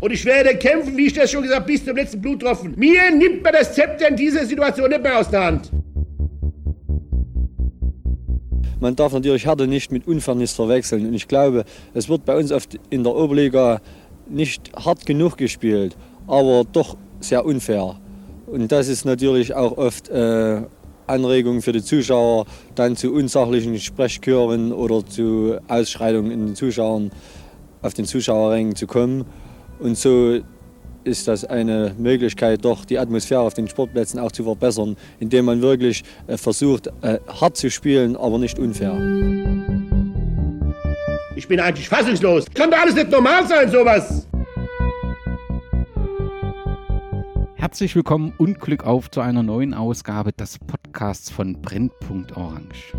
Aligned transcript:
Und 0.00 0.10
ich 0.10 0.24
werde 0.26 0.54
kämpfen, 0.56 0.96
wie 0.98 1.06
ich 1.06 1.14
das 1.14 1.30
schon 1.30 1.42
gesagt 1.44 1.66
bis 1.66 1.82
zum 1.82 1.96
letzten 1.96 2.20
Bluttropfen. 2.20 2.74
Mir 2.76 3.10
nimmt 3.10 3.42
man 3.42 3.54
das 3.54 3.74
Zepter 3.74 4.08
in 4.08 4.16
dieser 4.16 4.44
Situation 4.44 4.90
nicht 4.90 5.02
mehr 5.02 5.18
aus 5.18 5.30
der 5.30 5.44
Hand. 5.44 5.70
Man 8.80 8.94
darf 8.94 9.14
natürlich 9.14 9.46
Härte 9.46 9.66
nicht 9.66 9.90
mit 9.90 10.06
Unfairness 10.06 10.52
verwechseln. 10.52 11.06
Und 11.06 11.14
ich 11.14 11.26
glaube, 11.26 11.64
es 11.94 12.10
wird 12.10 12.26
bei 12.26 12.36
uns 12.36 12.52
in 12.90 13.02
der 13.02 13.14
Oberliga 13.14 13.80
nicht 14.28 14.72
hart 14.76 15.06
genug 15.06 15.38
gespielt, 15.38 15.96
aber 16.26 16.64
doch 16.70 16.98
sehr 17.20 17.46
unfair. 17.46 17.96
Und 18.46 18.70
das 18.70 18.88
ist 18.88 19.06
natürlich 19.06 19.54
auch 19.54 19.78
oft 19.78 20.10
äh, 20.10 20.62
Anregung 21.06 21.62
für 21.62 21.72
die 21.72 21.82
Zuschauer, 21.82 22.46
dann 22.74 22.96
zu 22.96 23.12
unsachlichen 23.12 23.78
Sprechchören 23.78 24.72
oder 24.72 25.04
zu 25.04 25.58
Ausschreitungen 25.68 26.30
in 26.30 26.46
den 26.46 26.54
Zuschauern 26.56 27.10
auf 27.82 27.94
den 27.94 28.04
Zuschauerrängen 28.04 28.74
zu 28.76 28.86
kommen. 28.86 29.24
Und 29.78 29.98
so 29.98 30.40
ist 31.04 31.28
das 31.28 31.44
eine 31.44 31.94
Möglichkeit, 31.98 32.64
doch 32.64 32.84
die 32.84 32.98
Atmosphäre 32.98 33.40
auf 33.40 33.54
den 33.54 33.68
Sportplätzen 33.68 34.18
auch 34.18 34.32
zu 34.32 34.44
verbessern, 34.44 34.96
indem 35.20 35.44
man 35.44 35.60
wirklich 35.62 36.02
äh, 36.26 36.36
versucht, 36.36 36.88
äh, 37.02 37.18
hart 37.28 37.56
zu 37.56 37.70
spielen, 37.70 38.16
aber 38.16 38.38
nicht 38.38 38.58
unfair. 38.58 38.94
Ich 41.36 41.48
bin 41.48 41.60
eigentlich 41.60 41.88
fassungslos. 41.88 42.46
Kann 42.54 42.70
doch 42.70 42.78
alles 42.78 42.94
nicht 42.94 43.10
normal 43.10 43.46
sein, 43.46 43.70
sowas. 43.70 44.26
Herzlich 47.64 47.96
willkommen 47.96 48.34
und 48.36 48.60
Glück 48.60 48.84
auf 48.84 49.10
zu 49.10 49.22
einer 49.22 49.42
neuen 49.42 49.72
Ausgabe 49.72 50.34
des 50.34 50.58
Podcasts 50.58 51.30
von 51.30 51.62
Brennpunkt 51.62 52.36
Orange. 52.36 52.92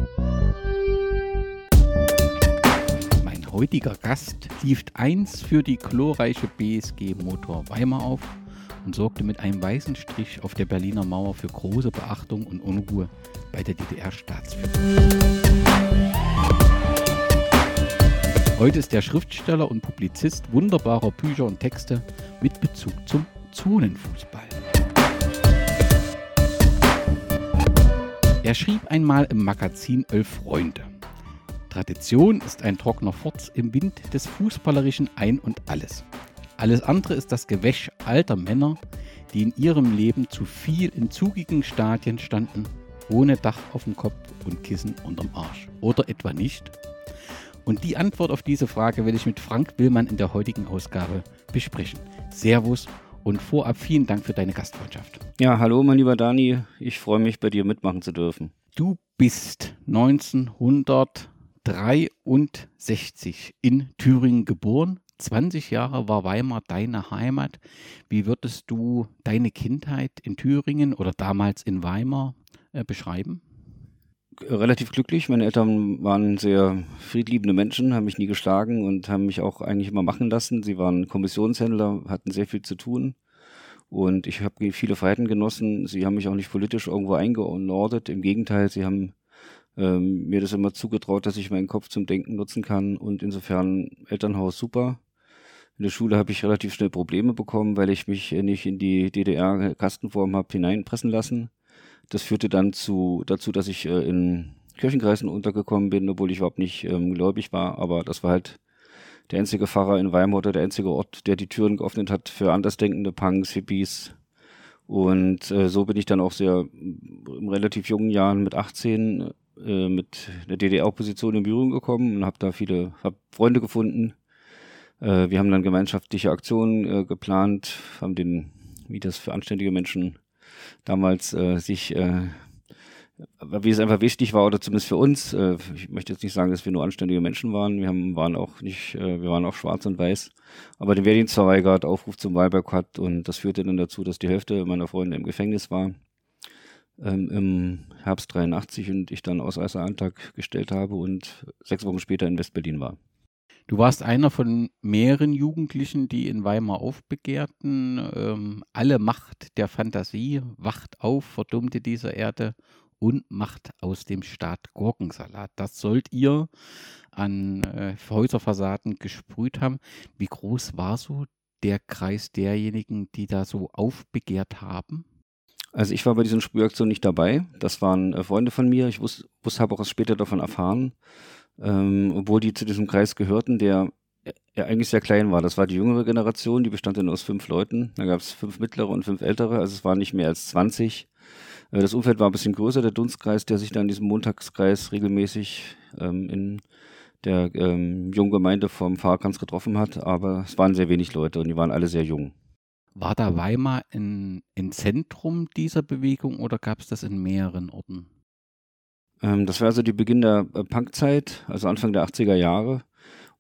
heutiger 3.52 3.94
Gast 4.02 4.48
lief 4.64 4.84
eins 4.96 5.44
für 5.44 5.62
die 5.62 5.78
glorreiche 5.78 6.48
BSG 6.58 7.14
Motor 7.14 7.70
Weimar 7.70 8.02
auf 8.02 8.22
und 8.88 8.96
sorgte 8.96 9.24
mit 9.24 9.40
einem 9.40 9.62
weißen 9.62 9.96
Strich 9.96 10.44
auf 10.44 10.56
der 10.56 10.66
Berliner 10.66 11.06
Mauer 11.06 11.36
für 11.36 11.46
große 11.46 11.92
Beachtung 11.92 12.48
und 12.48 12.60
Unruhe 12.60 13.08
bei 13.52 13.62
der 13.62 13.76
DDR-Staatsführung. 13.76 14.72
Heute 18.58 18.80
ist 18.80 18.92
er 18.96 19.04
Schriftsteller 19.04 19.70
und 19.70 19.82
Publizist 19.82 20.52
wunderbarer 20.52 21.12
Bücher 21.12 21.46
und 21.46 21.60
Texte 21.60 22.02
mit 22.42 22.60
Bezug 22.62 22.94
zum 23.08 23.28
Zonenfußball. 23.56 24.44
Er 28.44 28.54
schrieb 28.54 28.82
einmal 28.92 29.26
im 29.32 29.44
Magazin 29.44 30.06
Elf 30.12 30.28
Freunde. 30.28 30.82
Tradition 31.70 32.42
ist 32.42 32.64
ein 32.64 32.78
trockener 32.78 33.14
Furz 33.14 33.50
im 33.54 33.74
Wind 33.74 34.14
des 34.14 34.28
fußballerischen 34.28 35.10
Ein 35.16 35.40
und 35.40 35.62
Alles. 35.68 36.04
Alles 36.58 36.84
andere 36.84 37.14
ist 37.14 37.32
das 37.32 37.48
Gewäsch 37.48 37.90
alter 38.06 38.36
Männer, 38.36 38.78
die 39.34 39.42
in 39.42 39.54
ihrem 39.56 39.96
Leben 39.96 40.30
zu 40.30 40.44
viel 40.44 40.90
in 40.90 41.10
zugigen 41.10 41.64
Stadien 41.64 42.20
standen, 42.20 42.66
ohne 43.10 43.38
Dach 43.38 43.58
auf 43.72 43.86
dem 43.86 43.96
Kopf 43.96 44.16
und 44.46 44.64
Kissen 44.64 44.96
unterm 45.06 45.30
Arsch. 45.34 45.70
Oder 45.80 46.10
etwa 46.10 46.34
nicht? 46.34 46.72
Und 47.64 47.84
die 47.84 47.96
Antwort 47.98 48.32
auf 48.32 48.44
diese 48.44 48.68
Frage 48.68 49.06
will 49.06 49.16
ich 49.16 49.26
mit 49.26 49.40
Frank 49.40 49.74
Willmann 49.78 50.08
in 50.08 50.18
der 50.18 50.34
heutigen 50.34 50.68
Ausgabe 50.68 51.24
besprechen. 51.52 52.00
Servus 52.30 52.86
und 53.26 53.42
vorab 53.42 53.76
vielen 53.76 54.06
Dank 54.06 54.24
für 54.24 54.34
deine 54.34 54.54
Gastfreundschaft. 54.54 55.20
Ja, 55.42 55.60
hallo 55.60 55.84
mein 55.84 55.98
lieber 55.98 56.16
Dani, 56.16 56.60
ich 56.80 57.00
freue 57.00 57.20
mich 57.20 57.42
bei 57.42 57.50
dir 57.50 57.66
mitmachen 57.66 58.02
zu 58.02 58.14
dürfen. 58.14 58.52
Du 58.76 58.98
bist 59.18 59.76
1900 59.88 61.30
1963 61.68 63.56
in 63.62 63.90
Thüringen 63.98 64.46
geboren. 64.46 65.00
20 65.18 65.72
Jahre 65.72 66.08
war 66.08 66.24
Weimar 66.24 66.62
deine 66.68 67.10
Heimat. 67.10 67.60
Wie 68.08 68.28
würdest 68.28 68.66
du 68.68 69.08
deine 69.24 69.50
Kindheit 69.50 70.12
in 70.22 70.36
Thüringen 70.36 70.94
oder 70.94 71.12
damals 71.18 71.64
in 71.64 71.82
Weimar 71.82 72.36
äh, 72.72 72.84
beschreiben? 72.84 73.42
Relativ 74.42 74.92
glücklich. 74.92 75.30
Meine 75.30 75.46
Eltern 75.46 76.04
waren 76.04 76.38
sehr 76.38 76.84
friedliebende 77.00 77.54
Menschen, 77.54 77.94
haben 77.94 78.06
mich 78.06 78.18
nie 78.18 78.28
geschlagen 78.28 78.86
und 78.86 79.08
haben 79.08 79.26
mich 79.26 79.40
auch 79.40 79.62
eigentlich 79.62 79.88
immer 79.88 80.04
machen 80.04 80.30
lassen. 80.30 80.62
Sie 80.62 80.78
waren 80.78 81.08
Kommissionshändler, 81.08 82.04
hatten 82.08 82.32
sehr 82.32 82.46
viel 82.46 82.62
zu 82.62 82.76
tun. 82.76 83.16
Und 83.90 84.28
ich 84.28 84.42
habe 84.42 84.72
viele 84.72 84.96
Freiheiten 84.96 85.28
genossen. 85.28 85.88
Sie 85.88 86.06
haben 86.06 86.16
mich 86.16 86.28
auch 86.28 86.36
nicht 86.36 86.52
politisch 86.52 86.88
irgendwo 86.88 87.14
eingeordnet. 87.14 88.10
Im 88.10 88.22
Gegenteil, 88.22 88.70
sie 88.70 88.84
haben 88.84 89.14
ähm, 89.78 90.28
mir 90.28 90.42
das 90.42 90.54
immer 90.54 90.74
zugetraut, 90.74 91.26
dass 91.26 91.38
ich 91.38 91.52
meinen 91.52 91.68
Kopf 91.68 91.88
zum 91.88 92.06
Denken 92.06 92.36
nutzen 92.36 92.64
kann 92.64 92.98
und 92.98 93.24
insofern 93.24 93.90
Elternhaus 94.10 94.58
super. 94.58 95.00
In 95.78 95.84
der 95.84 95.90
Schule 95.92 96.18
habe 96.18 96.32
ich 96.32 96.44
relativ 96.44 96.74
schnell 96.74 96.90
Probleme 96.90 97.34
bekommen, 97.34 97.78
weil 97.78 97.90
ich 97.90 98.08
mich 98.08 98.32
nicht 98.32 98.66
in 98.66 98.80
die 98.80 99.12
DDR-Kastenform 99.12 100.36
habe 100.36 100.48
hineinpressen 100.52 101.10
lassen. 101.10 101.50
Das 102.10 102.22
führte 102.22 102.50
dann 102.50 102.74
zu, 102.74 103.24
dazu, 103.26 103.52
dass 103.52 103.68
ich 103.68 103.86
äh, 103.86 104.08
in 104.08 104.56
Kirchenkreisen 104.78 105.30
untergekommen 105.30 105.90
bin, 105.90 106.10
obwohl 106.10 106.32
ich 106.32 106.38
überhaupt 106.38 106.60
nicht 106.60 106.84
ähm, 106.84 107.14
gläubig 107.14 107.54
war. 107.54 107.80
Aber 107.80 108.04
das 108.04 108.24
war 108.24 108.32
halt 108.32 108.60
der 109.32 109.40
einzige 109.40 109.68
Pfarrer 109.68 110.00
in 110.00 110.12
Weimar 110.12 110.40
oder 110.40 110.52
der 110.52 110.64
einzige 110.64 110.90
Ort, 110.90 111.28
der 111.28 111.36
die 111.36 111.48
Türen 111.48 111.78
geöffnet 111.78 112.12
hat 112.12 112.30
für 112.30 112.52
andersdenkende 112.52 113.12
Punks, 113.12 113.52
Hippies. 113.52 114.14
Und 114.88 115.50
äh, 115.50 115.68
so 115.68 115.86
bin 115.86 115.98
ich 115.98 116.06
dann 116.06 116.20
auch 116.20 116.32
sehr 116.32 116.66
in 116.74 117.50
relativ 117.50 117.90
jungen 117.90 118.12
Jahren 118.12 118.44
mit 118.44 118.54
18 118.54 119.32
äh, 119.64 119.90
mit 119.90 120.30
der 120.50 120.58
DDR-Opposition 120.58 121.36
in 121.36 121.44
Berührung 121.44 121.72
gekommen 121.72 122.18
und 122.18 122.26
habe 122.26 122.38
da 122.40 122.52
viele 122.52 122.94
hab 123.04 123.16
Freunde 123.32 123.62
gefunden. 123.62 124.14
Äh, 125.00 125.30
wir 125.30 125.40
haben 125.40 125.50
dann 125.50 125.64
gemeinschaftliche 125.64 126.30
Aktionen 126.30 126.86
äh, 126.86 127.06
geplant, 127.06 127.80
haben 128.02 128.16
den, 128.16 128.52
wie 128.88 129.00
das 129.00 129.18
für 129.18 129.34
anständige 129.34 129.72
Menschen 129.72 130.20
damals 130.84 131.34
äh, 131.34 131.60
sich, 131.60 131.96
äh, 131.96 132.28
wie 133.42 133.70
es 133.70 133.80
einfach 133.80 134.02
wichtig 134.02 134.34
war, 134.34 134.46
oder 134.46 134.60
zumindest 134.60 134.88
für 134.88 134.98
uns, 134.98 135.34
äh, 135.34 135.58
ich 135.76 135.90
möchte 135.90 136.14
jetzt 136.14 136.24
nicht 136.24 136.34
sagen, 136.34 136.52
dass 136.52 136.66
wir 136.66 136.72
nur 136.72 136.84
anständige 136.84 137.22
Menschen 137.22 137.54
waren, 137.54 137.80
wir 137.80 137.88
haben, 137.88 138.16
waren 138.16 138.36
auch 138.36 138.62
nicht, 138.62 138.96
äh, 138.96 139.22
wir 139.22 139.30
waren 139.30 139.46
auch 139.46 139.54
schwarz 139.54 139.86
und 139.86 139.98
weiß, 139.98 140.32
aber 140.80 140.96
den 140.96 141.06
Wehrdienst 141.06 141.34
verweigert, 141.34 141.86
Aufruf 141.86 142.18
zum 142.18 142.36
Wahlboykott 142.36 143.00
und 143.00 143.24
das 143.24 143.38
führte 143.38 143.64
dann 143.64 143.78
dazu, 143.78 144.04
dass 144.04 144.20
die 144.20 144.30
Hälfte 144.30 144.66
meiner 144.66 144.88
Freunde 144.88 145.16
im 145.18 145.24
Gefängnis 145.24 145.72
war 145.72 145.92
ähm, 147.02 147.30
im 147.30 147.80
Herbst 148.04 148.34
83 148.34 148.90
und 148.90 149.12
ich 149.12 149.22
dann 149.22 149.42
Ausreiseantrag 149.42 150.34
gestellt 150.36 150.72
habe 150.72 150.96
und 150.96 151.46
sechs 151.64 151.86
Wochen 151.86 152.00
später 152.00 152.28
in 152.28 152.38
Westberlin 152.38 152.80
war. 152.80 152.98
Du 153.68 153.80
warst 153.80 154.04
einer 154.04 154.30
von 154.30 154.70
mehreren 154.82 155.34
Jugendlichen, 155.34 156.08
die 156.08 156.28
in 156.28 156.44
Weimar 156.44 156.82
aufbegehrten. 156.82 158.12
Ähm, 158.14 158.64
alle 158.74 159.00
Macht 159.00 159.58
der 159.58 159.68
Fantasie 159.68 160.42
wacht 160.58 161.02
auf, 161.02 161.26
verdummte 161.26 161.82
dieser 161.82 162.14
Erde 162.14 162.54
und 163.00 163.24
macht 163.30 163.72
aus 163.82 164.06
dem 164.06 164.22
Staat 164.22 164.72
Gurkensalat. 164.76 165.50
Das 165.56 165.80
sollt 165.80 166.12
ihr 166.12 166.48
an 167.10 167.64
äh, 167.64 167.96
Häuserfassaden 168.08 168.96
gesprüht 168.96 169.62
haben. 169.62 169.80
Wie 170.16 170.28
groß 170.28 170.78
war 170.78 170.98
so 170.98 171.26
der 171.64 171.80
Kreis 171.80 172.32
derjenigen, 172.32 173.10
die 173.16 173.26
da 173.26 173.46
so 173.46 173.70
aufbegehrt 173.74 174.62
haben? 174.62 175.06
Also 175.72 175.94
ich 175.94 176.06
war 176.06 176.16
bei 176.16 176.24
diesen 176.24 176.40
Sprühaktionen 176.40 176.90
nicht 176.90 177.04
dabei. 177.04 177.46
Das 177.60 177.82
waren 177.82 178.14
äh, 178.14 178.24
Freunde 178.24 178.52
von 178.52 178.70
mir. 178.70 178.88
Ich 178.88 179.00
wusste, 179.02 179.28
wusste 179.44 179.62
habe 179.62 179.74
auch 179.74 179.80
erst 179.80 179.92
später 179.92 180.16
davon 180.16 180.40
erfahren, 180.40 180.94
ähm, 181.62 182.14
obwohl 182.16 182.40
die 182.40 182.54
zu 182.54 182.66
diesem 182.66 182.88
Kreis 182.88 183.16
gehörten, 183.16 183.58
der 183.58 183.90
ja 184.56 184.66
eigentlich 184.66 184.90
sehr 184.90 185.02
klein 185.02 185.32
war. 185.32 185.42
Das 185.42 185.58
war 185.58 185.68
die 185.68 185.76
jüngere 185.76 186.04
Generation, 186.04 186.64
die 186.64 186.70
bestand 186.70 186.98
dann 186.98 187.10
aus 187.10 187.22
fünf 187.22 187.48
Leuten. 187.48 187.92
Da 187.96 188.06
gab 188.06 188.20
es 188.20 188.32
fünf 188.32 188.60
mittlere 188.60 188.90
und 188.90 189.04
fünf 189.04 189.22
ältere, 189.22 189.60
also 189.60 189.74
es 189.74 189.84
waren 189.84 189.98
nicht 189.98 190.14
mehr 190.14 190.28
als 190.28 190.48
20. 190.48 191.08
Äh, 191.72 191.80
das 191.80 191.94
Umfeld 191.94 192.20
war 192.20 192.30
ein 192.30 192.32
bisschen 192.32 192.54
größer, 192.54 192.82
der 192.82 192.92
Dunstkreis, 192.92 193.46
der 193.46 193.58
sich 193.58 193.72
dann 193.72 193.84
in 193.84 193.88
diesem 193.90 194.08
Montagskreis 194.08 194.92
regelmäßig 194.92 195.76
ähm, 196.00 196.30
in 196.30 196.62
der 197.24 197.54
ähm, 197.56 198.12
jungen 198.14 198.32
Gemeinde 198.32 198.70
vom 198.70 198.98
Pfarrkranz 198.98 199.40
getroffen 199.40 199.78
hat, 199.78 199.98
aber 200.04 200.44
es 200.46 200.58
waren 200.58 200.76
sehr 200.76 200.90
wenig 200.90 201.14
Leute 201.14 201.40
und 201.40 201.48
die 201.48 201.56
waren 201.56 201.72
alle 201.72 201.88
sehr 201.88 202.04
jung. 202.04 202.34
War 202.94 203.16
da 203.16 203.36
Weimar 203.36 203.82
ein, 203.92 204.44
ein 204.58 204.72
Zentrum 204.72 205.50
dieser 205.58 205.82
Bewegung 205.82 206.40
oder 206.40 206.58
gab 206.58 206.80
es 206.80 206.88
das 206.88 207.04
in 207.04 207.18
mehreren 207.22 207.70
Orten? 207.70 208.08
Ähm, 209.22 209.46
das 209.46 209.62
war 209.62 209.68
also 209.68 209.82
die 209.82 209.94
Beginn 209.94 210.22
der 210.22 210.48
äh, 210.54 210.64
Punkzeit, 210.64 211.44
also 211.48 211.68
Anfang 211.68 211.94
der 211.94 212.06
80er 212.06 212.36
Jahre. 212.36 212.84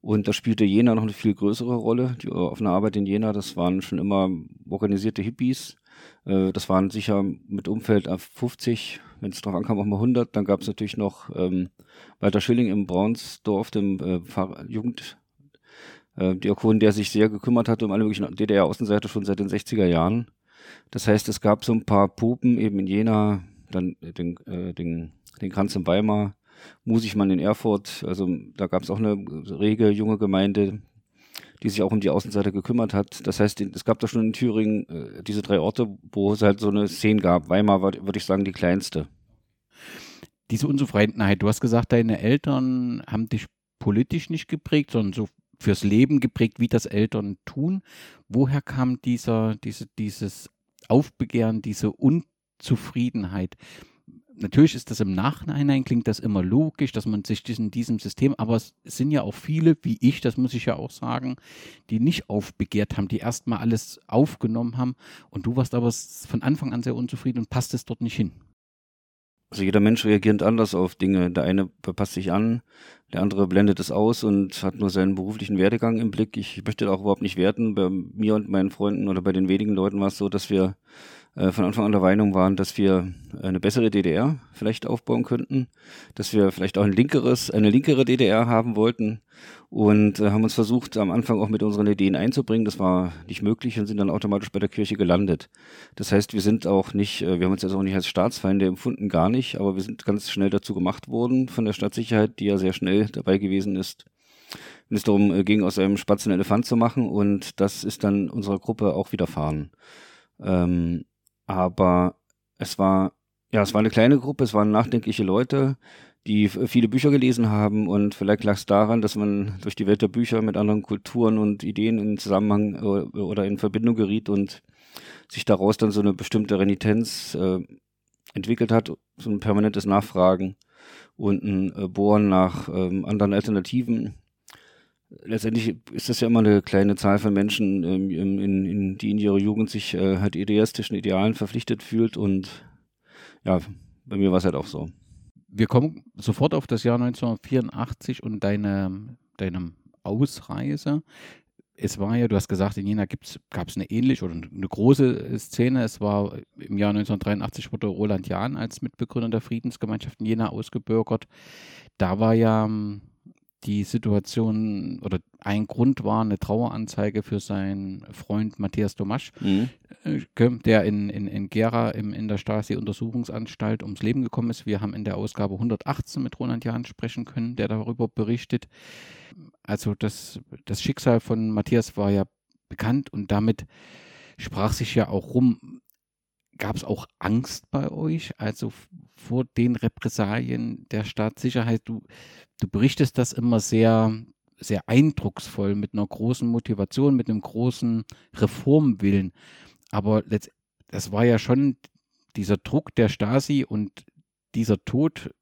Und 0.01 0.27
da 0.27 0.33
spielte 0.33 0.65
Jena 0.65 0.93
noch 0.93 1.01
eine 1.01 1.13
viel 1.13 1.33
größere 1.33 1.75
Rolle. 1.75 2.15
Die 2.21 2.29
offene 2.29 2.69
Arbeit 2.69 2.95
in 2.95 3.07
Jena, 3.07 3.33
das 3.33 3.57
waren 3.57 3.81
schon 3.81 3.97
immer 3.97 4.29
organisierte 4.69 5.23
Hippies. 5.23 5.77
Äh, 6.25 6.51
das 6.51 6.69
waren 6.69 6.89
sicher 6.89 7.23
mit 7.23 7.67
Umfeld 7.67 8.07
auf 8.07 8.21
50, 8.21 9.01
wenn 9.19 9.31
es 9.31 9.41
drauf 9.41 9.55
ankam, 9.55 9.79
auch 9.79 9.85
mal 9.85 9.95
100. 9.95 10.35
Dann 10.35 10.45
gab 10.45 10.61
es 10.61 10.67
natürlich 10.67 10.97
noch 10.97 11.35
ähm, 11.35 11.69
Walter 12.19 12.41
Schilling 12.41 12.67
im 12.67 12.85
Braunsdorf, 12.85 13.71
dem 13.71 13.99
äh, 13.99 14.21
Jugend 14.67 15.17
äh, 16.17 16.35
Diakon, 16.35 16.79
der 16.79 16.91
sich 16.91 17.09
sehr 17.09 17.29
gekümmert 17.29 17.69
hat 17.69 17.83
um 17.83 17.91
alle 17.91 18.03
möglichen 18.03 18.35
DDR-Außenseiter 18.35 19.09
schon 19.09 19.25
seit 19.25 19.39
den 19.39 19.49
60er 19.49 19.85
Jahren. 19.85 20.27
Das 20.91 21.07
heißt, 21.07 21.29
es 21.29 21.41
gab 21.41 21.65
so 21.65 21.73
ein 21.73 21.85
paar 21.85 22.07
Pupen 22.07 22.57
eben 22.57 22.79
in 22.79 22.87
Jena, 22.87 23.43
dann 23.71 23.95
den, 24.01 24.37
äh, 24.45 24.73
den, 24.73 25.11
den 25.41 25.51
Kranz 25.51 25.75
in 25.75 25.85
Weimar 25.87 26.35
Musigmann 26.83 27.31
in 27.31 27.39
Erfurt. 27.39 28.03
Also 28.07 28.27
da 28.55 28.67
gab 28.67 28.83
es 28.83 28.89
auch 28.89 28.99
eine 28.99 29.13
rege 29.13 29.89
junge 29.89 30.17
Gemeinde, 30.17 30.81
die 31.63 31.69
sich 31.69 31.81
auch 31.81 31.91
um 31.91 31.99
die 31.99 32.09
Außenseiter 32.09 32.51
gekümmert 32.51 32.93
hat. 32.93 33.25
Das 33.27 33.39
heißt, 33.39 33.61
es 33.61 33.85
gab 33.85 33.99
da 33.99 34.07
schon 34.07 34.27
in 34.27 34.33
Thüringen 34.33 34.87
äh, 34.89 35.23
diese 35.23 35.41
drei 35.41 35.59
Orte, 35.59 35.97
wo 36.11 36.33
es 36.33 36.41
halt 36.41 36.59
so 36.59 36.69
eine 36.69 36.87
Szene 36.87 37.21
gab. 37.21 37.49
Weimar 37.49 37.81
war, 37.81 37.93
würde 37.93 38.17
ich 38.17 38.25
sagen, 38.25 38.45
die 38.45 38.51
kleinste. 38.51 39.07
Diese 40.51 40.67
Unzufriedenheit, 40.67 41.41
du 41.41 41.47
hast 41.47 41.61
gesagt, 41.61 41.91
deine 41.91 42.19
Eltern 42.19 43.01
haben 43.07 43.27
dich 43.27 43.45
politisch 43.79 44.29
nicht 44.29 44.47
geprägt, 44.47 44.91
sondern 44.91 45.13
so 45.13 45.27
fürs 45.59 45.83
Leben 45.83 46.19
geprägt, 46.19 46.59
wie 46.59 46.67
das 46.67 46.85
Eltern 46.85 47.37
tun. 47.45 47.81
Woher 48.27 48.61
kam 48.61 49.01
dieser, 49.01 49.55
diese, 49.55 49.85
dieses 49.97 50.49
Aufbegehren, 50.87 51.61
diese 51.61 51.91
Unzufriedenheit? 51.91 53.55
Natürlich 54.37 54.75
ist 54.75 54.91
das 54.91 54.99
im 54.99 55.13
Nachhinein, 55.13 55.85
klingt 55.85 56.07
das 56.07 56.19
immer 56.19 56.43
logisch, 56.43 56.91
dass 56.91 57.05
man 57.05 57.23
sich 57.23 57.47
in 57.57 57.71
diesem 57.71 57.99
System, 57.99 58.35
aber 58.37 58.57
es 58.57 58.73
sind 58.83 59.11
ja 59.11 59.21
auch 59.21 59.33
viele, 59.33 59.77
wie 59.81 59.97
ich, 60.01 60.19
das 60.19 60.35
muss 60.35 60.53
ich 60.53 60.65
ja 60.65 60.75
auch 60.75 60.91
sagen, 60.91 61.37
die 61.89 61.99
nicht 61.99 62.29
aufbegehrt 62.29 62.97
haben, 62.97 63.07
die 63.07 63.19
erstmal 63.19 63.59
alles 63.59 63.99
aufgenommen 64.07 64.77
haben 64.77 64.95
und 65.29 65.45
du 65.45 65.55
warst 65.55 65.73
aber 65.73 65.91
von 65.91 66.41
Anfang 66.41 66.73
an 66.73 66.83
sehr 66.83 66.95
unzufrieden 66.95 67.39
und 67.39 67.49
passt 67.49 67.73
es 67.73 67.85
dort 67.85 68.01
nicht 68.01 68.15
hin. 68.15 68.33
Also 69.51 69.63
jeder 69.63 69.79
Mensch 69.79 70.03
reagiert 70.03 70.43
anders 70.43 70.75
auf 70.75 70.95
Dinge. 70.95 71.31
Der 71.31 71.43
eine 71.43 71.67
passt 71.67 72.13
sich 72.13 72.31
an, 72.31 72.61
der 73.13 73.21
andere 73.21 73.47
blendet 73.47 73.79
es 73.79 73.91
aus 73.91 74.23
und 74.25 74.61
hat 74.63 74.75
nur 74.75 74.89
seinen 74.89 75.15
beruflichen 75.15 75.57
Werdegang 75.57 75.97
im 75.99 76.11
Blick. 76.11 76.35
Ich 76.35 76.61
möchte 76.65 76.91
auch 76.91 76.99
überhaupt 76.99 77.21
nicht 77.21 77.37
werten. 77.37 77.75
Bei 77.75 77.89
mir 77.89 78.35
und 78.35 78.49
meinen 78.49 78.71
Freunden 78.71 79.07
oder 79.07 79.21
bei 79.21 79.31
den 79.31 79.47
wenigen 79.47 79.73
Leuten 79.73 79.99
war 80.01 80.07
es 80.07 80.17
so, 80.17 80.27
dass 80.27 80.49
wir 80.49 80.75
äh, 81.35 81.51
von 81.51 81.65
Anfang 81.65 81.85
an 81.85 81.91
der 81.91 82.01
Meinung 82.01 82.33
waren, 82.33 82.55
dass 82.55 82.77
wir 82.77 83.13
eine 83.41 83.59
bessere 83.59 83.91
DDR 83.91 84.39
vielleicht 84.53 84.87
aufbauen 84.87 85.23
könnten, 85.23 85.67
dass 86.15 86.33
wir 86.33 86.51
vielleicht 86.51 86.77
auch 86.77 86.83
ein 86.83 86.93
linkeres, 86.93 87.51
eine 87.51 87.69
linkere 87.69 88.05
DDR 88.05 88.47
haben 88.47 88.75
wollten 88.75 89.21
und 89.69 90.19
äh, 90.19 90.31
haben 90.31 90.43
uns 90.43 90.53
versucht, 90.53 90.95
am 90.95 91.11
Anfang 91.11 91.41
auch 91.41 91.49
mit 91.49 91.61
unseren 91.61 91.87
Ideen 91.87 92.15
einzubringen. 92.15 92.63
Das 92.63 92.79
war 92.79 93.11
nicht 93.27 93.41
möglich 93.41 93.77
und 93.77 93.87
sind 93.87 93.97
dann 93.97 94.09
automatisch 94.09 94.49
bei 94.49 94.59
der 94.59 94.69
Kirche 94.69 94.95
gelandet. 94.95 95.49
Das 95.95 96.11
heißt, 96.13 96.33
wir 96.33 96.41
sind 96.41 96.67
auch 96.67 96.93
nicht, 96.93 97.21
äh, 97.21 97.39
wir 97.39 97.45
haben 97.45 97.53
uns 97.53 97.61
jetzt 97.61 97.73
auch 97.73 97.83
nicht 97.83 97.95
als 97.95 98.07
Staatsfeinde 98.07 98.65
empfunden, 98.65 99.09
gar 99.09 99.29
nicht, 99.29 99.59
aber 99.59 99.75
wir 99.75 99.83
sind 99.83 100.05
ganz 100.05 100.31
schnell 100.31 100.49
dazu 100.49 100.73
gemacht 100.73 101.09
worden 101.09 101.49
von 101.49 101.65
der 101.65 101.73
Stadtsicherheit, 101.73 102.39
die 102.39 102.45
ja 102.45 102.57
sehr 102.57 102.73
schnell 102.73 103.07
dabei 103.07 103.37
gewesen 103.37 103.75
ist, 103.75 104.05
wenn 104.87 104.95
es 104.95 105.03
darum 105.03 105.33
äh, 105.33 105.43
ging, 105.43 105.63
aus 105.63 105.77
einem 105.79 105.97
Spatz 105.97 106.25
einen 106.25 106.35
Elefant 106.35 106.65
zu 106.65 106.77
machen 106.77 107.09
und 107.09 107.59
das 107.59 107.83
ist 107.83 108.05
dann 108.05 108.29
unserer 108.29 108.59
Gruppe 108.59 108.93
auch 108.93 109.11
widerfahren. 109.11 109.71
Ähm, 110.41 111.03
aber 111.45 112.15
es 112.57 112.77
war, 112.77 113.13
ja, 113.51 113.61
es 113.61 113.73
war 113.73 113.79
eine 113.79 113.89
kleine 113.89 114.19
Gruppe, 114.19 114.43
es 114.43 114.53
waren 114.53 114.71
nachdenkliche 114.71 115.23
Leute, 115.23 115.77
die 116.27 116.49
viele 116.49 116.87
Bücher 116.87 117.11
gelesen 117.11 117.49
haben. 117.49 117.87
Und 117.87 118.15
vielleicht 118.15 118.43
lag 118.43 118.55
es 118.55 118.65
daran, 118.65 119.01
dass 119.01 119.15
man 119.15 119.59
durch 119.61 119.75
die 119.75 119.87
Welt 119.87 120.01
der 120.01 120.07
Bücher 120.07 120.41
mit 120.41 120.57
anderen 120.57 120.81
Kulturen 120.81 121.37
und 121.37 121.63
Ideen 121.63 121.99
in 121.99 122.17
Zusammenhang 122.17 122.79
oder 122.79 123.45
in 123.45 123.57
Verbindung 123.57 123.95
geriet 123.95 124.29
und 124.29 124.61
sich 125.29 125.45
daraus 125.45 125.77
dann 125.77 125.91
so 125.91 126.01
eine 126.01 126.13
bestimmte 126.13 126.57
Renitenz 126.57 127.35
äh, 127.35 127.59
entwickelt 128.33 128.71
hat, 128.71 128.91
so 129.17 129.29
ein 129.29 129.39
permanentes 129.39 129.85
Nachfragen 129.85 130.55
und 131.15 131.43
ein 131.43 131.73
äh, 131.75 131.87
Bohren 131.87 132.29
nach 132.29 132.69
ähm, 132.69 133.05
anderen 133.05 133.33
Alternativen 133.33 134.15
letztendlich 135.09 135.77
ist 135.91 136.09
das 136.09 136.19
ja 136.19 136.27
immer 136.27 136.39
eine 136.39 136.61
kleine 136.61 136.95
Zahl 136.95 137.19
von 137.19 137.33
Menschen, 137.33 137.83
ähm, 137.83 138.09
in, 138.09 138.65
in, 138.65 138.97
die 138.97 139.11
in 139.11 139.17
ihrer 139.17 139.37
Jugend 139.37 139.69
sich 139.69 139.93
äh, 139.93 140.17
halt 140.19 140.35
idealistischen 140.35 140.95
Idealen 140.95 141.33
verpflichtet 141.33 141.83
fühlt 141.83 142.17
und 142.17 142.65
ja, 143.43 143.59
bei 144.05 144.17
mir 144.17 144.31
war 144.31 144.37
es 144.37 144.45
halt 144.45 144.55
auch 144.55 144.67
so. 144.67 144.89
Wir 145.47 145.67
kommen 145.67 146.03
sofort 146.15 146.53
auf 146.53 146.67
das 146.67 146.83
Jahr 146.83 146.95
1984 146.95 148.23
und 148.23 148.43
deine, 148.43 149.17
deine 149.37 149.71
Ausreise. 150.03 151.01
Es 151.77 151.97
war 151.97 152.15
ja, 152.15 152.27
du 152.27 152.35
hast 152.35 152.47
gesagt, 152.47 152.77
in 152.77 152.87
Jena 152.87 153.05
gab 153.05 153.67
es 153.67 153.75
eine 153.75 153.89
ähnliche 153.89 154.25
oder 154.25 154.33
eine 154.33 154.67
große 154.67 155.37
Szene. 155.39 155.83
Es 155.83 155.99
war 155.99 156.37
im 156.57 156.77
Jahr 156.77 156.91
1983 156.91 157.71
wurde 157.71 157.87
Roland 157.87 158.27
Jahn 158.27 158.55
als 158.55 158.81
Mitbegründer 158.81 159.29
der 159.29 159.41
Friedensgemeinschaft 159.41 160.19
in 160.21 160.25
Jena 160.25 160.49
ausgebürgert. 160.49 161.25
Da 161.97 162.19
war 162.19 162.33
ja 162.33 162.69
die 163.65 163.83
Situation 163.83 164.99
oder 164.99 165.19
ein 165.39 165.67
Grund 165.67 166.03
war 166.03 166.21
eine 166.21 166.37
Traueranzeige 166.37 167.23
für 167.23 167.39
seinen 167.39 168.05
Freund 168.11 168.59
Matthias 168.59 168.95
Domasch, 168.95 169.31
mhm. 169.39 169.69
Äh, 170.03 170.21
der 170.65 170.83
in, 170.83 171.09
in, 171.09 171.27
in 171.27 171.49
Gera 171.49 171.89
im, 171.91 172.13
in 172.13 172.27
der 172.27 172.37
Stasi-Untersuchungsanstalt 172.37 173.81
ums 173.81 174.03
Leben 174.03 174.21
gekommen 174.21 174.51
ist. 174.51 174.65
Wir 174.65 174.81
haben 174.81 174.93
in 174.93 175.03
der 175.03 175.17
Ausgabe 175.17 175.55
118 175.55 176.21
mit 176.21 176.39
Roland 176.39 176.63
Jahn 176.63 176.85
sprechen 176.85 177.25
können, 177.25 177.55
der 177.55 177.67
darüber 177.67 178.07
berichtet. 178.07 178.67
Also 179.63 179.95
das, 179.95 180.39
das 180.65 180.81
Schicksal 180.81 181.19
von 181.19 181.49
Matthias 181.49 181.97
war 181.97 182.11
ja 182.11 182.25
bekannt 182.69 183.11
und 183.11 183.31
damit 183.31 183.65
sprach 184.37 184.73
sich 184.73 184.93
ja 184.95 185.07
auch 185.07 185.33
rum, 185.33 185.81
gab 186.57 186.75
es 186.75 186.83
auch 186.83 187.07
Angst 187.19 187.69
bei 187.71 187.89
euch, 187.91 188.31
also 188.39 188.71
vor 189.15 189.45
den 189.57 189.75
Repressalien 189.75 190.85
der 190.91 191.03
Staatssicherheit? 191.03 191.81
Du, 191.85 192.01
du 192.59 192.67
berichtest 192.67 193.17
das 193.17 193.33
immer 193.33 193.59
sehr, 193.59 194.13
sehr 194.57 194.81
eindrucksvoll, 194.87 195.75
mit 195.75 195.93
einer 195.93 196.07
großen 196.07 196.47
Motivation, 196.47 197.15
mit 197.15 197.29
einem 197.29 197.41
großen 197.41 198.05
Reformwillen. 198.35 199.33
Aber 199.91 200.23
das 200.23 201.11
war 201.11 201.25
ja 201.25 201.39
schon 201.39 201.77
dieser 202.35 202.57
Druck 202.57 202.93
der 202.95 203.09
Stasi 203.09 203.65
und 203.67 203.91
dieser 204.55 204.83
Tod, 204.83 205.33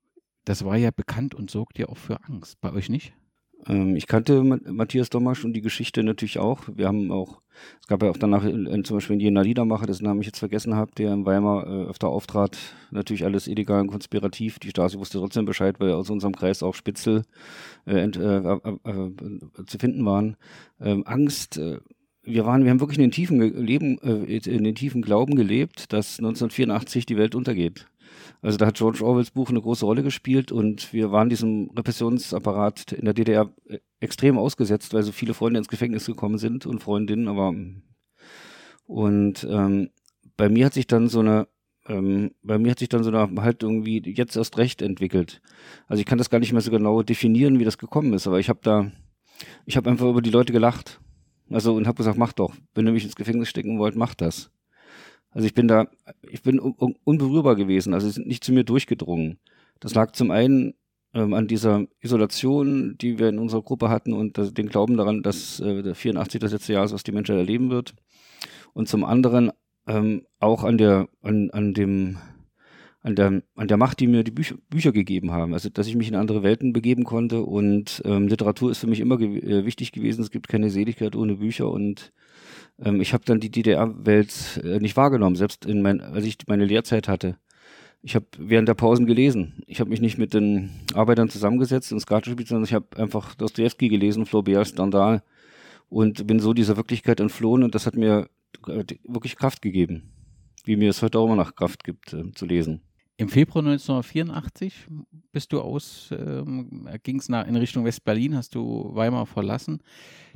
das 0.45 0.65
war 0.65 0.77
ja 0.77 0.91
bekannt 0.91 1.35
und 1.35 1.49
sorgt 1.49 1.79
ja 1.79 1.87
auch 1.87 1.97
für 1.97 2.23
Angst. 2.23 2.59
Bei 2.61 2.73
euch 2.73 2.89
nicht? 2.89 3.13
Ähm, 3.67 3.95
ich 3.95 4.07
kannte 4.07 4.43
Matthias 4.43 5.09
Domasch 5.09 5.43
und 5.45 5.53
die 5.53 5.61
Geschichte 5.61 6.03
natürlich 6.03 6.39
auch. 6.39 6.61
Wir 6.73 6.87
haben 6.87 7.11
auch, 7.11 7.41
es 7.81 7.87
gab 7.87 8.03
ja 8.03 8.09
auch 8.09 8.17
danach 8.17 8.43
in, 8.43 8.65
in, 8.65 8.83
zum 8.83 8.97
Beispiel 8.97 9.21
Jena 9.21 9.41
Liedermacher, 9.41 9.85
dessen 9.85 10.05
Namen 10.05 10.21
ich 10.21 10.27
jetzt 10.27 10.39
vergessen 10.39 10.75
habe, 10.75 10.91
der 10.97 11.13
in 11.13 11.25
Weimar 11.25 11.65
äh, 11.65 11.89
öfter 11.89 12.09
auftrat. 12.09 12.57
Natürlich 12.91 13.25
alles 13.25 13.47
illegal 13.47 13.81
und 13.81 13.87
konspirativ. 13.87 14.59
Die 14.59 14.69
Stasi 14.69 14.97
wusste 14.97 15.19
trotzdem 15.19 15.45
Bescheid, 15.45 15.79
weil 15.79 15.91
aus 15.91 16.09
unserem 16.09 16.35
Kreis 16.35 16.63
auch 16.63 16.75
Spitzel 16.75 17.23
äh, 17.87 18.03
äh, 18.03 18.07
äh, 18.07 18.59
äh 18.83 19.65
zu 19.65 19.77
finden 19.77 20.05
waren. 20.05 20.35
Ähm, 20.81 21.03
Angst, 21.05 21.57
äh, 21.57 21.79
wir 22.25 22.45
waren, 22.45 22.63
wir 22.63 22.71
haben 22.71 22.79
wirklich 22.79 22.99
in 22.99 23.03
den 23.03 23.11
tiefen 23.11 23.41
Leben, 23.65 23.97
in 23.97 24.63
den 24.63 24.75
tiefen 24.75 25.01
Glauben 25.01 25.35
gelebt, 25.35 25.91
dass 25.91 26.19
1984 26.19 27.05
die 27.05 27.17
Welt 27.17 27.35
untergeht. 27.35 27.85
Also 28.43 28.57
da 28.57 28.67
hat 28.67 28.75
George 28.75 29.03
Orwells 29.03 29.31
Buch 29.31 29.49
eine 29.49 29.61
große 29.61 29.85
Rolle 29.85 30.03
gespielt 30.03 30.51
und 30.51 30.91
wir 30.91 31.13
waren 31.13 31.29
diesem 31.29 31.71
Repressionsapparat 31.75 32.91
in 32.91 33.05
der 33.05 33.13
DDR 33.13 33.49
äh, 33.67 33.79
extrem 34.01 34.37
ausgesetzt, 34.37 34.93
weil 34.93 35.01
so 35.01 35.13
viele 35.13 35.33
Freunde 35.33 35.59
ins 35.59 35.69
Gefängnis 35.69 36.05
gekommen 36.05 36.37
sind 36.37 36.65
und 36.65 36.83
Freundinnen, 36.83 37.29
aber 37.29 37.55
und 38.85 39.47
ähm, 39.49 39.89
bei 40.35 40.49
mir 40.49 40.65
hat 40.65 40.73
sich 40.73 40.87
dann 40.87 41.07
so 41.07 41.21
eine 41.21 41.47
ähm, 41.87 42.31
bei 42.43 42.57
mir 42.57 42.71
hat 42.71 42.79
sich 42.79 42.89
dann 42.89 43.03
so 43.03 43.11
eine 43.11 43.41
Haltung 43.41 43.85
wie 43.85 44.01
jetzt 44.13 44.35
erst 44.35 44.57
recht 44.57 44.81
entwickelt. 44.81 45.41
Also 45.87 46.01
ich 46.01 46.05
kann 46.05 46.17
das 46.17 46.29
gar 46.29 46.39
nicht 46.39 46.51
mehr 46.51 46.61
so 46.61 46.71
genau 46.71 47.01
definieren, 47.01 47.59
wie 47.59 47.65
das 47.65 47.77
gekommen 47.77 48.13
ist, 48.13 48.27
aber 48.27 48.39
ich 48.39 48.49
habe 48.49 48.59
da, 48.61 48.91
ich 49.65 49.77
habe 49.77 49.89
einfach 49.89 50.07
über 50.07 50.21
die 50.21 50.31
Leute 50.31 50.51
gelacht. 50.51 50.99
Also 51.49 51.75
und 51.75 51.87
habe 51.87 51.97
gesagt, 51.97 52.17
mach 52.17 52.33
doch, 52.33 52.53
wenn 52.73 52.85
ihr 52.87 52.93
mich 52.93 53.05
ins 53.05 53.15
Gefängnis 53.15 53.49
stecken 53.49 53.79
wollt, 53.79 53.95
macht 53.95 54.19
das. 54.19 54.51
Also 55.33 55.47
ich 55.47 55.53
bin 55.53 55.67
da, 55.67 55.87
ich 56.21 56.43
bin 56.43 56.59
un 56.59 56.95
unberührbar 57.03 57.55
gewesen, 57.55 57.93
also 57.93 58.07
sie 58.07 58.13
sind 58.13 58.27
nicht 58.27 58.43
zu 58.43 58.53
mir 58.53 58.63
durchgedrungen. 58.63 59.39
Das 59.79 59.95
lag 59.95 60.11
zum 60.11 60.31
einen 60.31 60.75
ähm, 61.13 61.33
an 61.33 61.47
dieser 61.47 61.85
Isolation, 62.01 62.97
die 62.99 63.19
wir 63.19 63.29
in 63.29 63.39
unserer 63.39 63.61
Gruppe 63.61 63.89
hatten 63.89 64.13
und 64.13 64.37
das, 64.37 64.53
den 64.53 64.69
Glauben 64.69 64.97
daran, 64.97 65.23
dass 65.23 65.59
äh, 65.59 65.81
der 65.83 65.95
84 65.95 66.39
das 66.39 66.51
letzte 66.51 66.73
Jahr 66.73 66.85
ist, 66.85 66.93
was 66.93 67.03
die 67.03 67.11
Menschheit 67.11 67.37
erleben 67.37 67.69
wird. 67.69 67.93
Und 68.73 68.87
zum 68.87 69.03
anderen 69.03 69.51
ähm, 69.87 70.25
auch 70.39 70.63
an 70.63 70.77
der, 70.77 71.09
an, 71.21 71.49
an 71.51 71.73
dem, 71.73 72.17
an 73.03 73.15
der, 73.15 73.43
an 73.55 73.67
der 73.67 73.77
Macht, 73.77 73.99
die 73.99 74.07
mir 74.07 74.23
die 74.23 74.31
Bücher, 74.31 74.55
Bücher 74.69 74.93
gegeben 74.93 75.31
haben. 75.31 75.53
Also, 75.53 75.69
dass 75.69 75.87
ich 75.87 75.95
mich 75.95 76.07
in 76.07 76.15
andere 76.15 76.41
Welten 76.41 76.71
begeben 76.71 77.03
konnte 77.03 77.41
und 77.41 78.01
ähm, 78.05 78.27
Literatur 78.29 78.71
ist 78.71 78.79
für 78.79 78.87
mich 78.87 79.01
immer 79.01 79.17
ge 79.17 79.39
äh, 79.39 79.65
wichtig 79.65 79.91
gewesen. 79.91 80.21
Es 80.21 80.31
gibt 80.31 80.47
keine 80.47 80.69
Seligkeit 80.69 81.15
ohne 81.15 81.35
Bücher 81.35 81.69
und 81.69 82.13
ähm, 82.79 83.01
ich 83.01 83.13
habe 83.13 83.25
dann 83.25 83.41
die 83.41 83.51
DDR-Welt 83.51 84.61
äh, 84.63 84.79
nicht 84.79 84.95
wahrgenommen, 84.95 85.35
selbst 85.35 85.65
in 85.65 85.81
mein, 85.81 85.99
als 85.99 86.25
ich 86.25 86.37
meine 86.47 86.65
Lehrzeit 86.65 87.09
hatte. 87.09 87.37
Ich 88.01 88.15
habe 88.15 88.25
während 88.37 88.69
der 88.69 88.73
Pausen 88.73 89.05
gelesen. 89.05 89.63
Ich 89.67 89.79
habe 89.81 89.89
mich 89.89 90.01
nicht 90.01 90.17
mit 90.17 90.33
den 90.33 90.69
Arbeitern 90.93 91.29
zusammengesetzt 91.29 91.91
und 91.91 91.99
Skat 91.99 92.23
gespielt, 92.23 92.47
sondern 92.47 92.65
ich 92.65 92.73
habe 92.73 92.87
einfach 92.97 93.35
Dostoevsky 93.35 93.89
gelesen, 93.89 94.25
Flaubert, 94.25 94.67
Stendhal 94.67 95.23
und 95.89 96.25
bin 96.25 96.39
so 96.39 96.53
dieser 96.53 96.77
Wirklichkeit 96.77 97.19
entflohen 97.19 97.63
und 97.63 97.75
das 97.75 97.85
hat 97.85 97.95
mir 97.95 98.29
äh, 98.67 98.85
wirklich 99.03 99.35
Kraft 99.35 99.61
gegeben, 99.61 100.13
wie 100.63 100.77
mir 100.77 100.89
es 100.89 101.01
heute 101.01 101.19
auch 101.19 101.25
immer 101.25 101.35
noch 101.35 101.55
Kraft 101.55 101.83
gibt, 101.83 102.13
äh, 102.13 102.31
zu 102.31 102.45
lesen. 102.45 102.81
Im 103.17 103.29
Februar 103.29 103.63
1984 103.63 104.87
bist 105.31 105.53
du 105.53 105.61
aus, 105.61 106.09
ähm, 106.11 106.89
ging 107.03 107.19
es 107.19 107.29
in 107.29 107.55
Richtung 107.55 107.85
West-Berlin, 107.85 108.35
hast 108.35 108.55
du 108.55 108.89
Weimar 108.95 109.27
verlassen. 109.27 109.81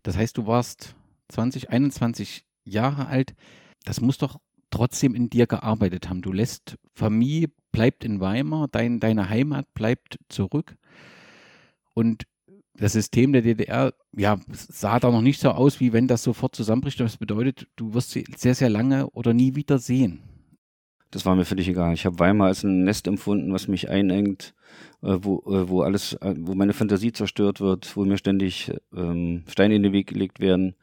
Das 0.03 0.15
heißt, 0.15 0.37
du 0.37 0.45
warst 0.45 0.95
20, 1.29 1.71
21 1.71 2.45
Jahre 2.65 3.07
alt, 3.07 3.35
das 3.83 3.99
muss 3.99 4.19
doch 4.19 4.39
trotzdem 4.69 5.15
in 5.15 5.29
dir 5.29 5.47
gearbeitet 5.47 6.07
haben. 6.09 6.21
Du 6.21 6.31
lässt 6.31 6.77
Familie, 6.93 7.49
bleibt 7.71 8.03
in 8.03 8.19
Weimar, 8.19 8.67
dein, 8.67 8.99
deine 8.99 9.29
Heimat 9.29 9.73
bleibt 9.73 10.19
zurück. 10.29 10.77
Und 11.95 12.27
das 12.75 12.93
System 12.93 13.33
der 13.33 13.41
DDR 13.41 13.93
ja, 14.15 14.39
sah 14.51 14.99
da 14.99 15.09
noch 15.09 15.21
nicht 15.21 15.39
so 15.39 15.49
aus, 15.49 15.79
wie 15.79 15.93
wenn 15.93 16.07
das 16.07 16.21
sofort 16.21 16.55
zusammenbricht. 16.55 16.99
Das 16.99 17.17
bedeutet, 17.17 17.67
du 17.75 17.95
wirst 17.95 18.11
sie 18.11 18.25
sehr, 18.35 18.53
sehr 18.53 18.69
lange 18.69 19.09
oder 19.09 19.33
nie 19.33 19.55
wieder 19.55 19.79
sehen. 19.79 20.21
Das 21.11 21.25
war 21.25 21.35
mir 21.35 21.45
völlig 21.45 21.67
egal. 21.69 21.93
Ich 21.93 22.05
habe 22.05 22.19
Weimar 22.19 22.47
als 22.47 22.63
ein 22.63 22.83
Nest 22.83 23.07
empfunden, 23.07 23.53
was 23.53 23.67
mich 23.67 23.89
einengt, 23.89 24.53
äh, 25.01 25.17
wo, 25.21 25.37
äh, 25.47 25.69
wo 25.69 25.81
alles, 25.81 26.13
äh, 26.13 26.35
wo 26.37 26.53
meine 26.53 26.73
Fantasie 26.73 27.13
zerstört 27.13 27.61
wird, 27.61 27.95
wo 27.95 28.03
mir 28.03 28.17
ständig 28.17 28.71
ähm, 28.95 29.43
Steine 29.47 29.75
in 29.75 29.83
den 29.83 29.93
Weg 29.93 30.07
gelegt 30.07 30.39
werden. 30.39 30.75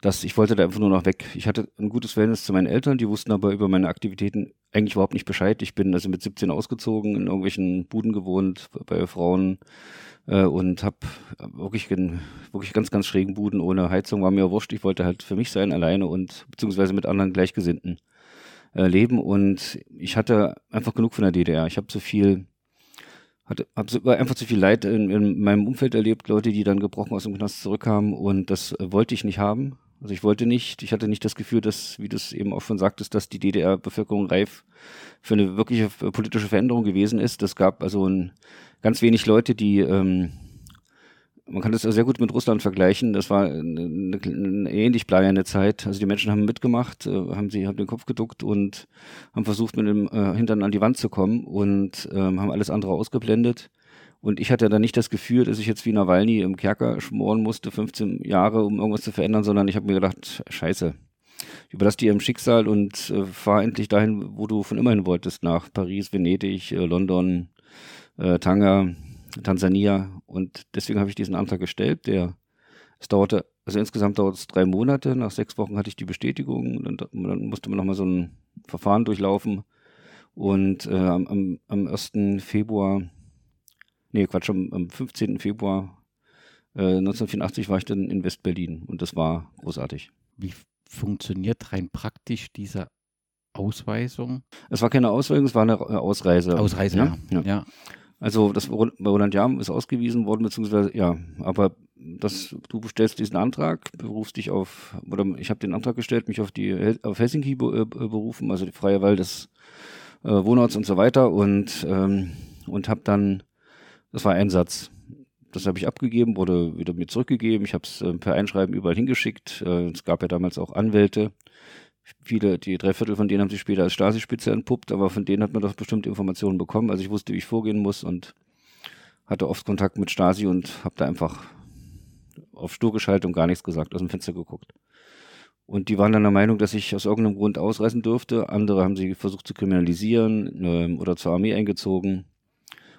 Das, 0.00 0.24
ich 0.24 0.36
wollte 0.36 0.56
da 0.56 0.64
einfach 0.64 0.78
nur 0.78 0.90
noch 0.90 1.04
weg. 1.04 1.24
Ich 1.34 1.46
hatte 1.46 1.68
ein 1.78 1.88
gutes 1.88 2.12
Verhältnis 2.12 2.44
zu 2.44 2.52
meinen 2.52 2.66
Eltern, 2.66 2.98
die 2.98 3.08
wussten 3.08 3.32
aber 3.32 3.52
über 3.52 3.68
meine 3.68 3.88
Aktivitäten 3.88 4.52
eigentlich 4.72 4.94
überhaupt 4.94 5.14
nicht 5.14 5.24
Bescheid. 5.24 5.60
Ich 5.62 5.74
bin 5.74 5.92
also 5.94 6.08
mit 6.08 6.22
17 6.22 6.50
ausgezogen, 6.50 7.16
in 7.16 7.26
irgendwelchen 7.26 7.86
Buden 7.86 8.12
gewohnt, 8.12 8.68
bei 8.86 9.06
Frauen 9.06 9.58
äh, 10.26 10.44
und 10.44 10.82
habe 10.82 10.98
wirklich, 11.52 11.90
wirklich 11.90 12.72
ganz, 12.72 12.90
ganz 12.90 13.06
schrägen 13.06 13.34
Buden 13.34 13.60
ohne 13.60 13.90
Heizung. 13.90 14.22
War 14.22 14.30
mir 14.30 14.50
wurscht. 14.50 14.72
Ich 14.72 14.84
wollte 14.84 15.04
halt 15.04 15.22
für 15.22 15.36
mich 15.36 15.50
sein, 15.50 15.72
alleine 15.72 16.06
und 16.06 16.46
beziehungsweise 16.50 16.92
mit 16.92 17.06
anderen 17.06 17.32
Gleichgesinnten 17.32 17.98
äh, 18.76 18.86
leben. 18.86 19.18
Und 19.18 19.80
ich 19.96 20.16
hatte 20.16 20.54
einfach 20.70 20.94
genug 20.94 21.14
von 21.14 21.22
der 21.22 21.32
DDR. 21.32 21.66
Ich 21.66 21.76
habe 21.76 21.86
so 21.90 22.00
viel 22.00 22.46
hatte 23.44 23.66
hab 23.76 23.90
so, 23.90 24.02
einfach 24.02 24.34
zu 24.34 24.44
viel 24.44 24.58
Leid 24.58 24.84
in, 24.84 25.08
in, 25.10 25.40
meinem 25.40 25.66
Umfeld 25.66 25.94
erlebt, 25.94 26.28
Leute, 26.28 26.50
die 26.50 26.64
dann 26.64 26.80
gebrochen 26.80 27.14
aus 27.14 27.22
dem 27.22 27.36
Knast 27.36 27.62
zurückkamen 27.62 28.12
und 28.12 28.50
das 28.50 28.72
äh, 28.72 28.92
wollte 28.92 29.14
ich 29.14 29.22
nicht 29.22 29.38
haben. 29.38 29.78
Also 30.00 30.12
ich 30.12 30.22
wollte 30.22 30.46
nicht, 30.46 30.82
ich 30.82 30.92
hatte 30.92 31.08
nicht 31.08 31.24
das 31.24 31.36
Gefühl, 31.36 31.60
dass, 31.60 31.98
wie 31.98 32.08
du 32.08 32.16
es 32.16 32.32
eben 32.32 32.52
auch 32.52 32.60
schon 32.60 32.76
sagtest, 32.76 33.14
dass 33.14 33.28
die 33.28 33.38
DDR-Bevölkerung 33.38 34.26
reif 34.26 34.64
für 35.22 35.34
eine 35.34 35.56
wirkliche 35.56 35.88
politische 35.88 36.48
Veränderung 36.48 36.84
gewesen 36.84 37.18
ist. 37.18 37.40
Das 37.40 37.56
gab 37.56 37.82
also 37.82 38.06
ein, 38.06 38.32
ganz 38.82 39.00
wenig 39.00 39.26
Leute, 39.26 39.54
die 39.54 39.78
ähm, 39.78 40.32
man 41.48 41.62
kann 41.62 41.72
das 41.72 41.82
sehr 41.82 42.04
gut 42.04 42.20
mit 42.20 42.34
Russland 42.34 42.62
vergleichen. 42.62 43.12
Das 43.12 43.30
war 43.30 43.44
eine, 43.44 44.18
eine 44.24 44.70
ähnlich 44.70 45.06
bleierne 45.06 45.44
Zeit. 45.44 45.86
Also 45.86 46.00
die 46.00 46.06
Menschen 46.06 46.30
haben 46.30 46.44
mitgemacht, 46.44 47.06
äh, 47.06 47.10
haben 47.10 47.50
sie 47.50 47.66
haben 47.66 47.76
den 47.76 47.86
Kopf 47.86 48.04
geduckt 48.06 48.42
und 48.42 48.88
haben 49.34 49.44
versucht, 49.44 49.76
mit 49.76 49.86
dem 49.86 50.08
äh, 50.08 50.34
Hintern 50.34 50.62
an 50.62 50.72
die 50.72 50.80
Wand 50.80 50.96
zu 50.96 51.08
kommen 51.08 51.44
und 51.44 52.08
ähm, 52.12 52.40
haben 52.40 52.50
alles 52.50 52.70
andere 52.70 52.92
ausgeblendet. 52.92 53.70
Und 54.20 54.40
ich 54.40 54.50
hatte 54.50 54.68
dann 54.68 54.80
nicht 54.80 54.96
das 54.96 55.10
Gefühl, 55.10 55.44
dass 55.44 55.58
ich 55.58 55.66
jetzt 55.66 55.86
wie 55.86 55.92
Nawalny 55.92 56.40
im 56.40 56.56
Kerker 56.56 57.00
schmoren 57.00 57.42
musste, 57.42 57.70
15 57.70 58.22
Jahre, 58.24 58.64
um 58.64 58.78
irgendwas 58.78 59.02
zu 59.02 59.12
verändern, 59.12 59.44
sondern 59.44 59.68
ich 59.68 59.76
habe 59.76 59.86
mir 59.86 59.94
gedacht, 59.94 60.42
scheiße, 60.48 60.94
überlass 61.70 61.96
dir 61.96 62.10
im 62.10 62.20
Schicksal 62.20 62.66
und 62.66 63.10
äh, 63.10 63.24
fahr 63.24 63.62
endlich 63.62 63.86
dahin, 63.86 64.36
wo 64.36 64.48
du 64.48 64.64
von 64.64 64.78
immerhin 64.78 65.06
wolltest, 65.06 65.44
nach 65.44 65.72
Paris, 65.72 66.12
Venedig, 66.12 66.72
äh, 66.72 66.86
London, 66.86 67.50
äh, 68.18 68.38
Tanga, 68.40 68.88
Tansania. 69.42 70.10
Und 70.26 70.66
deswegen 70.74 70.98
habe 70.98 71.08
ich 71.08 71.14
diesen 71.14 71.34
Antrag 71.34 71.60
gestellt. 71.60 72.06
Der, 72.06 72.36
es 72.98 73.08
dauerte, 73.08 73.46
also 73.64 73.78
insgesamt 73.78 74.18
dauert 74.18 74.34
es 74.34 74.46
drei 74.46 74.64
Monate. 74.64 75.16
Nach 75.16 75.30
sechs 75.30 75.56
Wochen 75.56 75.76
hatte 75.76 75.88
ich 75.88 75.96
die 75.96 76.04
Bestätigung. 76.04 76.82
Dann, 76.82 76.96
dann 76.96 77.46
musste 77.46 77.70
man 77.70 77.76
nochmal 77.76 77.94
so 77.94 78.04
ein 78.04 78.36
Verfahren 78.66 79.04
durchlaufen. 79.04 79.64
Und 80.34 80.86
äh, 80.86 80.94
am, 80.94 81.58
am 81.66 81.86
1. 81.86 82.12
Februar, 82.38 83.02
nee, 84.12 84.26
Quatsch, 84.26 84.50
am, 84.50 84.70
am 84.72 84.90
15. 84.90 85.38
Februar 85.38 86.02
äh, 86.76 86.98
1984 86.98 87.68
war 87.70 87.78
ich 87.78 87.86
dann 87.86 88.10
in 88.10 88.22
Westberlin 88.22 88.82
und 88.82 89.00
das 89.00 89.16
war 89.16 89.50
großartig. 89.60 90.10
Wie 90.36 90.52
funktioniert 90.88 91.72
rein 91.72 91.88
praktisch 91.90 92.52
diese 92.52 92.88
Ausweisung? 93.54 94.42
Es 94.68 94.82
war 94.82 94.90
keine 94.90 95.10
Ausweisung, 95.10 95.46
es 95.46 95.54
war 95.54 95.62
eine 95.62 95.80
Ausreise. 95.80 96.58
Ausreise, 96.58 96.98
ja. 96.98 97.16
ja. 97.30 97.40
ja. 97.40 97.64
Also 98.18 98.52
das 98.52 98.68
bei 98.68 99.10
Roland 99.10 99.34
Jam 99.34 99.60
ist 99.60 99.70
ausgewiesen 99.70 100.26
worden, 100.26 100.42
beziehungsweise 100.42 100.96
ja, 100.96 101.16
aber 101.40 101.76
das, 101.96 102.54
du 102.68 102.80
stellst 102.88 103.18
diesen 103.18 103.36
Antrag, 103.36 103.90
berufst 103.98 104.36
dich 104.36 104.50
auf, 104.50 104.96
oder 105.10 105.24
ich 105.38 105.50
habe 105.50 105.60
den 105.60 105.74
Antrag 105.74 105.96
gestellt, 105.96 106.28
mich 106.28 106.40
auf 106.40 106.50
die 106.50 106.96
auf 107.02 107.18
Helsinki 107.18 107.52
äh, 107.52 107.84
berufen, 107.84 108.50
also 108.50 108.64
die 108.64 108.72
freie 108.72 109.02
Wahl 109.02 109.16
des 109.16 109.48
äh, 110.24 110.30
Wohnorts 110.30 110.76
und 110.76 110.86
so 110.86 110.96
weiter 110.96 111.30
und 111.30 111.86
ähm, 111.88 112.32
und 112.66 112.88
habe 112.88 113.00
dann, 113.04 113.42
das 114.12 114.24
war 114.24 114.34
ein 114.34 114.50
Satz, 114.50 114.90
das 115.52 115.66
habe 115.66 115.78
ich 115.78 115.86
abgegeben, 115.86 116.36
wurde 116.36 116.76
wieder 116.76 116.92
mir 116.92 117.06
zurückgegeben. 117.06 117.64
Ich 117.64 117.74
habe 117.74 117.84
es 117.84 118.02
äh, 118.02 118.12
per 118.14 118.34
Einschreiben 118.34 118.74
überall 118.74 118.94
hingeschickt. 118.94 119.62
Äh, 119.64 119.90
es 119.90 120.04
gab 120.04 120.22
ja 120.22 120.28
damals 120.28 120.58
auch 120.58 120.72
Anwälte, 120.72 121.32
Viele, 122.22 122.58
die 122.58 122.78
drei 122.78 122.94
Viertel 122.94 123.16
von 123.16 123.26
denen 123.26 123.40
haben 123.40 123.50
sich 123.50 123.60
später 123.60 123.82
als 123.82 123.92
Stasi-Spitze 123.92 124.52
entpuppt, 124.52 124.92
aber 124.92 125.10
von 125.10 125.24
denen 125.24 125.42
hat 125.42 125.52
man 125.52 125.62
doch 125.62 125.74
bestimmte 125.74 126.08
Informationen 126.08 126.56
bekommen. 126.56 126.90
Also 126.90 127.02
ich 127.02 127.10
wusste, 127.10 127.32
wie 127.32 127.38
ich 127.38 127.44
vorgehen 127.44 127.78
muss 127.78 128.04
und 128.04 128.34
hatte 129.26 129.48
oft 129.48 129.66
Kontakt 129.66 129.98
mit 129.98 130.10
Stasi 130.10 130.46
und 130.46 130.84
habe 130.84 130.94
da 130.96 131.04
einfach 131.04 131.44
auf 132.52 132.72
Stur 132.72 132.92
geschaltet 132.92 133.26
und 133.26 133.32
gar 133.32 133.48
nichts 133.48 133.64
gesagt, 133.64 133.92
aus 133.94 134.00
dem 134.00 134.08
Fenster 134.08 134.32
geguckt. 134.32 134.72
Und 135.66 135.88
die 135.88 135.98
waren 135.98 136.12
dann 136.12 136.22
der 136.22 136.30
Meinung, 136.30 136.58
dass 136.58 136.74
ich 136.74 136.94
aus 136.94 137.06
irgendeinem 137.06 137.34
Grund 137.34 137.58
ausreisen 137.58 138.02
dürfte. 138.02 138.50
Andere 138.50 138.84
haben 138.84 138.94
sie 138.94 139.14
versucht 139.14 139.48
zu 139.48 139.54
kriminalisieren 139.54 140.64
äh, 140.64 140.96
oder 141.00 141.16
zur 141.16 141.32
Armee 141.32 141.54
eingezogen. 141.54 142.24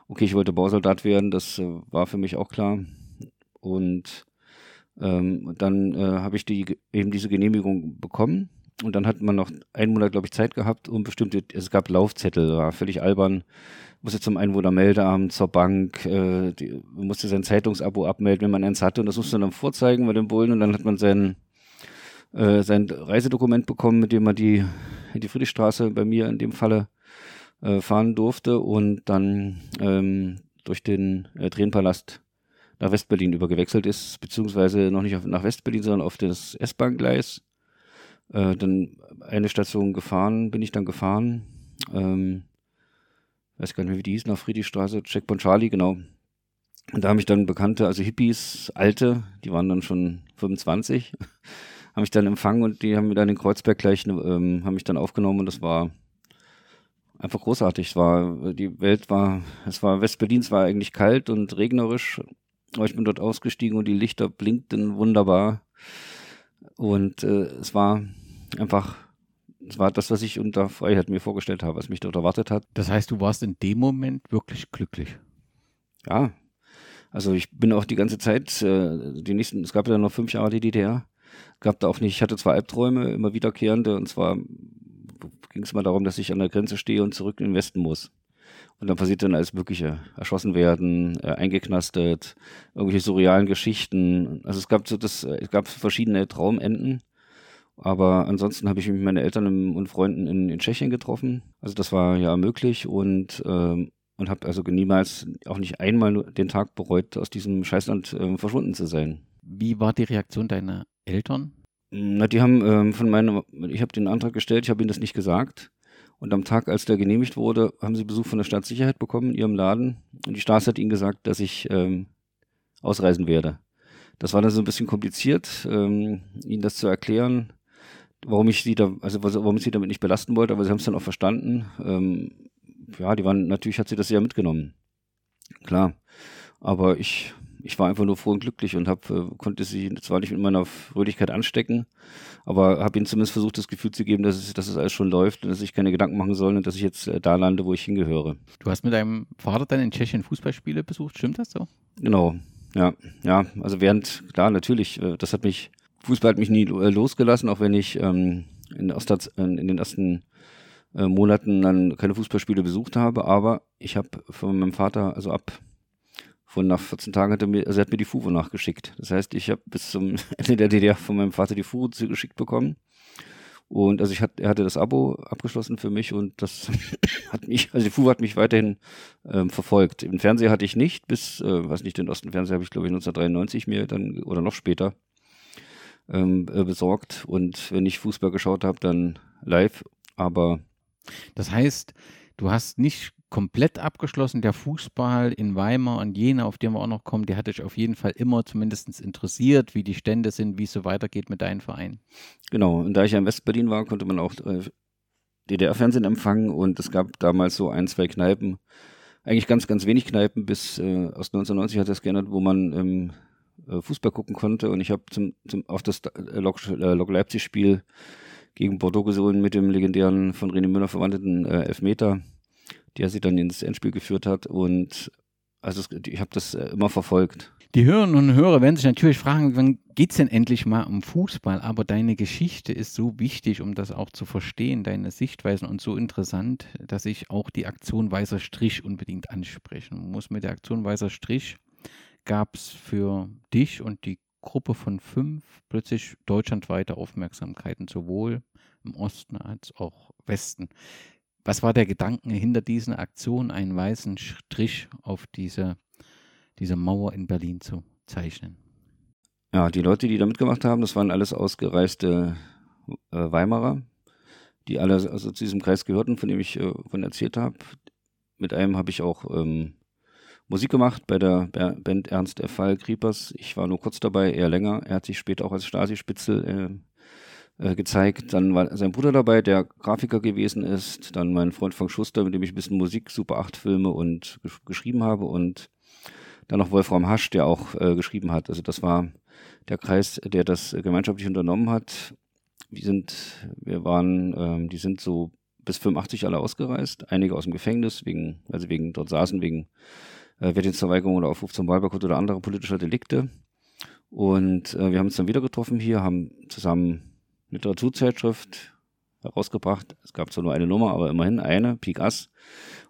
Okay, 0.10 0.26
ich 0.26 0.34
wollte 0.34 0.52
Bausoldat 0.52 1.06
werden, 1.06 1.32
das 1.32 1.60
äh, 1.60 1.80
war 1.92 2.08
für 2.08 2.18
mich 2.18 2.36
auch 2.36 2.50
klar. 2.50 2.80
Und 3.62 4.26
ähm, 5.00 5.56
dann 5.58 5.94
äh, 5.94 5.98
habe 5.98 6.36
ich 6.36 6.44
die, 6.44 6.78
eben 6.92 7.12
diese 7.12 7.30
Genehmigung 7.30 8.02
bekommen 8.02 8.50
und 8.84 8.96
dann 8.96 9.08
hat 9.08 9.22
man 9.22 9.36
noch 9.36 9.50
einen 9.74 9.94
Monat, 9.94 10.12
glaube 10.12 10.28
ich, 10.28 10.32
Zeit 10.32 10.54
gehabt, 10.54 10.88
um 10.88 11.04
bestimmte, 11.04 11.44
es 11.54 11.72
gab 11.72 11.90
Laufzettel, 11.90 12.58
war 12.58 12.72
völlig 12.72 13.02
albern. 13.02 13.44
Musste 14.02 14.20
zum 14.20 14.38
Einwohnermeldeamt, 14.38 15.32
zur 15.32 15.48
Bank, 15.48 16.06
äh, 16.06 16.52
die, 16.52 16.84
musste 16.94 17.28
sein 17.28 17.42
Zeitungsabo 17.42 18.06
abmelden, 18.06 18.44
wenn 18.44 18.52
man 18.52 18.64
eins 18.64 18.84
hatte. 18.84 19.02
Und 19.02 19.08
das 19.08 19.18
musste 19.18 19.36
man 19.36 19.50
dann 19.50 19.52
vorzeigen 19.52 20.06
bei 20.06 20.14
den 20.14 20.28
Bullen. 20.28 20.52
Und 20.52 20.60
dann 20.60 20.74
hat 20.74 20.86
man 20.86 20.98
sein, 20.98 21.38
äh, 22.34 22.62
sein 22.62 22.88
Reisedokument 22.88 23.66
bekommen, 23.66 24.00
mit 24.00 24.12
dem 24.12 24.24
man 24.24 24.36
die, 24.36 24.64
die 25.16 25.28
Friedrichstraße 25.28 25.90
bei 25.90 26.06
mir 26.06 26.28
in 26.28 26.38
dem 26.38 26.52
Falle 26.52 26.88
äh, 27.62 27.82
fahren 27.82 28.14
durfte. 28.14 28.60
Und 28.60 29.02
dann 29.06 29.62
ähm, 29.80 30.42
durch 30.64 30.84
den 30.84 31.28
äh, 31.40 31.50
Tränenpalast 31.50 32.22
nach 32.80 32.92
Westberlin 32.92 33.34
übergewechselt 33.34 33.88
ist, 33.88 34.20
beziehungsweise 34.20 34.92
noch 34.92 35.02
nicht 35.02 35.16
auf, 35.16 35.26
nach 35.26 35.44
Westberlin, 35.44 35.82
sondern 35.82 36.02
auf 36.02 36.18
das 36.18 36.54
S-Bahn-Gleis 36.54 37.42
äh, 38.34 38.56
dann 38.56 38.98
eine 39.22 39.50
Station 39.50 39.94
gefahren, 39.94 40.52
bin 40.52 40.62
ich 40.62 40.72
dann 40.72 40.86
gefahren. 40.86 41.44
Ähm, 41.94 42.44
weiß 43.58 43.74
gar 43.74 43.84
nicht 43.84 43.90
mehr, 43.90 44.00
wie 44.00 44.04
die 44.04 44.12
hieß, 44.12 44.26
nach 44.26 44.38
Friedrichstraße, 44.38 45.04
Checkpoint 45.04 45.42
Charlie, 45.42 45.70
genau. 45.70 45.98
Und 46.94 47.04
da 47.04 47.10
haben 47.10 47.18
mich 47.18 47.26
dann 47.26 47.46
Bekannte, 47.46 47.86
also 47.86 48.02
Hippies, 48.02 48.72
Alte, 48.74 49.24
die 49.44 49.52
waren 49.52 49.68
dann 49.68 49.82
schon 49.82 50.22
25, 50.36 51.14
haben 51.96 52.02
mich 52.02 52.12
dann 52.12 52.28
empfangen 52.28 52.64
und 52.64 52.82
die 52.82 52.96
haben 52.96 53.10
mir 53.10 53.16
dann 53.16 53.30
in 53.30 53.38
Kreuzberg 53.38 53.78
gleich, 53.78 54.08
ähm, 54.08 54.62
haben 54.64 54.74
mich 54.74 54.86
dann 54.86 54.98
aufgenommen 54.98 55.40
und 55.40 55.46
das 55.48 55.62
war 55.62 55.92
einfach 57.20 57.42
großartig. 57.42 57.90
Es 57.90 57.96
war, 57.96 58.54
die 58.54 58.80
Welt 58.80 59.10
war, 59.10 59.42
es 59.66 59.84
war, 59.84 60.02
Westberlin, 60.02 60.42
es 60.42 60.52
war 60.52 60.64
eigentlich 60.64 60.94
kalt 60.94 61.30
und 61.30 61.58
regnerisch, 61.58 62.22
aber 62.76 62.86
ich 62.86 62.96
bin 62.96 63.06
dort 63.06 63.20
ausgestiegen 63.20 63.78
und 63.78 63.86
die 63.86 63.94
Lichter 63.94 64.30
blinkten 64.30 64.96
wunderbar. 64.96 65.62
Und 66.78 67.24
äh, 67.24 67.46
es 67.60 67.74
war 67.74 68.04
einfach, 68.58 68.96
es 69.68 69.80
war 69.80 69.92
das, 69.92 70.12
was 70.12 70.22
ich 70.22 70.40
unter 70.40 70.70
Freiheit 70.70 71.10
mir 71.10 71.20
vorgestellt 71.20 71.64
habe, 71.64 71.78
was 71.78 71.90
mich 71.90 72.00
dort 72.00 72.16
erwartet 72.16 72.52
hat. 72.52 72.64
Das 72.74 72.90
heißt, 72.90 73.12
du 73.12 73.20
warst 73.20 73.44
in 73.44 73.58
dem 73.62 73.80
Moment 73.80 74.32
wirklich 74.32 74.72
glücklich. 74.72 75.18
Ja. 76.08 76.32
Also 77.10 77.34
ich 77.34 77.50
bin 77.52 77.74
auch 77.74 77.86
die 77.86 77.96
ganze 77.96 78.18
Zeit, 78.18 78.62
äh, 78.62 79.22
die 79.22 79.34
nächsten, 79.34 79.64
es 79.64 79.74
gab 79.74 79.88
ja 79.88 79.98
noch 79.98 80.12
fünf 80.12 80.34
Jahre 80.34 80.50
die 80.50 80.60
DDR, 80.60 81.08
gab 81.60 81.80
da 81.80 81.88
auch 81.88 82.00
nicht, 82.00 82.16
ich 82.16 82.22
hatte 82.22 82.38
zwei 82.38 82.54
Albträume, 82.54 83.12
immer 83.12 83.34
wiederkehrende, 83.34 83.96
und 83.96 84.08
zwar 84.08 84.36
ging 84.36 85.64
es 85.64 85.74
mal 85.74 85.84
darum, 85.84 86.04
dass 86.04 86.18
ich 86.18 86.32
an 86.32 86.40
der 86.40 86.50
Grenze 86.50 86.78
stehe 86.78 87.02
und 87.02 87.16
zurück 87.16 87.40
in 87.40 87.48
den 87.48 87.56
Westen 87.56 87.80
muss. 87.80 88.12
Und 88.80 88.88
dann 88.88 88.98
passiert 88.98 89.24
dann 89.24 89.34
alles 89.34 89.54
Mögliche. 89.54 90.00
Erschossen 90.16 90.54
werden, 90.54 91.18
äh, 91.24 91.32
eingeknastet, 91.32 92.36
irgendwelche 92.76 93.04
surrealen 93.04 93.48
Geschichten. 93.48 94.42
Also 94.44 94.60
es 94.60 94.68
gab 94.68 94.88
so 94.88 94.98
das, 94.98 95.24
äh, 95.24 95.40
es 95.42 95.50
gab 95.50 95.68
verschiedene 95.68 96.28
Traumenden. 96.28 97.02
Aber 97.78 98.28
ansonsten 98.28 98.70
habe 98.70 98.80
ich 98.80 98.88
mich 98.88 98.96
mit 98.96 99.04
meinen 99.04 99.18
Eltern 99.18 99.76
und 99.76 99.88
Freunden 99.88 100.28
in, 100.28 100.50
in 100.50 100.60
Tschechien 100.60 100.90
getroffen. 100.90 101.44
Also 101.62 101.76
das 101.76 101.92
war 101.92 102.18
ja 102.18 102.36
möglich 102.36 102.88
und, 102.88 103.44
ähm, 103.46 103.92
und 104.18 104.30
habe 104.30 104.48
also 104.48 104.64
niemals, 104.64 105.28
auch 105.46 105.60
nicht 105.60 105.80
einmal 105.80 106.24
den 106.32 106.48
Tag 106.48 106.74
bereut, 106.74 107.18
aus 107.18 107.30
diesem 107.30 107.64
Scheißland 107.64 108.14
äh, 108.14 108.38
verschwunden 108.38 108.74
zu 108.74 108.88
sein. 108.88 109.22
Wie 109.42 109.80
war 109.80 109.94
die 109.94 110.04
Reaktion 110.04 110.48
deiner 110.48 110.86
Eltern? 111.06 111.54
Na, 111.92 112.28
die 112.28 112.42
haben 112.42 112.66
ähm, 112.66 112.94
von 112.94 113.10
meinem, 113.10 113.44
ich 113.70 113.82
habe 113.82 113.94
den 113.94 114.08
Antrag 114.08 114.34
gestellt, 114.34 114.66
ich 114.66 114.70
habe 114.70 114.82
ihnen 114.82 114.90
das 114.90 115.00
nicht 115.00 115.14
gesagt. 115.14 115.72
Und 116.20 116.34
am 116.34 116.44
Tag, 116.44 116.68
als 116.68 116.86
der 116.86 116.98
genehmigt 116.98 117.38
wurde, 117.38 117.74
haben 117.82 117.96
sie 117.96 118.04
Besuch 118.04 118.26
von 118.26 118.40
der 118.40 118.44
Staatssicherheit 118.44 118.98
bekommen 118.98 119.32
in 119.32 119.36
ihrem 119.36 119.56
Laden. 119.56 119.98
Und 120.26 120.36
die 120.36 120.42
Stasi 120.42 120.66
hat 120.66 120.80
ihnen 120.80 120.90
gesagt, 120.90 121.28
dass 121.28 121.40
ich 121.40 121.68
ähm, 121.70 122.08
ausreisen 122.82 123.28
werde. 123.28 123.60
Das 124.20 124.34
war 124.34 124.42
dann 124.42 124.52
so 124.52 124.62
ein 124.62 124.66
bisschen 124.66 124.88
kompliziert, 124.88 125.68
ähm, 125.70 126.22
ihnen 126.44 126.64
das 126.64 126.76
zu 126.76 126.88
erklären, 126.88 127.54
warum 128.26 128.48
ich 128.48 128.64
sie 128.64 128.74
da, 128.74 128.94
also 129.02 129.22
warum 129.22 129.58
ich 129.58 129.64
sie 129.64 129.72
damit 129.72 129.90
nicht 129.90 130.00
belasten 130.00 130.36
wollte, 130.36 130.54
aber 130.54 130.64
sie 130.64 130.72
haben 130.72 130.78
es 130.78 130.86
dann 130.86 130.96
auch 130.96 131.02
verstanden. 131.02 131.66
Ähm, 131.84 132.32
ja, 132.98 133.16
die 133.16 133.24
waren, 133.24 133.48
natürlich 133.48 133.78
hat 133.78 133.90
sie 133.90 133.96
das 133.96 134.08
sehr 134.08 134.22
mitgenommen. 134.22 134.74
Klar. 135.66 135.94
Aber 136.60 136.98
ich, 136.98 137.34
ich 137.64 137.78
war 137.80 137.90
einfach 137.90 138.06
nur 138.06 138.18
froh 138.18 138.32
und 138.32 138.40
glücklich 138.40 138.76
und 138.76 138.88
hab, 138.88 139.10
äh, 139.10 139.24
konnte 139.38 139.64
sie 139.64 139.94
zwar 139.96 140.20
nicht 140.20 140.32
mit 140.32 140.40
meiner 140.40 140.66
Fröhlichkeit 140.66 141.32
anstecken, 141.32 141.86
aber 142.46 142.84
habe 142.84 143.00
ihnen 143.00 143.06
zumindest 143.06 143.34
versucht, 143.34 143.58
das 143.58 143.68
Gefühl 143.68 143.92
zu 143.92 144.06
geben, 144.06 144.24
dass 144.24 144.38
es, 144.38 144.54
dass 144.54 144.68
es 144.68 144.78
alles 144.78 144.94
schon 144.94 145.10
läuft 145.10 145.44
und 145.44 145.50
dass 145.50 145.62
ich 145.62 145.74
keine 145.74 145.92
Gedanken 145.92 146.18
machen 146.18 146.36
soll 146.36 146.56
und 146.56 146.68
dass 146.68 146.76
ich 146.76 146.82
jetzt 146.82 147.08
äh, 147.08 147.20
da 147.20 147.36
lande, 147.36 147.66
wo 147.66 147.74
ich 147.74 147.84
hingehöre. 147.84 148.36
Du 148.60 148.70
hast 148.70 148.84
mit 148.84 148.94
deinem 148.94 149.28
Vater 149.38 149.66
dann 149.66 149.80
in 149.80 149.92
Tschechien 149.92 150.24
Fußballspiele 150.24 150.84
besucht, 150.84 151.18
stimmt 151.18 151.40
das 151.40 151.52
so? 151.52 151.68
Genau, 152.00 152.36
ja, 152.76 152.94
ja. 153.24 153.46
Also 153.62 153.82
während, 153.82 154.24
klar, 154.34 154.50
natürlich, 154.50 155.02
äh, 155.02 155.18
das 155.18 155.34
hat 155.34 155.44
mich, 155.44 155.72
Fußball 156.04 156.32
hat 156.32 156.38
mich 156.38 156.50
nie 156.50 156.66
losgelassen, 156.66 157.50
auch 157.50 157.60
wenn 157.60 157.74
ich 157.74 158.00
ähm, 158.00 158.46
in, 158.78 158.92
Ostat, 158.92 159.32
in 159.36 159.68
den 159.68 159.78
ersten 159.78 160.24
Monaten 160.94 161.62
dann 161.62 161.98
keine 161.98 162.16
Fußballspiele 162.16 162.64
besucht 162.64 162.96
habe, 162.96 163.26
aber 163.26 163.62
ich 163.78 163.98
habe 163.98 164.10
von 164.30 164.58
meinem 164.58 164.72
Vater, 164.72 165.16
also 165.16 165.32
ab 165.32 165.52
von 166.48 166.66
nach 166.66 166.80
14 166.80 167.12
Tagen 167.12 167.34
hat 167.34 167.42
er 167.42 167.48
mir, 167.48 167.68
also 167.68 167.80
er 167.80 167.82
hat 167.82 167.92
mir 167.92 167.98
die 167.98 168.06
Fuhre 168.06 168.32
nachgeschickt. 168.32 168.94
Das 168.98 169.12
heißt, 169.12 169.34
ich 169.34 169.50
habe 169.50 169.62
bis 169.66 169.92
zum 169.92 170.16
Ende 170.38 170.56
der 170.56 170.70
DDR 170.70 170.96
von 170.96 171.18
meinem 171.18 171.34
Vater 171.34 171.56
die 171.56 171.64
Fuhre 171.64 171.92
zugeschickt 171.92 172.36
bekommen. 172.36 172.78
Und 173.68 174.00
also 174.00 174.14
ich 174.14 174.22
hatte, 174.22 174.42
er 174.42 174.50
hatte 174.50 174.64
das 174.64 174.78
Abo 174.78 175.16
abgeschlossen 175.16 175.78
für 175.78 175.90
mich 175.90 176.14
und 176.14 176.42
das 176.42 176.72
hat 177.32 177.50
mich, 177.50 177.74
also 177.74 177.84
die 177.84 177.92
Fuhre 177.92 178.12
hat 178.12 178.22
mich 178.22 178.38
weiterhin 178.38 178.78
ähm, 179.26 179.50
verfolgt. 179.50 180.04
Im 180.04 180.20
Fernseher 180.20 180.50
hatte 180.50 180.64
ich 180.64 180.78
nicht, 180.78 181.06
bis, 181.08 181.42
äh, 181.42 181.70
weiß 181.70 181.84
nicht, 181.84 181.98
den 181.98 182.08
Osten 182.08 182.32
Fernseher 182.32 182.56
habe 182.56 182.64
ich 182.64 182.70
glaube 182.70 182.88
ich 182.88 182.92
1993 182.92 183.68
mir 183.68 183.86
dann 183.86 184.24
oder 184.24 184.42
noch 184.42 184.54
später 184.54 184.94
ähm, 186.08 186.46
äh, 186.54 186.64
besorgt. 186.64 187.26
Und 187.28 187.74
wenn 187.74 187.86
ich 187.86 188.00
Fußball 188.00 188.32
geschaut 188.32 188.64
habe, 188.64 188.80
dann 188.80 189.20
live. 189.44 189.84
Aber 190.16 190.60
das 191.36 191.52
heißt, 191.52 191.94
du 192.38 192.52
hast 192.52 192.80
nicht 192.80 193.17
komplett 193.30 193.80
abgeschlossen. 193.80 194.42
Der 194.42 194.54
Fußball 194.54 195.34
in 195.34 195.56
Weimar 195.56 196.00
und 196.00 196.18
Jena, 196.18 196.46
auf 196.46 196.58
den 196.58 196.74
wir 196.74 196.80
auch 196.80 196.88
noch 196.88 197.04
kommen, 197.04 197.26
der 197.26 197.38
hat 197.38 197.48
dich 197.48 197.62
auf 197.62 197.78
jeden 197.78 197.96
Fall 197.96 198.12
immer 198.16 198.46
zumindest 198.46 199.00
interessiert, 199.02 199.76
wie 199.76 199.84
die 199.84 199.94
Stände 199.94 200.32
sind, 200.32 200.58
wie 200.58 200.64
es 200.64 200.74
so 200.74 200.86
weitergeht 200.86 201.30
mit 201.30 201.42
deinem 201.42 201.62
Verein. 201.62 202.00
Genau, 202.52 202.80
und 202.80 202.94
da 202.94 203.04
ich 203.04 203.12
ja 203.12 203.18
in 203.18 203.26
Westberlin 203.26 203.70
war, 203.70 203.86
konnte 203.86 204.06
man 204.06 204.20
auch 204.20 204.34
äh, 204.46 204.62
DDR-Fernsehen 205.50 206.06
empfangen 206.06 206.50
und 206.50 206.80
es 206.80 206.92
gab 206.92 207.20
damals 207.20 207.56
so 207.56 207.70
ein, 207.70 207.88
zwei 207.88 208.08
Kneipen, 208.08 208.60
eigentlich 209.24 209.48
ganz, 209.48 209.68
ganz 209.68 209.86
wenig 209.86 210.06
Kneipen, 210.06 210.46
bis 210.46 210.80
äh, 210.80 211.08
aus 211.08 211.34
1990 211.34 211.80
hat 211.80 211.90
das 211.90 212.02
geändert, 212.02 212.28
wo 212.30 212.40
man 212.40 212.74
ähm, 212.74 213.12
äh, 213.68 213.82
Fußball 213.82 214.12
gucken 214.12 214.36
konnte 214.36 214.70
und 214.70 214.80
ich 214.80 214.92
habe 214.92 215.04
zum, 215.10 215.34
zum, 215.48 215.68
auf 215.68 215.84
das 215.84 216.00
äh, 216.00 216.40
Lok, 216.40 216.66
Lok 216.68 217.10
Leipzig-Spiel 217.10 217.84
gegen 218.56 218.80
Bordeaux 218.80 219.04
gesungen 219.04 219.42
mit 219.42 219.54
dem 219.54 219.70
legendären 219.70 220.34
von 220.34 220.52
René 220.52 220.68
Müller 220.68 220.88
verwandten 220.88 221.46
äh, 221.46 221.64
Elfmeter 221.64 222.22
der 222.98 223.10
sie 223.10 223.22
dann 223.22 223.38
ins 223.38 223.64
Endspiel 223.64 223.92
geführt 223.92 224.26
hat. 224.26 224.48
Und 224.48 225.12
also 225.62 225.84
ich 226.06 226.20
habe 226.20 226.30
das 226.34 226.54
äh, 226.54 226.66
immer 226.70 226.90
verfolgt. 226.90 227.54
Die 227.76 227.84
Hörerinnen 227.84 228.16
und 228.16 228.34
Hörer 228.34 228.62
werden 228.62 228.78
sich 228.78 228.86
natürlich 228.86 229.18
fragen, 229.18 229.56
wann 229.56 229.80
geht 229.94 230.12
es 230.12 230.18
denn 230.18 230.30
endlich 230.30 230.66
mal 230.66 230.84
um 230.84 231.02
Fußball? 231.02 231.62
Aber 231.62 231.84
deine 231.84 232.16
Geschichte 232.16 232.72
ist 232.72 232.94
so 232.94 233.20
wichtig, 233.20 233.62
um 233.62 233.76
das 233.76 233.92
auch 233.92 234.10
zu 234.10 234.26
verstehen, 234.26 234.84
deine 234.84 235.12
Sichtweisen 235.12 235.68
und 235.68 235.82
so 235.82 235.98
interessant, 235.98 236.68
dass 236.80 237.06
ich 237.06 237.30
auch 237.30 237.50
die 237.50 237.68
Aktion 237.68 238.10
Weißer 238.10 238.40
Strich 238.40 238.86
unbedingt 238.86 239.30
ansprechen 239.30 240.12
muss. 240.12 240.30
Mit 240.30 240.44
der 240.44 240.52
Aktion 240.52 240.86
Weißer 240.86 241.10
Strich 241.10 241.58
gab 242.24 242.56
es 242.56 242.70
für 242.70 243.30
dich 243.54 243.82
und 243.82 244.06
die 244.06 244.20
Gruppe 244.42 244.74
von 244.74 245.02
fünf 245.02 245.44
plötzlich 245.68 246.16
deutschlandweite 246.26 246.96
Aufmerksamkeiten, 246.96 247.88
sowohl 247.90 248.44
im 248.86 248.96
Osten 248.96 249.36
als 249.36 249.76
auch 249.76 250.12
Westen. 250.26 250.70
Was 251.48 251.64
war 251.64 251.74
der 251.74 251.86
Gedanke 251.86 252.30
hinter 252.30 252.60
diesen 252.60 252.94
Aktionen, 252.94 253.52
einen 253.52 253.74
weißen 253.74 254.18
Strich 254.18 254.90
auf 255.02 255.28
diese, 255.28 255.78
diese 256.60 256.76
Mauer 256.76 257.14
in 257.14 257.26
Berlin 257.26 257.62
zu 257.62 257.84
zeichnen? 258.06 258.58
Ja, 259.54 259.70
die 259.70 259.82
Leute, 259.82 260.10
die 260.10 260.18
da 260.18 260.26
mitgemacht 260.26 260.66
haben, 260.66 260.82
das 260.82 260.98
waren 260.98 261.10
alles 261.10 261.32
ausgereiste 261.32 262.36
äh, 262.90 262.96
Weimarer, 263.32 263.82
die 264.68 264.78
alle 264.78 264.96
also 264.96 265.32
zu 265.32 265.46
diesem 265.46 265.62
Kreis 265.62 265.86
gehörten, 265.86 266.18
von 266.18 266.28
dem 266.28 266.42
ich 266.42 266.60
äh, 266.60 266.74
von 266.90 267.02
erzählt 267.02 267.38
habe. 267.38 267.56
Mit 268.38 268.54
einem 268.54 268.76
habe 268.76 268.90
ich 268.90 269.02
auch 269.02 269.24
ähm, 269.34 269.76
Musik 270.50 270.70
gemacht 270.70 271.04
bei 271.08 271.18
der 271.18 271.48
Band 271.48 272.10
Ernst 272.10 272.42
F. 272.42 272.52
Fall 272.52 272.76
Kriepers. 272.76 273.34
Ich 273.38 273.56
war 273.56 273.68
nur 273.68 273.80
kurz 273.80 274.02
dabei, 274.02 274.34
eher 274.34 274.50
länger. 274.50 274.82
Er 274.86 274.96
hat 274.96 275.06
sich 275.06 275.18
später 275.18 275.46
auch 275.46 275.54
als 275.54 275.66
Stasi-Spitzel 275.66 276.82
äh, 277.60 277.76
gezeigt. 277.76 278.34
Dann 278.34 278.54
war 278.54 278.76
sein 278.76 278.92
Bruder 278.92 279.12
dabei, 279.12 279.42
der 279.42 279.64
Grafiker 279.64 280.20
gewesen 280.20 280.64
ist. 280.64 281.16
Dann 281.16 281.34
mein 281.34 281.52
Freund 281.52 281.74
Frank 281.74 281.92
Schuster, 281.92 282.24
mit 282.24 282.34
dem 282.34 282.44
ich 282.44 282.52
ein 282.52 282.56
bisschen 282.56 282.78
Musik, 282.78 283.10
Super 283.10 283.38
8 283.38 283.58
Filme 283.58 283.90
und 283.90 284.40
gesch 284.44 284.64
geschrieben 284.66 285.04
habe. 285.04 285.26
Und 285.26 285.70
dann 286.48 286.60
noch 286.60 286.72
Wolfram 286.72 287.08
Hasch, 287.08 287.30
der 287.30 287.46
auch 287.46 287.76
äh, 287.76 287.96
geschrieben 287.96 288.32
hat. 288.32 288.50
Also 288.50 288.62
das 288.62 288.82
war 288.82 289.08
der 289.68 289.78
Kreis, 289.78 290.20
der 290.24 290.44
das 290.44 290.76
gemeinschaftlich 290.82 291.28
unternommen 291.28 291.70
hat. 291.70 292.14
Wir 292.70 292.84
sind, 292.84 293.48
wir 293.62 293.84
waren, 293.84 294.34
ähm, 294.38 294.70
die 294.70 294.78
sind 294.78 295.02
so 295.02 295.32
bis 295.64 295.78
85 295.78 296.26
alle 296.26 296.40
ausgereist. 296.40 297.12
Einige 297.12 297.36
aus 297.36 297.44
dem 297.44 297.54
Gefängnis, 297.54 298.06
wegen, 298.06 298.40
also 298.50 298.70
wegen, 298.70 298.94
dort 298.94 299.10
saßen 299.10 299.42
wegen 299.42 299.68
äh, 300.40 300.56
Wehrdienstverweigerung 300.56 301.16
oder 301.16 301.28
Aufruf 301.30 301.54
zum 301.54 301.68
Wahlboykott 301.68 302.04
oder 302.04 302.18
anderer 302.18 302.40
politischer 302.40 302.78
Delikte. 302.78 303.30
Und 304.10 304.74
äh, 304.76 304.92
wir 304.92 305.00
haben 305.00 305.08
uns 305.08 305.18
dann 305.18 305.28
wieder 305.28 305.42
getroffen 305.42 305.80
hier, 305.80 306.02
haben 306.02 306.32
zusammen 306.50 307.07
Literaturzeitschrift 307.50 308.74
herausgebracht. 309.22 309.96
Es 310.04 310.14
gab 310.14 310.32
zwar 310.32 310.44
nur 310.44 310.54
eine 310.54 310.68
Nummer, 310.68 310.92
aber 310.92 311.10
immerhin 311.10 311.40
eine, 311.40 311.76
Pik 311.76 312.00
Ass. 312.00 312.30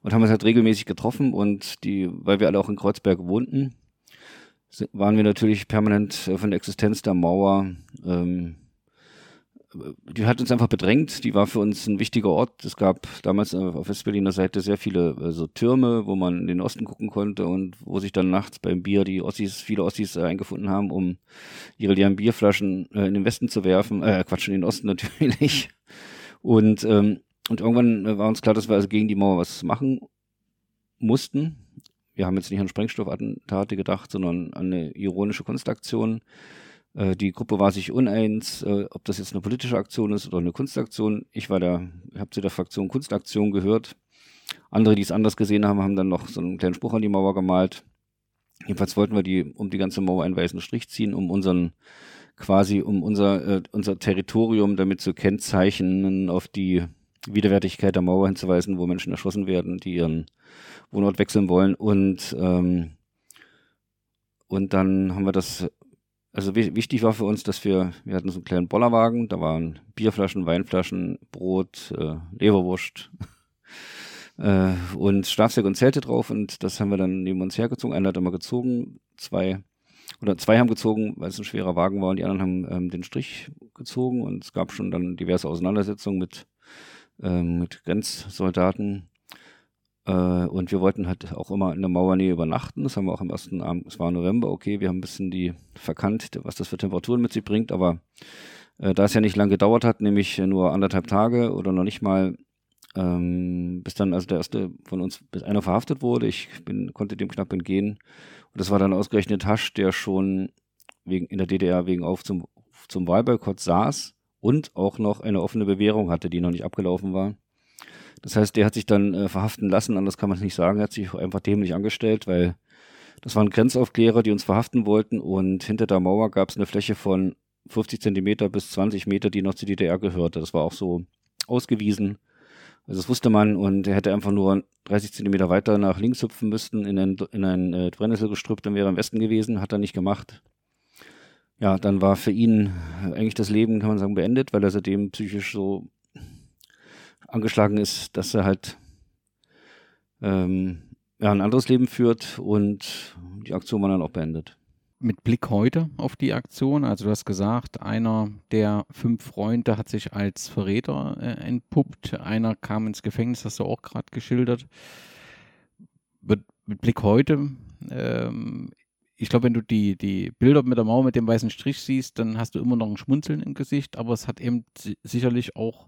Und 0.02 0.14
haben 0.14 0.22
uns 0.22 0.32
halt 0.32 0.44
regelmäßig 0.44 0.86
getroffen 0.86 1.34
und 1.34 1.84
die, 1.84 2.10
weil 2.12 2.40
wir 2.40 2.48
alle 2.48 2.60
auch 2.60 2.70
in 2.70 2.76
Kreuzberg 2.76 3.20
wohnten, 3.20 3.76
waren 4.92 5.16
wir 5.16 5.24
natürlich 5.24 5.68
permanent 5.68 6.28
äh, 6.28 6.38
von 6.38 6.52
der 6.52 6.58
Existenz 6.58 7.02
der 7.02 7.14
Mauer 7.14 7.72
ähm, 8.06 8.58
die 10.04 10.26
hat 10.26 10.40
uns 10.40 10.52
einfach 10.52 10.68
bedrängt. 10.68 11.24
Die 11.24 11.34
war 11.34 11.48
für 11.48 11.60
uns 11.60 11.88
ein 11.88 12.00
wichtiger 12.00 12.30
Ort. 12.30 12.64
Es 12.66 12.76
gab 12.76 13.08
damals 13.22 13.54
auf 13.54 13.90
Westberliner 13.90 14.32
Seite 14.32 14.62
sehr 14.62 14.78
viele 14.78 15.16
also 15.20 15.48
Türme, 15.48 16.06
wo 16.06 16.16
man 16.16 16.42
in 16.42 16.48
den 16.48 16.62
Osten 16.62 16.86
gucken 16.86 17.10
konnte 17.10 17.46
und 17.46 17.78
wo 17.84 18.00
sich 18.00 18.12
dann 18.12 18.30
nachts 18.30 18.60
beim 18.60 18.84
Bier 18.84 19.04
die 19.04 19.22
Ossis, 19.22 19.62
viele 19.62 19.84
Ossis 19.84 20.16
äh, 20.16 20.24
eingefunden 20.24 20.70
haben, 20.70 20.92
um 20.92 21.18
ihre 21.78 21.94
leeren 21.94 22.16
Bierflaschen 22.16 22.90
äh, 22.92 23.08
in 23.08 23.14
den 23.14 23.26
Westen 23.26 23.50
zu 23.50 23.64
werfen. 23.64 24.04
Äh, 24.04 24.24
Quatsch, 24.28 24.48
in 24.48 24.54
den 24.54 24.64
Osten 24.64 24.88
natürlich. 24.88 25.70
Und, 26.42 26.84
ähm, 26.84 27.22
und 27.50 27.62
irgendwann 27.62 28.06
äh, 28.06 28.18
war 28.18 28.28
uns 28.28 28.42
klar, 28.42 28.54
dass 28.54 28.68
wir 28.68 28.76
also 28.76 28.88
gegen 28.88 29.08
die 29.08 29.16
Mauer 29.16 29.38
was 29.38 29.64
machen 29.64 30.00
mussten. 31.00 31.58
Wir 32.14 32.26
haben 32.26 32.36
jetzt 32.36 32.50
nicht 32.50 32.60
an 32.60 32.68
Sprengstoffattentate 32.68 33.76
gedacht, 33.76 34.12
sondern 34.12 34.54
an 34.54 34.68
eine 34.68 34.92
ironische 34.92 35.44
Kunstaktion 35.44 36.18
äh, 36.18 36.22
die 37.16 37.32
Gruppe 37.32 37.60
war 37.60 37.72
sich 37.72 37.92
uneins, 37.92 38.64
äh, 38.64 38.86
ob 38.90 39.06
das 39.06 39.20
jetzt 39.20 39.34
eine 39.34 39.42
politische 39.42 39.78
Aktion 39.78 40.14
ist 40.14 40.28
oder 40.28 40.40
eine 40.40 40.52
Kunstaktion. 40.52 41.26
Ich 41.32 41.50
war 41.50 41.60
da, 41.60 41.82
habe 42.18 42.30
zu 42.32 42.42
der 42.42 42.50
Fraktion 42.50 42.88
Kunstaktion 42.88 43.52
gehört. 43.52 43.96
Andere, 44.72 44.96
die 44.96 45.02
es 45.04 45.12
anders 45.12 45.38
gesehen 45.38 45.66
haben, 45.66 45.82
haben 45.82 45.96
dann 45.96 46.08
noch 46.08 46.28
so 46.28 46.42
einen 46.42 46.58
kleinen 46.58 46.74
Spruch 46.74 46.94
an 46.94 47.02
die 47.02 47.10
Mauer 47.10 47.34
gemalt. 47.36 47.84
Jedenfalls 48.66 48.98
wollten 48.98 49.16
wir 49.16 49.24
die 49.24 49.54
um 49.54 49.70
die 49.70 49.78
ganze 49.78 50.02
Mauer 50.02 50.24
einen 50.24 50.36
weißen 50.36 50.60
Strich 50.62 50.90
ziehen, 50.90 51.14
um 51.14 51.30
unseren 51.30 51.74
quasi 52.36 52.82
um 52.82 53.04
unser 53.04 53.48
äh, 53.48 53.64
unser 53.72 54.00
Territorium 54.00 54.76
damit 54.76 55.02
zu 55.02 55.14
kennzeichnen, 55.14 56.30
auf 56.30 56.48
die 56.48 56.84
Widerwärtigkeit 57.28 57.96
der 57.96 58.02
Mauer 58.02 58.28
hinzuweisen, 58.28 58.78
wo 58.78 58.88
Menschen 58.88 59.12
erschossen 59.12 59.48
werden, 59.48 59.78
die 59.78 59.96
ihren 59.96 60.26
Wohnort 60.92 61.20
wechseln 61.20 61.50
wollen 61.50 61.76
und 61.76 62.36
ähm, 62.40 62.98
und 64.48 64.74
dann 64.74 65.14
haben 65.14 65.26
wir 65.26 65.34
das 65.34 65.70
also 66.38 66.56
wichtig 66.56 67.02
war 67.02 67.14
für 67.14 67.26
uns, 67.26 67.42
dass 67.42 67.66
wir, 67.66 67.94
wir 68.06 68.16
hatten 68.16 68.30
so 68.30 68.38
einen 68.38 68.46
kleinen 68.46 68.68
Bollerwagen, 68.68 69.28
da 69.28 69.42
waren 69.42 69.80
Bierflaschen, 69.96 70.46
Weinflaschen, 70.46 71.18
Brot, 71.32 71.92
äh, 71.98 72.18
Leberwurst 72.38 73.10
äh, 74.38 74.74
und 74.96 75.26
Schlafsack 75.26 75.66
und 75.66 75.74
Zelte 75.74 76.00
drauf 76.00 76.30
und 76.30 76.62
das 76.62 76.80
haben 76.80 76.92
wir 76.92 76.98
dann 76.98 77.24
neben 77.24 77.42
uns 77.42 77.58
hergezogen. 77.58 77.96
Einer 77.96 78.10
hat 78.10 78.18
immer 78.18 78.30
gezogen, 78.30 79.00
zwei 79.18 79.64
oder 80.22 80.38
zwei 80.38 80.60
haben 80.60 80.68
gezogen, 80.68 81.16
weil 81.18 81.30
es 81.30 81.40
ein 81.40 81.44
schwerer 81.44 81.76
Wagen 81.76 82.04
war 82.04 82.10
und 82.10 82.18
die 82.18 82.24
anderen 82.24 82.42
haben 82.44 82.68
ähm, 82.72 82.90
den 82.92 83.02
Strich 83.02 83.50
gezogen 83.74 84.22
und 84.22 84.44
es 84.44 84.54
gab 84.54 84.72
schon 84.72 84.92
dann 84.92 85.18
diverse 85.18 85.50
Auseinandersetzungen 85.50 86.20
mit, 86.20 86.46
ähm, 87.20 87.58
mit 87.58 87.84
Grenzsoldaten 87.84 89.10
und 90.12 90.72
wir 90.72 90.80
wollten 90.80 91.08
halt 91.08 91.34
auch 91.34 91.52
immer 91.52 91.74
in 91.74 91.82
der 91.82 91.90
Mauernähe 91.90 92.32
übernachten. 92.32 92.84
Das 92.84 92.96
haben 92.96 93.06
wir 93.06 93.14
auch 93.14 93.22
am 93.22 93.30
ersten 93.30 93.62
Abend, 93.62 93.88
es 93.88 94.00
war 94.00 94.10
November, 94.12 94.50
okay, 94.50 94.80
wir 94.80 94.88
haben 94.88 95.00
ein 95.00 95.02
bisschen 95.02 95.32
die 95.32 95.54
verkannt, 95.76 96.30
was 96.44 96.56
das 96.56 96.70
für 96.70 96.78
Temperaturen 96.78 97.22
mit 97.22 97.34
sich 97.34 97.44
bringt, 97.44 97.72
aber 97.72 98.00
äh, 98.78 98.94
da 98.94 99.06
es 99.06 99.14
ja 99.14 99.22
nicht 99.22 99.36
lange 99.36 99.52
gedauert 99.52 99.84
hat, 99.84 100.02
nämlich 100.02 100.38
nur 100.38 100.72
anderthalb 100.72 101.08
Tage 101.08 101.54
oder 101.54 101.72
noch 101.72 101.84
nicht 101.84 102.02
mal, 102.02 102.38
ähm, 102.96 103.82
bis 103.84 103.96
dann 103.96 104.14
also 104.14 104.28
der 104.28 104.38
erste 104.38 104.72
von 104.86 105.02
uns, 105.02 105.24
bis 105.32 105.44
einer 105.44 105.62
verhaftet 105.62 106.02
wurde. 106.02 106.28
Ich 106.28 106.50
bin, 106.66 106.94
konnte 106.94 107.18
dem 107.18 107.28
knapp 107.28 107.52
entgehen. 107.54 108.00
Und 108.54 108.60
das 108.60 108.72
war 108.72 108.80
dann 108.80 108.94
ausgerechnet 108.94 109.46
Hasch, 109.46 109.74
der 109.74 109.92
schon 109.92 110.52
wegen, 111.06 111.26
in 111.28 111.38
der 111.38 111.48
DDR 111.48 111.86
wegen 111.86 112.04
auf 112.04 112.24
zum, 112.24 112.46
zum 112.88 113.08
Wahlboykott 113.08 113.60
saß 113.60 114.14
und 114.40 114.76
auch 114.76 115.00
noch 115.00 115.22
eine 115.22 115.42
offene 115.42 115.66
Bewährung 115.66 116.12
hatte, 116.12 116.30
die 116.30 116.42
noch 116.42 116.52
nicht 116.52 116.64
abgelaufen 116.64 117.14
war. 117.14 117.36
Das 118.22 118.36
heißt, 118.36 118.56
der 118.56 118.66
hat 118.66 118.74
sich 118.74 118.86
dann 118.86 119.14
äh, 119.14 119.30
verhaften 119.30 119.70
lassen, 119.70 119.98
anders 119.98 120.18
kann 120.18 120.30
man 120.30 120.38
es 120.38 120.44
nicht 120.44 120.56
sagen, 120.56 120.80
er 120.80 120.84
hat 120.84 120.94
sich 120.94 121.14
einfach 121.14 121.40
dämlich 121.40 121.74
angestellt, 121.74 122.28
weil 122.28 122.56
das 123.22 123.36
waren 123.36 123.50
Grenzaufklärer, 123.50 124.24
die 124.24 124.32
uns 124.32 124.44
verhaften 124.44 124.86
wollten 124.86 125.20
und 125.20 125.64
hinter 125.64 125.88
der 125.88 126.00
Mauer 126.00 126.32
gab 126.32 126.50
es 126.50 126.58
eine 126.58 126.66
Fläche 126.66 126.96
von 126.96 127.36
50 127.68 128.02
Zentimeter 128.02 128.50
bis 128.50 128.72
20 128.72 129.08
Meter, 129.08 129.30
die 129.30 129.42
noch 129.42 129.56
zur 129.56 129.68
DDR 129.68 130.00
gehörte. 130.00 130.40
Das 130.40 130.54
war 130.54 130.64
auch 130.64 130.72
so 130.72 131.04
ausgewiesen. 131.48 132.18
Also 132.88 133.02
das 133.02 133.10
wusste 133.10 133.30
man 133.30 133.56
und 133.56 133.88
er 133.88 133.96
hätte 133.96 134.14
einfach 134.14 134.32
nur 134.32 134.64
30 134.86 135.12
Zentimeter 135.12 135.50
weiter 135.50 135.78
nach 135.78 136.00
links 136.00 136.22
hüpfen 136.22 136.50
müssen 136.50 136.86
in 136.86 136.98
ein, 136.98 137.18
in 137.32 137.44
ein 137.44 137.74
äh, 137.74 137.92
Brennnesselgestrüpp, 137.96 138.62
dann 138.62 138.76
wäre 138.76 138.88
er 138.88 138.90
im 138.90 138.98
Westen 138.98 139.20
gewesen, 139.20 139.60
hat 139.60 139.74
er 139.74 139.78
nicht 139.78 139.94
gemacht. 139.94 140.42
Ja, 141.60 141.78
dann 141.78 142.02
war 142.02 142.16
für 142.16 142.32
ihn 142.32 142.72
eigentlich 143.04 143.34
das 143.34 143.50
Leben, 143.50 143.80
kann 143.80 143.90
man 143.90 143.98
sagen, 143.98 144.14
beendet, 144.14 144.54
weil 144.54 144.64
er 144.64 144.72
seitdem 144.72 145.12
psychisch 145.12 145.52
so 145.52 145.88
angeschlagen 147.28 147.78
ist, 147.78 148.16
dass 148.18 148.34
er 148.34 148.46
halt 148.46 148.78
ähm, 150.22 150.82
ja, 151.20 151.32
ein 151.32 151.42
anderes 151.42 151.70
Leben 151.70 151.88
führt 151.88 152.40
und 152.40 153.16
die 153.46 153.54
Aktion 153.54 153.82
war 153.82 153.90
dann 153.90 154.02
auch 154.02 154.10
beendet. 154.10 154.58
Mit 155.00 155.24
Blick 155.24 155.50
heute 155.52 155.90
auf 155.98 156.16
die 156.16 156.34
Aktion, 156.34 156.84
also 156.84 157.06
du 157.06 157.12
hast 157.12 157.26
gesagt, 157.26 157.82
einer 157.82 158.30
der 158.52 158.86
fünf 158.90 159.24
Freunde 159.24 159.78
hat 159.78 159.90
sich 159.90 160.14
als 160.14 160.48
Verräter 160.48 161.18
äh, 161.20 161.46
entpuppt, 161.46 162.20
einer 162.20 162.56
kam 162.56 162.88
ins 162.88 163.04
Gefängnis, 163.04 163.46
hast 163.46 163.60
du 163.60 163.66
auch 163.66 163.84
gerade 163.84 164.08
geschildert. 164.12 164.66
Mit, 166.22 166.42
mit 166.66 166.82
Blick 166.82 167.04
heute, 167.04 167.52
ähm, 167.92 168.72
ich 169.18 169.30
glaube, 169.30 169.46
wenn 169.46 169.54
du 169.54 169.62
die, 169.62 169.98
die 169.98 170.32
Bilder 170.32 170.64
mit 170.64 170.78
der 170.78 170.86
Mauer 170.86 171.04
mit 171.04 171.16
dem 171.16 171.28
weißen 171.28 171.50
Strich 171.50 171.82
siehst, 171.82 172.20
dann 172.20 172.38
hast 172.38 172.56
du 172.56 172.60
immer 172.60 172.76
noch 172.76 172.88
ein 172.88 172.98
Schmunzeln 172.98 173.42
im 173.42 173.54
Gesicht, 173.54 173.98
aber 173.98 174.14
es 174.14 174.28
hat 174.28 174.40
eben 174.40 174.66
sicherlich 175.04 175.56
auch 175.56 175.88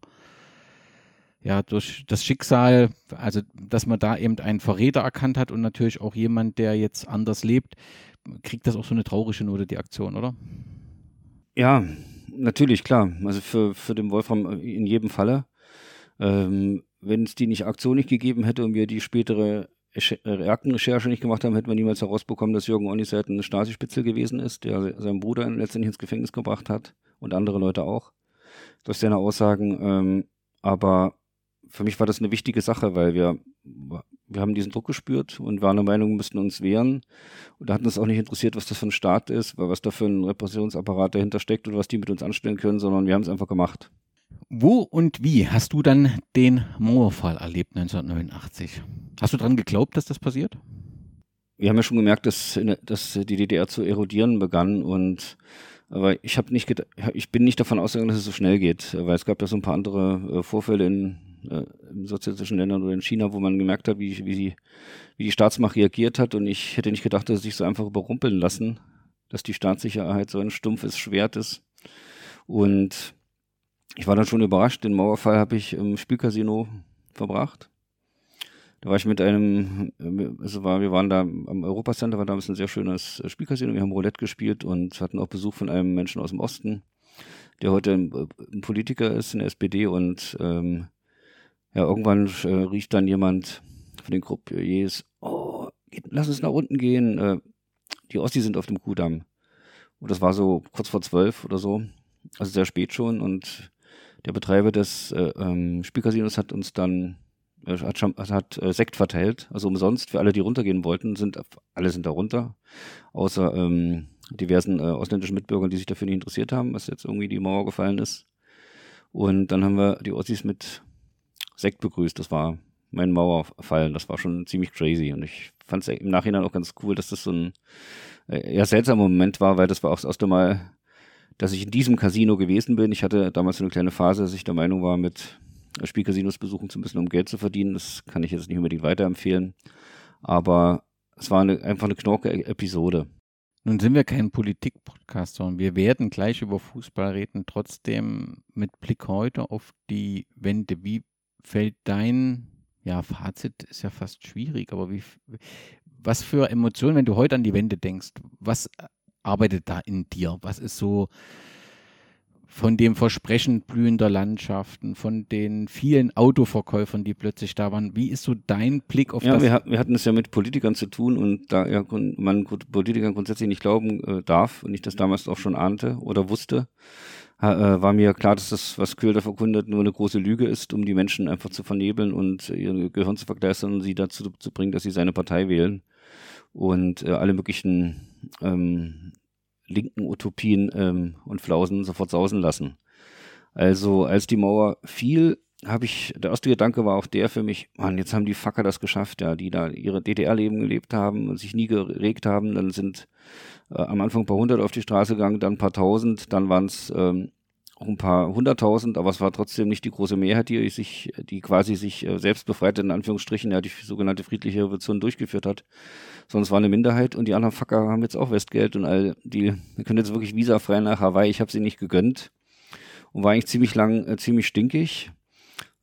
ja, 1.41 1.63
durch 1.63 2.03
das 2.07 2.23
Schicksal, 2.23 2.89
also 3.15 3.41
dass 3.53 3.85
man 3.85 3.99
da 3.99 4.17
eben 4.17 4.37
einen 4.39 4.59
Verräter 4.59 5.01
erkannt 5.01 5.37
hat 5.37 5.51
und 5.51 5.61
natürlich 5.61 6.01
auch 6.01 6.15
jemand, 6.15 6.57
der 6.57 6.75
jetzt 6.75 7.07
anders 7.07 7.43
lebt, 7.43 7.75
kriegt 8.43 8.67
das 8.67 8.75
auch 8.75 8.83
so 8.83 8.93
eine 8.93 9.03
traurige 9.03 9.43
Note, 9.43 9.65
die 9.65 9.77
Aktion, 9.77 10.15
oder? 10.15 10.35
Ja, 11.55 11.83
natürlich, 12.27 12.83
klar. 12.83 13.11
Also 13.23 13.41
für, 13.41 13.73
für 13.73 13.95
den 13.95 14.11
Wolfram 14.11 14.59
in 14.59 14.85
jedem 14.85 15.09
Falle. 15.09 15.45
Ähm, 16.19 16.83
Wenn 16.99 17.23
es 17.23 17.35
die 17.35 17.47
nicht 17.47 17.65
Aktion 17.65 17.95
nicht 17.95 18.09
gegeben 18.09 18.43
hätte 18.43 18.65
und 18.65 18.73
wir 18.73 18.87
die 18.87 19.01
spätere 19.01 19.69
Aktenrecherche 20.25 21.09
nicht 21.09 21.21
gemacht 21.21 21.43
haben, 21.43 21.55
hätten 21.55 21.67
wir 21.67 21.75
niemals 21.75 22.01
herausbekommen, 22.01 22.53
dass 22.53 22.67
Jürgen 22.67 22.87
Onniseit 22.87 23.27
ein 23.27 23.41
Stasi-Spitzel 23.41 24.03
gewesen 24.03 24.39
ist, 24.39 24.63
der 24.63 25.01
seinen 25.01 25.19
Bruder 25.19 25.49
letztendlich 25.49 25.87
ins 25.87 25.97
Gefängnis 25.97 26.31
gebracht 26.31 26.69
hat 26.69 26.93
und 27.19 27.33
andere 27.33 27.57
Leute 27.57 27.83
auch. 27.83 28.11
Durch 28.83 28.97
seine 28.97 29.17
Aussagen. 29.17 29.79
Ähm, 29.81 30.25
aber 30.61 31.15
für 31.69 31.83
mich 31.83 31.99
war 31.99 32.07
das 32.07 32.19
eine 32.19 32.31
wichtige 32.31 32.61
Sache, 32.61 32.95
weil 32.95 33.13
wir, 33.13 33.37
wir 33.63 34.41
haben 34.41 34.55
diesen 34.55 34.71
Druck 34.71 34.87
gespürt 34.87 35.39
und 35.39 35.61
waren 35.61 35.77
der 35.77 35.85
Meinung, 35.85 36.09
wir 36.09 36.17
müssten 36.17 36.39
uns 36.39 36.61
wehren. 36.61 37.01
Und 37.59 37.69
da 37.69 37.75
hat 37.75 37.83
uns 37.83 37.97
auch 37.97 38.05
nicht 38.05 38.17
interessiert, 38.17 38.55
was 38.55 38.65
das 38.65 38.79
für 38.79 38.87
ein 38.87 38.91
Staat 38.91 39.29
ist, 39.29 39.57
was 39.57 39.81
da 39.81 39.91
für 39.91 40.05
ein 40.05 40.23
Repressionsapparat 40.23 41.15
dahinter 41.15 41.39
steckt 41.39 41.67
und 41.67 41.77
was 41.77 41.87
die 41.87 41.97
mit 41.97 42.09
uns 42.09 42.23
anstellen 42.23 42.57
können, 42.57 42.79
sondern 42.79 43.05
wir 43.05 43.13
haben 43.13 43.21
es 43.21 43.29
einfach 43.29 43.47
gemacht. 43.47 43.91
Wo 44.49 44.79
und 44.79 45.23
wie 45.23 45.47
hast 45.47 45.73
du 45.73 45.83
dann 45.83 46.17
den 46.35 46.65
Mauerfall 46.79 47.37
erlebt 47.37 47.75
1989? 47.75 48.81
Hast 49.21 49.33
du 49.33 49.37
daran 49.37 49.55
geglaubt, 49.55 49.95
dass 49.95 50.05
das 50.05 50.17
passiert? 50.17 50.57
Wir 51.57 51.69
haben 51.69 51.77
ja 51.77 51.83
schon 51.83 51.97
gemerkt, 51.97 52.25
dass, 52.25 52.59
dass 52.81 53.13
die 53.13 53.35
DDR 53.35 53.67
zu 53.67 53.83
erodieren 53.83 54.39
begann 54.39 54.81
und 54.81 55.37
aber 55.89 56.23
ich 56.23 56.37
habe 56.37 56.53
nicht 56.53 56.71
ich 57.13 57.31
bin 57.31 57.43
nicht 57.43 57.59
davon 57.59 57.79
ausgegangen, 57.79 58.09
dass 58.09 58.17
es 58.17 58.25
so 58.25 58.31
schnell 58.31 58.59
geht, 58.59 58.95
weil 58.97 59.15
es 59.15 59.25
gab 59.25 59.41
ja 59.41 59.47
so 59.47 59.55
ein 59.55 59.61
paar 59.61 59.73
andere 59.73 60.39
äh, 60.39 60.43
Vorfälle 60.43 60.85
in 60.85 61.17
äh, 61.49 61.65
in 61.91 62.05
sozialistischen 62.05 62.57
Ländern 62.57 62.83
oder 62.83 62.93
in 62.93 63.01
China, 63.01 63.33
wo 63.33 63.39
man 63.39 63.59
gemerkt 63.59 63.87
hat, 63.87 63.99
wie, 63.99 64.25
wie, 64.25 64.35
die, 64.35 64.55
wie 65.17 65.25
die 65.25 65.31
Staatsmacht 65.31 65.75
reagiert 65.75 66.19
hat. 66.19 66.35
Und 66.35 66.47
ich 66.47 66.77
hätte 66.77 66.91
nicht 66.91 67.03
gedacht, 67.03 67.29
dass 67.29 67.41
sie 67.41 67.49
sich 67.49 67.55
so 67.55 67.63
einfach 67.63 67.85
überrumpeln 67.85 68.37
lassen, 68.37 68.79
dass 69.29 69.43
die 69.43 69.53
Staatssicherheit 69.53 70.29
so 70.29 70.39
ein 70.39 70.49
stumpfes 70.49 70.97
Schwert 70.97 71.35
ist. 71.35 71.63
Und 72.47 73.13
ich 73.95 74.07
war 74.07 74.15
dann 74.15 74.25
schon 74.25 74.41
überrascht. 74.41 74.83
Den 74.83 74.93
Mauerfall 74.93 75.37
habe 75.37 75.55
ich 75.55 75.73
im 75.73 75.97
Spielcasino 75.97 76.67
verbracht. 77.13 77.69
Da 78.81 78.89
war 78.89 78.95
ich 78.95 79.05
mit 79.05 79.19
einem, 79.19 79.91
also 80.39 80.63
war, 80.63 80.79
wir 80.79 80.91
waren 80.91 81.09
da 81.09 81.21
am 81.21 81.63
Europacenter, 81.65 82.17
war 82.17 82.25
damals 82.25 82.47
ein 82.47 82.55
sehr 82.55 82.69
schönes 82.69 83.21
Spielcasino. 83.27 83.73
Wir 83.73 83.81
haben 83.81 83.91
Roulette 83.91 84.19
gespielt 84.19 84.63
und 84.63 85.01
hatten 85.01 85.19
auch 85.19 85.27
Besuch 85.27 85.53
von 85.53 85.69
einem 85.69 85.93
Menschen 85.93 86.21
aus 86.21 86.29
dem 86.29 86.39
Osten, 86.39 86.83
der 87.61 87.71
heute 87.71 87.93
ein, 87.93 88.29
ein 88.53 88.61
Politiker 88.61 89.11
ist 89.11 89.33
in 89.33 89.39
der 89.39 89.47
SPD 89.47 89.85
und 89.85 90.37
ähm, 90.39 90.87
ja, 91.73 91.83
irgendwann 91.83 92.27
äh, 92.43 92.47
riecht 92.47 92.93
dann 92.93 93.07
jemand 93.07 93.61
von 94.03 94.11
den 94.11 94.21
Gruppiers, 94.21 95.05
oh, 95.21 95.67
geht, 95.91 96.05
lass 96.09 96.27
uns 96.27 96.41
nach 96.41 96.49
unten 96.49 96.77
gehen. 96.77 97.17
Äh, 97.19 97.37
die 98.11 98.19
Ostis 98.19 98.43
sind 98.43 98.57
auf 98.57 98.65
dem 98.65 98.79
Kudamm. 98.79 99.23
Und 99.99 100.11
das 100.11 100.21
war 100.21 100.33
so 100.33 100.63
kurz 100.71 100.89
vor 100.89 101.01
zwölf 101.01 101.45
oder 101.45 101.57
so, 101.57 101.83
also 102.37 102.51
sehr 102.51 102.65
spät 102.65 102.93
schon. 102.93 103.21
Und 103.21 103.71
der 104.25 104.31
Betreiber 104.31 104.71
des 104.71 105.11
äh, 105.11 105.31
ähm, 105.37 105.83
Spielcasinos 105.83 106.37
hat 106.37 106.51
uns 106.51 106.73
dann 106.73 107.17
äh, 107.65 107.77
hat, 107.77 108.01
hat 108.01 108.57
äh, 108.61 108.73
Sekt 108.73 108.95
verteilt, 108.95 109.49
also 109.51 109.67
umsonst 109.67 110.09
für 110.09 110.19
alle, 110.19 110.31
die 110.31 110.39
runtergehen 110.39 110.83
wollten, 110.83 111.15
sind 111.15 111.39
alle 111.73 111.89
sind 111.89 112.05
da 112.05 112.09
runter, 112.09 112.55
außer 113.13 113.53
ähm, 113.53 114.07
diversen 114.31 114.79
äh, 114.79 114.83
ausländischen 114.83 115.35
Mitbürgern, 115.35 115.69
die 115.69 115.77
sich 115.77 115.85
dafür 115.85 116.05
nicht 116.05 116.15
interessiert 116.15 116.51
haben, 116.51 116.73
was 116.73 116.87
jetzt 116.87 117.05
irgendwie 117.05 117.27
die 117.27 117.39
Mauer 117.39 117.65
gefallen 117.65 117.97
ist. 117.97 118.25
Und 119.11 119.47
dann 119.47 119.63
haben 119.63 119.75
wir 119.75 119.97
die 119.97 120.13
Ossis 120.13 120.43
mit 120.43 120.83
Sekt 121.59 121.81
begrüßt. 121.81 122.17
Das 122.17 122.31
war 122.31 122.57
mein 122.91 123.11
Mauerfallen. 123.11 123.93
Das 123.93 124.07
war 124.07 124.17
schon 124.17 124.45
ziemlich 124.47 124.71
crazy. 124.71 125.11
Und 125.11 125.23
ich 125.23 125.51
fand 125.67 125.87
es 125.87 125.89
im 125.89 126.09
Nachhinein 126.09 126.43
auch 126.43 126.51
ganz 126.51 126.73
cool, 126.81 126.95
dass 126.95 127.09
das 127.09 127.23
so 127.23 127.31
ein 127.31 127.53
äh, 128.27 128.55
eher 128.55 128.65
seltsamer 128.65 129.03
Moment 129.03 129.41
war, 129.41 129.57
weil 129.57 129.67
das 129.67 129.83
war 129.83 129.91
auch 129.91 129.97
das 129.97 130.05
erste 130.05 130.27
Mal, 130.27 130.71
dass 131.37 131.51
ich 131.51 131.63
in 131.63 131.71
diesem 131.71 131.95
Casino 131.95 132.37
gewesen 132.37 132.75
bin. 132.75 132.91
Ich 132.91 133.03
hatte 133.03 133.31
damals 133.31 133.57
so 133.57 133.63
eine 133.63 133.71
kleine 133.71 133.91
Phase, 133.91 134.21
dass 134.21 134.33
ich 134.33 134.43
der 134.43 134.53
Meinung 134.53 134.81
war, 134.83 134.97
mit 134.97 135.39
Spielcasinos 135.83 136.37
besuchen 136.37 136.69
zu 136.69 136.79
müssen, 136.79 136.97
um 136.97 137.09
Geld 137.09 137.29
zu 137.29 137.37
verdienen. 137.37 137.73
Das 137.73 138.03
kann 138.05 138.23
ich 138.23 138.31
jetzt 138.31 138.47
nicht 138.47 138.57
unbedingt 138.57 138.83
weiterempfehlen. 138.83 139.53
Aber 140.21 140.83
es 141.17 141.29
war 141.29 141.41
eine, 141.41 141.61
einfach 141.61 141.85
eine 141.85 141.95
knorke 141.95 142.31
Episode. 142.45 143.07
Nun 143.65 143.79
sind 143.79 143.93
wir 143.93 144.05
kein 144.05 144.31
Politik-Podcast, 144.31 145.35
sondern 145.35 145.59
wir 145.59 145.75
werden 145.75 146.09
gleich 146.09 146.41
über 146.41 146.59
Fußball 146.59 147.11
reden. 147.11 147.43
Trotzdem 147.45 148.43
mit 148.53 148.79
Blick 148.79 149.07
heute 149.07 149.51
auf 149.51 149.71
die 149.89 150.27
Wende. 150.35 150.83
Wie 150.83 151.03
fällt 151.43 151.75
dein 151.83 152.47
ja, 152.83 153.03
Fazit 153.03 153.63
ist 153.63 153.81
ja 153.81 153.89
fast 153.89 154.25
schwierig, 154.25 154.71
aber 154.71 154.89
wie, 154.89 155.03
was 156.01 156.23
für 156.23 156.49
Emotionen, 156.49 156.95
wenn 156.95 157.05
du 157.05 157.15
heute 157.15 157.35
an 157.35 157.43
die 157.43 157.53
Wende 157.53 157.77
denkst, 157.77 158.09
was 158.39 158.69
arbeitet 159.21 159.67
da 159.67 159.79
in 159.79 160.09
dir? 160.09 160.37
Was 160.41 160.59
ist 160.59 160.77
so 160.77 161.09
von 162.51 162.77
dem 162.77 162.95
Versprechen 162.95 163.61
blühender 163.61 164.09
Landschaften, 164.09 164.95
von 164.95 165.29
den 165.29 165.67
vielen 165.67 166.15
Autoverkäufern, 166.17 167.03
die 167.03 167.13
plötzlich 167.13 167.53
da 167.53 167.71
waren. 167.71 167.95
Wie 167.95 168.09
ist 168.09 168.23
so 168.23 168.33
dein 168.33 168.81
Blick 168.81 169.13
auf 169.13 169.23
ja, 169.23 169.35
das? 169.35 169.43
Ja, 169.43 169.61
wir, 169.63 169.71
wir, 169.71 169.79
hatten 169.79 169.93
es 169.93 170.03
ja 170.03 170.11
mit 170.11 170.31
Politikern 170.31 170.73
zu 170.73 170.87
tun 170.87 171.15
und 171.15 171.51
da 171.53 171.67
ja, 171.67 171.85
man 171.89 172.45
Politikern 172.71 173.13
grundsätzlich 173.13 173.47
nicht 173.47 173.61
glauben 173.61 174.03
äh, 174.03 174.23
darf 174.23 174.63
und 174.63 174.73
ich 174.73 174.81
das 174.81 174.95
damals 174.95 175.27
auch 175.27 175.37
schon 175.37 175.55
ahnte 175.55 175.97
oder 176.01 176.27
wusste, 176.27 176.67
äh, 177.39 177.45
war 177.45 177.93
mir 177.93 178.15
klar, 178.15 178.35
dass 178.35 178.49
das, 178.49 178.79
was 178.79 178.97
Köhler 178.97 179.21
verkundet, 179.21 179.67
nur 179.67 179.81
eine 179.81 179.91
große 179.91 180.17
Lüge 180.17 180.45
ist, 180.47 180.73
um 180.73 180.85
die 180.85 180.95
Menschen 180.95 181.29
einfach 181.29 181.51
zu 181.51 181.63
vernebeln 181.63 182.11
und 182.11 182.49
ihr 182.49 182.89
Gehirn 182.89 183.15
zu 183.15 183.27
vergleistern 183.27 183.73
und 183.73 183.81
sie 183.81 183.93
dazu 183.93 184.27
zu 184.39 184.51
bringen, 184.51 184.71
dass 184.71 184.83
sie 184.83 184.91
seine 184.91 185.13
Partei 185.13 185.49
wählen 185.49 185.83
und 186.51 187.03
äh, 187.03 187.11
alle 187.11 187.33
möglichen 187.33 188.07
ähm, 188.41 189.13
linken 189.69 190.05
Utopien 190.05 190.69
ähm, 190.73 191.15
und 191.25 191.41
Flausen 191.41 191.83
sofort 191.83 192.09
sausen 192.09 192.41
lassen. 192.41 192.77
Also 193.53 194.05
als 194.05 194.27
die 194.27 194.37
Mauer 194.37 194.77
fiel, 194.83 195.37
habe 195.65 195.85
ich, 195.85 196.13
der 196.17 196.31
erste 196.31 196.49
Gedanke 196.49 196.85
war 196.85 196.95
auch 196.95 197.07
der 197.07 197.27
für 197.27 197.43
mich, 197.43 197.69
Mann, 197.75 197.97
jetzt 197.97 198.13
haben 198.13 198.25
die 198.25 198.33
Facker 198.33 198.63
das 198.63 198.79
geschafft, 198.79 199.21
ja, 199.21 199.35
die 199.35 199.51
da 199.51 199.67
ihre 199.67 200.01
DDR-Leben 200.01 200.59
gelebt 200.59 200.93
haben 200.93 201.29
und 201.29 201.37
sich 201.37 201.53
nie 201.53 201.67
geregt 201.67 202.25
haben, 202.25 202.55
dann 202.55 202.71
sind 202.71 203.07
äh, 203.69 203.81
am 203.81 203.99
Anfang 204.01 204.21
ein 204.23 204.25
paar 204.25 204.37
hundert 204.37 204.61
auf 204.61 204.71
die 204.71 204.81
Straße 204.81 205.15
gegangen, 205.15 205.39
dann 205.39 205.53
ein 205.53 205.57
paar 205.57 205.73
tausend, 205.73 206.31
dann 206.31 206.47
waren 206.47 206.65
es 206.65 206.93
ähm, 206.95 207.31
auch 207.79 207.87
ein 207.87 207.97
paar 207.97 208.33
hunderttausend, 208.33 208.97
aber 208.97 209.09
es 209.09 209.21
war 209.21 209.31
trotzdem 209.31 209.69
nicht 209.69 209.85
die 209.85 209.91
große 209.91 210.17
Mehrheit, 210.17 210.49
die 210.49 210.69
sich, 210.69 211.11
die 211.17 211.41
quasi 211.41 211.75
sich 211.75 212.05
äh, 212.05 212.19
selbst 212.19 212.45
befreite, 212.45 212.81
in 212.81 212.91
Anführungsstrichen, 212.91 213.51
ja, 213.51 213.61
die 213.61 213.69
sogenannte 213.69 214.23
friedliche 214.23 214.63
Revolution 214.63 214.99
durchgeführt 214.99 215.45
hat, 215.45 215.63
sondern 216.27 216.43
es 216.43 216.51
war 216.51 216.57
eine 216.57 216.69
Minderheit 216.69 217.15
und 217.15 217.27
die 217.27 217.33
anderen 217.33 217.53
Facker 217.53 217.87
haben 217.87 218.01
jetzt 218.01 218.17
auch 218.17 218.31
Westgeld 218.31 218.75
und 218.75 218.85
all 218.85 219.15
die, 219.23 219.53
die 219.77 219.83
können 219.83 219.97
jetzt 219.97 220.13
wirklich 220.13 220.35
visafrei 220.35 220.81
nach 220.81 220.99
Hawaii, 220.99 221.29
ich 221.29 221.41
habe 221.41 221.51
sie 221.51 221.61
nicht 221.61 221.79
gegönnt 221.79 222.31
und 223.13 223.23
war 223.23 223.31
eigentlich 223.31 223.47
ziemlich 223.47 223.73
lang, 223.75 224.05
äh, 224.07 224.17
ziemlich 224.17 224.47
stinkig 224.47 225.11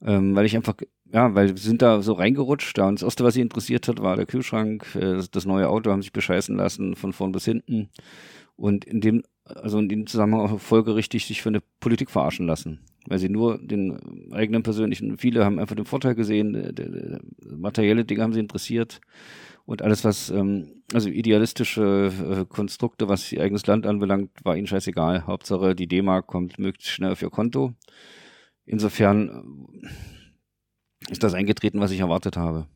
ähm, 0.05 0.35
weil 0.37 0.47
ich 0.47 0.57
einfach, 0.57 0.75
ja, 1.13 1.35
weil 1.35 1.49
wir 1.51 1.57
sind 1.57 1.83
da 1.83 2.03
so 2.03 2.13
reingerutscht. 2.13 2.77
Da 2.77 2.89
und 2.89 2.97
das 2.97 3.03
erste, 3.05 3.25
was 3.25 3.35
sie 3.35 3.41
interessiert 3.41 3.89
hat, 3.89 4.01
war 4.03 4.17
der 4.17 4.27
Kühlschrank, 4.27 4.95
äh, 4.95 5.23
das 5.31 5.47
neue 5.47 5.69
Auto, 5.69 5.91
haben 5.91 6.03
sich 6.03 6.13
bescheißen 6.13 6.57
lassen 6.57 6.97
von 6.97 7.13
vorn 7.13 7.33
bis 7.33 7.45
hinten. 7.45 7.89
Und 8.57 8.85
in 8.85 9.01
dem, 9.01 9.23
also 9.47 9.79
in 9.79 9.89
dem 9.89 10.07
Zusammenhang 10.07 10.41
auch 10.41 10.61
folgerichtig 10.61 11.27
sich 11.27 11.43
für 11.43 11.49
eine 11.49 11.63
Politik 11.81 12.11
verarschen 12.11 12.47
lassen. 12.47 12.81
weil 13.09 13.19
sie 13.19 13.29
nur 13.29 13.59
den 13.59 14.33
eigenen 14.33 14.65
persönlichen, 14.65 15.17
viele 15.17 15.45
haben 15.45 15.61
einfach 15.61 15.77
den 15.77 15.85
Vorteil 15.85 16.17
gesehen, 16.17 16.55
der, 16.55 16.73
der, 16.73 16.89
der 16.89 17.21
materielle 17.57 18.05
Dinge 18.05 18.23
haben 18.23 18.33
sie 18.33 18.41
interessiert 18.41 19.01
und 19.67 19.83
alles, 19.83 20.05
was, 20.05 20.31
ähm, 20.31 20.83
also 20.93 21.09
idealistische 21.09 22.13
äh, 22.43 22.45
Konstrukte, 22.47 23.09
was 23.09 23.33
ihr 23.33 23.43
eigenes 23.43 23.67
Land 23.67 23.87
anbelangt, 23.87 24.31
war 24.45 24.57
ihnen 24.57 24.69
scheißegal. 24.69 25.27
Hauptsache, 25.27 25.75
die 25.75 25.89
D-Mark 25.89 26.29
kommt 26.29 26.59
möglichst 26.59 26.93
schnell 26.93 27.13
auf 27.13 27.23
ihr 27.23 27.31
Konto. 27.31 27.75
Insofern 28.65 29.67
äh, 29.83 31.13
ist 31.13 31.23
das 31.23 31.35
eingetreten, 31.35 31.81
was 31.81 31.91
ich 31.91 32.01
erwartet 32.01 32.37
habe. 32.37 32.67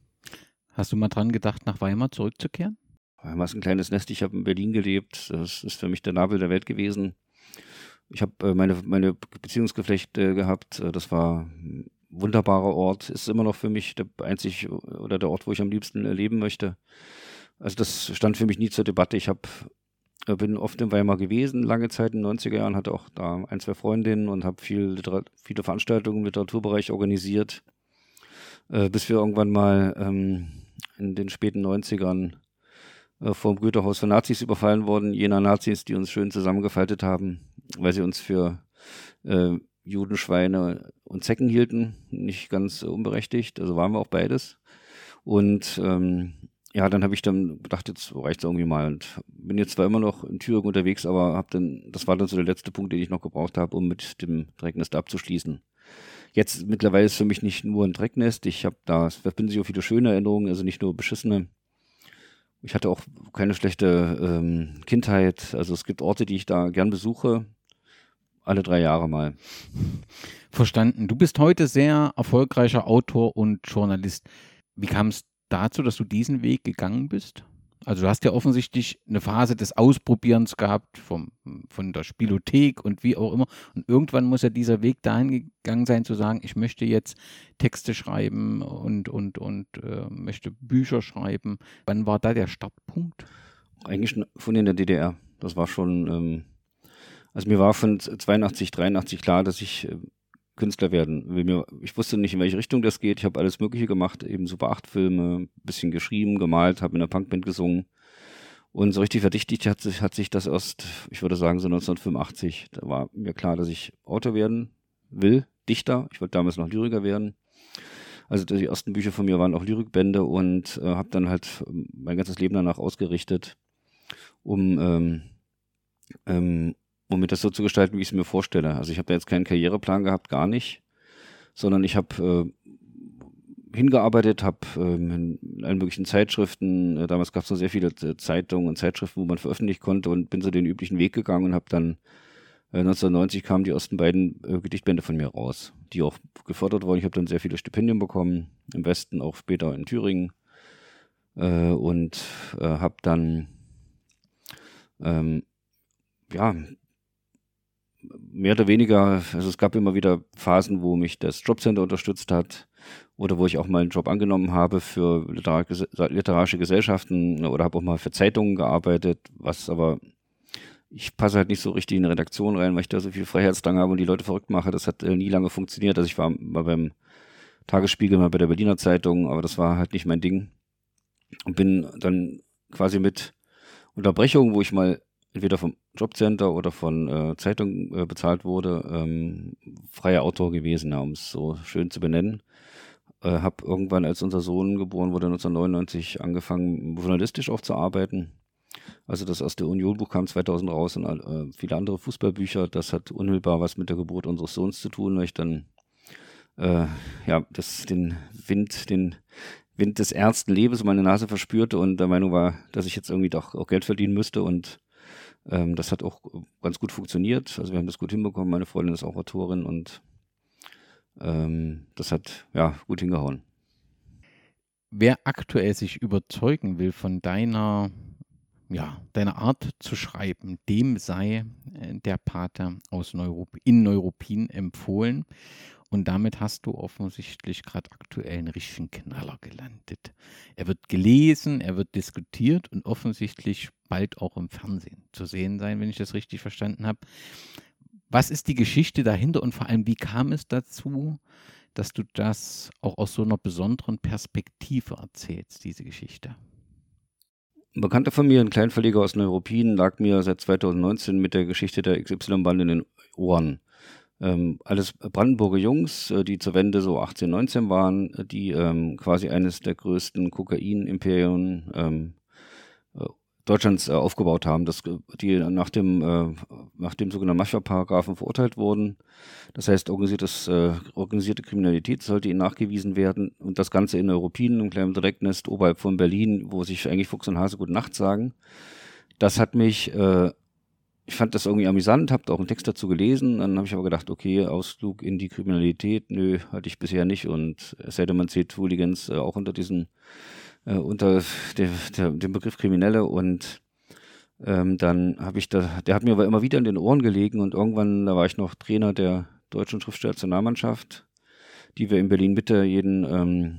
Hast 0.72 0.92
du 0.92 0.96
mal 0.96 1.08
dran 1.08 1.32
gedacht, 1.32 1.64
nach 1.66 1.80
Weimar 1.80 2.10
zurückzukehren? 2.10 2.76
Weimar 3.22 3.44
ist 3.44 3.54
ein 3.54 3.60
kleines 3.60 3.90
Nest. 3.90 4.10
Ich 4.10 4.22
habe 4.22 4.36
in 4.36 4.44
Berlin 4.44 4.72
gelebt. 4.72 5.30
Das 5.30 5.64
ist 5.64 5.78
für 5.78 5.88
mich 5.88 6.02
der 6.02 6.12
Nabel 6.12 6.38
der 6.38 6.50
Welt 6.50 6.66
gewesen. 6.66 7.14
Ich 8.08 8.22
habe 8.22 8.32
äh, 8.42 8.54
meine, 8.54 8.76
meine 8.84 9.14
Beziehungsgeflechte 9.14 10.34
gehabt. 10.34 10.80
Äh, 10.80 10.92
das 10.92 11.10
war 11.10 11.42
ein 11.42 11.90
wunderbarer 12.08 12.74
Ort. 12.74 13.10
Ist 13.10 13.28
immer 13.28 13.44
noch 13.44 13.54
für 13.54 13.70
mich 13.70 13.94
der 13.94 14.06
einzig 14.22 14.70
oder 14.70 15.18
der 15.18 15.30
Ort, 15.30 15.46
wo 15.46 15.52
ich 15.52 15.60
am 15.60 15.70
liebsten 15.70 16.04
leben 16.10 16.38
möchte. 16.38 16.76
Also 17.58 17.76
das 17.76 18.14
stand 18.16 18.36
für 18.36 18.46
mich 18.46 18.58
nie 18.58 18.70
zur 18.70 18.84
Debatte. 18.84 19.16
Ich 19.16 19.28
habe 19.28 19.42
äh, 20.26 20.36
bin 20.36 20.56
oft 20.56 20.80
in 20.80 20.92
Weimar 20.92 21.16
gewesen, 21.16 21.62
lange 21.62 21.88
Zeit 21.88 22.14
in 22.14 22.22
den 22.22 22.38
90er 22.38 22.56
Jahren, 22.56 22.76
hatte 22.76 22.92
auch 22.92 23.08
da 23.14 23.44
ein, 23.48 23.60
zwei 23.60 23.74
Freundinnen 23.74 24.28
und 24.28 24.44
habe 24.44 24.62
viel 24.62 25.00
viele 25.42 25.62
Veranstaltungen 25.62 26.18
im 26.18 26.24
Literaturbereich 26.24 26.90
organisiert, 26.90 27.62
äh, 28.68 28.90
bis 28.90 29.08
wir 29.08 29.16
irgendwann 29.16 29.50
mal 29.50 29.94
ähm, 29.98 30.48
in 30.98 31.14
den 31.14 31.28
späten 31.28 31.64
90ern 31.64 32.32
äh, 32.32 32.36
vom 33.20 33.60
Güterhaus 33.60 33.98
von 33.98 34.08
Nazis 34.08 34.42
überfallen 34.42 34.86
wurden, 34.86 35.12
jener 35.12 35.40
Nazis, 35.40 35.84
die 35.84 35.94
uns 35.94 36.10
schön 36.10 36.30
zusammengefaltet 36.30 37.02
haben, 37.02 37.40
weil 37.78 37.92
sie 37.92 38.02
uns 38.02 38.18
für 38.18 38.62
äh, 39.24 39.56
Juden, 39.84 40.16
und 41.04 41.24
Zecken 41.24 41.48
hielten, 41.48 41.96
nicht 42.10 42.48
ganz 42.48 42.82
unberechtigt, 42.82 43.60
also 43.60 43.76
waren 43.76 43.92
wir 43.92 43.98
auch 43.98 44.06
beides. 44.06 44.58
Und 45.24 45.80
ähm, 45.82 46.34
ja, 46.72 46.88
dann 46.88 47.02
habe 47.02 47.14
ich 47.14 47.22
dann 47.22 47.62
gedacht, 47.62 47.88
jetzt 47.88 48.14
reicht 48.14 48.40
es 48.40 48.44
irgendwie 48.44 48.64
mal 48.64 48.86
und 48.86 49.20
bin 49.26 49.58
jetzt 49.58 49.72
zwar 49.72 49.86
immer 49.86 49.98
noch 49.98 50.22
in 50.24 50.38
Thüringen 50.38 50.66
unterwegs, 50.66 51.04
aber 51.04 51.34
habe 51.34 51.48
dann, 51.50 51.82
das 51.90 52.06
war 52.06 52.16
dann 52.16 52.28
so 52.28 52.36
der 52.36 52.44
letzte 52.44 52.70
Punkt, 52.70 52.92
den 52.92 53.02
ich 53.02 53.10
noch 53.10 53.20
gebraucht 53.20 53.58
habe, 53.58 53.76
um 53.76 53.88
mit 53.88 54.22
dem 54.22 54.46
Drecknest 54.56 54.94
abzuschließen. 54.94 55.60
Jetzt 56.32 56.68
mittlerweile 56.68 57.06
ist 57.06 57.16
für 57.16 57.24
mich 57.24 57.42
nicht 57.42 57.64
nur 57.64 57.84
ein 57.84 57.92
Drecknest, 57.92 58.46
ich 58.46 58.64
habe 58.64 58.76
da, 58.84 59.08
es 59.08 59.16
verbinden 59.16 59.50
sich 59.50 59.60
auch 59.60 59.66
viele 59.66 59.82
schöne 59.82 60.12
Erinnerungen, 60.12 60.48
also 60.48 60.62
nicht 60.62 60.80
nur 60.80 60.96
beschissene. 60.96 61.48
Ich 62.62 62.74
hatte 62.74 62.90
auch 62.90 63.00
keine 63.32 63.54
schlechte 63.54 64.18
ähm, 64.20 64.82
Kindheit, 64.84 65.54
also 65.54 65.72
es 65.72 65.84
gibt 65.84 66.02
Orte, 66.02 66.26
die 66.26 66.36
ich 66.36 66.46
da 66.46 66.68
gern 66.68 66.90
besuche, 66.90 67.46
alle 68.44 68.62
drei 68.62 68.80
Jahre 68.80 69.08
mal. 69.08 69.34
Verstanden. 70.50 71.08
Du 71.08 71.16
bist 71.16 71.38
heute 71.38 71.68
sehr 71.68 72.12
erfolgreicher 72.16 72.86
Autor 72.86 73.36
und 73.36 73.60
Journalist. 73.64 74.28
Wie 74.76 74.88
kam 74.88 75.08
es 75.08 75.24
dazu, 75.48 75.82
dass 75.82 75.96
du 75.96 76.04
diesen 76.04 76.42
Weg 76.42 76.64
gegangen 76.64 77.08
bist? 77.08 77.44
Also 77.86 78.02
du 78.02 78.08
hast 78.08 78.24
ja 78.24 78.32
offensichtlich 78.32 79.00
eine 79.08 79.22
Phase 79.22 79.56
des 79.56 79.74
Ausprobierens 79.76 80.56
gehabt 80.56 80.98
vom, 80.98 81.32
von 81.68 81.92
der 81.92 82.04
Spielothek 82.04 82.84
und 82.84 83.02
wie 83.02 83.16
auch 83.16 83.32
immer. 83.32 83.46
Und 83.74 83.88
irgendwann 83.88 84.26
muss 84.26 84.42
ja 84.42 84.50
dieser 84.50 84.82
Weg 84.82 85.00
dahin 85.02 85.50
gegangen 85.62 85.86
sein, 85.86 86.04
zu 86.04 86.14
sagen, 86.14 86.40
ich 86.42 86.56
möchte 86.56 86.84
jetzt 86.84 87.16
Texte 87.56 87.94
schreiben 87.94 88.60
und, 88.60 89.08
und, 89.08 89.38
und 89.38 89.66
äh, 89.82 90.06
möchte 90.10 90.50
Bücher 90.50 91.00
schreiben. 91.00 91.58
Wann 91.86 92.04
war 92.04 92.18
da 92.18 92.34
der 92.34 92.48
Startpunkt? 92.48 93.24
Eigentlich 93.84 94.14
von 94.36 94.56
in 94.56 94.66
der 94.66 94.74
DDR. 94.74 95.16
Das 95.38 95.56
war 95.56 95.66
schon, 95.66 96.06
ähm, 96.06 96.44
also 97.32 97.48
mir 97.48 97.58
war 97.58 97.72
von 97.72 97.98
82, 97.98 98.70
83 98.72 99.22
klar, 99.22 99.42
dass 99.42 99.62
ich 99.62 99.88
äh, 99.88 99.96
Künstler 100.60 100.92
werden 100.92 101.66
ich 101.82 101.96
wusste 101.96 102.16
nicht, 102.18 102.34
in 102.34 102.40
welche 102.40 102.58
Richtung 102.58 102.82
das 102.82 103.00
geht. 103.00 103.18
Ich 103.18 103.24
habe 103.24 103.40
alles 103.40 103.58
Mögliche 103.58 103.86
gemacht, 103.86 104.22
eben 104.22 104.46
Super 104.46 104.70
8 104.70 104.86
Filme, 104.86 105.48
bisschen 105.64 105.90
geschrieben, 105.90 106.38
gemalt, 106.38 106.82
habe 106.82 106.94
in 106.94 107.02
einer 107.02 107.08
Punkband 107.08 107.44
gesungen. 107.44 107.86
Und 108.70 108.92
so 108.92 109.00
richtig 109.00 109.22
verdichtet 109.22 109.66
hat 109.66 109.80
sich, 109.80 110.00
hat 110.02 110.14
sich 110.14 110.30
das 110.30 110.46
erst, 110.46 110.84
ich 111.10 111.22
würde 111.22 111.34
sagen, 111.34 111.58
so 111.58 111.66
1985. 111.66 112.68
Da 112.70 112.86
war 112.86 113.10
mir 113.12 113.32
klar, 113.32 113.56
dass 113.56 113.68
ich 113.68 113.92
Autor 114.04 114.34
werden 114.34 114.70
will, 115.08 115.46
Dichter. 115.68 116.06
Ich 116.12 116.20
wollte 116.20 116.32
damals 116.32 116.56
noch 116.56 116.68
Lyriker 116.68 117.02
werden. 117.02 117.34
Also 118.28 118.44
die 118.44 118.66
ersten 118.66 118.92
Bücher 118.92 119.10
von 119.10 119.26
mir 119.26 119.40
waren 119.40 119.56
auch 119.56 119.64
Lyrikbände 119.64 120.22
und 120.22 120.78
äh, 120.80 120.86
habe 120.86 121.08
dann 121.10 121.28
halt 121.28 121.64
ähm, 121.66 121.88
mein 121.92 122.16
ganzes 122.16 122.38
Leben 122.38 122.54
danach 122.54 122.78
ausgerichtet, 122.78 123.56
um 124.44 124.78
ähm, 124.78 125.22
ähm, 126.26 126.76
um 127.10 127.20
mir 127.20 127.26
das 127.26 127.40
so 127.40 127.50
zu 127.50 127.62
gestalten, 127.62 127.96
wie 127.96 128.02
ich 128.02 128.08
es 128.08 128.12
mir 128.12 128.24
vorstelle. 128.24 128.76
Also 128.76 128.92
ich 128.92 128.98
habe 128.98 129.06
da 129.06 129.14
jetzt 129.14 129.26
keinen 129.26 129.44
Karriereplan 129.44 130.04
gehabt, 130.04 130.28
gar 130.28 130.46
nicht, 130.46 130.82
sondern 131.54 131.84
ich 131.84 131.96
habe 131.96 132.52
äh, 132.54 133.76
hingearbeitet, 133.76 134.42
habe 134.42 134.58
ähm, 134.76 135.38
in 135.42 135.64
allen 135.64 135.78
möglichen 135.78 136.04
Zeitschriften, 136.04 136.96
äh, 136.96 137.06
damals 137.06 137.32
gab 137.32 137.44
es 137.44 137.50
noch 137.50 137.56
sehr 137.56 137.70
viele 137.70 137.88
äh, 138.02 138.16
Zeitungen 138.16 138.68
und 138.68 138.78
Zeitschriften, 138.78 139.20
wo 139.20 139.24
man 139.24 139.38
veröffentlichen 139.38 139.80
konnte 139.80 140.10
und 140.10 140.30
bin 140.30 140.40
so 140.40 140.50
den 140.50 140.66
üblichen 140.66 140.98
Weg 140.98 141.12
gegangen 141.12 141.46
und 141.46 141.54
habe 141.54 141.66
dann 141.68 141.98
äh, 142.72 142.78
1990 142.78 143.42
kamen 143.42 143.64
die 143.64 143.70
ersten 143.70 143.96
beiden 143.96 144.40
äh, 144.44 144.60
Gedichtbände 144.60 145.02
von 145.02 145.16
mir 145.16 145.28
raus, 145.28 145.72
die 145.92 146.02
auch 146.02 146.16
gefördert 146.46 146.84
wurden. 146.84 146.98
Ich 146.98 147.04
habe 147.04 147.14
dann 147.14 147.26
sehr 147.26 147.40
viele 147.40 147.58
Stipendien 147.58 147.98
bekommen, 147.98 148.50
im 148.72 148.84
Westen, 148.84 149.20
auch 149.20 149.34
später 149.34 149.74
in 149.74 149.84
Thüringen 149.84 150.32
äh, 151.34 151.70
und 151.70 152.24
äh, 152.58 152.64
habe 152.64 152.96
dann 153.02 153.48
ähm, 155.00 155.42
ja, 156.32 156.54
mehr 158.02 158.52
oder 158.52 158.66
weniger, 158.66 159.22
also 159.32 159.48
es 159.48 159.58
gab 159.58 159.74
immer 159.74 159.94
wieder 159.94 160.22
Phasen, 160.36 160.82
wo 160.82 160.96
mich 160.96 161.18
das 161.18 161.42
Jobcenter 161.44 161.82
unterstützt 161.82 162.30
hat 162.30 162.68
oder 163.16 163.38
wo 163.38 163.46
ich 163.46 163.58
auch 163.58 163.66
mal 163.66 163.80
einen 163.80 163.90
Job 163.90 164.08
angenommen 164.08 164.52
habe 164.52 164.80
für 164.80 165.26
literarische 165.30 166.58
Gesellschaften 166.58 167.44
oder 167.44 167.64
habe 167.64 167.78
auch 167.78 167.82
mal 167.82 167.98
für 167.98 168.10
Zeitungen 168.10 168.56
gearbeitet, 168.56 169.18
was 169.34 169.68
aber 169.68 169.98
ich 170.90 171.16
passe 171.16 171.38
halt 171.38 171.48
nicht 171.48 171.60
so 171.60 171.70
richtig 171.70 171.96
in 171.96 172.04
eine 172.04 172.12
Redaktion 172.12 172.56
rein, 172.56 172.74
weil 172.74 172.80
ich 172.80 172.88
da 172.88 172.98
so 172.98 173.12
viel 173.12 173.24
Freiheitsdrang 173.24 173.78
habe 173.78 173.92
und 173.92 173.98
die 173.98 174.04
Leute 174.04 174.24
verrückt 174.24 174.50
mache. 174.50 174.72
Das 174.72 174.88
hat 174.88 175.02
äh, 175.02 175.14
nie 175.14 175.28
lange 175.28 175.48
funktioniert. 175.48 175.96
Also 175.96 176.06
ich 176.06 176.18
war 176.18 176.30
mal 176.30 176.64
beim 176.64 176.92
Tagesspiegel, 177.68 178.18
mal 178.18 178.30
bei 178.30 178.38
der 178.38 178.48
Berliner 178.48 178.76
Zeitung, 178.76 179.30
aber 179.30 179.40
das 179.40 179.56
war 179.56 179.76
halt 179.76 179.92
nicht 179.92 180.04
mein 180.04 180.20
Ding. 180.20 180.50
Und 181.44 181.54
bin 181.54 181.88
dann 181.96 182.40
quasi 182.72 182.98
mit 182.98 183.34
Unterbrechungen, 183.94 184.54
wo 184.54 184.60
ich 184.60 184.72
mal 184.72 185.00
entweder 185.32 185.58
vom 185.58 185.76
Jobcenter 185.96 186.52
oder 186.52 186.70
von 186.70 187.08
äh, 187.08 187.36
Zeitung 187.36 187.94
äh, 187.96 188.06
bezahlt 188.06 188.44
wurde, 188.44 188.84
ähm, 188.90 189.56
freier 189.90 190.22
Autor 190.22 190.50
gewesen, 190.50 190.90
ja, 190.90 190.98
um 190.98 191.12
es 191.12 191.30
so 191.30 191.56
schön 191.64 191.90
zu 191.90 192.00
benennen. 192.00 192.42
Äh, 193.22 193.40
habe 193.40 193.64
irgendwann, 193.64 194.04
als 194.04 194.22
unser 194.22 194.40
Sohn 194.40 194.76
geboren 194.76 195.12
wurde, 195.12 195.26
1999 195.26 196.20
angefangen, 196.20 196.96
journalistisch 196.96 197.50
auch 197.50 197.60
zu 197.60 197.74
arbeiten. 197.74 198.32
Also 199.06 199.24
das 199.24 199.40
erste 199.40 199.66
Unionbuch 199.66 200.08
kam 200.08 200.26
2000 200.26 200.70
raus 200.70 200.96
und 200.96 201.04
äh, 201.04 201.52
viele 201.56 201.76
andere 201.76 201.98
Fußballbücher. 201.98 202.68
Das 202.68 202.92
hat 202.92 203.10
unmittelbar 203.10 203.60
was 203.60 203.76
mit 203.76 203.88
der 203.88 203.96
Geburt 203.96 204.26
unseres 204.26 204.54
Sohns 204.54 204.80
zu 204.80 204.88
tun, 204.88 205.16
weil 205.16 205.24
ich 205.24 205.34
dann 205.34 205.66
äh, 206.56 206.86
ja 207.26 207.44
das 207.50 207.84
den 207.86 208.16
Wind, 208.46 208.88
den 208.90 209.16
Wind 209.76 209.98
des 209.98 210.12
ernsten 210.12 210.54
Lebens 210.54 210.80
um 210.80 210.86
meine 210.86 211.02
Nase 211.02 211.28
verspürte 211.28 211.78
und 211.78 211.98
der 211.98 212.06
Meinung 212.06 212.32
war, 212.32 212.54
dass 212.72 212.86
ich 212.86 212.96
jetzt 212.96 213.10
irgendwie 213.10 213.30
doch 213.30 213.54
auch 213.54 213.66
Geld 213.66 213.84
verdienen 213.84 214.14
müsste 214.14 214.42
und 214.42 214.78
ähm, 215.48 215.76
das 215.76 215.92
hat 215.92 216.02
auch 216.02 216.20
ganz 216.62 216.78
gut 216.78 216.92
funktioniert. 216.92 217.58
Also 217.58 217.72
wir 217.72 217.78
haben 217.78 217.86
das 217.86 217.98
gut 217.98 218.10
hinbekommen. 218.10 218.50
Meine 218.50 218.66
Freundin 218.66 218.94
ist 218.94 219.04
auch 219.04 219.16
Autorin 219.16 219.64
und 219.64 220.02
ähm, 221.20 221.86
das 221.94 222.12
hat 222.12 222.46
ja 222.52 222.76
gut 222.86 223.00
hingehauen. 223.00 223.42
Wer 224.90 225.18
aktuell 225.24 225.74
sich 225.74 226.02
überzeugen 226.02 226.78
will 226.78 226.92
von 226.92 227.22
deiner, 227.22 227.90
ja, 228.68 229.00
deiner 229.12 229.36
Art 229.36 229.70
zu 229.78 229.94
schreiben, 229.94 230.58
dem 230.68 230.98
sei 230.98 231.44
äh, 231.74 231.94
der 232.04 232.18
Pater 232.18 232.76
aus 232.90 233.14
Neurup 233.14 233.56
in 233.64 233.82
Neuruppin 233.82 234.50
empfohlen. 234.50 235.24
Und 235.92 236.06
damit 236.06 236.38
hast 236.38 236.66
du 236.66 236.74
offensichtlich 236.74 237.64
gerade 237.64 237.90
aktuell 237.90 238.38
einen 238.38 238.48
richtigen 238.48 238.92
Knaller 238.92 239.38
gelandet. 239.40 240.14
Er 240.54 240.68
wird 240.68 240.88
gelesen, 240.88 241.60
er 241.60 241.76
wird 241.76 241.96
diskutiert 241.96 242.70
und 242.70 242.86
offensichtlich 242.86 243.70
bald 243.88 244.18
auch 244.18 244.36
im 244.36 244.48
Fernsehen 244.48 245.02
zu 245.10 245.26
sehen 245.26 245.58
sein, 245.58 245.80
wenn 245.80 245.90
ich 245.90 245.96
das 245.96 246.14
richtig 246.14 246.40
verstanden 246.40 246.86
habe. 246.86 247.00
Was 248.08 248.30
ist 248.30 248.46
die 248.46 248.54
Geschichte 248.54 249.02
dahinter 249.02 249.42
und 249.42 249.52
vor 249.52 249.66
allem, 249.66 249.86
wie 249.88 249.96
kam 249.96 250.30
es 250.30 250.46
dazu, 250.46 251.18
dass 251.74 251.92
du 251.92 252.04
das 252.14 252.70
auch 252.82 252.96
aus 252.96 253.14
so 253.14 253.22
einer 253.22 253.38
besonderen 253.38 253.98
Perspektive 253.98 254.94
erzählst, 254.94 255.64
diese 255.64 255.82
Geschichte? 255.82 256.36
Ein 257.74 257.80
Bekannter 257.80 258.12
von 258.12 258.28
mir, 258.28 258.40
ein 258.40 258.50
Kleinverleger 258.50 259.00
aus 259.00 259.16
Neuruppin, 259.16 259.76
lag 259.76 259.98
mir 259.98 260.22
seit 260.22 260.40
2019 260.40 261.18
mit 261.18 261.34
der 261.34 261.46
Geschichte 261.46 261.82
der 261.82 262.00
XY-Bande 262.02 262.62
in 262.62 262.68
den 262.68 262.86
Ohren 263.16 263.60
ähm, 264.20 264.58
alles 264.64 264.92
Brandenburger 264.92 265.58
Jungs, 265.58 266.10
äh, 266.10 266.24
die 266.24 266.38
zur 266.38 266.54
Wende 266.54 266.82
so 266.82 267.00
18, 267.00 267.30
19 267.30 267.68
waren, 267.70 268.12
die 268.30 268.50
ähm, 268.50 268.96
quasi 268.96 269.30
eines 269.30 269.60
der 269.60 269.74
größten 269.74 270.30
Kokain-Imperien 270.30 271.70
ähm, 271.74 272.14
äh, 272.94 273.06
Deutschlands 273.46 273.88
äh, 273.88 273.92
aufgebaut 273.92 274.44
haben, 274.44 274.66
dass 274.66 274.82
die 275.20 275.38
nach 275.38 275.70
dem, 275.70 276.02
äh, 276.02 276.34
nach 276.76 276.94
dem 276.94 277.10
sogenannten 277.10 277.38
Mafia-Paragraphen 277.38 278.16
verurteilt 278.16 278.56
wurden. 278.56 278.98
Das 279.54 279.68
heißt, 279.68 279.88
organisiertes, 279.88 280.48
äh, 280.48 280.72
organisierte 280.94 281.42
Kriminalität 281.42 282.02
sollte 282.02 282.28
ihnen 282.28 282.38
nachgewiesen 282.38 282.96
werden 282.96 283.34
und 283.38 283.58
das 283.58 283.70
Ganze 283.70 283.98
in 283.98 284.10
Europien, 284.10 284.60
im 284.60 284.70
kleinen 284.70 284.94
Direktnest 284.94 285.48
oberhalb 285.48 285.80
von 285.80 285.96
Berlin, 285.96 286.46
wo 286.50 286.62
sich 286.62 286.88
eigentlich 286.88 287.08
Fuchs 287.08 287.28
und 287.28 287.38
Hase 287.38 287.56
gut 287.56 287.70
Nacht 287.70 287.94
sagen. 287.94 288.34
Das 289.18 289.40
hat 289.40 289.54
mich, 289.54 289.94
äh, 289.94 290.30
ich 291.10 291.16
fand 291.16 291.34
das 291.34 291.46
irgendwie 291.46 291.66
amüsant, 291.66 292.12
habe 292.12 292.32
auch 292.32 292.38
einen 292.38 292.46
Text 292.46 292.68
dazu 292.68 292.86
gelesen, 292.86 293.38
dann 293.38 293.56
habe 293.56 293.66
ich 293.66 293.74
aber 293.74 293.82
gedacht, 293.82 294.10
okay, 294.10 294.46
Ausflug 294.46 295.02
in 295.02 295.18
die 295.18 295.28
Kriminalität, 295.28 296.08
nö, 296.08 296.38
hatte 296.52 296.68
ich 296.68 296.78
bisher 296.78 297.04
nicht 297.04 297.26
und 297.26 297.76
es 297.80 297.96
denn, 297.96 298.16
man 298.16 298.28
zählt 298.28 298.56
Hooligans 298.56 299.08
äh, 299.08 299.16
auch 299.16 299.34
unter 299.34 299.52
diesen 299.52 299.88
äh, 300.66 300.76
unter 300.76 301.20
der, 301.56 301.70
der, 301.96 302.10
dem 302.12 302.30
Begriff 302.32 302.58
Kriminelle 302.58 303.04
und 303.04 303.60
ähm, 304.44 304.78
dann 304.78 305.16
habe 305.18 305.40
ich 305.40 305.48
da, 305.48 305.80
der 305.84 305.96
hat 305.96 306.04
mir 306.04 306.12
aber 306.12 306.26
immer 306.26 306.42
wieder 306.42 306.58
in 306.58 306.64
den 306.64 306.78
Ohren 306.78 307.02
gelegen 307.02 307.40
und 307.40 307.54
irgendwann, 307.54 308.06
da 308.06 308.14
war 308.14 308.26
ich 308.26 308.36
noch 308.36 308.54
Trainer 308.54 308.92
der 308.92 309.28
deutschen 309.50 309.80
Schriftstellernationalmannschaft, 309.80 311.08
die 311.76 311.90
wir 311.90 311.98
in 311.98 312.08
Berlin 312.08 312.34
Mitte 312.34 312.62
jeden, 312.62 313.04
ähm, 313.04 313.58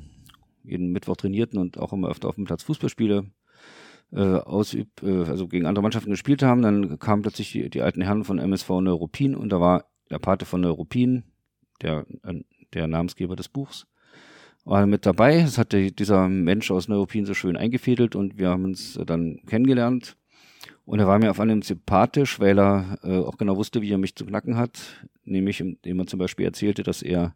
jeden 0.64 0.94
Mittwoch 0.94 1.18
trainierten 1.18 1.60
und 1.60 1.78
auch 1.78 1.92
immer 1.92 2.08
öfter 2.08 2.30
auf 2.30 2.36
dem 2.36 2.46
Platz 2.46 2.64
Fußballspiele 2.64 3.30
äh, 4.13 4.19
ausüb, 4.19 5.02
äh, 5.04 5.24
also 5.24 5.47
gegen 5.47 5.65
andere 5.65 5.84
Mannschaften 5.84 6.12
gespielt 6.12 6.43
haben. 6.43 6.62
Dann 6.62 7.00
kamen 7.00 7.21
plötzlich 7.21 7.52
die, 7.52 7.69
die 7.69 7.82
alten 7.82 8.02
Herren 8.02 8.24
von 8.24 8.39
MSV 8.39 8.69
Neuruppin 8.82 9.36
und 9.36 9.50
da 9.50 9.60
war 9.60 9.86
der 10.10 10.19
Pate 10.19 10.45
von 10.45 10.62
Neuruppin, 10.62 11.24
der, 11.82 12.06
äh, 12.24 12.41
der 12.74 12.88
Namensgeber 12.88 13.36
des 13.36 13.50
Buchs, 13.50 13.88
war 14.63 14.86
mit 14.86 15.06
dabei. 15.06 15.41
Das 15.41 15.58
hat 15.58 15.74
dieser 15.74 16.28
Mensch 16.28 16.71
aus 16.71 16.88
Neuruppin 16.88 17.26
so 17.26 17.34
schön 17.34 17.58
eingefädelt 17.58 18.15
und 18.15 18.38
wir 18.38 18.50
haben 18.50 18.65
uns 18.65 19.00
dann 19.06 19.39
kennengelernt. 19.47 20.17
Und 20.86 21.00
er 21.00 21.08
war 21.08 21.19
mir 21.19 21.32
auf 21.32 21.39
allem 21.39 21.62
sympathisch, 21.62 22.39
weil 22.39 22.60
er 22.60 23.00
äh, 23.04 23.17
auch 23.17 23.38
genau 23.38 23.56
wusste, 23.56 23.82
wie 23.82 23.91
er 23.91 23.97
mich 23.97 24.15
zu 24.15 24.26
knacken 24.26 24.58
hat. 24.58 25.08
Nämlich, 25.24 25.62
indem 25.62 26.00
er 26.00 26.08
zum 26.08 26.19
Beispiel 26.19 26.45
erzählte, 26.45 26.84
dass 26.84 27.02
er, 27.02 27.36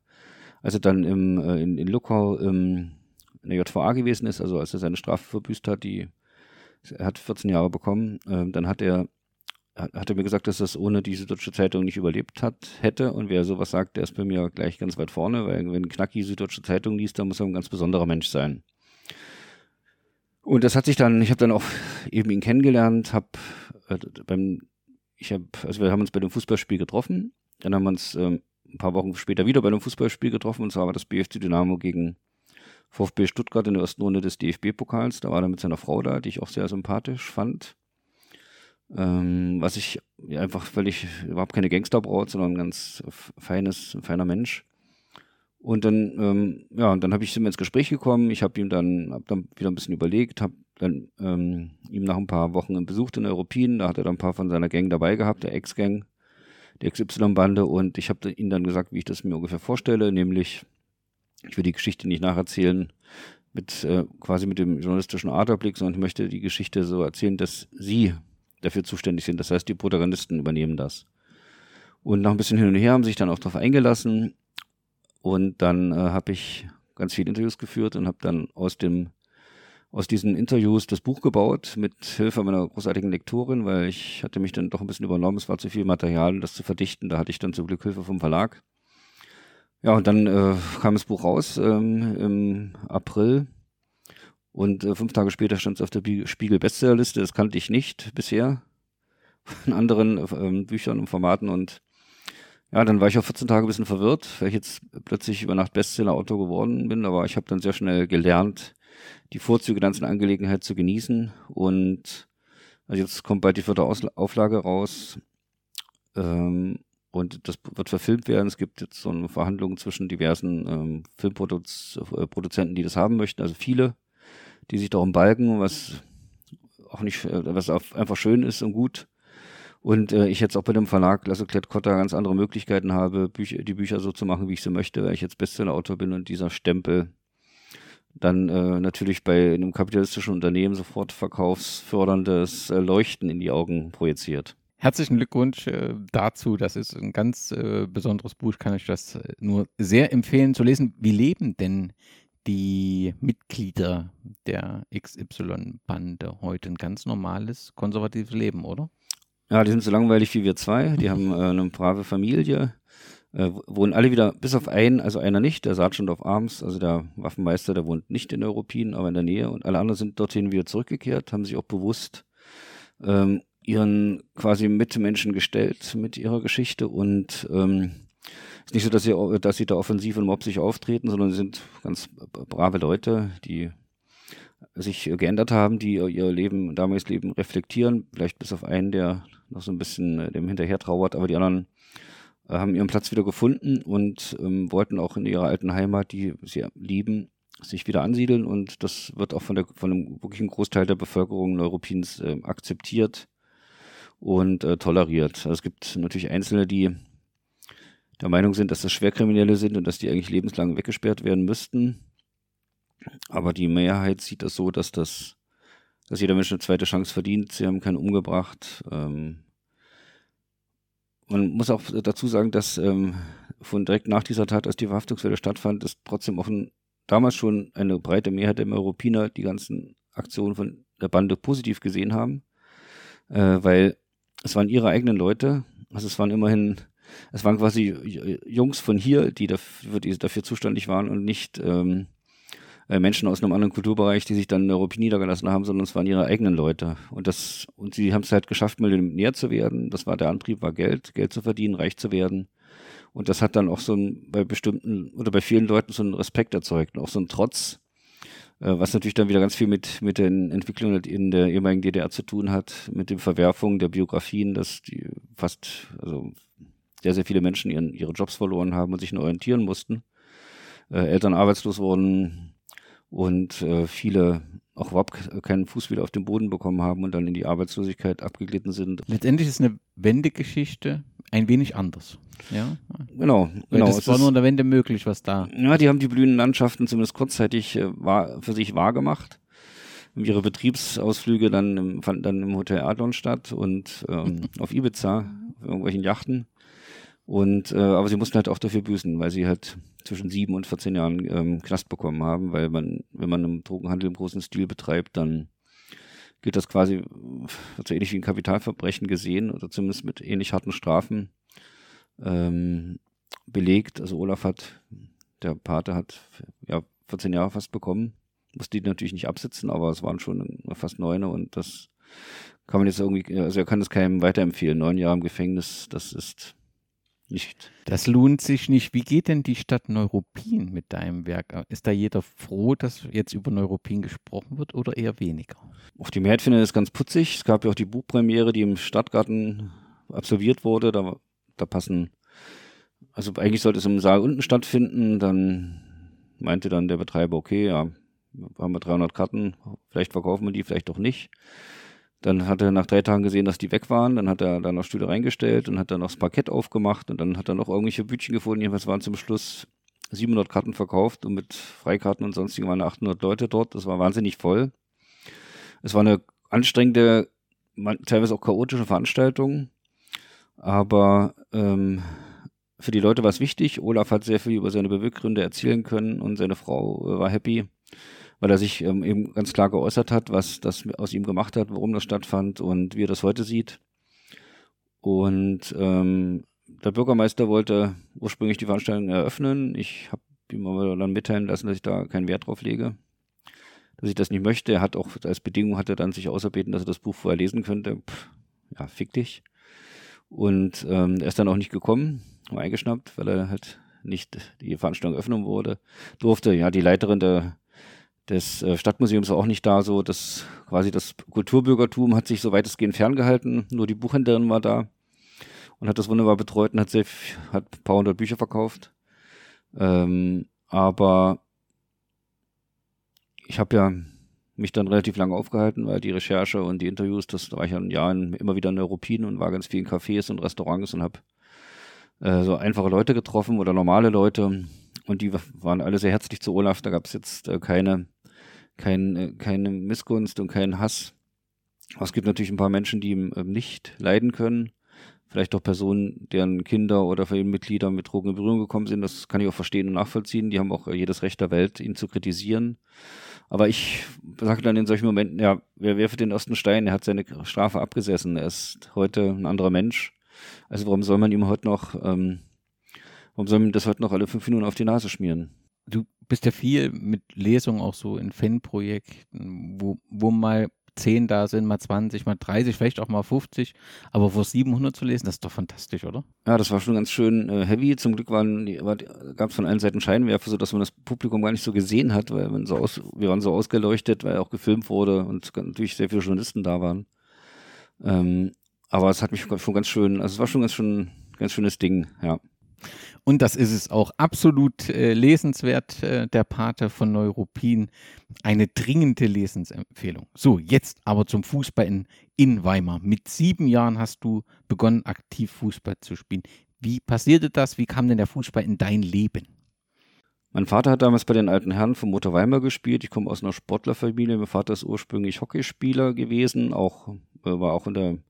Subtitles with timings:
[0.62, 2.92] als er dann im, äh, in, in Luckau ähm,
[3.44, 6.10] in der JVA gewesen ist, also als er seine Strafe verbüßt hat, die
[6.92, 9.08] er hat 14 Jahre bekommen, äh, dann hat er
[9.76, 13.12] hat er mir gesagt, dass das ohne diese Süddeutsche Zeitung nicht überlebt hat, hätte.
[13.12, 16.24] Und wer sowas sagt, der ist bei mir gleich ganz weit vorne, weil wenn Knacki
[16.24, 18.64] Süddeutsche Zeitung liest, dann muss er ein ganz besonderer Mensch sein.
[20.42, 21.64] Und das hat sich dann, ich habe dann auch
[22.10, 23.28] eben ihn kennengelernt, habe
[23.90, 24.62] äh, beim,
[25.18, 28.40] ich habe, also wir haben uns bei dem Fußballspiel getroffen, dann haben wir uns äh,
[28.70, 31.78] ein paar Wochen später wieder bei einem Fußballspiel getroffen, und zwar war das BFC Dynamo
[31.78, 32.16] gegen
[32.96, 35.20] VfB Stuttgart in der ersten Runde des DFB-Pokals.
[35.20, 37.76] Da war er mit seiner Frau da, die ich auch sehr sympathisch fand.
[38.96, 43.04] Ähm, was ich einfach völlig, überhaupt keine Gangsterbraut, sondern ein ganz
[43.38, 44.64] feines, feiner Mensch.
[45.60, 48.30] Und dann, ähm, ja, und dann habe ich sind wir ins Gespräch gekommen.
[48.30, 52.18] Ich habe ihm dann, hab dann wieder ein bisschen überlegt, habe dann ähm, ihm nach
[52.18, 53.80] ein paar Wochen besucht in der Europien.
[53.80, 56.06] Da hat er dann ein paar von seiner Gang dabei gehabt, der Ex-Gang,
[56.82, 57.66] der XY-Bande.
[57.66, 60.66] Und ich habe ihm dann gesagt, wie ich das mir ungefähr vorstelle, nämlich,
[61.50, 62.92] ich will die Geschichte nicht nacherzählen
[63.54, 67.68] mit äh, quasi mit dem journalistischen Aderblick, sondern ich möchte die Geschichte so erzählen, dass
[67.72, 68.14] sie
[68.62, 69.40] dafür zuständig sind.
[69.40, 71.06] Das heißt, die Protagonisten übernehmen das.
[72.04, 74.36] Und nach ein bisschen hin und her haben sich dann auch darauf eingelassen.
[75.22, 79.10] Und dann äh, habe ich ganz viele Interviews geführt und habe dann aus dem
[79.92, 84.52] aus diesen Interviews das Buch gebaut mit Hilfe meiner großartigen Lektorin, weil ich hatte mich
[84.52, 85.38] dann doch ein bisschen übernommen.
[85.38, 87.08] Es war zu viel Material, das zu verdichten.
[87.08, 88.62] Da hatte ich dann zum Glück Hilfe vom Verlag.
[89.86, 93.46] Ja, und dann äh, kam das Buch raus ähm, im April
[94.52, 97.20] und äh, fünf Tage später stand es auf der Spiegel Bestsellerliste.
[97.20, 98.64] Das kannte ich nicht bisher
[99.44, 101.84] von anderen äh, Büchern und Formaten und
[102.72, 105.54] ja, dann war ich auch 14 Tage ein bisschen verwirrt, weil ich jetzt plötzlich über
[105.54, 107.06] Nacht Bestseller-Autor geworden bin.
[107.06, 108.74] Aber ich habe dann sehr schnell gelernt,
[109.34, 111.32] die Vorzüge der ganzen Angelegenheit zu genießen.
[111.50, 112.28] Und
[112.88, 115.20] also jetzt kommt bald die vierte Aus Auflage raus.
[116.16, 116.80] Ähm,
[117.16, 118.48] und das wird verfilmt werden.
[118.48, 123.42] Es gibt jetzt so eine Verhandlung zwischen diversen ähm, Filmproduzenten, äh, die das haben möchten.
[123.42, 123.96] Also viele,
[124.70, 126.04] die sich darum balgen, was
[126.90, 129.08] auch nicht, äh, was einfach schön ist und gut.
[129.82, 133.64] Und äh, ich jetzt auch bei dem Verlag Lasse Klett-Cotta ganz andere Möglichkeiten habe, Bücher,
[133.64, 136.28] die Bücher so zu machen, wie ich sie möchte, weil ich jetzt Bestseller-Autor bin und
[136.28, 137.14] dieser Stempel
[138.14, 144.58] dann äh, natürlich bei einem kapitalistischen Unternehmen sofort verkaufsförderndes äh, Leuchten in die Augen projiziert.
[144.78, 146.58] Herzlichen Glückwunsch äh, dazu.
[146.58, 150.64] Das ist ein ganz äh, besonderes Buch, kann ich das äh, nur sehr empfehlen zu
[150.64, 150.94] lesen.
[151.00, 151.94] Wie leben denn
[152.46, 154.12] die Mitglieder
[154.46, 158.90] der XY-Bande heute ein ganz normales konservatives Leben, oder?
[159.50, 160.98] Ja, die sind so langweilig wie wir zwei.
[160.98, 162.74] Die haben äh, eine brave Familie.
[163.32, 166.80] Äh, wohnen alle wieder, bis auf einen, also einer nicht, der Sergeant of Arms, also
[166.80, 169.50] der Waffenmeister, der wohnt nicht in Europien, aber in der Nähe.
[169.50, 172.26] Und alle anderen sind dorthin wieder zurückgekehrt, haben sich auch bewusst
[173.04, 177.92] ähm, ihren quasi Mitmenschen gestellt mit ihrer Geschichte und ähm,
[178.66, 181.62] ist nicht so, dass sie, dass sie da offensiv und mobsig auftreten, sondern sie sind
[181.84, 183.70] ganz brave Leute, die
[184.74, 189.62] sich geändert haben, die ihr Leben, damals Leben reflektieren, vielleicht bis auf einen, der noch
[189.62, 191.68] so ein bisschen äh, dem hinterher trauert, aber die anderen
[192.50, 196.34] äh, haben ihren Platz wieder gefunden und ähm, wollten auch in ihrer alten Heimat, die
[196.44, 197.30] sie lieben,
[197.62, 198.46] sich wieder ansiedeln.
[198.46, 203.28] Und das wird auch von, der, von einem wirklichen Großteil der Bevölkerung Neuruppins äh, akzeptiert
[204.26, 205.38] und äh, toleriert.
[205.38, 206.96] Also es gibt natürlich Einzelne, die
[208.22, 212.00] der Meinung sind, dass das Schwerkriminelle sind und dass die eigentlich lebenslang weggesperrt werden müssten.
[213.30, 215.36] Aber die Mehrheit sieht das so, dass das
[216.08, 217.52] dass jeder Mensch eine zweite Chance verdient.
[217.52, 218.84] Sie haben keinen umgebracht.
[218.92, 219.44] Ähm,
[221.28, 223.16] man muss auch dazu sagen, dass ähm,
[223.62, 226.72] von direkt nach dieser Tat, als die Verhaftungswelle stattfand, ist trotzdem ein,
[227.08, 232.14] damals schon eine breite Mehrheit der Europiner die ganzen Aktionen von der Bande positiv gesehen
[232.14, 232.44] haben,
[233.30, 233.98] äh, weil
[234.46, 235.64] es waren ihre eigenen Leute.
[235.92, 236.76] Also es waren immerhin,
[237.32, 242.08] es waren quasi Jungs von hier, die dafür, die dafür zuständig waren und nicht ähm,
[242.88, 245.96] äh, Menschen aus einem anderen Kulturbereich, die sich dann in Europa niedergelassen haben, sondern es
[245.96, 246.96] waren ihre eigenen Leute.
[247.10, 249.90] Und das, und sie haben es halt geschafft, Millionär zu werden.
[249.90, 252.48] Das war der Antrieb, war Geld, Geld zu verdienen, reich zu werden.
[253.14, 256.14] Und das hat dann auch so ein, bei bestimmten oder bei vielen Leuten so einen
[256.14, 257.80] Respekt erzeugt und auch so einen Trotz,
[258.60, 262.24] was natürlich dann wieder ganz viel mit, mit den Entwicklungen in der ehemaligen DDR zu
[262.24, 266.32] tun hat, mit den Verwerfungen der Biografien, dass die fast, also
[267.02, 270.04] sehr, sehr viele Menschen ihren, ihre Jobs verloren haben und sich nur orientieren mussten.
[270.90, 272.56] Äh, Eltern arbeitslos wurden
[273.10, 274.42] und äh, viele
[274.74, 278.22] auch überhaupt keinen Fuß wieder auf den Boden bekommen haben und dann in die Arbeitslosigkeit
[278.22, 279.04] abgeglitten sind.
[279.08, 282.18] Letztendlich ist eine Wendegeschichte ein wenig anders.
[282.52, 282.78] Ja,
[283.18, 283.50] genau.
[283.70, 283.86] genau.
[283.88, 285.48] Das es war nur in der Wende möglich, was da.
[285.56, 289.40] Ja, die haben die blühenden Landschaften zumindest kurzzeitig äh, war, für sich wahrgemacht.
[290.16, 295.26] Ihre Betriebsausflüge dann im, fanden dann im Hotel Adlon statt und ähm, auf Ibiza,
[295.60, 296.48] auf irgendwelchen Yachten.
[297.26, 300.68] Und äh, aber sie mussten halt auch dafür büßen, weil sie halt zwischen sieben und
[300.68, 304.68] 14 Jahren ähm, Knast bekommen haben, weil man, wenn man einen Drogenhandel im großen Stil
[304.68, 305.50] betreibt, dann
[306.46, 307.02] gilt das quasi
[307.84, 311.32] so ähnlich wie ein Kapitalverbrechen gesehen oder zumindest mit ähnlich harten Strafen
[312.22, 313.00] ähm,
[313.48, 314.00] belegt.
[314.00, 314.80] Also Olaf hat,
[315.42, 316.30] der Pate hat
[316.68, 318.14] ja 14 Jahre fast bekommen.
[318.56, 321.90] Musste die natürlich nicht absitzen, aber es waren schon fast neune und das
[322.68, 324.78] kann man jetzt irgendwie, also er kann es keinem weiterempfehlen.
[324.78, 326.54] Neun Jahre im Gefängnis, das ist
[327.30, 327.72] nicht.
[327.86, 328.94] Das lohnt sich nicht.
[328.94, 331.66] Wie geht denn die Stadt Neuruppin mit deinem Werk?
[331.70, 335.58] Ist da jeder froh, dass jetzt über Neuruppin gesprochen wird oder eher weniger?
[335.98, 337.36] Auf die Mehrheit finde ich das ganz putzig.
[337.36, 339.72] Es gab ja auch die Buchpremiere, die im Stadtgarten
[340.10, 340.92] absolviert wurde.
[340.92, 341.16] Da,
[341.58, 342.12] da passen,
[343.12, 345.20] also eigentlich sollte es im Saal unten stattfinden.
[345.20, 345.82] Dann
[346.40, 347.88] meinte dann der Betreiber, okay, ja,
[348.60, 349.56] haben wir 300 Karten,
[349.90, 351.30] vielleicht verkaufen wir die, vielleicht auch nicht.
[352.26, 354.16] Dann hat er nach drei Tagen gesehen, dass die weg waren.
[354.16, 357.22] Dann hat er da noch Stühle reingestellt und hat dann noch das Parkett aufgemacht und
[357.22, 358.62] dann hat er noch irgendwelche Bütchen gefunden.
[358.62, 359.68] Jedenfalls waren zum Schluss
[360.10, 363.76] 700 Karten verkauft und mit Freikarten und sonstigen waren 800 Leute dort.
[363.76, 364.72] Das war wahnsinnig voll.
[365.84, 366.20] Es war eine
[366.50, 367.30] anstrengende,
[368.08, 369.70] teilweise auch chaotische Veranstaltung.
[370.58, 372.02] Aber ähm,
[372.80, 373.80] für die Leute war es wichtig.
[373.84, 377.66] Olaf hat sehr viel über seine Beweggründe erzählen können und seine Frau äh, war happy
[378.40, 381.70] weil er sich ähm, eben ganz klar geäußert hat, was das aus ihm gemacht hat,
[381.70, 383.80] warum das stattfand und wie er das heute sieht.
[385.02, 386.46] Und ähm,
[386.84, 389.76] der Bürgermeister wollte ursprünglich die Veranstaltung eröffnen.
[389.76, 390.22] Ich habe
[390.52, 392.96] ihm aber dann mitteilen lassen, dass ich da keinen Wert drauf lege,
[393.98, 394.74] dass ich das nicht möchte.
[394.74, 397.38] Er hat auch als Bedingung hat er dann sich auserbeten, dass er das Buch vorher
[397.38, 397.98] lesen könnte.
[397.98, 398.30] Pff,
[398.78, 399.44] ja, fick dich.
[400.30, 404.78] Und ähm, er ist dann auch nicht gekommen, war eingeschnappt, weil er halt nicht die
[404.78, 405.80] Veranstaltung öffnen wurde,
[406.20, 406.54] durfte.
[406.54, 407.58] Ja, die Leiterin der
[408.30, 412.52] des äh, Stadtmuseums war auch nicht da, so dass quasi das Kulturbürgertum hat sich so
[412.52, 414.88] weitestgehend ferngehalten, nur die Buchhändlerin war da
[415.80, 417.06] und hat das wunderbar betreut und hat, sehr,
[417.52, 418.92] hat ein paar hundert Bücher verkauft.
[419.78, 421.40] Ähm, aber
[423.48, 423.92] ich habe ja
[424.56, 427.72] mich dann relativ lange aufgehalten, weil die Recherche und die Interviews, das da war ich
[427.72, 430.94] ja ein Jahr immer wieder in Europin und war ganz viel in Cafés und Restaurants
[430.94, 431.20] und habe
[432.22, 434.66] äh, so einfache Leute getroffen oder normale Leute
[435.06, 436.82] und die waren alle sehr herzlich zu Olaf.
[436.82, 438.08] Da gab es jetzt äh, keine
[438.78, 441.14] kein, äh, keine Missgunst und keinen Hass.
[441.96, 444.72] Aber es gibt natürlich ein paar Menschen, die ihn ähm, nicht leiden können.
[445.28, 449.02] Vielleicht auch Personen, deren Kinder oder Familienmitglieder mit Drogen in Berührung gekommen sind.
[449.02, 450.50] Das kann ich auch verstehen und nachvollziehen.
[450.50, 452.78] Die haben auch äh, jedes Recht der Welt, ihn zu kritisieren.
[453.50, 454.04] Aber ich
[454.40, 456.88] sage dann in solchen Momenten, ja, wer werfe den ersten Stein?
[456.88, 458.38] Er hat seine Strafe abgesessen.
[458.38, 460.14] Er ist heute ein anderer Mensch.
[460.70, 462.40] Also warum soll man ihm heute noch, ähm,
[463.36, 465.52] warum soll man das heute noch alle fünf Minuten auf die Nase schmieren?
[465.86, 471.48] Du bist ja viel mit Lesungen auch so in Fanprojekten, wo, wo mal 10 da
[471.48, 473.74] sind, mal 20, mal 30, vielleicht auch mal 50,
[474.12, 476.24] aber vor 700 zu lesen, das ist doch fantastisch, oder?
[476.48, 477.96] Ja, das war schon ganz schön äh, heavy.
[477.96, 481.74] Zum Glück gab es von allen Seiten Scheinwerfer, sodass man das Publikum gar nicht so
[481.74, 485.52] gesehen hat, weil man so aus, wir waren so ausgeleuchtet, weil auch gefilmt wurde und
[485.56, 487.08] natürlich sehr viele Journalisten da waren.
[488.04, 488.52] Ähm,
[488.90, 491.78] aber es hat mich schon ganz schön, also es war schon ganz schön, ganz schönes
[491.78, 492.40] Ding, ja.
[493.24, 497.90] Und das ist es auch absolut äh, lesenswert, äh, der Pate von Neuruppin.
[498.44, 500.28] Eine dringende Lesensempfehlung.
[500.36, 503.00] So, jetzt aber zum Fußball in, in Weimar.
[503.00, 506.44] Mit sieben Jahren hast du begonnen, aktiv Fußball zu spielen.
[506.80, 507.78] Wie passierte das?
[507.78, 509.55] Wie kam denn der Fußball in dein Leben?
[510.56, 513.04] Mein Vater hat damals bei den alten Herren von Motor Weimar gespielt.
[513.04, 514.38] Ich komme aus einer Sportlerfamilie.
[514.38, 517.10] Mein Vater ist ursprünglich Hockeyspieler gewesen, auch
[517.44, 518.22] äh, war auch in der in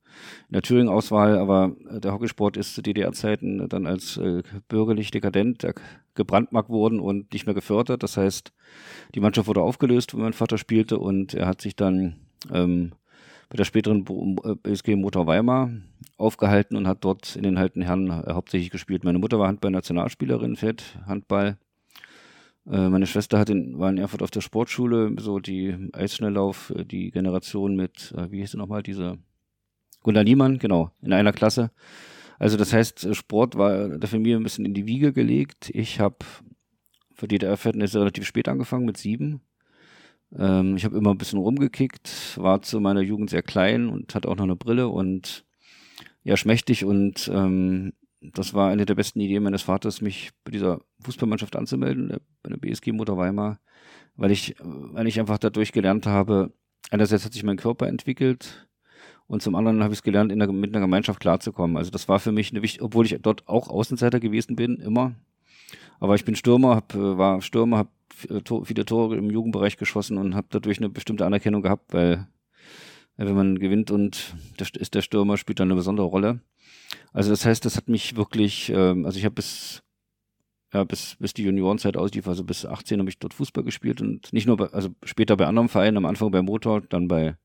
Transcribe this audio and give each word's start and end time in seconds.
der 0.49 0.63
Thüringen-Auswahl, 0.63 1.37
aber 1.37 1.75
äh, 1.87 1.99
der 1.99 2.13
Hockeysport 2.13 2.57
ist 2.57 2.73
zu 2.73 2.81
DDR-Zeiten 2.81 3.69
dann 3.69 3.85
als 3.85 4.17
äh, 4.17 4.41
bürgerlich 4.67 5.11
dekadent 5.11 5.65
äh, 5.65 5.75
gebrandmarkt 6.15 6.69
worden 6.69 6.99
und 6.99 7.31
nicht 7.31 7.45
mehr 7.45 7.53
gefördert. 7.53 8.01
Das 8.01 8.17
heißt, 8.17 8.51
die 9.13 9.19
Mannschaft 9.19 9.47
wurde 9.47 9.61
aufgelöst, 9.61 10.15
wo 10.15 10.17
mein 10.17 10.33
Vater 10.33 10.57
spielte 10.57 10.97
und 10.97 11.35
er 11.35 11.45
hat 11.45 11.61
sich 11.61 11.75
dann 11.75 12.15
ähm, 12.51 12.93
bei 13.49 13.57
der 13.57 13.65
späteren 13.65 14.03
BSG 14.03 14.95
Motor 14.95 15.27
Weimar 15.27 15.69
aufgehalten 16.17 16.75
und 16.75 16.87
hat 16.87 17.05
dort 17.05 17.35
in 17.35 17.43
den 17.43 17.59
alten 17.59 17.83
Herren 17.83 18.11
hauptsächlich 18.11 18.71
gespielt. 18.71 19.03
Meine 19.03 19.19
Mutter 19.19 19.37
war 19.37 19.47
Handball-Nationalspielerin, 19.47 20.55
Fett, 20.55 20.97
Handball. 21.05 21.49
Äh, 21.49 21.64
meine 22.65 23.05
Schwester 23.05 23.37
hat 23.37 23.49
in, 23.49 23.77
war 23.77 23.89
in 23.89 23.97
Erfurt 23.97 24.23
auf 24.23 24.31
der 24.31 24.41
Sportschule, 24.41 25.15
so 25.19 25.39
die 25.39 25.89
Eisschnelllauf, 25.93 26.73
äh, 26.75 26.83
die 26.83 27.11
Generation 27.11 27.75
mit, 27.75 28.13
äh, 28.17 28.31
wie 28.31 28.39
hieß 28.39 28.51
sie 28.51 28.57
nochmal, 28.57 28.81
diese 28.83 29.19
Gunnar 30.01 30.23
Niemann, 30.23 30.59
genau, 30.59 30.91
in 31.01 31.13
einer 31.13 31.31
Klasse. 31.31 31.71
Also 32.39 32.57
das 32.57 32.73
heißt, 32.73 33.15
Sport 33.15 33.55
war 33.55 33.97
der 33.97 34.09
Familie 34.09 34.37
ein 34.37 34.43
bisschen 34.43 34.65
in 34.65 34.73
die 34.73 34.87
Wiege 34.87 35.13
gelegt. 35.13 35.69
Ich 35.73 35.99
habe 35.99 36.17
für 37.13 37.27
DDR-Verhältnisse 37.27 37.99
relativ 37.99 38.25
spät 38.25 38.49
angefangen, 38.49 38.85
mit 38.85 38.97
sieben. 38.97 39.41
Ähm, 40.37 40.75
ich 40.75 40.85
habe 40.85 40.97
immer 40.97 41.11
ein 41.11 41.17
bisschen 41.17 41.39
rumgekickt, 41.39 42.37
war 42.37 42.61
zu 42.61 42.79
meiner 42.79 43.01
Jugend 43.01 43.29
sehr 43.29 43.43
klein 43.43 43.87
und 43.87 44.13
hatte 44.15 44.27
auch 44.27 44.35
noch 44.35 44.43
eine 44.43 44.55
Brille 44.55 44.89
und 44.89 45.45
ja, 46.23 46.35
schmächtig 46.35 46.83
und 46.83 47.29
ähm, 47.33 47.93
das 48.33 48.53
war 48.53 48.69
eine 48.69 48.85
der 48.85 48.95
besten 48.95 49.19
Ideen 49.19 49.43
meines 49.43 49.63
Vaters, 49.63 50.01
mich 50.01 50.31
bei 50.43 50.51
dieser 50.51 50.81
Fußballmannschaft 51.01 51.55
anzumelden, 51.55 52.17
bei 52.43 52.49
der 52.49 52.57
BSG 52.57 52.91
Mutter 52.91 53.17
Weimar, 53.17 53.59
weil 54.15 54.31
ich, 54.31 54.55
weil 54.59 55.07
ich 55.07 55.19
einfach 55.19 55.37
dadurch 55.37 55.71
gelernt 55.71 56.05
habe, 56.05 56.53
einerseits 56.91 57.25
hat 57.25 57.33
sich 57.33 57.43
mein 57.43 57.57
Körper 57.57 57.87
entwickelt 57.87 58.67
und 59.27 59.41
zum 59.41 59.55
anderen 59.55 59.83
habe 59.83 59.93
ich 59.93 59.99
es 59.99 60.03
gelernt, 60.03 60.31
der, 60.31 60.51
mit 60.51 60.71
einer 60.73 60.81
Gemeinschaft 60.81 61.19
klarzukommen. 61.19 61.77
Also 61.77 61.91
das 61.91 62.07
war 62.07 62.19
für 62.19 62.31
mich 62.31 62.51
eine 62.51 62.61
wichtige, 62.61 62.85
obwohl 62.85 63.05
ich 63.05 63.17
dort 63.21 63.47
auch 63.47 63.69
Außenseiter 63.69 64.19
gewesen 64.19 64.55
bin, 64.55 64.77
immer. 64.77 65.15
Aber 65.99 66.15
ich 66.15 66.25
bin 66.25 66.35
Stürmer, 66.35 66.75
hab, 66.75 66.93
äh, 66.93 67.17
war 67.17 67.41
Stürmer, 67.41 67.77
habe 67.77 67.89
äh, 68.29 68.65
viele 68.65 68.85
Tore 68.85 69.17
im 69.17 69.29
Jugendbereich 69.29 69.77
geschossen 69.77 70.17
und 70.17 70.35
habe 70.35 70.47
dadurch 70.51 70.77
eine 70.77 70.89
bestimmte 70.89 71.25
Anerkennung 71.25 71.61
gehabt, 71.61 71.93
weil 71.93 72.27
wenn 73.17 73.35
man 73.35 73.59
gewinnt 73.59 73.91
und 73.91 74.35
ist 74.77 74.93
der 74.93 75.01
Stürmer, 75.01 75.37
spielt 75.37 75.59
dann 75.59 75.69
eine 75.69 75.75
besondere 75.75 76.07
Rolle. 76.07 76.41
Also 77.13 77.29
das 77.29 77.45
heißt, 77.45 77.65
das 77.65 77.77
hat 77.77 77.87
mich 77.87 78.15
wirklich, 78.15 78.69
ähm, 78.69 79.05
also 79.05 79.17
ich 79.17 79.25
habe 79.25 79.35
bis, 79.35 79.83
ja, 80.73 80.83
bis, 80.83 81.15
bis 81.19 81.33
die 81.33 81.43
Juniorenzeit 81.43 81.97
auslief, 81.97 82.27
also 82.27 82.43
bis 82.43 82.65
18 82.65 82.99
habe 82.99 83.09
ich 83.09 83.19
dort 83.19 83.33
Fußball 83.33 83.63
gespielt 83.63 84.01
und 84.01 84.31
nicht 84.33 84.47
nur, 84.47 84.57
bei, 84.57 84.67
also 84.67 84.89
später 85.03 85.37
bei 85.37 85.47
anderen 85.47 85.69
Vereinen, 85.69 85.97
am 85.97 86.05
Anfang 86.05 86.31
bei 86.31 86.41
Motor, 86.41 86.81
dann 86.81 87.07
bei 87.07 87.37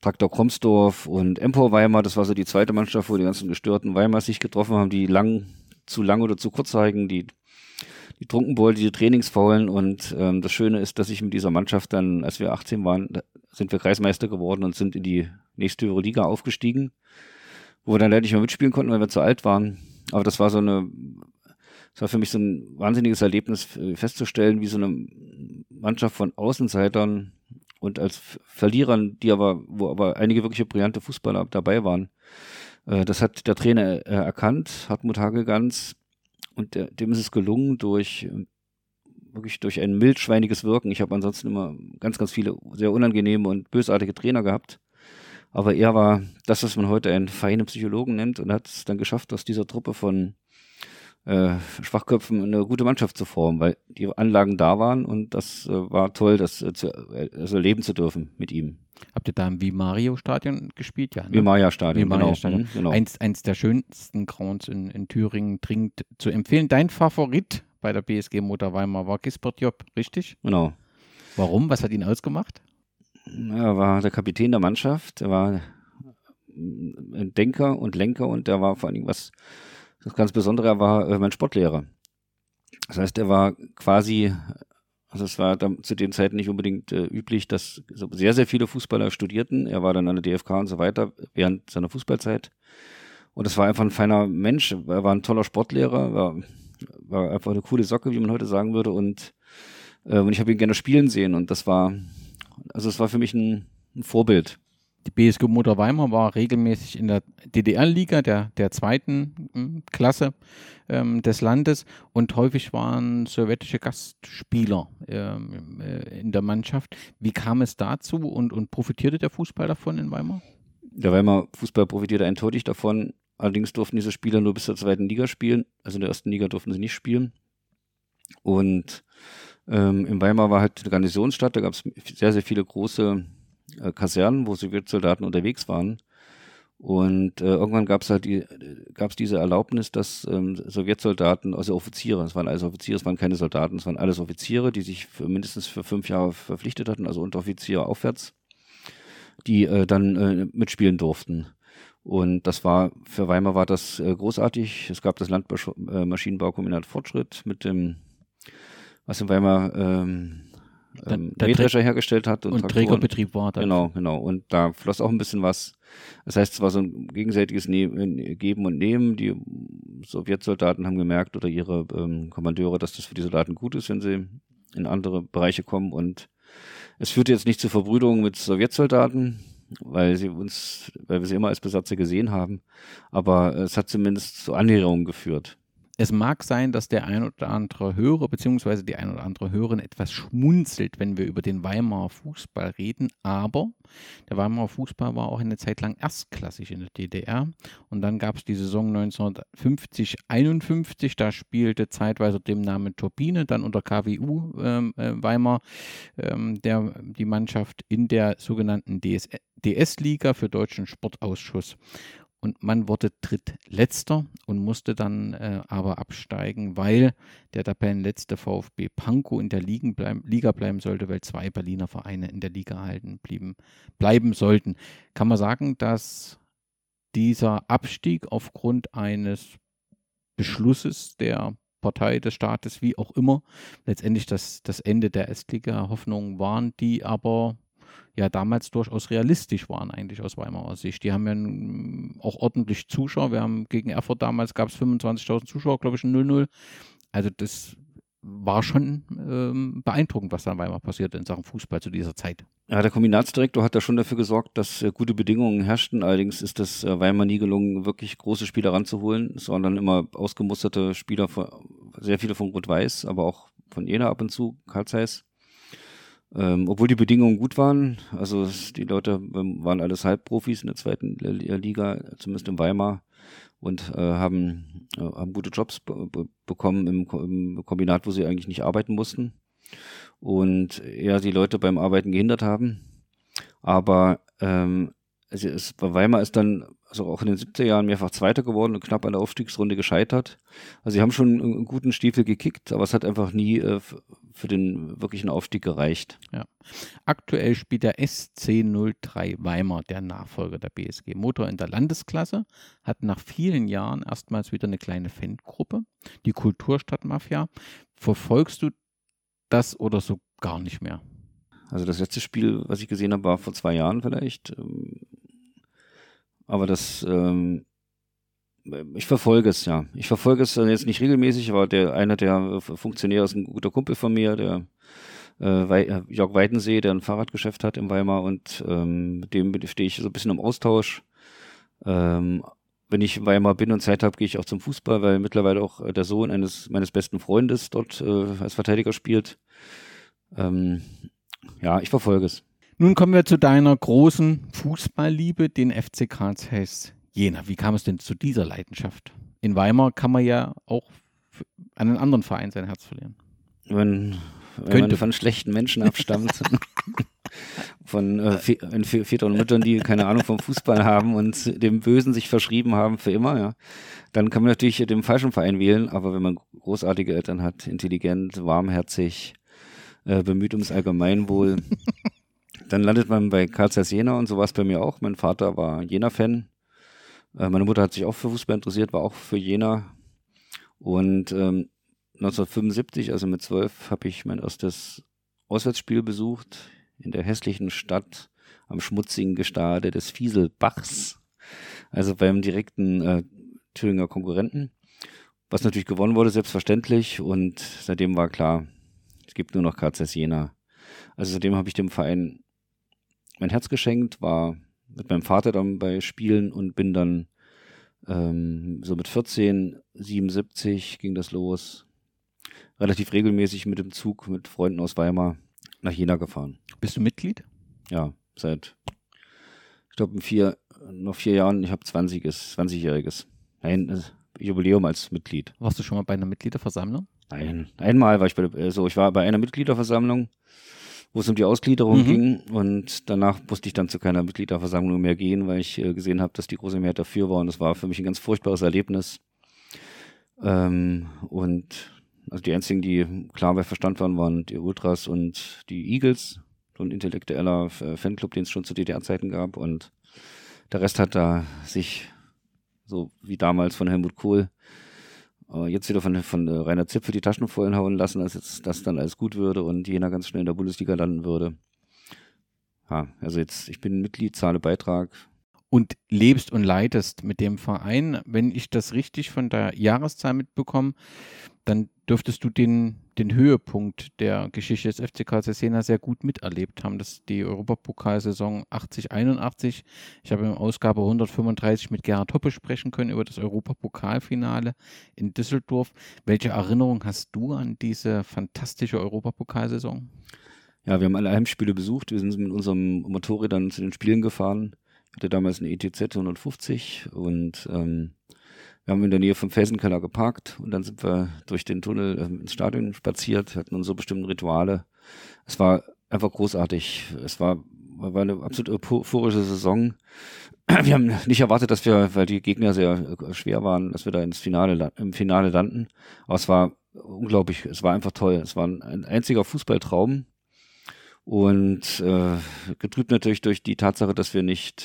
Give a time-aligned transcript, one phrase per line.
[0.00, 3.94] Traktor Kromsdorf und Empor Weimar, das war so die zweite Mannschaft, wo die ganzen gestörten
[3.94, 5.46] Weimar sich getroffen haben, die lang,
[5.86, 7.26] zu lang oder zu kurz zeigen, die
[8.22, 9.68] die Trunkenbold, die Trainingsfaulen.
[9.68, 13.08] Und ähm, das Schöne ist, dass ich mit dieser Mannschaft dann, als wir 18 waren,
[13.50, 16.92] sind wir Kreismeister geworden und sind in die nächste Liga aufgestiegen
[17.84, 19.78] wo wir dann leider nicht mehr mitspielen konnten, weil wir zu alt waren.
[20.12, 20.88] Aber das war so eine,
[21.94, 25.06] das war für mich so ein wahnsinniges Erlebnis äh, festzustellen, wie so eine
[25.70, 27.32] Mannschaft von Außenseitern
[27.80, 32.10] und als Verlierern, die aber, wo aber einige wirkliche brillante Fußballer dabei waren.
[32.86, 35.96] Äh, das hat der Trainer äh, erkannt, Hartmut Hagegans,
[36.54, 38.28] und dem ist es gelungen, durch
[39.32, 40.90] wirklich durch ein mildschweiniges Wirken.
[40.90, 44.78] Ich habe ansonsten immer ganz, ganz viele sehr unangenehme und bösartige Trainer gehabt.
[45.52, 48.98] Aber er war das, was man heute einen feinen Psychologen nennt und hat es dann
[48.98, 50.34] geschafft, aus dieser Truppe von
[51.24, 55.72] äh, Schwachköpfen eine gute Mannschaft zu formen, weil die Anlagen da waren und das äh,
[55.72, 58.78] war toll, das äh, zu, äh, also leben zu dürfen mit ihm.
[59.14, 61.14] Habt ihr da im Vimario-Stadion gespielt?
[61.14, 61.32] Ja, ne?
[61.32, 62.58] Vimaria-Stadion, Vimaria genau.
[62.58, 62.90] Mhm, genau.
[62.90, 66.68] Eins, eins der schönsten Grounds in, in Thüringen, dringend zu empfehlen.
[66.68, 70.36] Dein Favorit bei der BSG Motor Weimar war Gisbert Job, richtig?
[70.42, 70.72] Genau.
[71.36, 71.68] Warum?
[71.68, 72.62] Was hat ihn ausgemacht?
[73.34, 75.60] Er war der Kapitän der Mannschaft, er war
[76.54, 79.32] ein Denker und Lenker und er war vor allen Dingen was
[80.04, 81.84] das ganz Besondere, er war äh, mein Sportlehrer.
[82.88, 84.34] Das heißt, er war quasi,
[85.08, 88.66] also es war dann zu den Zeiten nicht unbedingt äh, üblich, dass sehr, sehr viele
[88.66, 89.66] Fußballer studierten.
[89.66, 92.50] Er war dann an der DFK und so weiter während seiner Fußballzeit.
[93.34, 94.72] Und es war einfach ein feiner Mensch.
[94.72, 96.36] Er war ein toller Sportlehrer, war,
[97.00, 98.90] war einfach eine coole Socke, wie man heute sagen würde.
[98.90, 99.32] Und,
[100.04, 101.34] äh, und ich habe ihn gerne spielen sehen.
[101.34, 101.94] Und das war,
[102.72, 104.58] also es war für mich ein, ein Vorbild.
[105.06, 110.32] Die BSG Motor Weimar war regelmäßig in der DDR-Liga, der, der zweiten hm, Klasse
[110.88, 116.96] ähm, des Landes und häufig waren sowjetische Gastspieler ähm, äh, in der Mannschaft.
[117.18, 120.40] Wie kam es dazu und, und profitierte der Fußball davon in Weimar?
[120.82, 123.14] Der Weimar Fußball profitierte eindeutig davon.
[123.38, 125.64] Allerdings durften diese Spieler nur bis zur zweiten Liga spielen.
[125.82, 127.32] Also in der ersten Liga durften sie nicht spielen.
[128.42, 129.04] Und
[129.68, 131.84] ähm, in Weimar war halt eine Garnisonsstadt, da gab es
[132.14, 133.24] sehr, sehr viele große
[133.80, 136.00] äh, Kasernen, wo Sowjetsoldaten unterwegs waren.
[136.78, 138.44] Und äh, irgendwann gab es halt die,
[138.92, 143.36] gab's diese Erlaubnis, dass ähm, Sowjetsoldaten, also Offiziere, es waren alles Offiziere, es waren keine
[143.36, 147.22] Soldaten, es waren alles Offiziere, die sich für mindestens für fünf Jahre verpflichtet hatten, also
[147.22, 148.34] Unteroffiziere aufwärts,
[149.46, 151.46] die äh, dann äh, mitspielen durften.
[152.02, 154.90] Und das war, für Weimar war das äh, großartig.
[154.90, 157.98] Es gab das Landmaschinenbaukombinat Fortschritt mit dem
[159.06, 160.42] was in Weimar ähm,
[161.06, 162.46] ähm, Mähdrescher hergestellt hat.
[162.46, 163.60] Und, und Trägerbetrieb war da.
[163.60, 164.18] Genau, genau.
[164.18, 165.72] Und da floss auch ein bisschen was.
[166.24, 169.16] Das heißt, es war so ein gegenseitiges ne Geben und Nehmen.
[169.16, 169.34] Die
[170.04, 174.00] Sowjetsoldaten haben gemerkt oder ihre ähm, Kommandeure, dass das für die Soldaten gut ist, wenn
[174.00, 174.26] sie
[174.74, 175.92] in andere Bereiche kommen.
[175.92, 176.28] Und
[176.98, 179.40] es führte jetzt nicht zur Verbrüderung mit Sowjetsoldaten,
[179.80, 182.62] weil sie uns, weil wir sie immer als Besatzer gesehen haben.
[183.10, 185.58] Aber es hat zumindest zu Annäherungen geführt.
[185.98, 188.82] Es mag sein, dass der ein oder andere Hörer bzw.
[188.82, 193.68] die ein oder andere Hörerin etwas schmunzelt, wenn wir über den Weimarer Fußball reden, aber
[194.30, 197.46] der Weimarer Fußball war auch eine Zeit lang erstklassig in der DDR
[197.90, 203.82] und dann gab es die Saison 1950-51, da spielte zeitweise dem Namen Turbine, dann unter
[203.82, 205.60] KWU ähm, äh, Weimar
[206.16, 209.28] ähm, der, die Mannschaft in der sogenannten DS,
[209.64, 211.76] DS-Liga für Deutschen Sportausschuss.
[212.42, 217.14] Und man wurde drittletzter und musste dann äh, aber absteigen, weil
[217.54, 222.28] der Tabellenletzte VfB Pankow in der Liga bleiben, Liga bleiben sollte, weil zwei Berliner Vereine
[222.28, 223.54] in der Liga halten blieben,
[223.98, 224.74] bleiben sollten.
[225.14, 226.40] Kann man sagen, dass
[227.14, 229.58] dieser Abstieg aufgrund eines
[230.36, 233.42] Beschlusses der Partei des Staates, wie auch immer,
[233.86, 237.56] letztendlich das, das Ende der Estliga-Hoffnungen waren, die aber
[238.16, 241.02] ja damals durchaus realistisch waren, eigentlich aus Weimarer Sicht.
[241.02, 243.32] Die haben ja auch ordentlich Zuschauer.
[243.32, 246.46] Wir haben gegen Erfurt damals gab es 25.000 Zuschauer, glaube ich, ein 0-0.
[247.10, 247.76] Also das
[248.22, 252.44] war schon ähm, beeindruckend, was da in Weimar passierte in Sachen Fußball zu dieser Zeit.
[252.68, 256.04] Ja, der Kombinatsdirektor hat da schon dafür gesorgt, dass äh, gute Bedingungen herrschten.
[256.04, 259.34] Allerdings ist es äh, Weimar nie gelungen, wirklich große Spieler ranzuholen.
[259.46, 261.48] Dann immer ausgemusterte Spieler, von,
[261.98, 265.24] sehr viele von Rot-Weiß, aber auch von Jena ab und zu, Karl Zeiss.
[266.34, 270.76] Ähm, obwohl die Bedingungen gut waren, also die Leute ähm, waren alles Halbprofis in der
[270.76, 273.02] zweiten Liga, zumindest in Weimar,
[273.60, 275.80] und äh, haben, äh, haben gute Jobs
[276.46, 279.34] bekommen im, im, Kombinat, wo sie eigentlich nicht arbeiten mussten
[280.20, 283.04] und eher die Leute beim Arbeiten gehindert haben.
[283.60, 284.92] Aber ähm,
[285.32, 288.74] es ist, bei Weimar ist dann also auch in den 70er Jahren mehrfach Zweiter geworden
[288.74, 290.38] und knapp an der Aufstiegsrunde gescheitert.
[290.82, 293.80] Also sie haben schon einen guten Stiefel gekickt, aber es hat einfach nie äh,
[294.34, 296.18] für den wirklichen Aufstieg gereicht.
[296.32, 296.44] Ja.
[297.06, 302.44] Aktuell spielt der SC03 Weimar, der Nachfolger der BSG Motor in der Landesklasse,
[302.82, 305.80] hat nach vielen Jahren erstmals wieder eine kleine Fangruppe,
[306.26, 307.48] die Kulturstadt Mafia.
[307.96, 308.68] Verfolgst du
[309.48, 311.00] das oder so gar nicht mehr?
[311.70, 314.52] Also das letzte Spiel, was ich gesehen habe, war vor zwei Jahren vielleicht.
[314.58, 315.00] Ähm,
[316.46, 317.64] aber das, ähm,
[318.94, 319.86] ich verfolge es, ja.
[319.94, 323.94] Ich verfolge es jetzt nicht regelmäßig, aber der einer der Funktionäre ist ein guter Kumpel
[323.94, 324.66] von mir, der
[325.40, 329.86] äh, äh, Jörg Weidensee, der ein Fahrradgeschäft hat in Weimar und ähm, mit dem stehe
[329.86, 331.02] ich so ein bisschen im Austausch.
[331.84, 332.44] Ähm,
[332.88, 335.62] wenn ich in Weimar bin und Zeit habe, gehe ich auch zum Fußball, weil mittlerweile
[335.62, 339.38] auch der Sohn eines meines besten Freundes dort äh, als Verteidiger spielt.
[340.36, 340.82] Ähm,
[341.60, 342.44] ja, ich verfolge es.
[342.78, 347.46] Nun kommen wir zu deiner großen Fußballliebe, den FC Karl Zeiss Jena.
[347.46, 349.12] Wie kam es denn zu dieser Leidenschaft?
[349.40, 350.90] In Weimar kann man ja auch
[351.74, 353.16] an einen anderen Verein sein Herz verlieren.
[353.66, 354.16] Wenn,
[354.56, 356.32] wenn man von schlechten Menschen abstammt,
[357.84, 362.28] von äh, Vätern und Müttern, die keine Ahnung vom Fußball haben und dem Bösen sich
[362.28, 363.54] verschrieben haben für immer, ja,
[364.12, 365.88] dann kann man natürlich den falschen Verein wählen.
[365.88, 369.34] Aber wenn man großartige Eltern hat, intelligent, warmherzig,
[370.04, 371.56] äh, bemüht ums Allgemeinwohl,
[372.72, 375.02] dann landet man bei Karl Zeiss Jena und so war es bei mir auch.
[375.02, 376.48] Mein Vater war Jena-Fan.
[377.38, 379.94] Äh, meine Mutter hat sich auch für Fußball interessiert, war auch für Jena.
[380.78, 381.68] Und ähm,
[382.14, 385.04] 1975, also mit zwölf, habe ich mein erstes
[385.48, 388.30] Auswärtsspiel besucht in der hässlichen Stadt
[388.68, 391.20] am schmutzigen Gestade des Fieselbachs,
[391.90, 393.22] also beim direkten äh,
[393.74, 394.70] Thüringer Konkurrenten,
[395.50, 397.20] was natürlich gewonnen wurde, selbstverständlich.
[397.20, 398.66] Und seitdem war klar,
[399.26, 400.54] es gibt nur noch KZ Jena.
[401.16, 402.42] Also seitdem habe ich dem Verein
[403.42, 407.26] mein Herz geschenkt, war mit meinem Vater dann bei Spielen und bin dann
[408.06, 411.84] ähm, so mit 14, 77 ging das los.
[412.78, 415.36] Relativ regelmäßig mit dem Zug mit Freunden aus Weimar
[415.80, 416.60] nach Jena gefahren.
[416.80, 417.42] Bist du Mitglied?
[417.90, 418.76] Ja, seit,
[419.90, 420.56] ich glaube, vier,
[420.92, 423.26] noch vier Jahren, ich habe 20 20-jähriges.
[423.60, 424.04] Ein
[424.38, 425.52] Jubiläum als Mitglied.
[425.58, 427.08] Warst du schon mal bei einer Mitgliederversammlung?
[427.28, 430.28] Nein, einmal war ich bei, also ich war bei einer Mitgliederversammlung
[431.12, 432.04] wo es um die Ausgliederung mhm.
[432.04, 432.40] ging.
[432.50, 436.32] Und danach musste ich dann zu keiner Mitgliederversammlung mehr gehen, weil ich äh, gesehen habe,
[436.34, 437.38] dass die große Mehrheit dafür war.
[437.38, 439.20] Und das war für mich ein ganz furchtbares Erlebnis.
[440.42, 441.90] Ähm, und
[442.30, 446.40] also die einzigen, die klar bei Verstand waren, waren die Ultras und die Eagles,
[446.76, 449.56] so ein intellektueller äh, Fanclub, den es schon zu DDR-Zeiten gab.
[449.56, 449.92] Und
[450.72, 452.08] der Rest hat da sich,
[452.86, 454.48] so wie damals von Helmut Kohl,
[455.52, 458.82] äh, jetzt wieder von, von äh, Rainer Zipfel die Taschen vollen lassen, als jetzt das
[458.82, 461.56] dann alles gut würde und jener ganz schnell in der Bundesliga landen würde.
[462.90, 465.10] Ja, also jetzt, ich bin Mitglied, zahle Beitrag.
[465.72, 468.20] Und lebst und leidest mit dem Verein.
[468.26, 470.92] Wenn ich das richtig von der Jahreszahl mitbekomme,
[471.64, 476.98] dann dürftest du den, den Höhepunkt der Geschichte des FCK Cesena sehr gut miterlebt haben.
[476.98, 479.84] Das ist die Europapokalsaison 80-81.
[480.22, 484.74] Ich habe in Ausgabe 135 mit Gerhard Hoppe sprechen können über das Europapokalfinale
[485.16, 485.94] in Düsseldorf.
[486.26, 490.10] Welche Erinnerung hast du an diese fantastische Europapokalsaison?
[490.84, 492.10] Ja, wir haben alle Heimspiele besucht.
[492.10, 494.76] Wir sind mit unserem Motorrad dann zu den Spielen gefahren.
[495.16, 498.14] Hatte damals eine ETZ 150 und ähm,
[498.84, 502.18] wir haben in der Nähe vom Felsenkeller geparkt und dann sind wir durch den Tunnel
[502.18, 504.86] äh, ins Stadion spaziert, hatten unsere bestimmten Rituale.
[505.46, 507.14] Es war einfach großartig.
[507.24, 507.62] Es war
[508.10, 509.94] war eine absolut euphorische Saison.
[510.82, 514.12] Wir haben nicht erwartet, dass wir, weil die Gegner sehr äh, schwer waren, dass wir
[514.12, 515.88] da ins Finale, im Finale landen.
[516.26, 518.34] Aber es war unglaublich, es war einfach toll.
[518.34, 520.26] Es war ein einziger Fußballtraum.
[521.24, 522.36] Und äh,
[522.78, 524.84] getrübt natürlich durch die Tatsache, dass wir nicht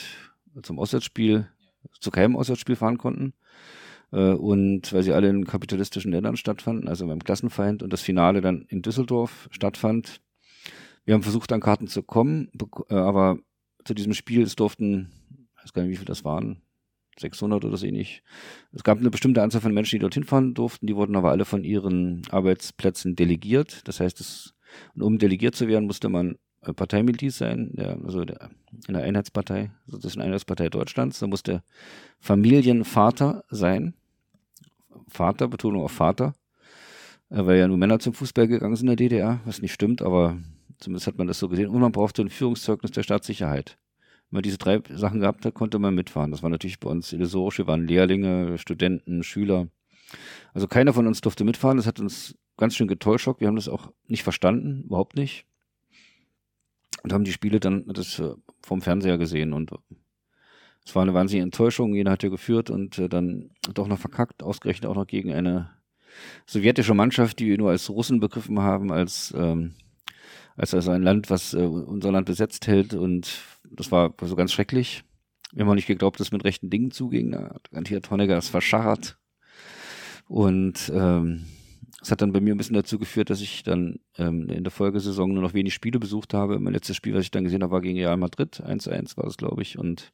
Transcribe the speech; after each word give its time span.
zum 0.62 0.80
Auswärtsspiel, 0.80 1.48
zu 2.00 2.12
keinem 2.12 2.36
Auswärtsspiel 2.36 2.76
fahren 2.76 2.98
konnten. 2.98 3.34
Äh, 4.12 4.34
und 4.34 4.94
weil 4.94 5.04
sie 5.04 5.14
alle 5.14 5.30
in 5.30 5.46
kapitalistischen 5.46 6.12
Ländern 6.12 6.38
stattfanden, 6.38 6.88
also 6.88 7.08
beim 7.08 7.24
Klassenfeind 7.24 7.84
und 7.84 7.92
das 7.92 8.02
Finale 8.02 8.42
dann 8.42 8.66
in 8.70 8.82
Düsseldorf 8.82 9.48
stattfand. 9.52 10.22
Wir 11.06 11.14
haben 11.14 11.24
versucht, 11.24 11.52
an 11.52 11.62
Karten 11.62 11.88
zu 11.88 12.04
kommen, 12.04 12.52
äh, 12.90 12.94
aber 12.94 13.40
zu 13.86 13.94
diesem 13.94 14.14
Spiel, 14.14 14.42
es 14.42 14.56
durften, 14.56 15.12
ich 15.58 15.64
weiß 15.64 15.74
gar 15.74 15.82
nicht, 15.84 15.92
wie 15.92 15.98
viel 15.98 16.06
das 16.06 16.26
waren, 16.26 16.62
600 17.20 17.66
oder 17.66 17.78
so 17.78 17.86
ähnlich. 17.86 18.24
Es 18.74 18.84
gab 18.84 19.00
eine 19.00 19.10
bestimmte 19.10 19.42
Anzahl 19.42 19.62
von 19.62 19.74
Menschen, 19.74 19.96
die 19.96 20.02
dorthin 20.02 20.24
fahren 20.24 20.54
durften, 20.54 20.88
die 20.88 20.96
wurden 20.96 21.16
aber 21.16 21.32
alle 21.32 21.46
von 21.46 21.64
ihren 21.64 22.22
Arbeitsplätzen 22.30 23.16
delegiert. 23.16 23.88
Das 23.88 24.00
heißt, 24.00 24.20
es, 24.20 24.54
um 24.96 25.18
delegiert 25.18 25.56
zu 25.56 25.68
werden, 25.68 25.86
musste 25.86 26.10
man 26.10 26.38
äh, 26.62 26.74
Parteimitglied 26.74 27.34
sein, 27.34 27.72
der, 27.74 27.98
also 28.04 28.26
der, 28.26 28.50
in 28.88 28.94
der 28.94 29.04
Einheitspartei, 29.04 29.72
eine 29.92 30.24
Einheitspartei 30.24 30.70
Deutschlands. 30.70 31.20
Da 31.20 31.28
musste 31.28 31.64
Familienvater 32.20 33.44
sein. 33.50 33.94
Vater, 35.08 35.48
Betonung 35.48 35.84
auf 35.84 35.92
Vater, 35.92 36.34
äh, 37.30 37.46
weil 37.46 37.60
ja 37.60 37.68
nur 37.68 37.78
Männer 37.78 38.00
zum 38.00 38.14
Fußball 38.14 38.48
gegangen 38.48 38.76
sind 38.76 38.88
in 38.90 38.96
der 38.98 39.08
DDR, 39.08 39.40
was 39.46 39.62
nicht 39.62 39.74
stimmt, 39.74 40.02
aber 40.02 40.38
zumindest 40.80 41.08
hat 41.08 41.18
man 41.18 41.28
das 41.28 41.40
so 41.40 41.48
gesehen. 41.50 41.70
Und 41.70 41.80
man 41.80 41.92
brauchte 41.92 42.22
ein 42.22 42.30
Führungszeugnis 42.30 42.92
der 42.92 43.04
Staatssicherheit. 43.04 43.78
Wenn 44.30 44.38
man 44.38 44.44
diese 44.44 44.58
drei 44.58 44.82
Sachen 44.90 45.22
gehabt 45.22 45.46
hat, 45.46 45.54
konnte 45.54 45.80
man 45.80 45.96
mitfahren. 45.96 46.32
Das 46.32 46.44
war 46.44 46.50
natürlich 46.50 46.80
bei 46.80 46.90
uns 46.90 47.14
illusorisch. 47.14 47.60
Wir 47.60 47.68
waren 47.68 47.88
Lehrlinge, 47.88 48.58
Studenten, 48.58 49.24
Schüler. 49.24 49.68
Also 50.54 50.68
keiner 50.68 50.94
von 50.94 51.08
uns 51.08 51.22
durfte 51.22 51.46
mitfahren. 51.46 51.78
Das 51.78 51.88
hat 51.88 52.00
uns 52.00 52.36
ganz 52.58 52.76
schön 52.76 52.88
getäuscht. 52.88 53.28
Wir 53.40 53.48
haben 53.48 53.56
das 53.56 53.70
auch 53.70 53.92
nicht 54.08 54.24
verstanden, 54.24 54.84
überhaupt 54.84 55.16
nicht 55.16 55.46
und 57.04 57.14
haben 57.14 57.24
die 57.24 57.32
Spiele 57.32 57.60
dann 57.60 57.86
das 57.88 58.20
äh, 58.20 58.34
vom 58.62 58.82
Fernseher 58.82 59.18
gesehen 59.18 59.54
und 59.54 59.72
es 60.86 60.96
war 60.96 61.04
eine 61.04 61.14
wahnsinnige 61.14 61.44
Enttäuschung. 61.44 61.94
Jeder 61.94 62.12
hat 62.12 62.24
ja 62.24 62.30
geführt 62.30 62.70
und 62.70 62.98
äh, 62.98 63.10
dann 63.10 63.52
doch 63.74 63.88
noch 63.88 64.00
verkackt, 64.00 64.44
ausgerechnet 64.44 64.90
auch 64.90 64.96
noch 64.96 65.08
gegen 65.08 65.34
eine 65.34 65.70
sowjetische 66.46 66.94
Mannschaft, 66.94 67.40
die 67.40 67.48
wir 67.48 67.58
nur 67.58 67.70
als 67.70 67.90
Russen 67.90 68.20
begriffen 68.20 68.60
haben, 68.60 68.92
als 68.92 69.34
ähm, 69.38 69.76
als 70.56 70.74
also 70.74 70.92
ein 70.92 71.04
Land, 71.04 71.30
was 71.30 71.54
äh, 71.54 71.60
unser 71.60 72.12
Land 72.12 72.26
besetzt 72.26 72.68
hält 72.68 72.94
und 72.94 73.40
das 73.70 73.92
war 73.92 74.14
so 74.22 74.36
ganz 74.36 74.52
schrecklich. 74.52 75.04
Wir 75.54 75.64
haben 75.64 75.70
auch 75.70 75.76
nicht 75.76 75.88
geglaubt, 75.88 76.20
dass 76.20 76.28
es 76.28 76.32
mit 76.34 76.44
rechten 76.44 76.70
Dingen 76.70 76.92
zuging. 76.92 77.32
Da 77.32 77.56
hat 77.74 78.12
Honecker 78.12 78.36
das 78.36 78.50
verschachert. 78.50 79.18
Und 80.28 80.92
ähm, 80.94 81.46
das 82.00 82.12
hat 82.12 82.22
dann 82.22 82.32
bei 82.32 82.42
mir 82.42 82.54
ein 82.54 82.58
bisschen 82.58 82.76
dazu 82.76 83.00
geführt, 83.00 83.30
dass 83.30 83.42
ich 83.42 83.64
dann 83.64 84.00
ähm, 84.18 84.50
in 84.50 84.64
der 84.64 84.72
Folgesaison 84.72 85.34
nur 85.34 85.42
noch 85.42 85.54
wenig 85.54 85.74
Spiele 85.74 86.00
besucht 86.00 86.34
habe. 86.34 86.60
Mein 86.60 86.74
letztes 86.74 86.96
Spiel, 86.96 87.16
was 87.16 87.24
ich 87.24 87.32
dann 87.32 87.44
gesehen 87.44 87.64
habe, 87.64 87.72
war 87.72 87.82
gegen 87.82 87.98
Real 87.98 88.18
Madrid. 88.18 88.62
1-1 88.64 89.18
war 89.18 89.26
das, 89.26 89.38
glaube 89.38 89.62
ich. 89.64 89.80
Und 89.80 90.14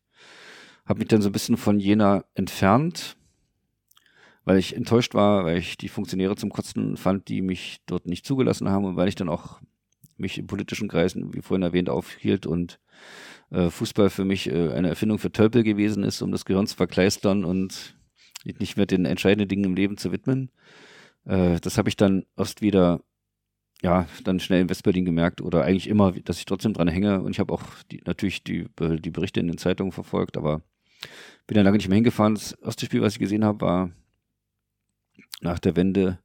habe 0.86 1.00
mich 1.00 1.10
dann 1.10 1.22
so 1.22 1.30
ein 1.30 1.34
bisschen 1.34 1.58
von 1.58 1.80
Jena 1.80 2.24
entfernt, 2.36 3.18
weil 4.46 4.58
ich 4.58 4.76
enttäuscht 4.76 5.14
war, 5.14 5.46
weil 5.46 5.58
ich 5.58 5.78
die 5.78 5.90
Funktionäre 5.90 6.36
zum 6.36 6.52
Kotzen 6.52 6.96
fand, 6.96 7.28
die 7.28 7.42
mich 7.42 7.82
dort 7.86 8.06
nicht 8.06 8.26
zugelassen 8.26 8.70
haben 8.70 8.86
und 8.86 8.96
weil 8.96 9.08
ich 9.08 9.16
dann 9.16 9.30
auch 9.30 9.60
mich 10.18 10.38
in 10.38 10.48
politischen 10.48 10.88
Kreisen, 10.88 11.34
wie 11.34 11.42
vorhin 11.42 11.64
erwähnt, 11.64 11.90
aufhielt 11.90 12.46
und 12.46 12.80
äh, 13.50 13.70
Fußball 13.70 14.10
für 14.10 14.26
mich 14.26 14.50
äh, 14.50 14.72
eine 14.72 14.90
Erfindung 14.90 15.20
für 15.20 15.32
Tölpel 15.32 15.64
gewesen 15.64 16.04
ist, 16.04 16.22
um 16.22 16.32
das 16.32 16.46
Gehirn 16.46 16.68
zu 16.68 16.76
verkleistern 16.76 17.46
und 17.46 17.96
nicht 18.44 18.78
mehr 18.78 18.86
den 18.86 19.06
entscheidenden 19.06 19.48
Dingen 19.48 19.64
im 19.64 19.76
Leben 19.76 19.98
zu 19.98 20.12
widmen. 20.12 20.52
Äh, 21.26 21.60
das 21.60 21.78
habe 21.78 21.90
ich 21.90 21.96
dann 21.96 22.26
erst 22.38 22.62
wieder, 22.62 23.02
ja, 23.82 24.08
dann 24.24 24.40
schnell 24.40 24.62
in 24.62 24.70
Westberlin 24.70 25.06
gemerkt 25.06 25.42
oder 25.42 25.64
eigentlich 25.64 25.88
immer, 25.88 26.12
dass 26.12 26.40
ich 26.40 26.46
trotzdem 26.46 26.74
dran 26.74 26.88
hänge. 26.88 27.22
Und 27.22 27.32
ich 27.32 27.40
habe 27.40 27.54
auch 27.54 27.64
die, 27.92 28.02
natürlich 28.06 28.44
die, 28.44 28.68
die 28.80 29.12
Berichte 29.12 29.40
in 29.40 29.48
den 29.48 29.58
Zeitungen 29.58 29.92
verfolgt, 29.92 30.38
aber 30.38 30.62
bin 31.48 31.56
dann 31.56 31.66
lange 31.66 31.78
nicht 31.78 31.90
mehr 31.90 31.96
hingefahren. 31.96 32.36
Das 32.36 32.54
erste 32.54 32.86
Spiel, 32.86 33.02
was 33.02 33.14
ich 33.14 33.20
gesehen 33.20 33.44
habe, 33.44 33.62
war 33.62 33.92
nach 35.42 35.60
der 35.60 35.76
Wende 35.76 36.20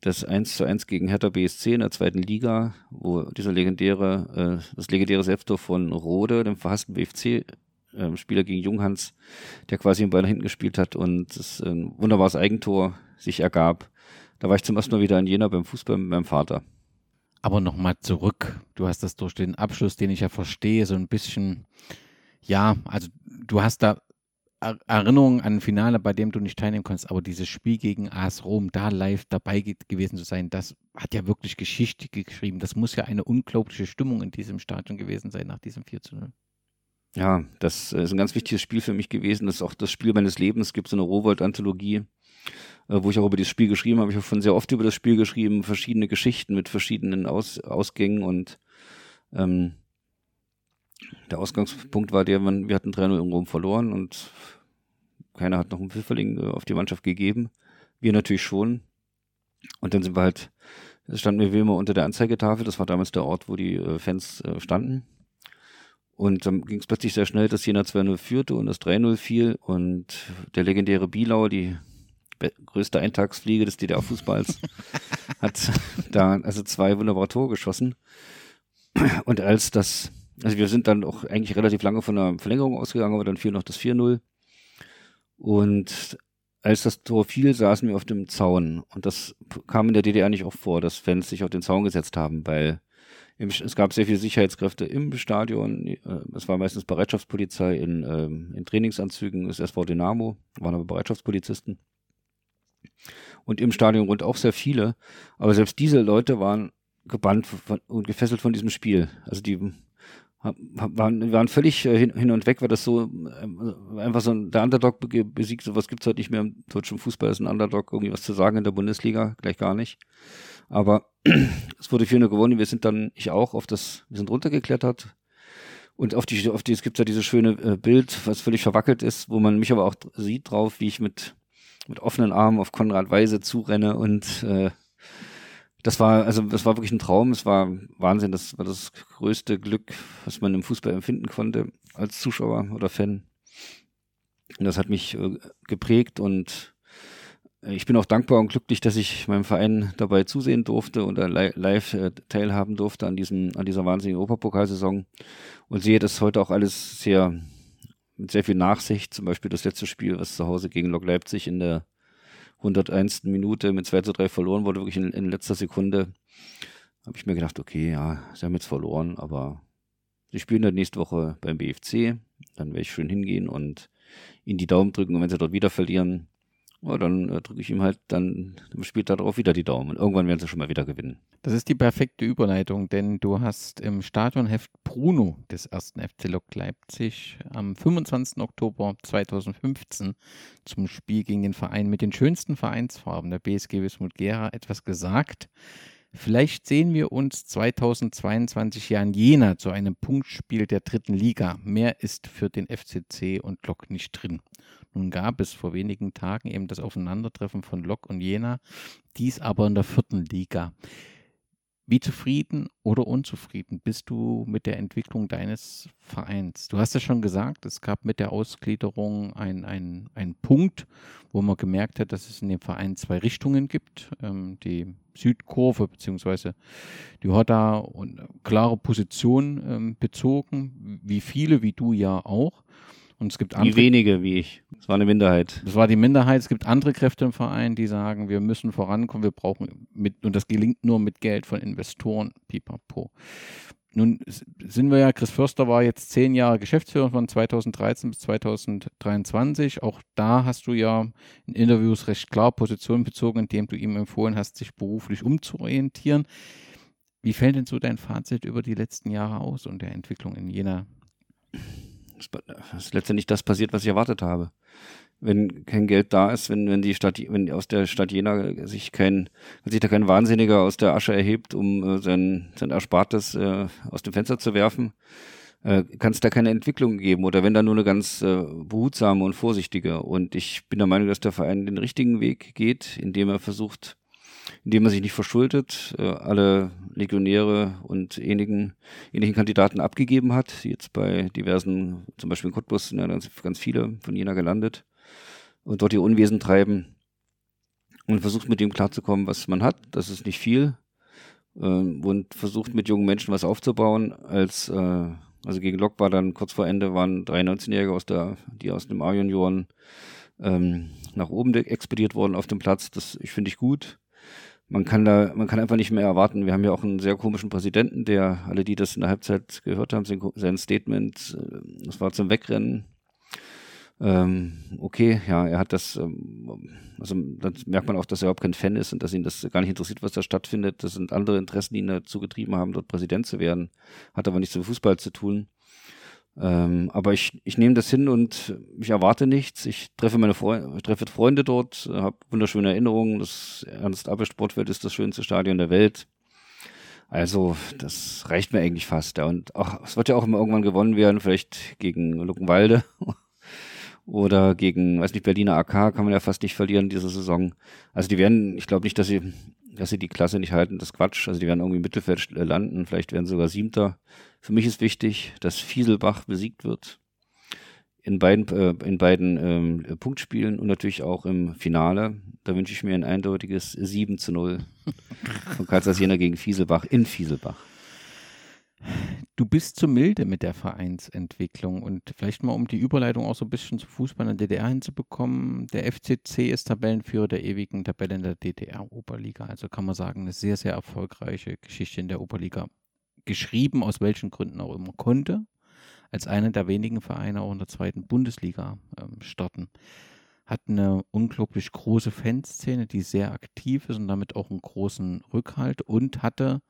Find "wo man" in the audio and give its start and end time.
129.30-129.58, 221.30-221.58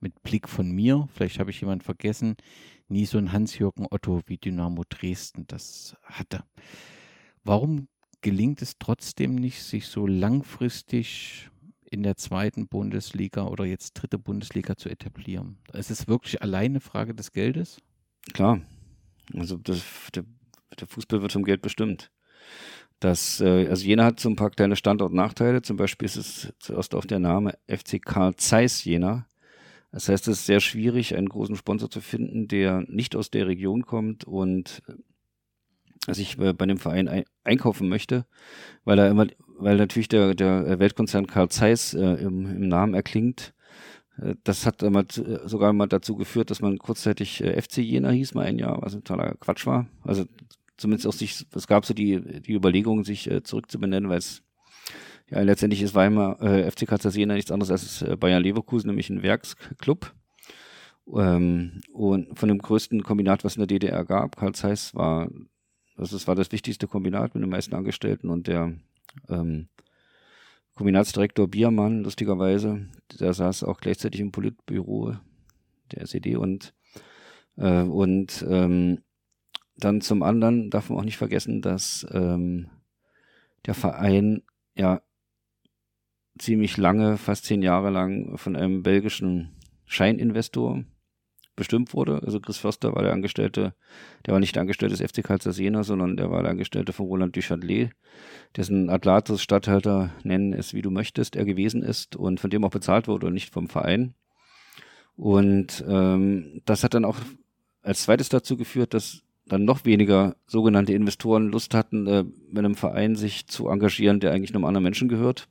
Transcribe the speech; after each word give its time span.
mit 0.00 0.22
Blick 0.22 0.48
von 0.48 0.70
mir, 0.70 1.08
vielleicht 1.12 1.38
habe 1.38 1.50
ich 1.50 1.60
jemanden 1.60 1.84
vergessen, 1.84 2.36
nie 2.88 3.06
so 3.06 3.18
ein 3.18 3.32
Hans-Jürgen 3.32 3.86
Otto 3.90 4.22
wie 4.26 4.38
Dynamo 4.38 4.84
Dresden 4.88 5.46
das 5.46 5.96
hatte. 6.02 6.42
Warum 7.44 7.88
gelingt 8.22 8.62
es 8.62 8.78
trotzdem 8.78 9.34
nicht, 9.34 9.62
sich 9.62 9.86
so 9.86 10.06
langfristig 10.06 11.50
in 11.90 12.02
der 12.02 12.16
zweiten 12.16 12.68
Bundesliga 12.68 13.46
oder 13.46 13.64
jetzt 13.64 13.94
dritte 13.94 14.18
Bundesliga 14.18 14.76
zu 14.76 14.88
etablieren? 14.88 15.58
Ist 15.72 15.90
es 15.90 16.08
wirklich 16.08 16.40
alleine 16.40 16.66
eine 16.66 16.80
Frage 16.80 17.14
des 17.14 17.32
Geldes? 17.32 17.78
Klar. 18.32 18.60
Also 19.34 19.56
das, 19.56 19.82
der, 20.14 20.24
der 20.78 20.86
Fußball 20.86 21.20
wird 21.20 21.32
vom 21.32 21.44
Geld 21.44 21.62
bestimmt. 21.62 22.10
Das, 23.00 23.40
äh, 23.40 23.66
also 23.68 23.84
Jena 23.84 24.04
hat 24.04 24.20
so 24.20 24.28
ein 24.28 24.36
paar 24.36 24.50
kleine 24.50 24.76
Standortnachteile. 24.76 25.62
Zum 25.62 25.76
Beispiel 25.76 26.06
ist 26.06 26.16
es 26.16 26.52
zuerst 26.58 26.94
auf 26.94 27.06
der 27.06 27.18
Name 27.18 27.58
FC 27.66 28.00
Karl 28.00 28.36
Zeiss 28.36 28.84
Jena. 28.84 29.26
Das 29.90 30.08
heißt, 30.08 30.28
es 30.28 30.40
ist 30.40 30.46
sehr 30.46 30.60
schwierig, 30.60 31.16
einen 31.16 31.28
großen 31.28 31.56
Sponsor 31.56 31.90
zu 31.90 32.00
finden, 32.00 32.46
der 32.46 32.84
nicht 32.86 33.16
aus 33.16 33.30
der 33.30 33.48
Region 33.48 33.82
kommt 33.82 34.24
und 34.24 34.82
äh, 34.86 36.14
sich 36.14 36.36
bei 36.36 36.52
dem 36.52 36.78
Verein 36.78 37.24
einkaufen 37.44 37.88
möchte, 37.88 38.24
weil 38.84 38.98
er 38.98 39.08
immer 39.08 39.26
weil 39.60 39.76
natürlich 39.76 40.08
der, 40.08 40.34
der 40.34 40.78
Weltkonzern 40.78 41.26
Carl 41.26 41.48
Zeiss 41.48 41.94
äh, 41.94 42.14
im, 42.14 42.46
im 42.46 42.68
Namen 42.68 42.94
erklingt. 42.94 43.54
Äh, 44.18 44.34
das 44.44 44.66
hat 44.66 44.82
damals 44.82 45.18
äh, 45.18 45.40
sogar 45.44 45.72
mal 45.72 45.86
dazu 45.86 46.16
geführt, 46.16 46.50
dass 46.50 46.60
man 46.60 46.78
kurzzeitig 46.78 47.42
äh, 47.42 47.60
FC 47.60 47.78
Jena 47.78 48.10
hieß, 48.10 48.34
mal 48.34 48.46
ein 48.46 48.58
Jahr, 48.58 48.80
was 48.82 48.94
ein 48.94 49.04
totaler 49.04 49.34
Quatsch 49.34 49.66
war. 49.66 49.86
Also 50.02 50.24
zumindest 50.76 51.06
auch 51.06 51.12
sich, 51.12 51.46
es 51.54 51.66
gab 51.66 51.84
so 51.84 51.94
die, 51.94 52.40
die 52.40 52.54
Überlegung, 52.54 53.04
sich 53.04 53.30
äh, 53.30 53.42
zurückzubenennen, 53.42 54.08
weil 54.08 54.18
es 54.18 54.42
ja 55.30 55.40
letztendlich 55.40 55.82
ist 55.82 55.94
Weimar, 55.94 56.40
äh, 56.42 56.70
FC 56.70 56.86
Karlsruhe 56.86 57.12
Jena 57.12 57.34
nichts 57.34 57.52
anderes 57.52 57.70
als 57.70 58.02
äh, 58.02 58.16
Bayern 58.16 58.42
Leverkusen, 58.42 58.88
nämlich 58.88 59.10
ein 59.10 59.22
Werksclub. 59.22 60.12
Ähm, 61.14 61.80
und 61.92 62.38
von 62.38 62.48
dem 62.48 62.58
größten 62.58 63.02
Kombinat, 63.02 63.44
was 63.44 63.56
in 63.56 63.60
der 63.60 63.66
DDR 63.66 64.04
gab, 64.04 64.36
Karl 64.36 64.54
Zeiss 64.54 64.94
war, 64.94 65.28
also 65.96 66.16
das 66.16 66.26
war 66.26 66.34
das 66.34 66.52
wichtigste 66.52 66.86
Kombinat 66.86 67.34
mit 67.34 67.42
den 67.42 67.50
meisten 67.50 67.74
Angestellten 67.74 68.30
und 68.30 68.46
der 68.46 68.74
ähm, 69.28 69.68
Kombinatsdirektor 70.74 71.48
Biermann, 71.48 72.02
lustigerweise, 72.02 72.88
der 73.18 73.34
saß 73.34 73.64
auch 73.64 73.80
gleichzeitig 73.80 74.20
im 74.20 74.32
Politbüro 74.32 75.14
der 75.92 76.02
SED 76.02 76.36
und, 76.36 76.72
äh, 77.56 77.82
und 77.82 78.44
ähm, 78.48 79.02
dann 79.76 80.00
zum 80.00 80.22
anderen 80.22 80.70
darf 80.70 80.88
man 80.88 80.98
auch 80.98 81.04
nicht 81.04 81.18
vergessen, 81.18 81.62
dass 81.62 82.06
ähm, 82.12 82.68
der 83.66 83.74
Verein 83.74 84.42
ja 84.74 85.02
ziemlich 86.38 86.76
lange, 86.76 87.16
fast 87.16 87.44
zehn 87.44 87.62
Jahre 87.62 87.90
lang 87.90 88.38
von 88.38 88.56
einem 88.56 88.82
belgischen 88.82 89.56
Scheininvestor 89.84 90.84
bestimmt 91.56 91.94
wurde. 91.94 92.22
Also 92.24 92.40
Chris 92.40 92.58
Förster 92.58 92.94
war 92.94 93.02
der 93.02 93.12
Angestellte, 93.12 93.74
der 94.26 94.32
war 94.32 94.40
nicht 94.40 94.54
der 94.54 94.62
Angestellte 94.62 94.96
des 94.96 95.10
FC 95.10 95.22
Karlsruhe 95.22 95.52
Jena, 95.52 95.82
sondern 95.82 96.16
der 96.16 96.30
war 96.30 96.42
der 96.42 96.50
Angestellte 96.50 96.92
von 96.92 97.06
Roland 97.06 97.36
Duchâtelet, 97.36 97.90
dessen 98.56 98.90
Atlatus 98.90 99.42
Stadthalter 99.42 100.10
nennen 100.22 100.52
es 100.52 100.74
wie 100.74 100.82
du 100.82 100.90
möchtest, 100.90 101.36
er 101.36 101.44
gewesen 101.44 101.82
ist 101.82 102.16
und 102.16 102.40
von 102.40 102.50
dem 102.50 102.64
auch 102.64 102.70
bezahlt 102.70 103.08
wurde 103.08 103.26
und 103.26 103.34
nicht 103.34 103.52
vom 103.52 103.68
Verein. 103.68 104.14
Und 105.16 105.84
ähm, 105.86 106.62
das 106.64 106.82
hat 106.82 106.94
dann 106.94 107.04
auch 107.04 107.16
als 107.82 108.02
zweites 108.02 108.28
dazu 108.28 108.56
geführt, 108.56 108.94
dass 108.94 109.22
dann 109.46 109.64
noch 109.64 109.84
weniger 109.84 110.36
sogenannte 110.46 110.92
Investoren 110.92 111.48
Lust 111.48 111.74
hatten, 111.74 112.06
äh, 112.06 112.24
mit 112.48 112.58
einem 112.58 112.74
Verein 112.74 113.16
sich 113.16 113.46
zu 113.46 113.68
engagieren, 113.68 114.20
der 114.20 114.32
eigentlich 114.32 114.54
einem 114.54 114.64
anderen 114.64 114.84
Menschen 114.84 115.08
gehört. 115.08 115.48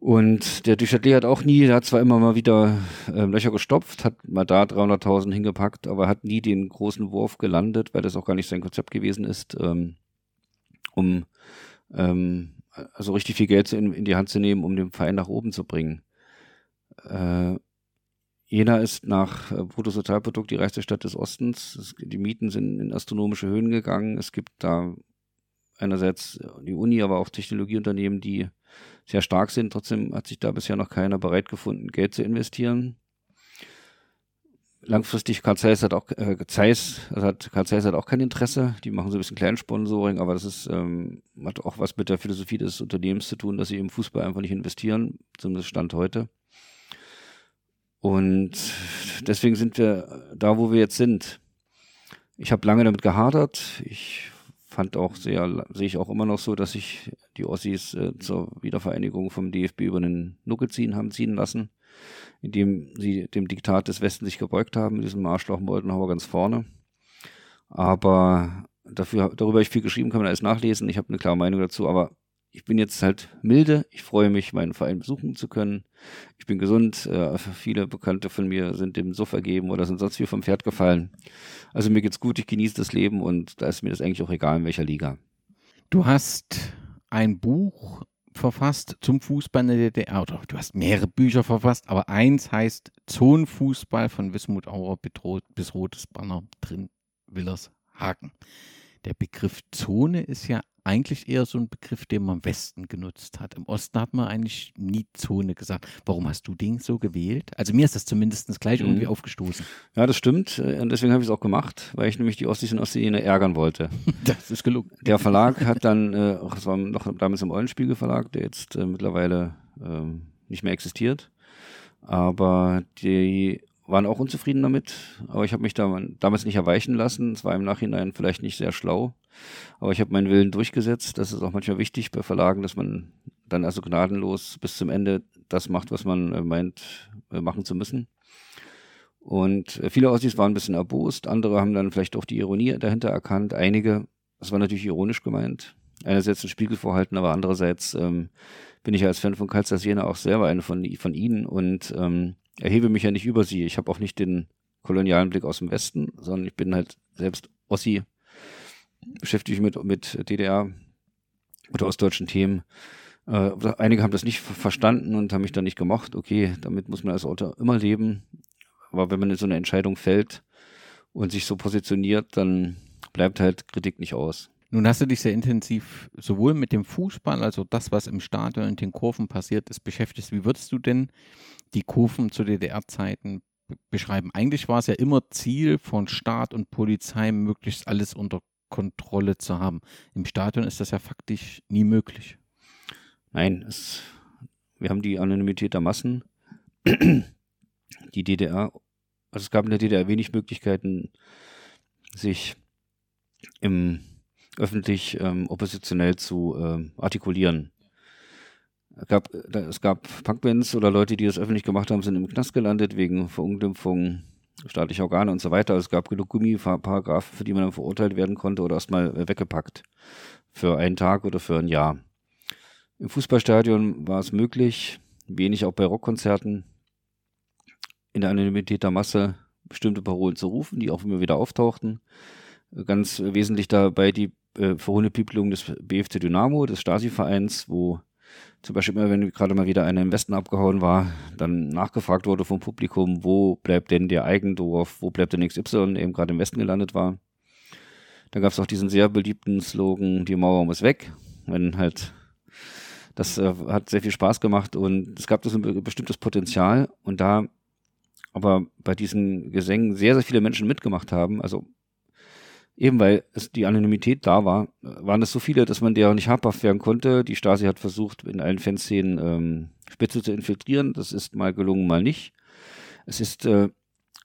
Und 0.00 0.66
der 0.66 0.76
Duchatelet 0.76 1.16
hat 1.16 1.24
auch 1.24 1.42
nie, 1.42 1.66
der 1.66 1.74
hat 1.76 1.84
zwar 1.84 2.00
immer 2.00 2.20
mal 2.20 2.36
wieder 2.36 2.78
äh, 3.08 3.24
Löcher 3.24 3.50
gestopft, 3.50 4.04
hat 4.04 4.16
mal 4.28 4.44
da 4.44 4.62
300.000 4.62 5.32
hingepackt, 5.32 5.88
aber 5.88 6.06
hat 6.06 6.22
nie 6.22 6.40
den 6.40 6.68
großen 6.68 7.10
Wurf 7.10 7.38
gelandet, 7.38 7.94
weil 7.94 8.02
das 8.02 8.14
auch 8.14 8.24
gar 8.24 8.34
nicht 8.34 8.48
sein 8.48 8.60
Konzept 8.60 8.92
gewesen 8.92 9.24
ist, 9.24 9.56
ähm, 9.60 9.96
um 10.94 11.24
ähm, 11.92 12.54
also 12.94 13.12
richtig 13.12 13.34
viel 13.36 13.48
Geld 13.48 13.72
in, 13.72 13.92
in, 13.92 14.04
die 14.04 14.14
Hand 14.14 14.28
zu 14.28 14.38
nehmen, 14.38 14.62
um 14.62 14.76
den 14.76 14.92
Verein 14.92 15.16
nach 15.16 15.26
oben 15.26 15.50
zu 15.52 15.64
bringen. 15.64 16.02
Äh, 17.04 17.56
Jena 18.46 18.78
ist 18.78 19.04
nach 19.04 19.50
äh, 19.50 19.64
Bruttosozialprodukt 19.64 20.50
die 20.50 20.56
reichste 20.56 20.82
Stadt 20.82 21.02
des 21.02 21.16
Ostens. 21.16 21.74
Es, 21.74 21.94
die 21.98 22.18
Mieten 22.18 22.50
sind 22.50 22.80
in 22.80 22.92
astronomische 22.92 23.48
Höhen 23.48 23.70
gegangen. 23.70 24.16
Es 24.16 24.30
gibt 24.30 24.50
da 24.60 24.94
einerseits 25.76 26.38
die 26.62 26.72
Uni, 26.72 27.02
aber 27.02 27.18
auch 27.18 27.28
Technologieunternehmen, 27.28 28.20
die 28.20 28.48
sehr 29.06 29.22
stark 29.22 29.50
sind. 29.50 29.72
Trotzdem 29.72 30.14
hat 30.14 30.26
sich 30.26 30.38
da 30.38 30.50
bisher 30.52 30.76
noch 30.76 30.90
keiner 30.90 31.18
bereit 31.18 31.48
gefunden, 31.48 31.88
Geld 31.88 32.14
zu 32.14 32.22
investieren. 32.22 32.96
Langfristig 34.80 35.42
Karl 35.42 35.56
Zeiss 35.56 35.82
hat 35.82 35.92
auch 35.92 36.08
äh, 36.12 36.36
Zeiss, 36.46 37.00
also 37.10 37.26
hat 37.26 37.50
Karl 37.52 37.66
Zeiss 37.66 37.84
hat 37.84 37.94
auch 37.94 38.06
kein 38.06 38.20
Interesse. 38.20 38.76
Die 38.84 38.90
machen 38.90 39.10
so 39.10 39.18
ein 39.18 39.20
bisschen 39.20 39.36
Kleinsponsoring, 39.36 40.18
aber 40.18 40.34
das 40.34 40.44
ist 40.44 40.68
ähm, 40.70 41.22
hat 41.44 41.60
auch 41.60 41.78
was 41.78 41.96
mit 41.96 42.08
der 42.08 42.18
Philosophie 42.18 42.58
des 42.58 42.80
Unternehmens 42.80 43.28
zu 43.28 43.36
tun, 43.36 43.58
dass 43.58 43.68
sie 43.68 43.78
im 43.78 43.90
Fußball 43.90 44.22
einfach 44.22 44.40
nicht 44.40 44.52
investieren, 44.52 45.18
zumindest 45.36 45.68
Stand 45.68 45.94
heute. 45.94 46.28
Und 48.00 48.52
deswegen 49.22 49.56
sind 49.56 49.76
wir 49.78 50.32
da, 50.36 50.56
wo 50.56 50.70
wir 50.70 50.78
jetzt 50.78 50.96
sind. 50.96 51.40
Ich 52.36 52.52
habe 52.52 52.66
lange 52.66 52.84
damit 52.84 53.02
gehadert. 53.02 53.82
Ich 53.84 54.30
fand 54.78 54.96
auch 54.96 55.16
sehr, 55.16 55.66
sehe 55.74 55.88
ich 55.88 55.96
auch 55.96 56.08
immer 56.08 56.24
noch 56.24 56.38
so, 56.38 56.54
dass 56.54 56.70
sich 56.70 57.10
die 57.36 57.44
Ossis 57.44 57.94
äh, 57.94 58.16
zur 58.20 58.52
Wiedervereinigung 58.62 59.28
vom 59.28 59.50
DFB 59.50 59.80
über 59.80 60.00
den 60.00 60.38
Nuckel 60.44 60.68
ziehen 60.68 60.94
haben 60.94 61.10
ziehen 61.10 61.34
lassen, 61.34 61.70
indem 62.42 62.94
sie 62.94 63.26
dem 63.26 63.48
Diktat 63.48 63.88
des 63.88 64.00
Westens 64.00 64.28
sich 64.28 64.38
gebeugt 64.38 64.76
haben, 64.76 64.98
mit 64.98 65.04
diesem 65.04 65.26
Arschloch 65.26 65.58
Moldenhauer 65.58 66.06
ganz 66.06 66.24
vorne. 66.24 66.64
Aber 67.68 68.66
dafür, 68.84 69.32
darüber 69.34 69.54
habe 69.54 69.62
ich 69.62 69.68
viel 69.68 69.82
geschrieben, 69.82 70.10
kann 70.10 70.20
man 70.20 70.28
alles 70.28 70.42
nachlesen. 70.42 70.88
Ich 70.88 70.96
habe 70.96 71.08
eine 71.08 71.18
klare 71.18 71.36
Meinung 71.36 71.58
dazu, 71.58 71.88
aber 71.88 72.12
ich 72.58 72.64
bin 72.64 72.76
jetzt 72.76 73.00
halt 73.04 73.28
milde. 73.40 73.86
Ich 73.92 74.02
freue 74.02 74.30
mich, 74.30 74.52
meinen 74.52 74.74
Verein 74.74 74.98
besuchen 74.98 75.36
zu 75.36 75.46
können. 75.46 75.84
Ich 76.38 76.46
bin 76.46 76.58
gesund. 76.58 77.06
Äh, 77.06 77.38
viele 77.38 77.86
Bekannte 77.86 78.30
von 78.30 78.48
mir 78.48 78.74
sind 78.74 78.96
dem 78.96 79.14
Suff 79.14 79.32
ergeben 79.32 79.70
oder 79.70 79.86
sind 79.86 80.00
sonst 80.00 80.18
wie 80.18 80.26
vom 80.26 80.42
Pferd 80.42 80.64
gefallen. 80.64 81.12
Also 81.72 81.88
mir 81.88 82.02
geht's 82.02 82.18
gut, 82.18 82.36
ich 82.40 82.48
genieße 82.48 82.74
das 82.74 82.92
Leben 82.92 83.22
und 83.22 83.62
da 83.62 83.68
ist 83.68 83.82
mir 83.82 83.90
das 83.90 84.00
eigentlich 84.00 84.22
auch 84.22 84.30
egal, 84.30 84.56
in 84.56 84.64
welcher 84.64 84.82
Liga. 84.82 85.18
Du 85.88 86.04
hast 86.04 86.72
ein 87.10 87.38
Buch 87.38 88.02
verfasst 88.32 88.96
zum 89.02 89.20
Fußball 89.20 89.62
in 89.62 89.68
der 89.68 89.92
DDR, 89.92 90.22
oder 90.22 90.42
du 90.48 90.56
hast 90.56 90.74
mehrere 90.74 91.06
Bücher 91.06 91.44
verfasst, 91.44 91.88
aber 91.88 92.08
eins 92.08 92.50
heißt 92.50 92.90
Zonenfußball 93.06 94.08
von 94.08 94.34
Wismut 94.34 94.66
Auer 94.66 94.98
bis 95.54 95.74
Rotes 95.74 96.08
Banner 96.08 96.42
drin 96.60 96.90
Willers 97.28 97.70
Haken. 97.94 98.32
Der 99.04 99.14
Begriff 99.14 99.60
Zone 99.70 100.22
ist 100.22 100.48
ja 100.48 100.60
eigentlich 100.88 101.28
eher 101.28 101.44
so 101.44 101.58
ein 101.58 101.68
Begriff, 101.68 102.06
den 102.06 102.22
man 102.22 102.38
im 102.38 102.44
Westen 102.46 102.88
genutzt 102.88 103.40
hat. 103.40 103.54
Im 103.54 103.64
Osten 103.64 104.00
hat 104.00 104.14
man 104.14 104.26
eigentlich 104.26 104.72
nie 104.78 105.06
Zone 105.12 105.54
gesagt. 105.54 105.86
Warum 106.06 106.26
hast 106.26 106.48
du 106.48 106.54
den 106.54 106.78
so 106.78 106.98
gewählt? 106.98 107.50
Also 107.58 107.74
mir 107.74 107.84
ist 107.84 107.94
das 107.94 108.06
zumindest 108.06 108.58
gleich 108.58 108.80
mhm. 108.80 108.86
irgendwie 108.86 109.06
aufgestoßen. 109.06 109.66
Ja, 109.94 110.06
das 110.06 110.16
stimmt. 110.16 110.58
Äh, 110.58 110.80
und 110.80 110.90
deswegen 110.90 111.12
habe 111.12 111.22
ich 111.22 111.28
es 111.28 111.30
auch 111.30 111.40
gemacht, 111.40 111.92
weil 111.94 112.08
ich 112.08 112.18
nämlich 112.18 112.36
die 112.36 112.46
Ostis 112.46 112.72
und 112.72 112.78
Ostjäger 112.78 113.20
ärgern 113.20 113.54
wollte. 113.54 113.90
das 114.24 114.50
ist 114.50 114.64
gelungen. 114.64 114.90
Der 115.02 115.18
Verlag 115.18 115.62
hat 115.66 115.84
dann, 115.84 116.14
äh, 116.14 116.38
das 116.50 116.64
war 116.64 116.78
noch 116.78 117.06
damals 117.18 117.42
im 117.42 117.50
Eulenspiegel 117.50 117.94
Verlag, 117.94 118.32
der 118.32 118.42
jetzt 118.42 118.74
äh, 118.76 118.86
mittlerweile 118.86 119.54
äh, 119.80 120.04
nicht 120.48 120.62
mehr 120.62 120.72
existiert. 120.72 121.30
Aber 122.00 122.82
die 123.02 123.60
waren 123.86 124.06
auch 124.06 124.18
unzufrieden 124.18 124.62
damit, 124.62 124.94
aber 125.28 125.44
ich 125.44 125.52
habe 125.52 125.62
mich 125.62 125.74
da 125.74 126.00
damals 126.20 126.44
nicht 126.44 126.56
erweichen 126.56 126.94
lassen. 126.94 127.32
Es 127.32 127.44
war 127.44 127.54
im 127.54 127.64
Nachhinein 127.64 128.12
vielleicht 128.12 128.42
nicht 128.42 128.56
sehr 128.56 128.72
schlau, 128.72 129.14
aber 129.80 129.92
ich 129.92 130.00
habe 130.00 130.12
meinen 130.12 130.30
Willen 130.30 130.50
durchgesetzt. 130.50 131.18
Das 131.18 131.32
ist 131.32 131.42
auch 131.42 131.52
manchmal 131.52 131.78
wichtig 131.78 132.10
bei 132.10 132.22
Verlagen, 132.22 132.62
dass 132.62 132.76
man 132.76 133.12
dann 133.46 133.64
also 133.64 133.80
gnadenlos 133.80 134.58
bis 134.60 134.76
zum 134.76 134.90
Ende 134.90 135.22
das 135.48 135.68
macht, 135.68 135.90
was 135.90 136.04
man 136.04 136.32
äh, 136.32 136.42
meint 136.42 137.10
äh, 137.32 137.40
machen 137.40 137.64
zu 137.64 137.74
müssen. 137.74 138.08
Und 139.20 139.80
äh, 139.82 139.90
viele 139.90 140.10
Ossis 140.10 140.38
waren 140.38 140.52
ein 140.52 140.54
bisschen 140.54 140.74
erbost, 140.74 141.26
andere 141.26 141.60
haben 141.60 141.74
dann 141.74 141.90
vielleicht 141.90 142.16
auch 142.16 142.24
die 142.24 142.38
Ironie 142.38 142.78
dahinter 142.78 143.08
erkannt. 143.08 143.54
Einige, 143.54 144.06
das 144.38 144.52
war 144.52 144.58
natürlich 144.58 144.86
ironisch 144.86 145.22
gemeint, 145.22 145.76
einerseits 146.04 146.44
ein 146.44 146.48
Spiegel 146.48 146.76
vorhalten, 146.76 147.16
aber 147.16 147.32
andererseits 147.32 147.94
ähm, 147.94 148.30
bin 148.84 148.94
ich 148.94 149.04
als 149.04 149.18
Fan 149.18 149.34
von 149.34 149.48
Karlsruhe 149.48 149.78
Jena 149.78 150.04
auch 150.04 150.16
selber 150.16 150.46
eine 150.46 150.62
von, 150.62 150.84
von 150.96 151.14
ihnen 151.14 151.46
und 151.46 151.92
ähm, 151.96 152.36
erhebe 152.60 152.88
mich 152.88 153.02
ja 153.02 153.10
nicht 153.10 153.26
über 153.26 153.44
sie. 153.44 153.64
Ich 153.64 153.76
habe 153.76 153.90
auch 153.90 153.98
nicht 153.98 154.18
den 154.18 154.48
kolonialen 154.82 155.30
Blick 155.30 155.44
aus 155.44 155.58
dem 155.58 155.70
Westen, 155.70 156.08
sondern 156.16 156.46
ich 156.46 156.54
bin 156.54 156.74
halt 156.74 156.96
selbst 157.14 157.50
Ossi, 157.68 158.02
beschäftige 159.20 159.60
mich 159.60 159.74
mit, 159.74 159.84
mit 159.84 160.28
DDR 160.28 160.70
oder 161.72 161.86
ostdeutschen 161.86 162.26
Themen. 162.26 162.62
Äh, 163.26 163.50
einige 163.78 164.02
haben 164.02 164.10
das 164.10 164.24
nicht 164.24 164.40
verstanden 164.40 165.14
und 165.14 165.32
haben 165.32 165.42
mich 165.42 165.52
dann 165.52 165.64
nicht 165.64 165.76
gemocht. 165.76 166.16
Okay, 166.16 166.54
damit 166.60 166.88
muss 166.88 167.04
man 167.04 167.12
als 167.12 167.24
Autor 167.24 167.56
immer 167.58 167.78
leben. 167.78 168.22
Aber 168.90 169.10
wenn 169.10 169.20
man 169.20 169.30
in 169.30 169.36
so 169.36 169.44
eine 169.44 169.56
Entscheidung 169.56 169.96
fällt 169.96 170.42
und 171.12 171.32
sich 171.32 171.44
so 171.44 171.56
positioniert, 171.56 172.36
dann 172.36 172.76
bleibt 173.12 173.40
halt 173.40 173.68
Kritik 173.68 173.98
nicht 173.98 174.14
aus. 174.14 174.50
Nun 174.70 174.86
hast 174.86 175.00
du 175.00 175.06
dich 175.06 175.20
sehr 175.20 175.32
intensiv 175.32 176.10
sowohl 176.14 176.52
mit 176.52 176.72
dem 176.72 176.84
Fußball, 176.84 177.42
also 177.42 177.64
das, 177.64 177.90
was 177.90 178.06
im 178.06 178.20
Stadion 178.20 178.66
und 178.66 178.80
den 178.80 178.92
Kurven 178.92 179.26
passiert 179.26 179.70
ist, 179.70 179.80
beschäftigt. 179.80 180.30
Wie 180.30 180.44
würdest 180.44 180.70
du 180.72 180.78
denn 180.78 181.10
die 181.72 181.82
Kurven 181.82 182.30
zu 182.30 182.44
DDR-Zeiten 182.44 183.40
beschreiben? 183.90 184.30
Eigentlich 184.34 184.68
war 184.68 184.78
es 184.78 184.86
ja 184.86 184.94
immer 184.94 185.22
Ziel 185.30 185.78
von 185.78 186.06
Staat 186.06 186.52
und 186.52 186.70
Polizei, 186.70 187.32
möglichst 187.32 187.88
alles 187.88 188.12
unter 188.12 188.40
Kontrolle 188.68 189.38
zu 189.38 189.58
haben. 189.58 189.80
Im 190.14 190.24
Stadion 190.24 190.66
ist 190.66 190.80
das 190.80 190.90
ja 190.90 190.98
faktisch 190.98 191.62
nie 191.68 191.84
möglich. 191.84 192.38
Nein, 193.32 193.64
es, 193.66 194.02
wir 194.78 194.90
haben 194.90 195.02
die 195.02 195.18
Anonymität 195.18 195.74
der 195.74 195.80
Massen. 195.80 196.24
Die 198.14 198.24
DDR, 198.24 198.72
also 199.30 199.44
es 199.44 199.50
gab 199.50 199.64
in 199.64 199.70
der 199.70 199.78
DDR 199.78 200.08
wenig 200.08 200.32
Möglichkeiten, 200.32 201.10
sich 202.14 202.56
im 203.60 204.00
öffentlich 204.58 205.18
ähm, 205.20 205.46
oppositionell 205.48 206.16
zu 206.16 206.56
ähm, 206.58 206.92
artikulieren. 206.96 207.72
Es 208.96 209.06
gab, 209.06 209.32
es 209.32 209.80
gab 209.80 210.08
Punkbands 210.24 210.74
oder 210.74 210.90
Leute, 210.90 211.16
die 211.16 211.26
das 211.26 211.38
öffentlich 211.38 211.62
gemacht 211.62 211.90
haben, 211.90 212.02
sind 212.02 212.16
im 212.16 212.26
Knast 212.26 212.52
gelandet 212.52 212.96
wegen 212.96 213.28
Verunglimpfung 213.28 214.24
staatlicher 214.66 215.04
Organe 215.04 215.30
und 215.30 215.40
so 215.40 215.50
weiter. 215.50 215.76
Es 215.76 215.88
gab 215.88 216.08
genug 216.08 216.28
Gummiparagraphen, 216.28 217.36
für 217.36 217.44
die 217.44 217.52
man 217.52 217.62
dann 217.62 217.72
verurteilt 217.72 218.16
werden 218.16 218.34
konnte 218.34 218.62
oder 218.62 218.76
erstmal 218.76 219.28
weggepackt. 219.28 219.82
Für 220.52 220.78
einen 220.78 220.96
Tag 220.96 221.24
oder 221.24 221.38
für 221.40 221.58
ein 221.58 221.68
Jahr. 221.68 221.98
Im 222.98 223.08
Fußballstadion 223.08 224.08
war 224.08 224.18
es 224.18 224.32
möglich, 224.32 225.00
wenig 225.26 225.64
auch 225.64 225.72
bei 225.72 225.84
Rockkonzerten, 225.84 226.64
in 228.12 228.20
der 228.22 228.30
Anonymität 228.30 228.82
der 228.82 228.90
Masse 228.90 229.36
bestimmte 229.64 230.02
Parolen 230.02 230.34
zu 230.34 230.48
rufen, 230.48 230.80
die 230.80 230.90
auch 230.90 231.04
immer 231.04 231.20
wieder 231.20 231.36
auftauchten. 231.36 232.00
Ganz 232.86 233.20
wesentlich 233.20 233.68
dabei 233.68 234.12
die 234.12 234.32
äh, 234.58 234.76
verhohene 234.76 235.10
Piepelung 235.10 235.50
des 235.50 235.72
BFC 235.80 236.20
Dynamo, 236.20 236.66
des 236.66 236.80
Stasi-Vereins, 236.80 237.68
wo 237.68 238.00
zum 238.62 238.74
Beispiel 238.74 238.96
immer, 238.96 239.10
wenn 239.10 239.30
gerade 239.30 239.54
mal 239.54 239.66
wieder 239.66 239.84
einer 239.84 240.02
im 240.02 240.12
Westen 240.12 240.34
abgehauen 240.34 240.80
war, 240.80 241.12
dann 241.36 241.68
nachgefragt 241.68 242.26
wurde 242.26 242.44
vom 242.44 242.60
Publikum, 242.60 243.22
wo 243.24 243.56
bleibt 243.56 243.90
denn 243.90 244.08
der 244.08 244.24
Eigendorf, 244.24 245.00
wo 245.00 245.10
bleibt 245.10 245.32
denn 245.32 245.46
XY, 245.46 245.96
eben 245.96 246.12
gerade 246.12 246.34
im 246.34 246.40
Westen 246.40 246.58
gelandet 246.58 246.94
war. 246.94 247.18
Dann 248.30 248.42
gab 248.42 248.52
es 248.52 248.60
auch 248.60 248.66
diesen 248.66 248.88
sehr 248.88 249.08
beliebten 249.08 249.60
Slogan, 249.60 250.24
die 250.24 250.36
Mauer 250.36 250.64
muss 250.64 250.82
weg, 250.82 251.12
wenn 251.46 251.78
halt 251.78 252.12
das 253.14 253.38
äh, 253.38 253.52
hat 253.68 253.90
sehr 253.90 254.02
viel 254.02 254.12
Spaß 254.12 254.40
gemacht 254.40 254.76
und 254.76 255.18
es 255.18 255.26
gab 255.26 255.42
das 255.42 255.54
ein 255.54 255.82
bestimmtes 255.82 256.16
Potenzial 256.16 256.88
und 257.02 257.20
da 257.20 257.46
aber 258.32 258.66
bei 258.78 258.94
diesen 258.94 259.50
Gesängen 259.50 259.96
sehr, 259.96 260.14
sehr 260.14 260.22
viele 260.22 260.40
Menschen 260.40 260.68
mitgemacht 260.68 261.10
haben, 261.10 261.42
also 261.42 261.66
eben 262.78 263.00
weil 263.00 263.24
es 263.32 263.50
die 263.50 263.66
Anonymität 263.66 264.26
da 264.26 264.44
war, 264.44 264.68
waren 264.82 265.20
es 265.20 265.32
so 265.32 265.40
viele, 265.40 265.64
dass 265.64 265.80
man 265.80 265.94
der 265.94 266.14
nicht 266.14 266.28
habhaft 266.28 266.62
werden 266.62 266.78
konnte. 266.78 267.24
Die 267.24 267.36
Stasi 267.36 267.66
hat 267.66 267.78
versucht, 267.78 268.22
in 268.22 268.40
allen 268.40 268.58
Fanszenen 268.58 269.18
ähm, 269.18 269.68
Spitze 269.90 270.22
zu 270.22 270.32
infiltrieren. 270.32 270.92
Das 270.92 271.12
ist 271.12 271.34
mal 271.34 271.52
gelungen, 271.52 271.86
mal 271.86 272.02
nicht. 272.02 272.32
Es 273.04 273.20
ist 273.20 273.46
äh, 273.46 273.68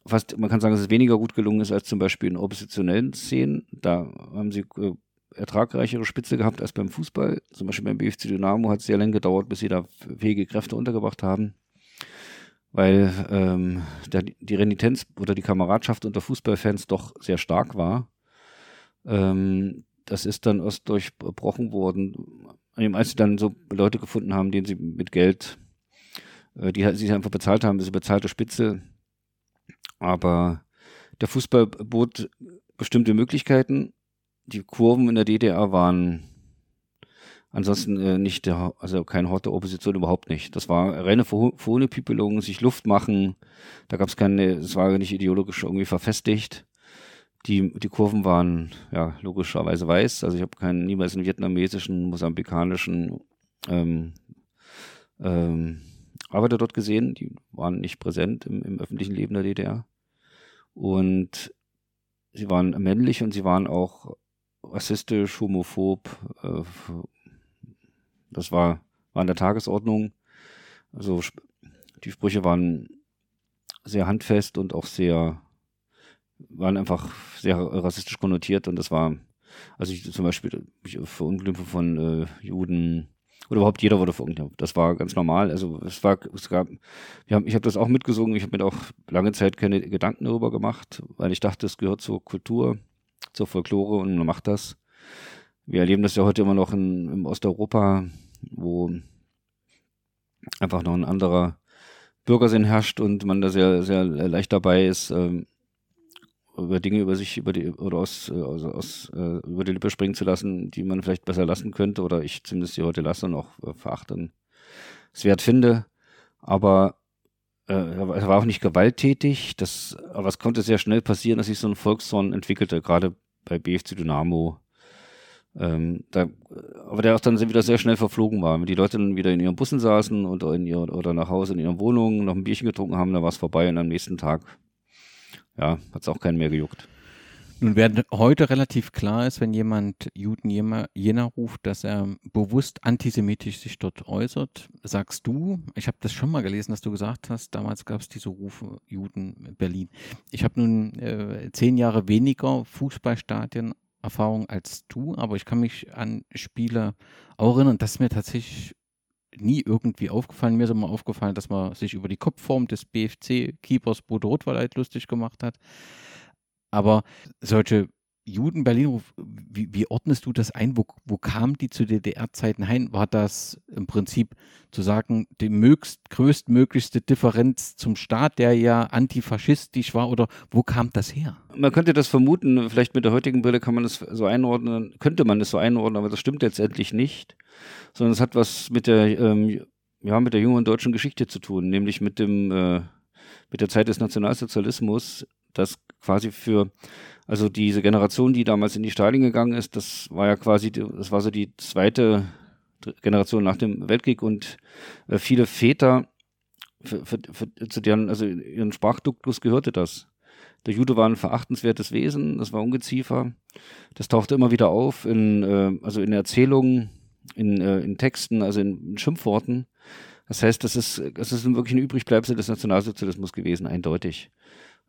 fast, 0.05 0.37
man 0.37 0.49
kann 0.49 0.61
sagen, 0.61 0.73
dass 0.75 0.81
es 0.81 0.89
weniger 0.91 1.17
gut 1.17 1.33
gelungen 1.33 1.61
ist 1.61 1.71
als 1.71 1.87
zum 1.87 1.99
Beispiel 1.99 2.29
in 2.29 2.37
oppositionellen 2.37 3.13
Szenen. 3.13 3.65
Da 3.71 4.07
haben 4.33 4.51
sie 4.51 4.65
äh, 4.77 4.91
ertragreichere 5.35 6.05
Spitze 6.05 6.37
gehabt 6.37 6.61
als 6.61 6.73
beim 6.73 6.89
Fußball. 6.89 7.41
Zum 7.51 7.65
Beispiel 7.65 7.85
beim 7.85 7.97
BFC 7.97 8.27
Dynamo 8.27 8.69
hat 8.69 8.81
es 8.81 8.85
sehr 8.85 8.99
lange 8.99 9.13
gedauert, 9.13 9.49
bis 9.49 9.59
sie 9.59 9.67
da 9.67 9.85
fähige 10.19 10.45
Kräfte 10.45 10.75
untergebracht 10.75 11.23
haben 11.23 11.55
weil 12.73 13.11
ähm, 13.29 13.83
der, 14.11 14.23
die 14.23 14.55
Renitenz 14.55 15.05
oder 15.19 15.35
die 15.35 15.43
Kameradschaft 15.43 16.05
unter 16.05 16.21
Fußballfans 16.21 16.87
doch 16.87 17.13
sehr 17.21 17.37
stark 17.37 17.75
war. 17.75 18.09
Ähm, 19.05 19.85
das 20.05 20.25
ist 20.25 20.45
dann 20.45 20.59
erst 20.59 20.89
durchbrochen 20.89 21.71
worden, 21.71 22.47
als 22.75 23.09
sie 23.09 23.15
dann 23.15 23.37
so 23.37 23.55
Leute 23.71 23.99
gefunden 23.99 24.33
haben, 24.33 24.51
denen 24.51 24.65
sie 24.65 24.75
mit 24.75 25.11
Geld, 25.11 25.57
äh, 26.55 26.73
die 26.73 26.89
sie 26.95 27.11
einfach 27.11 27.31
bezahlt 27.31 27.63
haben, 27.63 27.77
diese 27.77 27.91
bezahlte 27.91 28.27
Spitze. 28.27 28.81
Aber 29.99 30.63
der 31.21 31.27
Fußball 31.27 31.67
bot 31.67 32.29
bestimmte 32.77 33.13
Möglichkeiten. 33.13 33.93
Die 34.45 34.63
Kurven 34.63 35.07
in 35.07 35.15
der 35.15 35.25
DDR 35.25 35.71
waren 35.71 36.23
Ansonsten 37.53 38.01
äh, 38.01 38.17
nicht 38.17 38.47
der, 38.47 38.73
also 38.79 39.03
kein 39.03 39.29
Hort 39.29 39.45
der 39.45 39.53
Opposition 39.53 39.93
überhaupt 39.93 40.27
nicht. 40.27 40.55
Das 40.55 40.69
war 40.69 41.05
reine 41.05 41.23
Pipelung, 41.23 42.41
sich 42.41 42.61
Luft 42.61 42.87
machen. 42.87 43.35
Da 43.89 43.97
gab 43.97 44.09
es 44.09 44.17
keine, 44.17 44.53
es 44.53 44.75
war 44.75 44.97
nicht 44.97 45.13
ideologisch 45.13 45.61
irgendwie 45.61 45.85
verfestigt. 45.85 46.65
Die, 47.45 47.73
die 47.73 47.89
Kurven 47.89 48.23
waren 48.23 48.71
ja 48.91 49.17
logischerweise 49.21 49.87
weiß. 49.87 50.23
Also 50.23 50.37
ich 50.37 50.41
habe 50.41 50.57
keinen 50.57 50.85
niemals 50.85 51.15
einen 51.15 51.25
vietnamesischen, 51.25 52.05
mosambikanischen 52.05 53.19
ähm, 53.67 54.13
ähm, 55.19 55.81
Arbeiter 56.29 56.57
dort 56.57 56.73
gesehen. 56.73 57.15
Die 57.15 57.35
waren 57.51 57.81
nicht 57.81 57.99
präsent 57.99 58.45
im, 58.45 58.61
im 58.63 58.79
öffentlichen 58.79 59.13
Leben 59.13 59.33
der 59.33 59.43
DDR. 59.43 59.85
Und 60.73 61.53
sie 62.33 62.49
waren 62.49 62.71
männlich 62.81 63.21
und 63.23 63.33
sie 63.33 63.43
waren 63.43 63.67
auch 63.67 64.15
rassistisch, 64.63 65.39
homophob, 65.39 66.09
äh, 66.41 66.63
das 68.31 68.51
war, 68.51 68.81
war 69.13 69.21
an 69.21 69.27
der 69.27 69.35
Tagesordnung. 69.35 70.13
Also 70.91 71.21
die 72.03 72.11
Sprüche 72.11 72.43
waren 72.43 72.87
sehr 73.83 74.07
handfest 74.07 74.57
und 74.57 74.73
auch 74.73 74.85
sehr, 74.85 75.41
waren 76.49 76.77
einfach 76.77 77.09
sehr 77.37 77.57
rassistisch 77.57 78.17
konnotiert 78.19 78.67
und 78.67 78.75
das 78.75 78.91
war, 78.91 79.15
also 79.77 79.93
ich 79.93 80.11
zum 80.11 80.25
Beispiel 80.25 80.65
Verunglimpfung 81.03 81.65
von 81.65 82.23
äh, 82.23 82.25
Juden 82.41 83.09
oder 83.49 83.59
überhaupt 83.59 83.81
jeder 83.81 83.99
wurde 83.99 84.13
verunglimpft. 84.13 84.61
Das 84.61 84.75
war 84.75 84.95
ganz 84.95 85.15
normal. 85.15 85.51
Also 85.51 85.79
es 85.85 86.03
war, 86.03 86.17
es 86.33 86.49
gab, 86.49 86.67
ich 87.27 87.33
habe 87.33 87.61
das 87.61 87.77
auch 87.77 87.87
mitgesungen. 87.87 88.35
Ich 88.35 88.43
habe 88.43 88.57
mir 88.57 88.65
auch 88.65 88.75
lange 89.09 89.31
Zeit 89.33 89.57
keine 89.57 89.81
Gedanken 89.81 90.25
darüber 90.25 90.49
gemacht, 90.49 91.03
weil 91.17 91.31
ich 91.31 91.39
dachte, 91.39 91.65
es 91.65 91.77
gehört 91.77 92.01
zur 92.01 92.23
Kultur, 92.23 92.77
zur 93.33 93.47
Folklore 93.47 93.97
und 93.97 94.17
man 94.17 94.25
macht 94.25 94.47
das. 94.47 94.77
Wir 95.65 95.81
erleben 95.81 96.03
das 96.03 96.15
ja 96.15 96.23
heute 96.23 96.41
immer 96.41 96.53
noch 96.53 96.73
in, 96.73 97.09
in 97.09 97.25
Osteuropa, 97.25 98.05
wo 98.51 98.91
einfach 100.59 100.83
noch 100.83 100.93
ein 100.93 101.05
anderer 101.05 101.57
Bürgersinn 102.25 102.63
herrscht 102.63 102.99
und 102.99 103.25
man 103.25 103.41
da 103.41 103.49
sehr, 103.49 103.83
sehr 103.83 104.03
leicht 104.03 104.53
dabei 104.53 104.87
ist, 104.87 105.11
ähm, 105.11 105.47
über 106.57 106.79
Dinge 106.79 106.99
über 106.99 107.15
sich, 107.15 107.37
über 107.37 107.53
die, 107.53 107.69
oder 107.71 107.97
aus, 107.97 108.31
also 108.31 108.71
aus, 108.71 109.11
äh, 109.15 109.37
über 109.47 109.63
die 109.63 109.71
Lippe 109.71 109.89
springen 109.89 110.13
zu 110.13 110.23
lassen, 110.23 110.71
die 110.71 110.83
man 110.83 111.01
vielleicht 111.01 111.25
besser 111.25 111.45
lassen 111.45 111.71
könnte, 111.71 112.03
oder 112.03 112.23
ich 112.23 112.43
zumindest 112.43 112.77
die 112.77 112.83
heute 112.83 113.01
lasse 113.01 113.25
und 113.25 113.35
auch 113.35 113.47
äh, 113.63 113.73
verachtenswert 113.73 115.41
finde. 115.41 115.85
Aber 116.39 116.95
äh, 117.67 117.73
er 117.73 118.27
war 118.27 118.39
auch 118.39 118.45
nicht 118.45 118.61
gewalttätig, 118.61 119.55
das, 119.55 119.97
aber 120.13 120.27
es 120.27 120.39
konnte 120.39 120.61
sehr 120.61 120.77
schnell 120.77 121.01
passieren, 121.01 121.37
dass 121.37 121.47
sich 121.47 121.59
so 121.59 121.67
ein 121.67 121.75
Volkszorn 121.75 122.33
entwickelte, 122.33 122.81
gerade 122.81 123.15
bei 123.45 123.57
BFC 123.57 123.95
Dynamo 123.95 124.59
ähm, 125.55 126.03
da, 126.09 126.27
aber 126.89 127.03
der 127.03 127.15
auch 127.15 127.19
dann 127.19 127.39
wieder 127.39 127.61
sehr 127.61 127.77
schnell 127.77 127.95
verflogen 127.95 128.41
war. 128.41 128.59
Wenn 128.59 128.65
die 128.65 128.75
Leute 128.75 128.97
dann 128.97 129.15
wieder 129.15 129.31
in 129.31 129.39
ihren 129.39 129.55
Bussen 129.55 129.79
saßen 129.79 130.25
oder, 130.25 130.53
in 130.53 130.65
ihr, 130.65 130.79
oder 130.79 131.13
nach 131.13 131.29
Hause 131.29 131.53
in 131.53 131.59
ihren 131.59 131.79
Wohnungen 131.79 132.25
noch 132.25 132.35
ein 132.35 132.43
Bierchen 132.43 132.65
getrunken 132.65 132.95
haben, 132.95 133.13
dann 133.13 133.21
war 133.21 133.29
es 133.29 133.37
vorbei 133.37 133.69
und 133.69 133.77
am 133.77 133.87
nächsten 133.87 134.17
Tag, 134.17 134.41
ja, 135.57 135.79
hat 135.93 136.01
es 136.01 136.07
auch 136.07 136.19
keinen 136.19 136.37
mehr 136.37 136.49
gejuckt. 136.49 136.87
Nun, 137.59 137.77
während 137.77 138.03
heute 138.11 138.49
relativ 138.49 138.91
klar 138.91 139.25
ist, 139.25 139.39
wenn 139.39 139.53
jemand 139.53 140.09
Juden 140.13 140.49
Jena 140.49 141.23
ruft, 141.23 141.65
dass 141.65 141.85
er 141.85 142.13
bewusst 142.33 142.83
antisemitisch 142.83 143.59
sich 143.59 143.79
dort 143.79 144.05
äußert, 144.05 144.67
sagst 144.83 145.25
du, 145.25 145.59
ich 145.75 145.87
habe 145.87 145.95
das 146.01 146.11
schon 146.11 146.29
mal 146.29 146.43
gelesen, 146.43 146.71
dass 146.71 146.81
du 146.81 146.91
gesagt 146.91 147.29
hast, 147.29 147.55
damals 147.55 147.85
gab 147.85 148.01
es 148.01 148.09
diese 148.09 148.27
Rufe 148.27 148.79
Juden 148.87 149.55
Berlin. 149.57 149.89
Ich 150.31 150.43
habe 150.43 150.59
nun 150.59 150.99
äh, 150.99 151.51
zehn 151.53 151.77
Jahre 151.77 152.09
weniger 152.09 152.65
Fußballstadien 152.65 153.73
Erfahrung 154.01 154.49
als 154.49 154.85
du, 154.89 155.15
aber 155.15 155.37
ich 155.37 155.45
kann 155.45 155.61
mich 155.61 155.93
an 155.93 156.25
Spiele 156.35 156.95
auch 157.37 157.55
erinnern, 157.55 157.77
das 157.77 157.91
ist 157.91 157.99
mir 157.99 158.09
tatsächlich 158.09 158.75
nie 159.37 159.61
irgendwie 159.65 160.09
aufgefallen. 160.09 160.55
Mir 160.55 160.65
ist 160.65 160.69
immer 160.69 160.89
aufgefallen, 160.89 161.35
dass 161.35 161.49
man 161.49 161.75
sich 161.75 161.93
über 161.93 162.07
die 162.07 162.17
Kopfform 162.17 162.67
des 162.67 162.85
BFC-Keepers 162.85 164.01
Bodo 164.01 164.29
Rotwald 164.29 164.75
lustig 164.75 165.07
gemacht 165.07 165.43
hat. 165.43 165.55
Aber 166.71 167.03
solche 167.39 167.87
Juden 168.25 168.63
Berlin, 168.63 169.01
wie, 169.17 169.67
wie, 169.73 169.87
ordnest 169.87 170.25
du 170.25 170.31
das 170.31 170.51
ein? 170.51 170.77
Wo, 170.77 170.85
wo 171.05 171.17
kamen 171.17 171.57
die 171.57 171.69
zu 171.69 171.85
DDR-Zeiten 171.85 172.63
ein? 172.63 172.93
War 172.93 173.05
das 173.05 173.59
im 173.67 173.85
Prinzip 173.85 174.35
zu 174.71 174.81
sagen, 174.81 175.27
die 175.41 175.49
mögst, 175.49 176.09
größtmöglichste 176.09 177.01
Differenz 177.01 177.75
zum 177.75 177.97
Staat, 177.97 178.39
der 178.39 178.53
ja 178.53 178.83
antifaschistisch 178.83 179.93
war? 179.93 180.09
Oder 180.09 180.27
wo 180.51 180.63
kam 180.63 180.89
das 180.93 181.13
her? 181.13 181.35
Man 181.53 181.73
könnte 181.73 181.91
das 181.91 182.07
vermuten, 182.07 182.69
vielleicht 182.69 182.95
mit 182.95 183.03
der 183.03 183.11
heutigen 183.11 183.41
Brille 183.41 183.59
kann 183.59 183.75
man 183.75 183.83
das 183.83 183.95
so 183.95 184.25
einordnen, 184.25 184.95
könnte 184.99 185.25
man 185.25 185.39
das 185.39 185.49
so 185.49 185.57
einordnen, 185.57 185.97
aber 185.97 186.09
das 186.09 186.19
stimmt 186.19 186.41
letztendlich 186.41 186.93
nicht. 186.93 187.35
Sondern 187.93 188.13
es 188.13 188.21
hat 188.21 188.35
was 188.35 188.69
mit 188.69 188.87
der, 188.87 189.19
ähm, 189.19 189.65
ja, 190.01 190.19
mit 190.21 190.33
der 190.33 190.41
jüngeren 190.41 190.65
deutschen 190.65 190.93
Geschichte 190.93 191.27
zu 191.27 191.39
tun, 191.39 191.69
nämlich 191.69 191.99
mit 191.99 192.19
dem, 192.19 192.51
äh, 192.51 192.81
mit 193.51 193.61
der 193.61 193.69
Zeit 193.69 193.89
des 193.89 193.99
Nationalsozialismus, 193.99 195.27
das 195.53 195.77
quasi 196.01 196.31
für 196.31 196.71
also 197.27 197.49
diese 197.49 197.81
Generation, 197.81 198.33
die 198.33 198.43
damals 198.43 198.75
in 198.75 198.83
die 198.83 198.91
Stadien 198.91 199.23
gegangen 199.23 199.53
ist, 199.53 199.75
das 199.75 200.07
war 200.09 200.27
ja 200.27 200.35
quasi, 200.35 200.71
das 200.71 201.11
war 201.11 201.21
so 201.21 201.31
die 201.31 201.55
zweite 201.57 202.25
Generation 203.01 203.43
nach 203.43 203.57
dem 203.57 203.87
Weltkrieg 203.87 204.21
und 204.21 204.57
äh, 205.07 205.17
viele 205.17 205.45
Väter, 205.45 206.07
für, 206.83 207.05
für, 207.05 207.17
für, 207.31 207.69
zu 207.69 207.81
deren, 207.81 208.09
also 208.09 208.25
ihren 208.25 208.73
Sprachduktus 208.73 209.39
gehörte 209.39 209.71
das. 209.71 210.07
Der 210.65 210.73
Jude 210.73 210.95
war 210.95 211.07
ein 211.07 211.15
verachtenswertes 211.15 211.91
Wesen, 211.91 212.37
das 212.37 212.51
war 212.51 212.61
Ungeziefer. 212.61 213.33
Das 213.95 214.07
tauchte 214.07 214.35
immer 214.35 214.51
wieder 214.51 214.69
auf 214.69 215.05
in, 215.05 215.43
äh, 215.43 215.71
also 215.81 216.01
in 216.01 216.11
Erzählungen, 216.13 216.89
in, 217.35 217.61
äh, 217.61 217.79
in 217.79 217.97
Texten, 217.97 218.41
also 218.41 218.61
in, 218.61 218.91
in 218.91 218.97
Schimpfworten. 218.97 219.67
Das 220.27 220.41
heißt, 220.41 220.63
das 220.63 220.75
ist, 220.75 221.01
das 221.15 221.31
ist 221.31 221.45
wirklich 221.45 221.75
ein 221.75 221.83
Übrigbleibsel 221.83 222.35
des 222.35 222.47
Nationalsozialismus 222.47 223.33
gewesen, 223.33 223.67
eindeutig. 223.67 224.31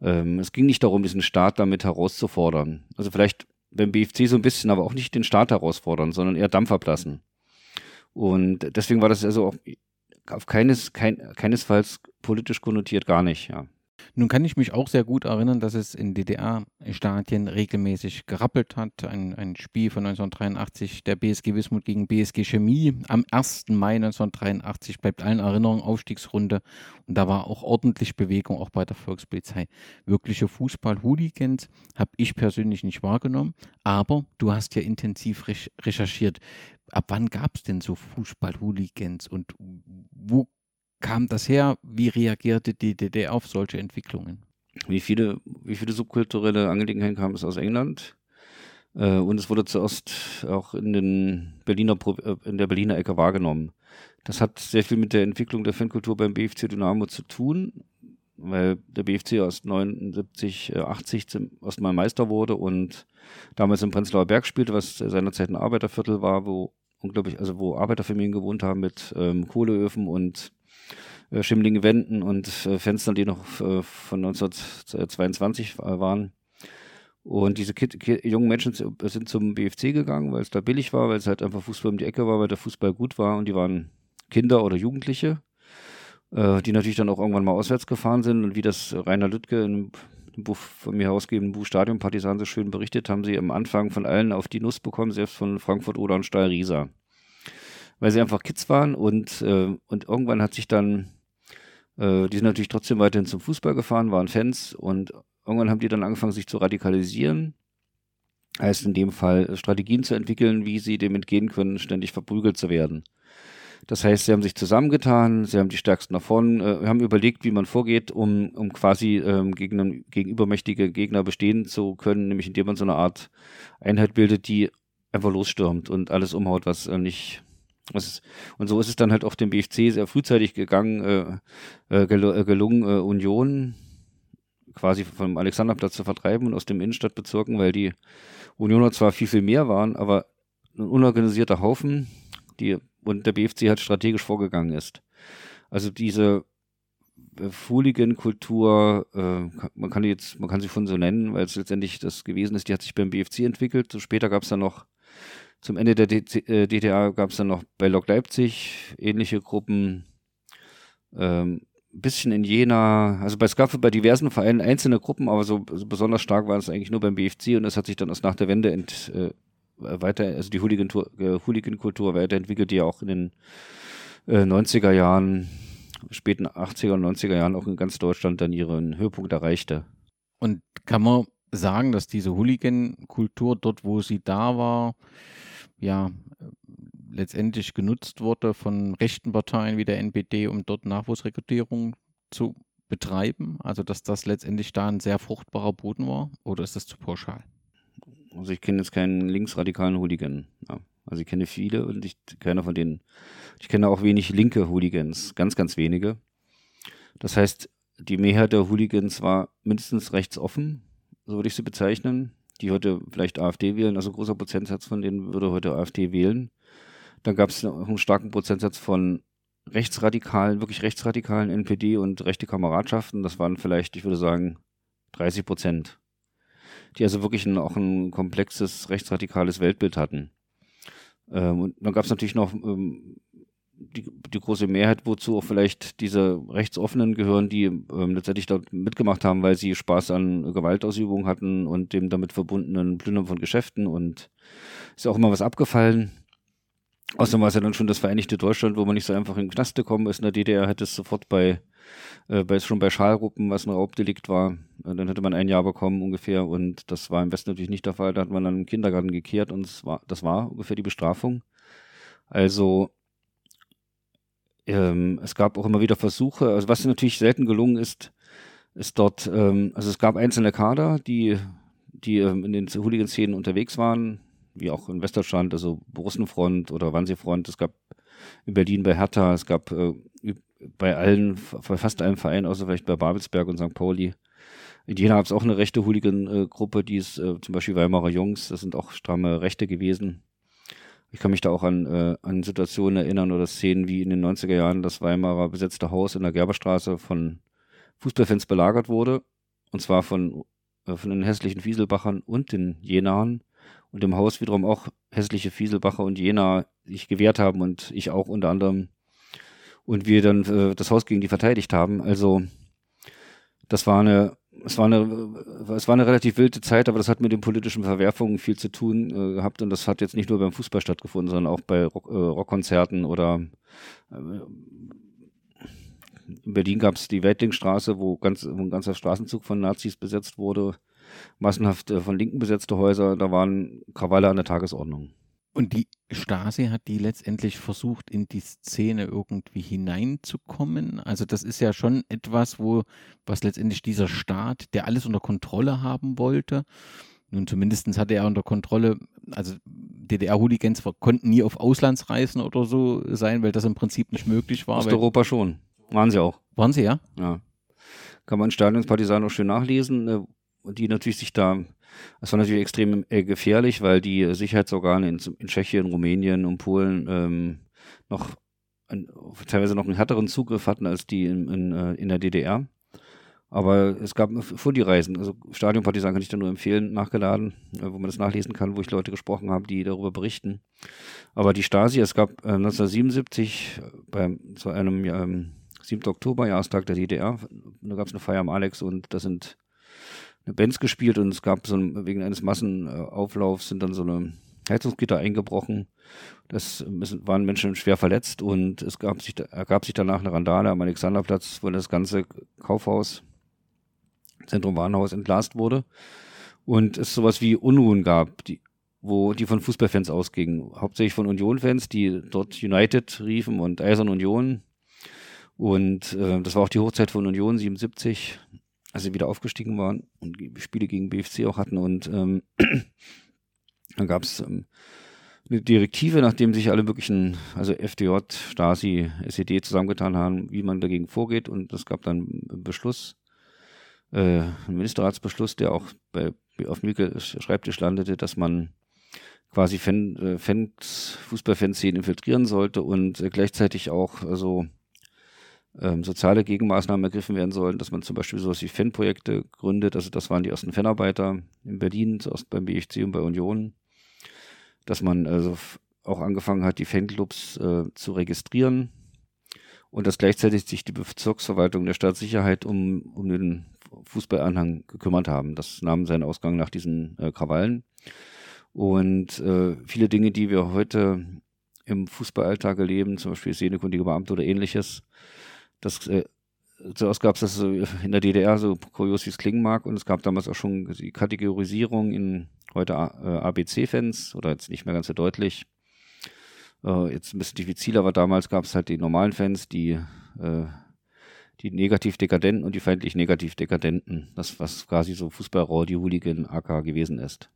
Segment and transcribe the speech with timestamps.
[0.00, 2.84] Ähm, es ging nicht darum, diesen Staat damit herauszufordern.
[2.96, 6.48] Also vielleicht beim BFC so ein bisschen, aber auch nicht den Staat herausfordern, sondern eher
[6.48, 7.22] Dampf ablassen.
[8.12, 9.54] Und deswegen war das also auch
[10.28, 13.66] auf keines, kein, keinesfalls politisch konnotiert gar nicht, ja.
[14.14, 19.04] Nun kann ich mich auch sehr gut erinnern, dass es in DDR-Stadien regelmäßig gerappelt hat.
[19.04, 23.64] Ein, ein, Spiel von 1983, der BSG Wismut gegen BSG Chemie am 1.
[23.70, 26.60] Mai 1983, bleibt allen Erinnerungen, Aufstiegsrunde.
[27.06, 29.66] Und da war auch ordentlich Bewegung, auch bei der Volkspolizei.
[30.06, 36.38] Wirkliche Fußball-Hooligans habe ich persönlich nicht wahrgenommen, aber du hast ja intensiv recherchiert.
[36.90, 40.46] Ab wann gab es denn so Fußball-Hooligans und wo
[41.04, 41.76] kam das her?
[41.82, 44.38] Wie reagierte die DDR auf solche Entwicklungen?
[44.88, 48.16] Wie viele, wie viele subkulturelle Angelegenheiten kamen es aus England?
[48.94, 53.72] Äh, und es wurde zuerst auch in, den Berliner, äh, in der Berliner Ecke wahrgenommen.
[54.24, 57.84] Das hat sehr viel mit der Entwicklung der Fankultur beim BFC Dynamo zu tun,
[58.38, 63.06] weil der BFC aus 79, 80 zum ersten Mal Meister wurde und
[63.56, 68.32] damals im Prenzlauer Berg spielte, was seinerzeit ein Arbeiterviertel war, wo unglaublich, also wo Arbeiterfamilien
[68.32, 70.50] gewohnt haben mit ähm, Kohleöfen und
[71.30, 76.32] äh, schimmligen Wänden und äh, Fenstern, die noch äh, von 1922 waren.
[77.24, 81.16] Und diese Kid, jungen Menschen sind zum BFC gegangen, weil es da billig war, weil
[81.16, 83.54] es halt einfach Fußball um die Ecke war, weil der Fußball gut war und die
[83.54, 83.90] waren
[84.30, 85.40] Kinder oder Jugendliche,
[86.32, 89.64] äh, die natürlich dann auch irgendwann mal auswärts gefahren sind und wie das Rainer Lüttke
[89.64, 89.90] in
[90.34, 93.90] einem Buch von mir herausgebenden Buch Stadion Partisan so schön berichtet, haben sie am Anfang
[93.90, 96.90] von allen auf die Nuss bekommen, selbst von Frankfurt oder und Steyr Riesa.
[98.04, 101.08] Weil sie einfach Kids waren und, äh, und irgendwann hat sich dann
[101.96, 105.14] äh, die sind natürlich trotzdem weiterhin zum Fußball gefahren, waren Fans und
[105.46, 107.54] irgendwann haben die dann angefangen, sich zu radikalisieren.
[108.60, 112.68] Heißt in dem Fall Strategien zu entwickeln, wie sie dem entgehen können, ständig verprügelt zu
[112.68, 113.04] werden.
[113.86, 117.52] Das heißt, sie haben sich zusammengetan, sie haben die Stärksten davon, äh, haben überlegt, wie
[117.52, 122.66] man vorgeht, um, um quasi ähm, gegen, gegen übermächtige Gegner bestehen zu können, nämlich indem
[122.66, 123.30] man so eine Art
[123.80, 124.70] Einheit bildet, die
[125.10, 127.42] einfach losstürmt und alles umhaut, was äh, nicht
[127.92, 128.22] ist,
[128.58, 131.40] und so ist es dann halt auch dem BFC sehr frühzeitig gegangen,
[131.90, 133.74] äh, äh gel äh, gelungen, äh, Union
[134.74, 137.92] quasi vom Alexanderplatz zu vertreiben und aus dem Innenstadtbezirken, weil die
[138.56, 140.26] Unioner zwar viel, viel mehr waren, aber
[140.76, 142.08] ein unorganisierter Haufen,
[142.60, 145.02] die und der BFC halt strategisch vorgegangen ist.
[145.70, 146.44] Also diese
[147.38, 151.98] äh, Hooligan-Kultur, äh, man kann jetzt, man kann sie schon so nennen, weil es letztendlich
[151.98, 153.94] das gewesen ist, die hat sich beim BFC entwickelt.
[153.98, 154.86] Später gab es dann noch
[155.64, 160.04] zum Ende der DDR gab es dann noch bei Lok Leipzig ähnliche Gruppen.
[161.16, 165.86] Ähm, bisschen in Jena, also bei Skaffe bei diversen Vereinen einzelne Gruppen, aber so, so,
[165.86, 168.34] besonders stark war es eigentlich nur beim BFC und das hat sich dann erst nach
[168.34, 169.30] der Wende ent, äh,
[169.78, 173.32] weiter, also die Hooligan-Kultur äh, weiterentwickelt, die ja auch in den
[174.26, 175.48] äh, 90er Jahren,
[176.10, 179.84] späten 80er und 90er Jahren auch in ganz Deutschland dann ihren Höhepunkt erreichte.
[180.40, 184.94] Und kann man sagen, dass diese Hooligan-Kultur dort, wo sie da war,
[185.78, 186.10] ja
[187.10, 191.96] letztendlich genutzt wurde von rechten Parteien wie der NPD, um dort Nachwuchsrekrutierung
[192.30, 192.54] zu
[192.88, 193.58] betreiben?
[193.62, 197.44] Also dass das letztendlich da ein sehr fruchtbarer Boden war oder ist das zu pauschal?
[198.36, 200.46] Also ich kenne jetzt keinen linksradikalen Hooligan.
[200.68, 200.80] Ja.
[201.06, 203.00] Also ich kenne viele und ich keiner von denen.
[203.60, 206.16] Ich kenne auch wenig linke Hooligans, ganz, ganz wenige.
[207.18, 210.82] Das heißt, die Mehrheit der Hooligans war mindestens rechtsoffen,
[211.26, 212.32] so würde ich sie bezeichnen
[212.64, 216.50] die heute vielleicht AfD wählen, also ein großer Prozentsatz von denen würde heute AfD wählen.
[217.22, 219.22] Dann gab es einen starken Prozentsatz von
[219.68, 223.22] rechtsradikalen, wirklich rechtsradikalen NPD und rechte Kameradschaften.
[223.22, 224.58] Das waren vielleicht, ich würde sagen,
[225.12, 226.00] 30 Prozent.
[226.96, 230.30] Die also wirklich ein, auch ein komplexes rechtsradikales Weltbild hatten.
[231.30, 233.16] Ähm, und dann gab es natürlich noch ähm,
[233.78, 239.24] die, die große Mehrheit, wozu auch vielleicht diese Rechtsoffenen gehören, die ähm, letztendlich dort mitgemacht
[239.24, 244.30] haben, weil sie Spaß an Gewaltausübung hatten und dem damit verbundenen Plündern von Geschäften und
[244.96, 246.12] ist auch immer was abgefallen.
[247.16, 249.44] Außerdem war es ja dann schon das Vereinigte Deutschland, wo man nicht so einfach in
[249.44, 250.18] den Knast gekommen ist.
[250.18, 251.60] In der DDR hätte es sofort bei,
[252.28, 254.52] äh, bei schon bei Schalruppen, was ein Raubdelikt war,
[254.84, 257.86] äh, dann hätte man ein Jahr bekommen ungefähr und das war im Westen natürlich nicht
[257.86, 258.14] der Fall.
[258.14, 261.42] Da hat man dann im Kindergarten gekehrt und das war, das war ungefähr die Bestrafung.
[262.26, 262.90] Also
[264.66, 268.12] ähm, es gab auch immer wieder Versuche, also was natürlich selten gelungen ist,
[268.74, 271.38] ist dort, ähm, also es gab einzelne Kader, die,
[271.92, 274.20] die ähm, in den Hooligan-Szenen unterwegs waren,
[274.54, 277.48] wie auch in Westdeutschland, also Borussenfront oder Wannsee-Front.
[277.48, 277.72] Es gab
[278.46, 279.92] in Berlin bei Hertha, es gab äh,
[280.78, 281.38] bei allen,
[281.68, 283.74] bei fast allen Vereinen, außer vielleicht bei Babelsberg und St.
[283.74, 284.14] Pauli.
[284.86, 288.48] In Jena gab es auch eine rechte Hooligan-Gruppe, die ist äh, zum Beispiel Weimarer Jungs,
[288.48, 290.22] das sind auch stramme Rechte gewesen.
[291.14, 294.20] Ich kann mich da auch an, äh, an Situationen erinnern oder Szenen wie in den
[294.20, 297.38] 90er Jahren das Weimarer besetzte Haus in der Gerberstraße von
[297.98, 299.22] Fußballfans belagert wurde.
[299.70, 300.42] Und zwar von,
[300.88, 303.44] äh, von den hässlichen Fieselbachern und den Jenahern.
[303.92, 308.26] Und im Haus wiederum auch hässliche Fieselbacher und Jena sich gewehrt haben und ich auch
[308.26, 308.88] unter anderem.
[309.84, 312.02] Und wir dann äh, das Haus gegen die verteidigt haben.
[312.02, 312.42] Also
[313.68, 315.28] Das war eine, es war eine,
[315.76, 318.70] es war eine relativ wilde Zeit, aber das hat mit den politischen Verwerfungen viel zu
[318.70, 321.84] tun äh, gehabt und das hat jetzt nicht nur beim Fußball stattgefunden, sondern auch bei
[321.84, 323.40] Rock, äh, Rockkonzerten oder
[324.10, 324.16] äh,
[326.44, 330.38] in Berlin gab es die Weltlingstraße, wo, ganz, wo ein ganzer Straßenzug von Nazis besetzt
[330.38, 330.74] wurde,
[331.38, 335.10] massenhaft äh, von Linken besetzte Häuser, da waren Krawalle an der Tagesordnung.
[335.54, 340.98] Und die Stasi hat die letztendlich versucht, in die Szene irgendwie hineinzukommen.
[341.00, 342.82] Also das ist ja schon etwas, wo,
[343.24, 346.64] was letztendlich dieser Staat, der alles unter Kontrolle haben wollte,
[347.30, 348.98] nun zumindest hatte er unter Kontrolle,
[349.32, 354.68] also DDR-Hooligans konnten nie auf Auslandsreisen oder so sein, weil das im Prinzip nicht möglich
[354.68, 354.78] war.
[354.78, 355.58] Osteuropa schon.
[355.90, 356.40] Waren sie auch.
[356.54, 357.00] Waren sie, ja?
[357.18, 357.40] Ja.
[358.26, 360.20] Kann man in Stalionspartisanen auch schön nachlesen, äh,
[360.72, 361.64] die natürlich sich da,
[362.20, 367.06] das war natürlich extrem äh, gefährlich, weil die Sicherheitsorgane in, in Tschechien, Rumänien und Polen
[367.08, 367.58] ähm,
[368.08, 368.30] noch
[368.88, 369.08] ein,
[369.46, 372.66] teilweise noch einen härteren Zugriff hatten als die in, in, äh, in der DDR.
[373.50, 377.98] Aber es gab vor die Reisen, also Stadionpartisan kann ich da nur empfehlen, nachgeladen, wo
[377.98, 380.60] man das nachlesen kann, wo ich Leute gesprochen habe, die darüber berichten.
[381.36, 383.80] Aber die Stasi, es gab äh, 1977
[384.10, 385.52] bei so einem ähm,
[385.82, 386.08] 7.
[386.08, 387.38] Oktober, Jahrestag der DDR.
[387.80, 389.56] Da gab es eine Feier am Alex und da sind
[390.46, 394.32] eine Bands gespielt und es gab so ein, wegen eines Massenauflaufs sind dann so eine
[394.68, 395.88] Heizungsgitter eingebrochen.
[396.48, 400.80] Das waren Menschen schwer verletzt und es gab sich, ergab sich danach eine Randale am
[400.80, 402.24] Alexanderplatz, wo das ganze
[402.60, 403.22] Kaufhaus,
[404.46, 405.84] Zentrum Warenhaus entglast wurde
[406.66, 408.60] und es sowas wie Unruhen gab, die,
[409.00, 410.72] wo die von Fußballfans ausgingen.
[410.76, 414.62] Hauptsächlich von Union-Fans, die dort United riefen und Eisern Union
[415.56, 418.38] und äh, das war auch die Hochzeit von Union 77,
[418.94, 421.78] als sie wieder aufgestiegen waren und Spiele gegen BFC auch hatten.
[421.78, 422.42] Und ähm,
[423.96, 424.66] dann gab es ähm,
[425.50, 431.08] eine Direktive, nachdem sich alle möglichen, also FDJ, Stasi, SED zusammengetan haben, wie man dagegen
[431.08, 431.48] vorgeht.
[431.48, 433.16] Und es gab dann einen Beschluss,
[434.12, 436.32] äh, einen Ministerratsbeschluss, der auch bei,
[436.68, 438.74] auf Milke Schreibtisch landete, dass man
[439.50, 444.66] quasi Fan, äh, Fans, Fußballfanszenen infiltrieren sollte und äh, gleichzeitig auch so also,
[445.80, 449.96] ähm, soziale Gegenmaßnahmen ergriffen werden sollen, dass man zum Beispiel sowas wie Fanprojekte gründet.
[449.96, 453.74] Also das waren die ersten Fanarbeiter in Berlin, zuerst beim BHC und bei Union.
[454.86, 455.56] Dass man also
[456.04, 458.90] auch angefangen hat, die Fanclubs äh, zu registrieren
[459.90, 463.66] und dass gleichzeitig sich die Bezirksverwaltung der Staatssicherheit um, um den
[464.04, 465.54] Fußballanhang gekümmert haben.
[465.54, 467.84] Das nahm seinen Ausgang nach diesen äh, Krawallen.
[468.72, 471.24] Und äh, viele Dinge, die wir heute
[471.84, 475.02] im Fußballalltag erleben, zum Beispiel sehnekundige Beamte oder ähnliches,
[475.84, 476.24] das, äh,
[476.94, 480.04] zuerst gab es das in der DDR, so kurios wie es klingen mag, und es
[480.04, 485.06] gab damals auch schon die Kategorisierung in heute äh, ABC-Fans, oder jetzt nicht mehr ganz
[485.06, 485.66] so deutlich.
[486.84, 489.98] Äh, jetzt ein bisschen diffiziler, aber damals gab es halt die normalen Fans, die,
[490.38, 490.66] äh,
[491.60, 494.32] die negativ Dekadenten und die feindlich negativ Dekadenten.
[494.34, 497.50] Das, was quasi so Fußballrohr, die Hooligan AK gewesen ist.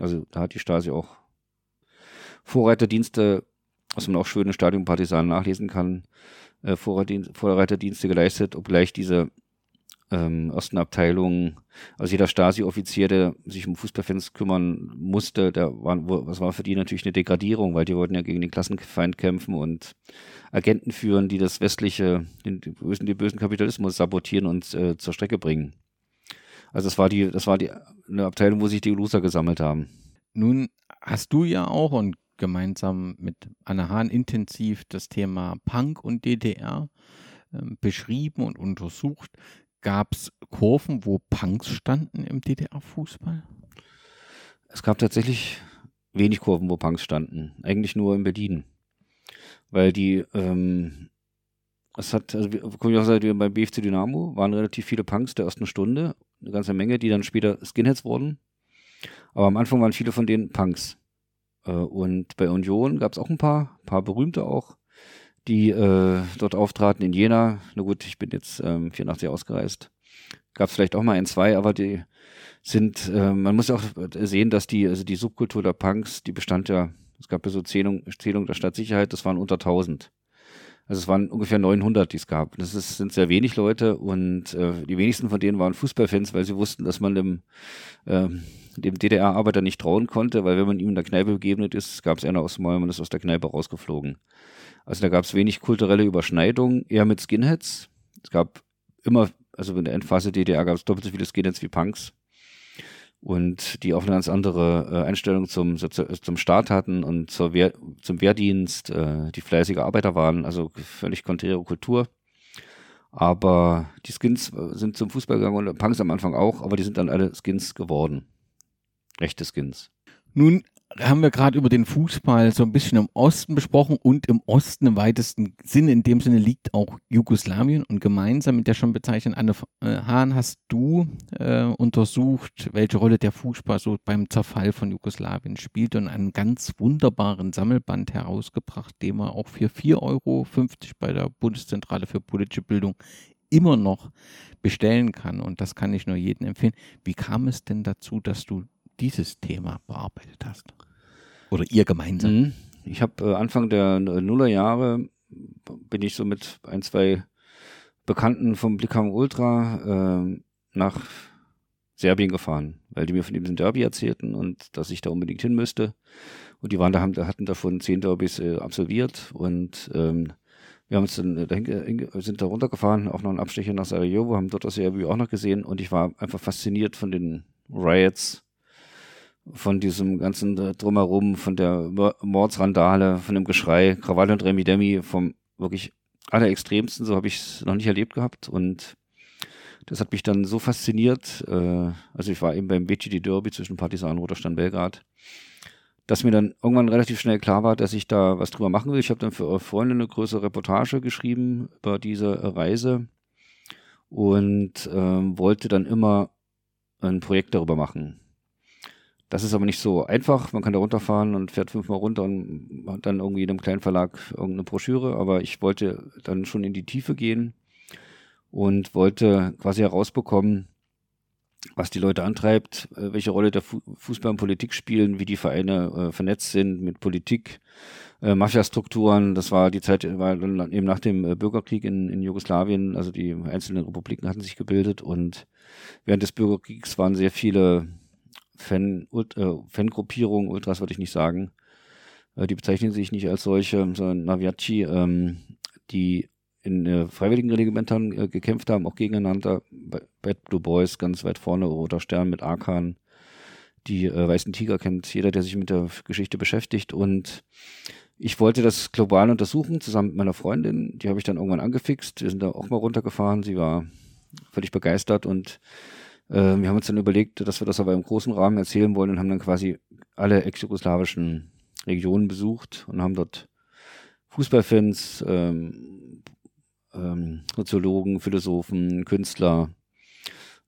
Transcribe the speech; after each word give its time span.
Also 0.00 0.26
da 0.30 0.40
hat 0.40 0.54
die 0.54 0.58
Stasi 0.58 0.90
auch 0.90 1.16
Vorreiterdienste, 2.42 3.44
was 3.94 4.06
man 4.06 4.16
auch 4.16 4.26
schön 4.26 4.46
in 4.46 4.52
Stadionpartisanen 4.52 5.28
nachlesen 5.28 5.68
kann, 5.68 6.04
äh, 6.64 6.76
Vorreiterdienste 6.76 8.08
geleistet, 8.08 8.56
obgleich 8.56 8.92
diese 8.92 9.30
ähm, 10.10 10.50
ersten 10.50 10.78
Abteilungen, 10.78 11.60
also 11.98 12.12
jeder 12.12 12.26
Stasi-Offizier, 12.26 13.08
der 13.08 13.34
sich 13.44 13.66
um 13.66 13.76
Fußballfans 13.76 14.32
kümmern 14.32 14.92
musste, 14.96 15.52
der 15.52 15.70
war, 15.72 15.96
was 16.26 16.40
war 16.40 16.52
für 16.52 16.62
die 16.62 16.76
natürlich 16.76 17.04
eine 17.04 17.12
Degradierung, 17.12 17.74
weil 17.74 17.84
die 17.84 17.96
wollten 17.96 18.14
ja 18.14 18.22
gegen 18.22 18.40
den 18.40 18.50
Klassenfeind 18.50 19.18
kämpfen 19.18 19.54
und 19.54 19.92
Agenten 20.52 20.92
führen, 20.92 21.28
die 21.28 21.38
das 21.38 21.60
westliche, 21.60 22.26
den, 22.44 22.60
den 22.60 22.74
bösen, 22.74 23.06
den 23.06 23.16
bösen 23.16 23.38
Kapitalismus 23.38 23.96
sabotieren 23.96 24.46
und 24.46 24.72
äh, 24.74 24.96
zur 24.96 25.14
Strecke 25.14 25.38
bringen. 25.38 25.74
Also 26.72 26.86
das 26.86 26.98
war 26.98 27.08
die, 27.08 27.30
das 27.30 27.46
war 27.46 27.58
die 27.58 27.70
eine 28.08 28.24
Abteilung, 28.24 28.60
wo 28.60 28.68
sich 28.68 28.80
die 28.80 28.90
Loser 28.90 29.20
gesammelt 29.20 29.60
haben. 29.60 29.88
Nun 30.32 30.68
hast 31.00 31.32
du 31.32 31.44
ja 31.44 31.66
auch 31.66 31.92
und 31.92 32.16
gemeinsam 32.36 33.16
mit 33.18 33.36
Anna 33.64 33.88
Hahn 33.88 34.10
intensiv 34.10 34.84
das 34.88 35.08
Thema 35.08 35.56
Punk 35.64 36.02
und 36.02 36.24
DDR 36.24 36.88
äh, 37.52 37.58
beschrieben 37.80 38.44
und 38.44 38.58
untersucht. 38.58 39.30
Gab 39.80 40.12
es 40.12 40.32
Kurven, 40.50 41.04
wo 41.04 41.20
Punks 41.30 41.68
standen 41.68 42.24
im 42.24 42.40
DDR-Fußball? 42.40 43.42
Es 44.68 44.82
gab 44.82 44.98
tatsächlich 44.98 45.60
wenig 46.14 46.40
Kurven, 46.40 46.70
wo 46.70 46.76
Punks 46.76 47.02
standen. 47.02 47.52
Eigentlich 47.62 47.94
nur 47.94 48.14
in 48.14 48.24
Berlin. 48.24 48.64
Weil 49.70 49.92
die, 49.92 50.24
ähm, 50.32 51.10
es 51.96 52.14
hat, 52.14 52.34
also 52.34 52.52
wir, 52.52 53.34
beim 53.34 53.52
BFC 53.52 53.82
Dynamo 53.82 54.34
waren 54.36 54.54
relativ 54.54 54.86
viele 54.86 55.04
Punks 55.04 55.34
der 55.34 55.44
ersten 55.44 55.66
Stunde, 55.66 56.16
eine 56.40 56.50
ganze 56.50 56.74
Menge, 56.74 56.98
die 56.98 57.08
dann 57.08 57.22
später 57.22 57.58
Skinheads 57.64 58.04
wurden. 58.04 58.38
Aber 59.34 59.46
am 59.46 59.56
Anfang 59.56 59.80
waren 59.80 59.92
viele 59.92 60.12
von 60.12 60.26
denen 60.26 60.50
Punks. 60.50 60.96
Äh, 61.64 61.72
und 61.72 62.36
bei 62.36 62.48
Union 62.48 62.98
gab 62.98 63.12
es 63.12 63.18
auch 63.18 63.30
ein 63.30 63.38
paar, 63.38 63.78
paar 63.86 64.02
berühmte 64.02 64.44
auch, 64.44 64.76
die 65.48 65.70
äh, 65.70 66.22
dort 66.38 66.54
auftraten 66.54 67.04
in 67.04 67.12
Jena. 67.12 67.60
Na 67.74 67.82
gut, 67.82 68.04
ich 68.06 68.18
bin 68.18 68.30
jetzt 68.30 68.60
ähm, 68.64 68.92
84 68.92 69.28
ausgereist. 69.28 69.90
Gab 70.54 70.68
es 70.68 70.74
vielleicht 70.74 70.94
auch 70.94 71.02
mal 71.02 71.12
ein, 71.12 71.26
zwei, 71.26 71.56
aber 71.56 71.74
die 71.74 72.02
sind, 72.62 73.08
äh, 73.08 73.32
man 73.32 73.56
muss 73.56 73.70
auch 73.70 73.82
sehen, 74.14 74.50
dass 74.50 74.66
die, 74.66 74.86
also 74.86 75.04
die 75.04 75.16
Subkultur 75.16 75.62
der 75.62 75.72
Punks, 75.72 76.22
die 76.22 76.32
bestand 76.32 76.68
ja, 76.68 76.90
es 77.18 77.28
gab 77.28 77.44
ja 77.44 77.52
so 77.52 77.62
Zählung, 77.62 78.04
Zählung 78.18 78.46
der 78.46 78.54
Stadtsicherheit, 78.54 79.12
das 79.12 79.24
waren 79.24 79.38
unter 79.38 79.54
1000. 79.54 80.10
Also 80.86 81.00
es 81.00 81.08
waren 81.08 81.28
ungefähr 81.30 81.58
900, 81.58 82.12
die 82.12 82.18
es 82.18 82.26
gab. 82.26 82.58
Das 82.58 82.74
ist, 82.74 82.98
sind 82.98 83.12
sehr 83.12 83.30
wenig 83.30 83.56
Leute 83.56 83.96
und 83.96 84.52
äh, 84.54 84.84
die 84.86 84.98
wenigsten 84.98 85.30
von 85.30 85.40
denen 85.40 85.58
waren 85.58 85.72
Fußballfans, 85.72 86.34
weil 86.34 86.44
sie 86.44 86.56
wussten, 86.56 86.84
dass 86.84 87.00
man 87.00 87.14
dem, 87.14 87.42
äh, 88.04 88.28
dem 88.76 88.98
DDR-Arbeiter 88.98 89.62
nicht 89.62 89.80
trauen 89.80 90.06
konnte, 90.06 90.44
weil 90.44 90.58
wenn 90.58 90.66
man 90.66 90.80
ihm 90.80 90.90
in 90.90 90.94
der 90.94 91.04
Kneipe 91.04 91.32
begegnet 91.32 91.74
ist, 91.74 92.02
gab 92.02 92.18
es 92.18 92.24
einer 92.24 92.40
aus 92.40 92.56
dem 92.56 92.64
man 92.64 92.88
ist 92.90 93.00
aus 93.00 93.08
der 93.08 93.20
Kneipe 93.20 93.46
rausgeflogen. 93.46 94.18
Also 94.84 95.00
da 95.00 95.08
gab 95.08 95.24
es 95.24 95.32
wenig 95.32 95.60
kulturelle 95.60 96.04
Überschneidung, 96.04 96.84
eher 96.88 97.06
mit 97.06 97.20
Skinheads. 97.20 97.88
Es 98.22 98.30
gab 98.30 98.62
immer, 99.04 99.30
also 99.56 99.74
in 99.78 99.86
der 99.86 99.94
Endphase 99.94 100.32
DDR 100.32 100.66
gab 100.66 100.76
es 100.76 100.84
doppelt 100.84 101.04
so 101.04 101.10
viele 101.10 101.24
Skinheads 101.24 101.62
wie 101.62 101.68
Punks 101.68 102.12
und 103.24 103.82
die 103.82 103.94
auch 103.94 104.02
eine 104.02 104.12
ganz 104.12 104.28
andere 104.28 104.88
äh, 104.92 105.08
Einstellung 105.08 105.48
zum, 105.48 105.78
zum 105.78 106.36
Staat 106.36 106.68
hatten 106.68 107.02
und 107.02 107.30
zur 107.30 107.54
Wehr, 107.54 107.72
zum 108.02 108.20
Wehrdienst, 108.20 108.90
äh, 108.90 109.32
die 109.32 109.40
fleißige 109.40 109.78
Arbeiter 109.78 110.14
waren, 110.14 110.44
also 110.44 110.70
völlig 110.74 111.24
konträre 111.24 111.62
Kultur. 111.64 112.06
Aber 113.10 113.88
die 114.04 114.12
Skins 114.12 114.52
sind 114.72 114.98
zum 114.98 115.08
Fußball 115.08 115.38
gegangen 115.38 115.68
und 115.68 115.78
Punks 115.78 116.00
am 116.00 116.10
Anfang 116.10 116.34
auch, 116.34 116.60
aber 116.60 116.76
die 116.76 116.82
sind 116.82 116.98
dann 116.98 117.08
alle 117.08 117.32
Skins 117.34 117.74
geworden. 117.74 118.26
Rechte 119.18 119.44
Skins. 119.44 119.90
Nun 120.34 120.64
haben 121.00 121.22
wir 121.22 121.30
gerade 121.30 121.58
über 121.58 121.68
den 121.68 121.86
Fußball 121.86 122.52
so 122.52 122.62
ein 122.62 122.72
bisschen 122.72 122.98
im 122.98 123.08
Osten 123.14 123.54
besprochen 123.54 123.96
und 124.00 124.26
im 124.26 124.40
Osten 124.46 124.86
im 124.86 124.96
weitesten 124.96 125.54
Sinne, 125.64 125.92
in 125.92 126.02
dem 126.02 126.20
Sinne 126.20 126.38
liegt 126.38 126.72
auch 126.72 126.98
Jugoslawien 127.08 127.84
und 127.84 128.00
gemeinsam 128.00 128.56
mit 128.56 128.66
der 128.66 128.74
schon 128.74 128.92
bezeichneten 128.92 129.34
Anne 129.34 129.54
äh, 129.80 130.02
Hahn 130.02 130.34
hast 130.34 130.58
du 130.68 131.06
äh, 131.38 131.64
untersucht, 131.64 132.70
welche 132.72 132.98
Rolle 132.98 133.18
der 133.18 133.32
Fußball 133.32 133.78
so 133.78 133.96
beim 134.04 134.30
Zerfall 134.30 134.72
von 134.72 134.90
Jugoslawien 134.90 135.56
spielt 135.56 135.96
und 135.96 136.08
einen 136.08 136.32
ganz 136.32 136.72
wunderbaren 136.78 137.52
Sammelband 137.52 138.14
herausgebracht, 138.14 138.94
den 139.02 139.16
man 139.16 139.28
auch 139.28 139.48
für 139.48 139.66
4,50 139.66 140.02
Euro 140.02 140.46
bei 140.98 141.12
der 141.12 141.28
Bundeszentrale 141.40 142.06
für 142.06 142.20
politische 142.20 142.62
Bildung 142.62 142.94
immer 143.50 143.76
noch 143.76 144.10
bestellen 144.62 145.12
kann. 145.12 145.40
Und 145.40 145.60
das 145.60 145.74
kann 145.74 145.92
ich 145.92 146.06
nur 146.06 146.16
jedem 146.16 146.46
empfehlen. 146.46 146.74
Wie 147.04 147.14
kam 147.14 147.48
es 147.48 147.64
denn 147.64 147.82
dazu, 147.82 148.20
dass 148.20 148.44
du 148.44 148.64
dieses 149.00 149.40
Thema 149.40 149.80
bearbeitet 149.86 150.44
hast? 150.44 150.72
Oder 151.54 151.64
ihr 151.70 151.84
gemeinsam? 151.84 152.34
Mhm. 152.34 152.52
Ich 152.84 153.00
habe 153.00 153.30
äh, 153.30 153.34
Anfang 153.34 153.70
der 153.70 154.00
Nullerjahre 154.00 155.08
bin 155.88 156.02
ich 156.02 156.16
so 156.16 156.24
mit 156.24 156.58
ein, 156.64 156.82
zwei 156.82 157.22
Bekannten 158.06 158.56
vom 158.56 158.76
Blickham 158.76 159.10
Ultra 159.10 160.24
äh, 160.24 160.40
nach 160.72 161.00
Serbien 161.94 162.30
gefahren, 162.30 162.80
weil 162.90 163.06
die 163.06 163.12
mir 163.12 163.22
von 163.22 163.34
diesem 163.34 163.54
Derby 163.54 163.82
erzählten 163.82 164.34
und 164.34 164.76
dass 164.76 164.90
ich 164.90 165.00
da 165.00 165.10
unbedingt 165.10 165.42
hin 165.42 165.54
müsste. 165.54 165.94
Und 166.60 166.72
die 166.72 166.78
waren 166.80 166.92
da, 166.92 167.00
haben, 167.00 167.16
hatten 167.16 167.46
davon 167.46 167.80
zehn 167.80 168.00
Derbys 168.00 168.40
äh, 168.40 168.56
absolviert 168.56 169.30
und 169.32 169.90
ähm, 169.94 170.32
wir 170.88 170.96
haben 170.96 171.04
uns 171.04 171.14
dann 171.14 171.38
äh, 171.38 171.46
dahin, 171.46 172.08
sind 172.14 172.42
da 172.42 172.46
runtergefahren, 172.46 173.06
auch 173.06 173.22
noch 173.22 173.30
einen 173.30 173.38
Abstecher 173.38 173.74
nach 173.74 173.84
Sarajevo, 173.84 174.34
haben 174.34 174.50
dort 174.50 174.64
das 174.64 174.74
Derby 174.74 175.04
auch 175.04 175.16
noch 175.16 175.30
gesehen 175.30 175.64
und 175.64 175.80
ich 175.80 175.92
war 175.92 176.12
einfach 176.18 176.40
fasziniert 176.40 176.96
von 176.96 177.12
den 177.12 177.44
Riots, 177.70 178.43
von 179.52 179.80
diesem 179.80 180.18
ganzen 180.18 180.56
äh, 180.58 180.74
Drumherum, 180.74 181.36
von 181.36 181.56
der 181.56 181.90
Mordsrandale, 182.22 183.18
von 183.18 183.34
dem 183.34 183.44
Geschrei, 183.44 183.96
Krawall 184.00 184.30
und 184.30 184.42
Remi 184.42 184.64
Demi, 184.64 185.02
vom 185.02 185.34
wirklich 185.58 185.92
allerextremsten, 186.30 187.04
so 187.04 187.14
habe 187.14 187.26
ich 187.26 187.36
es 187.36 187.64
noch 187.64 187.74
nicht 187.74 187.86
erlebt 187.86 188.14
gehabt 188.14 188.48
und 188.48 188.96
das 189.86 190.00
hat 190.00 190.12
mich 190.12 190.22
dann 190.22 190.44
so 190.44 190.58
fasziniert, 190.58 191.44
äh, 191.46 191.90
also 192.14 192.32
ich 192.32 192.40
war 192.40 192.54
eben 192.54 192.68
beim 192.68 192.86
BGD 192.86 193.20
Derby 193.20 193.50
zwischen 193.50 193.76
Partisan 193.76 194.18
Roterstein 194.18 194.56
Belgrad, 194.56 195.04
dass 196.06 196.24
mir 196.24 196.30
dann 196.30 196.54
irgendwann 196.62 196.88
relativ 196.88 197.20
schnell 197.20 197.38
klar 197.38 197.62
war, 197.62 197.76
dass 197.76 197.92
ich 197.92 198.06
da 198.06 198.38
was 198.38 198.50
drüber 198.50 198.68
machen 198.68 198.92
will. 198.92 198.98
Ich 198.98 199.10
habe 199.10 199.20
dann 199.20 199.32
für 199.32 199.46
eure 199.46 199.60
Freunde 199.60 199.94
eine 199.94 200.06
größere 200.06 200.42
Reportage 200.42 201.00
geschrieben 201.00 201.68
über 201.82 201.98
diese 201.98 202.56
Reise 202.56 203.08
und 204.10 204.88
ähm, 204.92 205.38
wollte 205.38 205.68
dann 205.68 205.86
immer 205.86 206.30
ein 207.00 207.20
Projekt 207.20 207.54
darüber 207.54 207.76
machen. 207.76 208.20
Das 209.34 209.42
ist 209.42 209.52
aber 209.52 209.66
nicht 209.66 209.80
so 209.80 210.06
einfach. 210.06 210.52
Man 210.52 210.62
kann 210.62 210.74
da 210.74 210.78
runterfahren 210.78 211.34
und 211.34 211.50
fährt 211.50 211.72
fünfmal 211.72 211.98
runter 211.98 212.22
und 212.22 212.84
hat 212.86 213.04
dann 213.04 213.18
irgendwie 213.18 213.42
in 213.42 213.50
einem 213.50 213.60
kleinen 213.60 213.80
Verlag 213.80 214.16
irgendeine 214.30 214.62
Broschüre. 214.62 215.16
Aber 215.16 215.42
ich 215.42 215.60
wollte 215.60 216.08
dann 216.22 216.44
schon 216.44 216.62
in 216.62 216.72
die 216.72 216.86
Tiefe 216.86 217.16
gehen 217.16 217.52
und 218.52 218.94
wollte 218.94 219.56
quasi 219.60 219.80
herausbekommen, 219.80 220.68
was 221.74 221.90
die 221.90 221.98
Leute 221.98 222.22
antreibt, 222.22 222.88
äh, 222.94 223.12
welche 223.12 223.32
Rolle 223.32 223.50
der 223.50 223.62
Fußball 223.62 224.30
und 224.30 224.36
Politik 224.36 224.72
spielen, 224.72 225.18
wie 225.18 225.24
die 225.24 225.36
Vereine 225.36 225.90
äh, 225.96 226.12
vernetzt 226.12 226.52
sind 226.52 226.80
mit 226.80 227.00
Politik, 227.00 227.58
äh, 228.22 228.36
Mafiastrukturen. 228.36 229.34
Das 229.34 229.50
war 229.50 229.72
die 229.72 229.80
Zeit, 229.80 230.06
war 230.16 230.36
dann 230.36 230.70
eben 230.70 230.86
nach 230.86 231.00
dem 231.00 231.24
äh, 231.24 231.34
Bürgerkrieg 231.34 231.82
in, 231.82 232.08
in 232.08 232.22
Jugoslawien, 232.22 232.96
also 232.96 233.10
die 233.10 233.34
einzelnen 233.34 233.84
Republiken 233.84 234.28
hatten 234.28 234.42
sich 234.42 234.54
gebildet 234.54 235.02
und 235.02 235.48
während 236.04 236.22
des 236.22 236.30
Bürgerkriegs 236.30 236.98
waren 236.98 237.16
sehr 237.16 237.32
viele 237.32 237.88
Fan, 238.56 239.08
äh, 239.12 239.44
Fangruppierung, 239.68 240.48
Ultras 240.48 240.80
würde 240.80 240.92
ich 240.92 240.98
nicht 240.98 241.12
sagen. 241.12 241.50
Äh, 242.36 242.46
die 242.46 242.54
bezeichnen 242.54 242.92
sich 242.92 243.12
nicht 243.12 243.28
als 243.28 243.42
solche, 243.42 243.78
sondern 243.78 244.24
Naviaci, 244.24 244.82
ähm, 244.82 245.38
die 245.90 246.28
in 246.62 246.86
äh, 246.86 247.08
freiwilligen 247.08 247.52
Regimentern 247.52 248.12
äh, 248.12 248.28
gekämpft 248.28 248.70
haben, 248.70 248.86
auch 248.86 248.94
gegeneinander. 248.94 249.62
Bad 250.22 250.42
Blue 250.44 250.60
Boys 250.60 250.98
ganz 250.98 251.22
weit 251.24 251.38
vorne, 251.38 251.66
Roter 251.66 252.00
Stern 252.00 252.30
mit 252.30 252.42
Arkan. 252.42 252.96
Die 253.86 254.06
äh, 254.06 254.28
Weißen 254.28 254.52
Tiger 254.52 254.78
kennt 254.78 255.12
jeder, 255.12 255.30
der 255.30 255.42
sich 255.42 255.56
mit 255.56 255.68
der 255.68 255.88
Geschichte 256.04 256.38
beschäftigt. 256.38 256.94
Und 256.94 257.44
ich 258.18 258.40
wollte 258.40 258.62
das 258.62 258.92
global 258.92 259.28
untersuchen, 259.28 259.82
zusammen 259.82 260.08
mit 260.08 260.16
meiner 260.16 260.32
Freundin. 260.32 260.98
Die 260.98 261.08
habe 261.10 261.18
ich 261.18 261.24
dann 261.24 261.36
irgendwann 261.36 261.60
angefixt. 261.60 262.22
Wir 262.22 262.30
sind 262.30 262.42
da 262.42 262.48
auch 262.48 262.70
mal 262.70 262.76
runtergefahren. 262.76 263.42
Sie 263.42 263.56
war 263.56 263.84
völlig 264.50 264.70
begeistert 264.70 265.26
und 265.26 265.60
äh, 266.28 266.56
wir 266.56 266.68
haben 266.68 266.76
uns 266.76 266.86
dann 266.86 266.96
überlegt, 266.98 267.46
dass 267.46 267.60
wir 267.60 267.66
das 267.66 267.80
aber 267.80 267.92
im 267.92 268.02
großen 268.02 268.32
Rahmen 268.32 268.58
erzählen 268.58 268.94
wollen 268.94 269.10
und 269.10 269.18
haben 269.18 269.28
dann 269.28 269.38
quasi 269.38 269.78
alle 270.16 270.44
ex-jugoslawischen 270.44 271.52
Regionen 271.86 272.28
besucht 272.28 272.84
und 272.88 273.02
haben 273.02 273.14
dort 273.14 273.48
Fußballfans, 274.30 275.24
ähm, 275.28 276.22
ähm, 276.92 277.42
Soziologen, 277.54 278.20
Philosophen, 278.20 279.04
Künstler, 279.04 279.70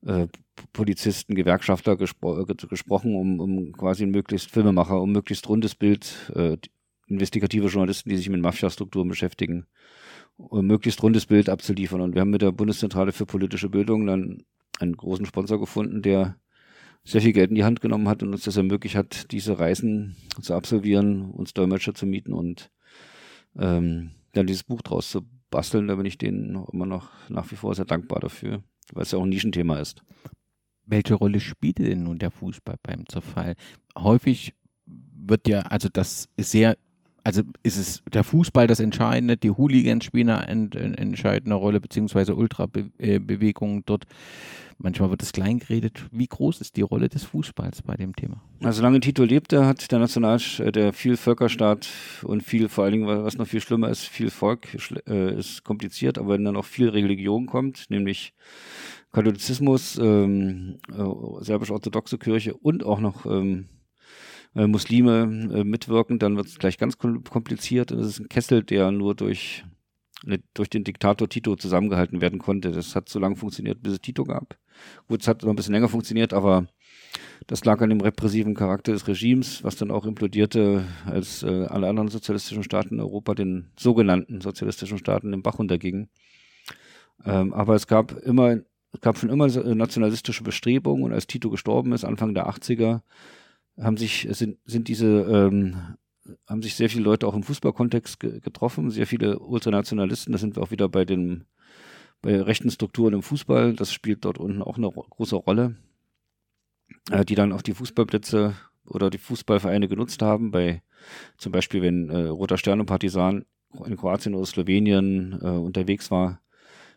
äh, 0.04 0.28
Polizisten, 0.72 1.34
Gewerkschafter 1.34 1.96
gespro 1.96 2.40
äh, 2.40 2.54
gesprochen, 2.68 3.14
um, 3.16 3.40
um 3.40 3.72
quasi 3.72 4.06
möglichst 4.06 4.50
Filmemacher, 4.50 5.00
um 5.00 5.12
möglichst 5.12 5.48
rundes 5.48 5.74
Bild, 5.74 6.32
äh, 6.34 6.56
investigative 7.08 7.66
Journalisten, 7.66 8.10
die 8.10 8.16
sich 8.16 8.28
mit 8.28 8.40
Mafia-Strukturen 8.40 9.08
beschäftigen, 9.08 9.66
um 10.36 10.66
möglichst 10.66 11.02
rundes 11.02 11.26
Bild 11.26 11.48
abzuliefern. 11.48 12.00
Und 12.00 12.14
wir 12.14 12.20
haben 12.20 12.30
mit 12.30 12.42
der 12.42 12.52
Bundeszentrale 12.52 13.12
für 13.12 13.26
politische 13.26 13.68
Bildung 13.68 14.06
dann 14.06 14.42
einen 14.80 14.96
großen 14.96 15.26
Sponsor 15.26 15.58
gefunden, 15.58 16.02
der 16.02 16.36
sehr 17.04 17.20
viel 17.20 17.32
Geld 17.32 17.50
in 17.50 17.56
die 17.56 17.64
Hand 17.64 17.80
genommen 17.80 18.08
hat 18.08 18.22
und 18.22 18.32
uns 18.32 18.42
das 18.42 18.56
ermöglicht 18.56 18.96
hat, 18.96 19.30
diese 19.30 19.58
Reisen 19.58 20.16
zu 20.40 20.54
absolvieren, 20.54 21.30
uns 21.30 21.54
Dolmetscher 21.54 21.94
zu 21.94 22.04
mieten 22.04 22.32
und 22.32 22.70
ähm, 23.56 24.10
dann 24.32 24.46
dieses 24.46 24.64
Buch 24.64 24.82
draus 24.82 25.10
zu 25.10 25.22
basteln. 25.50 25.86
Da 25.86 25.94
bin 25.94 26.06
ich 26.06 26.18
denen 26.18 26.64
immer 26.72 26.86
noch 26.86 27.10
nach 27.28 27.50
wie 27.50 27.56
vor 27.56 27.74
sehr 27.74 27.84
dankbar 27.84 28.20
dafür, 28.20 28.62
weil 28.92 29.04
es 29.04 29.12
ja 29.12 29.18
auch 29.18 29.22
ein 29.22 29.28
Nischenthema 29.28 29.78
ist. 29.78 30.02
Welche 30.84 31.14
Rolle 31.14 31.40
spielt 31.40 31.78
denn 31.78 32.04
nun 32.04 32.18
der 32.18 32.30
Fußball 32.30 32.76
beim 32.82 33.06
Zerfall? 33.08 33.54
Häufig 33.96 34.54
wird 34.84 35.48
ja, 35.48 35.60
also 35.62 35.88
das 35.88 36.28
ist 36.36 36.50
sehr 36.50 36.76
also 37.26 37.42
ist 37.64 37.76
es 37.76 38.04
der 38.12 38.22
Fußball 38.22 38.68
das 38.68 38.78
Entscheidende, 38.78 39.36
die 39.36 39.50
Hooligans 39.50 40.04
spielen 40.04 40.30
eine 40.30 40.96
entscheidende 40.96 41.56
Rolle, 41.56 41.80
beziehungsweise 41.80 42.36
Ultrabewegungen 42.36 43.82
dort. 43.84 44.04
Manchmal 44.78 45.10
wird 45.10 45.22
es 45.22 45.32
klein 45.32 45.58
geredet. 45.58 46.06
Wie 46.12 46.28
groß 46.28 46.60
ist 46.60 46.76
die 46.76 46.82
Rolle 46.82 47.08
des 47.08 47.24
Fußballs 47.24 47.82
bei 47.82 47.96
dem 47.96 48.14
Thema? 48.14 48.42
Also 48.62 48.76
solange 48.76 49.00
Tito 49.00 49.24
lebte, 49.24 49.66
hat 49.66 49.90
der 49.90 49.98
National, 49.98 50.38
äh, 50.58 50.70
der 50.70 50.92
viel 50.92 51.16
Völkerstaat 51.16 51.88
und 52.22 52.44
viel, 52.44 52.68
vor 52.68 52.84
allen 52.84 52.92
Dingen, 52.92 53.08
was 53.08 53.38
noch 53.38 53.48
viel 53.48 53.60
schlimmer 53.60 53.88
ist, 53.88 54.02
viel 54.02 54.30
Volk 54.30 54.68
äh, 55.08 55.36
ist 55.36 55.64
kompliziert, 55.64 56.18
aber 56.18 56.34
wenn 56.34 56.44
dann 56.44 56.56
auch 56.56 56.64
viel 56.64 56.90
Religion 56.90 57.46
kommt, 57.46 57.86
nämlich 57.88 58.34
Katholizismus, 59.10 59.98
ähm, 59.98 60.78
äh, 60.92 61.42
serbisch-orthodoxe 61.42 62.18
Kirche 62.18 62.54
und 62.54 62.84
auch 62.84 63.00
noch 63.00 63.26
ähm, 63.26 63.66
äh, 64.56 64.66
Muslime 64.66 65.50
äh, 65.54 65.64
mitwirken, 65.64 66.18
dann 66.18 66.36
wird 66.36 66.46
es 66.46 66.58
gleich 66.58 66.78
ganz 66.78 66.98
kompliziert. 66.98 67.90
Es 67.90 68.06
ist 68.06 68.20
ein 68.20 68.28
Kessel, 68.28 68.64
der 68.64 68.90
nur 68.90 69.14
durch, 69.14 69.64
ne, 70.24 70.40
durch 70.54 70.70
den 70.70 70.82
Diktator 70.82 71.28
Tito 71.28 71.56
zusammengehalten 71.56 72.20
werden 72.20 72.38
konnte. 72.38 72.72
Das 72.72 72.96
hat 72.96 73.08
so 73.08 73.18
lange 73.18 73.36
funktioniert, 73.36 73.82
bis 73.82 73.94
es 73.94 74.00
Tito 74.00 74.24
gab. 74.24 74.56
Gut, 75.08 75.20
es 75.20 75.28
hat 75.28 75.42
noch 75.42 75.50
ein 75.50 75.56
bisschen 75.56 75.74
länger 75.74 75.88
funktioniert, 75.88 76.32
aber 76.32 76.66
das 77.46 77.64
lag 77.64 77.80
an 77.80 77.90
dem 77.90 78.00
repressiven 78.00 78.54
Charakter 78.54 78.92
des 78.92 79.06
Regimes, 79.06 79.62
was 79.62 79.76
dann 79.76 79.90
auch 79.90 80.06
implodierte, 80.06 80.84
als 81.04 81.42
äh, 81.42 81.66
alle 81.66 81.88
anderen 81.88 82.08
sozialistischen 82.08 82.64
Staaten 82.64 82.94
in 82.94 83.00
Europa, 83.00 83.34
den 83.34 83.70
sogenannten 83.78 84.40
sozialistischen 84.40 84.98
Staaten, 84.98 85.32
im 85.32 85.42
Bach 85.42 85.58
runtergingen. 85.58 86.08
Ähm, 87.24 87.52
aber 87.52 87.74
es 87.74 87.86
gab 87.86 88.12
immer, 88.22 88.58
es 88.92 89.00
gab 89.00 89.18
schon 89.18 89.30
immer 89.30 89.46
nationalistische 89.46 90.42
Bestrebungen 90.42 91.04
und 91.04 91.12
als 91.12 91.26
Tito 91.26 91.50
gestorben 91.50 91.92
ist, 91.92 92.04
Anfang 92.04 92.34
der 92.34 92.48
80er, 92.48 93.02
haben 93.78 93.96
sich, 93.96 94.26
sind, 94.30 94.58
sind 94.64 94.88
diese, 94.88 95.06
ähm, 95.06 95.96
haben 96.46 96.62
sich 96.62 96.74
sehr 96.74 96.88
viele 96.88 97.04
Leute 97.04 97.26
auch 97.26 97.34
im 97.34 97.42
Fußballkontext 97.42 98.20
ge 98.20 98.40
getroffen, 98.40 98.90
sehr 98.90 99.06
viele 99.06 99.38
Ultranationalisten, 99.38 100.32
da 100.32 100.38
sind 100.38 100.56
wir 100.56 100.62
auch 100.62 100.70
wieder 100.70 100.88
bei 100.88 101.04
den, 101.04 101.44
bei 102.22 102.40
rechten 102.40 102.70
Strukturen 102.70 103.14
im 103.14 103.22
Fußball, 103.22 103.74
das 103.74 103.92
spielt 103.92 104.24
dort 104.24 104.38
unten 104.38 104.62
auch 104.62 104.78
eine 104.78 104.90
große 104.90 105.36
Rolle, 105.36 105.76
äh, 107.10 107.24
die 107.24 107.34
dann 107.34 107.52
auch 107.52 107.62
die 107.62 107.74
Fußballplätze 107.74 108.54
oder 108.86 109.10
die 109.10 109.18
Fußballvereine 109.18 109.88
genutzt 109.88 110.22
haben, 110.22 110.50
bei 110.50 110.82
zum 111.36 111.52
Beispiel, 111.52 111.82
wenn 111.82 112.08
äh, 112.08 112.26
Roter 112.28 112.58
Stern 112.58 112.80
und 112.80 112.86
Partisan 112.86 113.44
in 113.84 113.96
Kroatien 113.96 114.34
oder 114.34 114.46
Slowenien 114.46 115.38
äh, 115.42 115.48
unterwegs 115.48 116.10
war, 116.10 116.40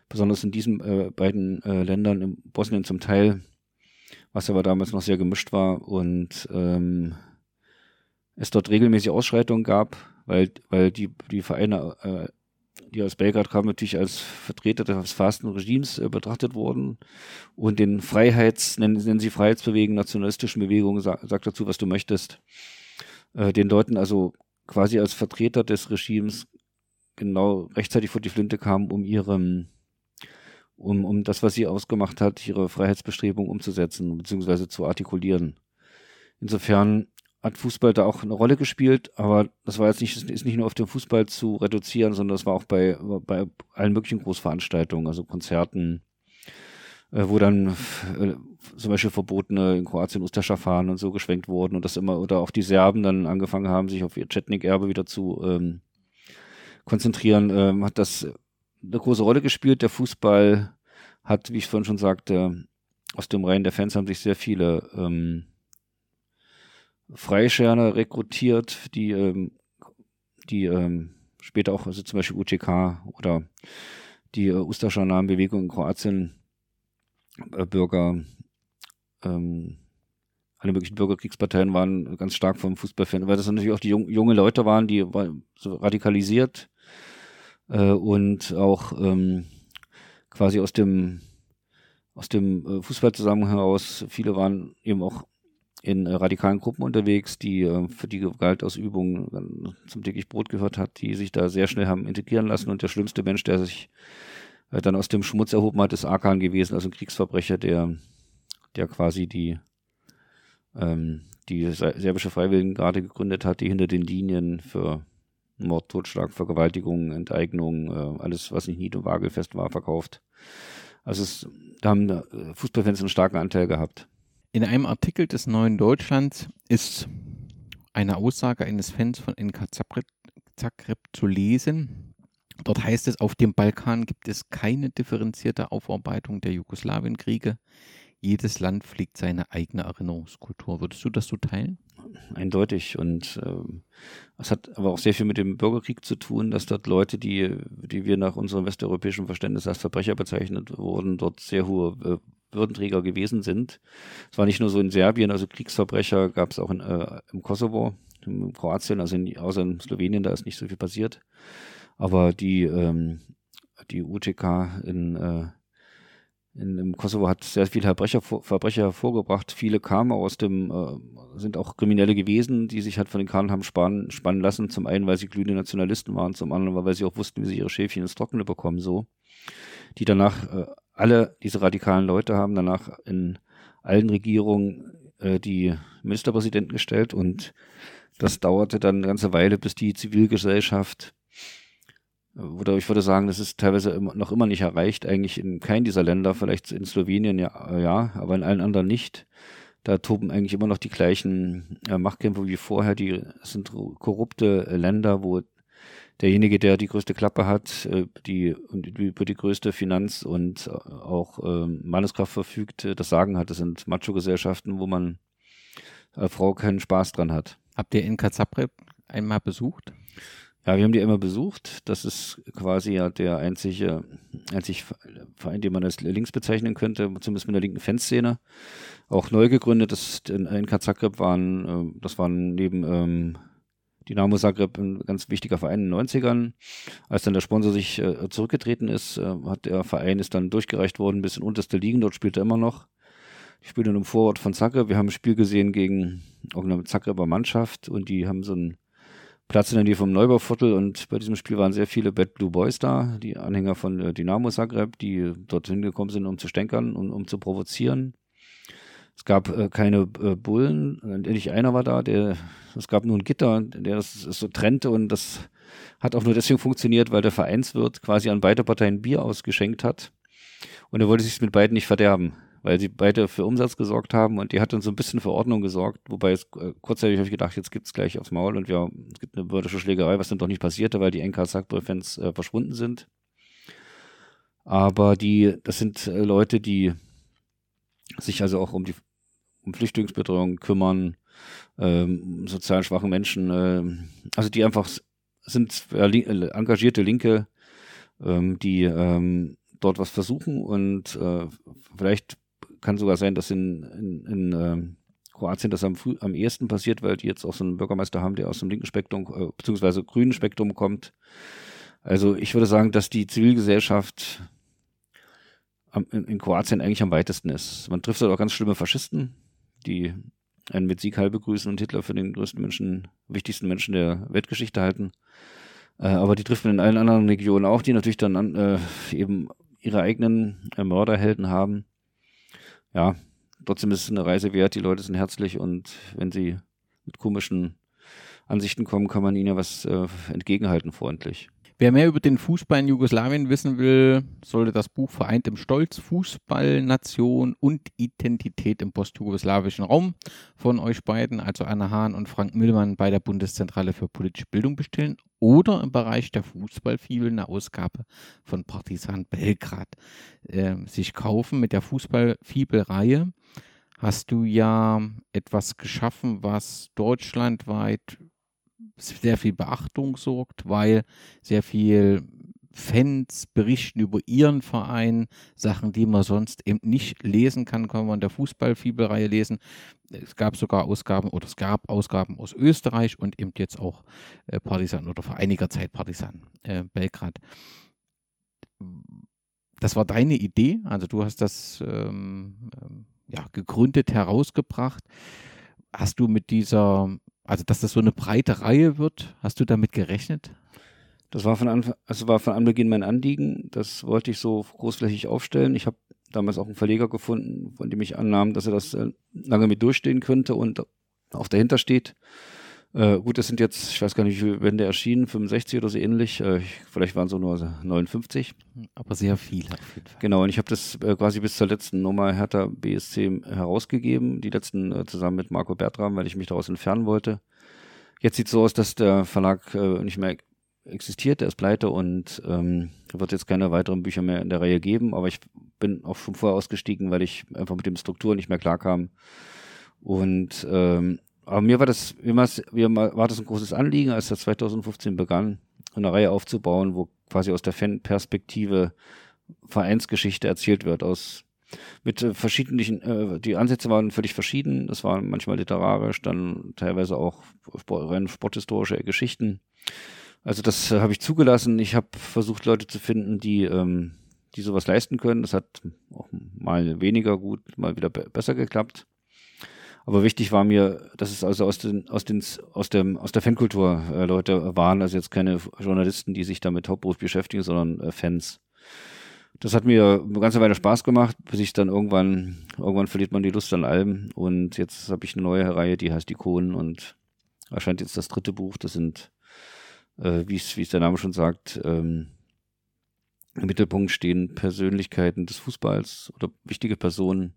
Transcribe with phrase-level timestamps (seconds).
[0.08, 3.42] besonders in diesen äh, beiden äh, Ländern, in Bosnien zum Teil,
[4.32, 7.14] was aber damals noch sehr gemischt war und ähm,
[8.36, 9.96] es dort regelmäßig Ausschreitungen gab,
[10.26, 12.28] weil, weil die, die Vereine äh,
[12.90, 16.98] die aus Belgrad kamen, natürlich als Vertreter des fasten Regimes äh, betrachtet wurden
[17.56, 22.40] und den Freiheits, nennen, nennen sie Freiheitsbewegungen, nationalistischen Bewegungen, sag, sag dazu, was du möchtest,
[23.34, 24.32] äh, den Leuten also
[24.66, 26.46] quasi als Vertreter des Regimes
[27.16, 29.68] genau rechtzeitig vor die Flinte kamen, um ihrem
[30.80, 34.66] um, um das, was sie ausgemacht hat, ihre Freiheitsbestrebung umzusetzen bzw.
[34.66, 35.56] zu artikulieren.
[36.40, 37.06] Insofern
[37.42, 40.66] hat Fußball da auch eine Rolle gespielt, aber das war jetzt nicht, ist nicht nur
[40.66, 45.24] auf den Fußball zu reduzieren, sondern das war auch bei, bei allen möglichen Großveranstaltungen, also
[45.24, 46.02] Konzerten,
[47.12, 47.68] äh, wo dann
[48.18, 48.34] äh,
[48.76, 52.50] zum Beispiel verbotene in Kroatien Ustascha-Fahnen und so geschwenkt wurden und das immer, oder auch
[52.50, 55.80] die Serben dann angefangen haben, sich auf ihr Chetnik-Erbe wieder zu ähm,
[56.84, 58.26] konzentrieren, ähm, hat das
[58.82, 59.82] eine große Rolle gespielt.
[59.82, 60.74] Der Fußball
[61.24, 62.64] hat, wie ich vorhin schon sagte,
[63.14, 65.46] aus dem Reihen der Fans haben sich sehr viele ähm,
[67.12, 69.52] Freischärner rekrutiert, die, ähm,
[70.48, 73.42] die ähm, später auch, also zum Beispiel UTK oder
[74.34, 76.34] die äh, Ustascha-Namen-Bewegung in Kroatien,
[77.56, 78.22] äh, Bürger,
[79.24, 79.78] ähm,
[80.58, 84.34] alle möglichen Bürgerkriegsparteien waren ganz stark vom Fußballfan, weil das natürlich auch die jung, junge
[84.34, 86.68] Leute waren, die waren so radikalisiert
[87.70, 89.46] äh, und auch ähm,
[90.28, 91.20] quasi aus dem
[92.14, 95.24] aus dem äh, Fußballzusammenhang heraus, viele waren eben auch
[95.82, 101.00] in äh, radikalen Gruppen unterwegs, die äh, für die Gewaltausübung zum täglich Brot gehört hat,
[101.00, 102.70] die sich da sehr schnell haben integrieren lassen.
[102.70, 103.88] Und der schlimmste Mensch, der sich
[104.70, 107.96] äh, dann aus dem Schmutz erhoben hat, ist Arkan gewesen, also ein Kriegsverbrecher, der,
[108.76, 109.58] der quasi die,
[110.76, 115.04] ähm, die serbische Freiwilligengarde gegründet hat, die hinter den Linien für
[115.60, 120.22] Mord, Totschlag, Vergewaltigung, Enteignung, äh, alles, was nicht nied- und wagelfest war, verkauft.
[121.04, 121.48] Also es,
[121.80, 122.22] da haben äh,
[122.54, 124.08] Fußballfans einen starken Anteil gehabt.
[124.52, 127.08] In einem Artikel des Neuen Deutschlands ist
[127.92, 130.06] eine Aussage eines Fans von NK Zagreb,
[130.56, 132.14] Zagreb zu lesen.
[132.64, 137.58] Dort heißt es, auf dem Balkan gibt es keine differenzierte Aufarbeitung der Jugoslawienkriege.
[138.20, 140.80] Jedes Land pflegt seine eigene Erinnerungskultur.
[140.80, 141.78] Würdest du das so teilen?
[142.34, 142.98] Eindeutig.
[142.98, 143.82] Und ähm,
[144.38, 147.56] es hat aber auch sehr viel mit dem Bürgerkrieg zu tun, dass dort Leute, die,
[147.68, 152.18] die wir nach unserem westeuropäischen Verständnis als Verbrecher bezeichnet wurden, dort sehr hohe äh,
[152.52, 153.80] Würdenträger gewesen sind.
[154.32, 157.42] Es war nicht nur so in Serbien, also Kriegsverbrecher gab es auch in, äh, im
[157.42, 157.94] Kosovo,
[158.26, 161.20] in Kroatien, also in, außer in Slowenien, da ist nicht so viel passiert.
[161.96, 163.20] Aber die, ähm,
[163.90, 165.48] die UTK in, äh,
[166.54, 169.52] in, im Kosovo hat sehr viele Verbrecher, Verbrecher hervorgebracht.
[169.52, 173.50] Viele kamen aus dem, äh, sind auch Kriminelle gewesen, die sich halt von den Kahlen
[173.50, 174.68] haben spannen, spannen lassen.
[174.68, 177.58] Zum einen, weil sie glühende Nationalisten waren, zum anderen, weil sie auch wussten, wie sie
[177.58, 179.06] ihre Schäfchen ins Trockene bekommen, so.
[179.98, 183.38] Die danach äh, alle diese radikalen Leute haben danach in
[183.82, 187.54] allen Regierungen äh, die Ministerpräsidenten gestellt und
[188.18, 191.14] das dauerte dann eine ganze Weile, bis die Zivilgesellschaft
[192.36, 196.02] oder ich würde sagen, das ist teilweise noch immer nicht erreicht, eigentlich in keinem dieser
[196.02, 199.26] Länder, vielleicht in Slowenien ja, ja, aber in allen anderen nicht.
[199.82, 202.94] Da toben eigentlich immer noch die gleichen äh, Machtkämpfe wie vorher.
[202.94, 205.40] Die sind korrupte Länder, wo
[206.20, 211.38] derjenige, der die größte Klappe hat, äh, die über die größte Finanz- und äh, auch
[211.42, 213.50] ähm, Manneskraft verfügt, äh, das Sagen hat.
[213.50, 215.18] Das sind Macho-Gesellschaften, wo man
[216.12, 217.58] als Frau keinen Spaß dran hat.
[217.74, 218.72] Habt ihr in Zagreb
[219.08, 219.92] einmal besucht?
[220.66, 221.78] Ja, wir haben die einmal besucht.
[221.88, 224.04] Das ist quasi ja der einzige,
[224.52, 224.82] einzige
[225.36, 228.38] Verein, den man als links bezeichnen könnte, zumindest mit der linken Fanszene.
[229.08, 229.90] Auch neu gegründet.
[229.92, 233.38] Das in Zagreb waren, das waren neben ähm,
[234.08, 236.52] Dynamo Zagreb ein ganz wichtiger Verein in den 90ern.
[237.08, 240.98] Als dann der Sponsor sich äh, zurückgetreten ist, äh, hat der Verein ist dann durchgereicht
[240.98, 242.00] worden bis in unterste Ligen.
[242.00, 242.86] Dort spielt er immer noch.
[243.62, 244.88] Ich spiele in einem Vorort von Zagreb.
[244.88, 246.22] Wir haben ein Spiel gesehen gegen
[246.54, 248.76] auch eine Zagreber Mannschaft und die haben so einen
[249.50, 252.50] Platz in der Nähe vom Neubauviertel und bei diesem Spiel waren sehr viele Bad Blue
[252.50, 256.94] Boys da, die Anhänger von äh, Dynamo Zagreb, die dorthin gekommen sind, um zu stänkern
[256.94, 258.14] und um zu provozieren.
[259.16, 262.36] Es gab äh, keine äh, Bullen, endlich einer war da, der,
[262.76, 265.40] es gab nur ein Gitter, der das, das so trennte und das
[265.98, 270.12] hat auch nur deswegen funktioniert, weil der Vereinswirt quasi an beide Parteien Bier ausgeschenkt hat.
[270.90, 274.38] Und er wollte sich mit beiden nicht verderben, weil sie beide für Umsatz gesorgt haben
[274.38, 277.26] und die hat dann so ein bisschen für Ordnung gesorgt, wobei es äh, kurzzeitig habe
[277.26, 280.18] ich gedacht, jetzt gibt es gleich aufs Maul und ja, es gibt eine bürgische Schlägerei,
[280.18, 283.06] was dann doch nicht passierte, weil die NK Sackball-Fans äh, verschwunden sind.
[284.64, 286.92] Aber die, das sind äh, Leute, die
[288.18, 288.94] sich also auch um die
[289.62, 291.16] um Flüchtlingsbetreuung kümmern,
[291.78, 294.88] ähm, sozial schwachen Menschen, äh, also die einfach
[295.42, 297.46] sind äh, engagierte Linke,
[298.22, 301.46] ähm, die ähm, dort was versuchen und äh,
[301.96, 302.36] vielleicht
[302.80, 304.82] kann sogar sein, dass in, in, in äh,
[305.32, 308.48] Kroatien das am, am ehesten passiert, weil die jetzt auch so einen Bürgermeister haben, der
[308.48, 311.12] aus dem linken Spektrum, äh, beziehungsweise grünen Spektrum kommt.
[312.02, 314.42] Also ich würde sagen, dass die Zivilgesellschaft
[316.12, 317.90] in Kroatien eigentlich am weitesten ist.
[317.90, 319.34] Man trifft dort auch ganz schlimme Faschisten,
[319.86, 320.14] die
[320.70, 324.80] einen mit Sieg halb begrüßen und Hitler für den größten Menschen, wichtigsten Menschen der Weltgeschichte
[324.80, 325.12] halten.
[325.98, 328.78] Äh, aber die trifft man in allen anderen Regionen auch, die natürlich dann an, äh,
[329.12, 329.48] eben
[329.80, 331.84] ihre eigenen äh, Mörderhelden haben.
[332.94, 333.14] Ja,
[333.64, 334.74] trotzdem ist es eine Reise wert.
[334.74, 336.56] Die Leute sind herzlich und wenn sie
[337.04, 337.78] mit komischen
[338.46, 341.50] Ansichten kommen, kann man ihnen ja was äh, entgegenhalten, freundlich.
[341.80, 345.98] Wer mehr über den Fußball in Jugoslawien wissen will, sollte das Buch Vereint im Stolz,
[345.98, 350.14] Fußball, Nation und Identität im postjugoslawischen Raum
[350.56, 354.76] von euch beiden, also Anna Hahn und Frank Müllmann bei der Bundeszentrale für politische Bildung
[354.76, 358.04] bestellen oder im Bereich der Fußballfibel eine Ausgabe
[358.44, 359.88] von Partisan Belgrad
[360.48, 361.60] äh, sich kaufen.
[361.60, 363.32] Mit der Fußballfibel-Reihe
[363.98, 365.00] hast du ja
[365.32, 368.18] etwas geschaffen, was deutschlandweit
[368.96, 371.02] sehr viel Beachtung sorgt, weil
[371.42, 372.22] sehr viel
[372.72, 375.26] Fans berichten über ihren Verein,
[375.56, 379.58] Sachen, die man sonst eben nicht lesen kann, kann man in der Fußballfibelreihe lesen.
[380.10, 384.04] Es gab sogar Ausgaben oder es gab Ausgaben aus Österreich und eben jetzt auch
[384.46, 387.38] äh, Partisan oder vor einiger Zeit Partisan äh, Belgrad.
[389.80, 395.04] Das war deine Idee, also du hast das ähm, ähm ja, gegründet, herausgebracht.
[395.92, 397.16] Hast du mit dieser
[397.50, 400.52] also, dass das so eine breite Reihe wird, hast du damit gerechnet?
[401.30, 403.66] Das war von Anfang, also war von Anbeginn mein Anliegen.
[403.72, 405.74] Das wollte ich so großflächig aufstellen.
[405.74, 405.96] Ich habe
[406.30, 409.82] damals auch einen Verleger gefunden, von dem ich annahm, dass er das äh, lange mit
[409.82, 410.86] durchstehen könnte und
[411.32, 412.14] auch dahinter steht.
[412.92, 415.88] Äh, gut, das sind jetzt, ich weiß gar nicht, wie viele Bände erschienen, 65 oder
[415.88, 416.40] so ähnlich.
[416.40, 416.60] Äh,
[416.90, 418.52] vielleicht waren es nur 59.
[418.96, 420.18] Aber sehr viel auf jeden Fall.
[420.20, 424.40] Genau, und ich habe das äh, quasi bis zur letzten Nummer Hertha BSC herausgegeben.
[424.40, 427.40] Die letzten äh, zusammen mit Marco Bertram, weil ich mich daraus entfernen wollte.
[428.20, 430.36] Jetzt sieht es so aus, dass der Verlag äh, nicht mehr
[430.84, 434.80] existiert, der ist pleite und ähm, wird jetzt keine weiteren Bücher mehr in der Reihe
[434.80, 435.14] geben.
[435.14, 435.38] Aber ich
[435.78, 439.10] bin auch schon vorher ausgestiegen, weil ich einfach mit dem Struktur nicht mehr klarkam.
[440.00, 441.20] Und ähm,
[441.50, 445.58] aber mir war das, mir war das ein großes Anliegen, als das 2015 begann,
[445.94, 448.92] eine Reihe aufzubauen, wo quasi aus der Fanperspektive
[449.66, 451.44] Vereinsgeschichte erzählt wird, aus
[452.04, 454.86] mit äh, verschiedenen, äh, die Ansätze waren völlig verschieden.
[454.86, 457.42] Das waren manchmal literarisch, dann teilweise auch
[457.88, 459.60] rein sporthistorische Geschichten.
[460.42, 461.78] Also das äh, habe ich zugelassen.
[461.78, 464.12] Ich habe versucht, Leute zu finden, die, ähm,
[464.54, 465.42] die sowas leisten können.
[465.42, 465.82] Das hat
[466.14, 469.06] auch mal weniger gut, mal wieder besser geklappt.
[470.06, 473.42] Aber wichtig war mir, dass es also aus den, aus den, aus dem, aus der
[473.42, 478.12] Fankultur äh, Leute waren, also jetzt keine Journalisten, die sich damit hauptberuflich beschäftigen, sondern äh,
[478.12, 478.60] Fans.
[479.58, 483.42] Das hat mir eine ganze Weile Spaß gemacht, bis ich dann irgendwann, irgendwann verliert man
[483.42, 487.16] die Lust an Alben und jetzt habe ich eine neue Reihe, die heißt Ikonen und
[487.70, 488.78] erscheint jetzt das dritte Buch.
[488.78, 489.30] Das sind,
[490.16, 492.28] äh, wie es der Name schon sagt, ähm,
[493.54, 497.54] im Mittelpunkt stehen Persönlichkeiten des Fußballs oder wichtige Personen,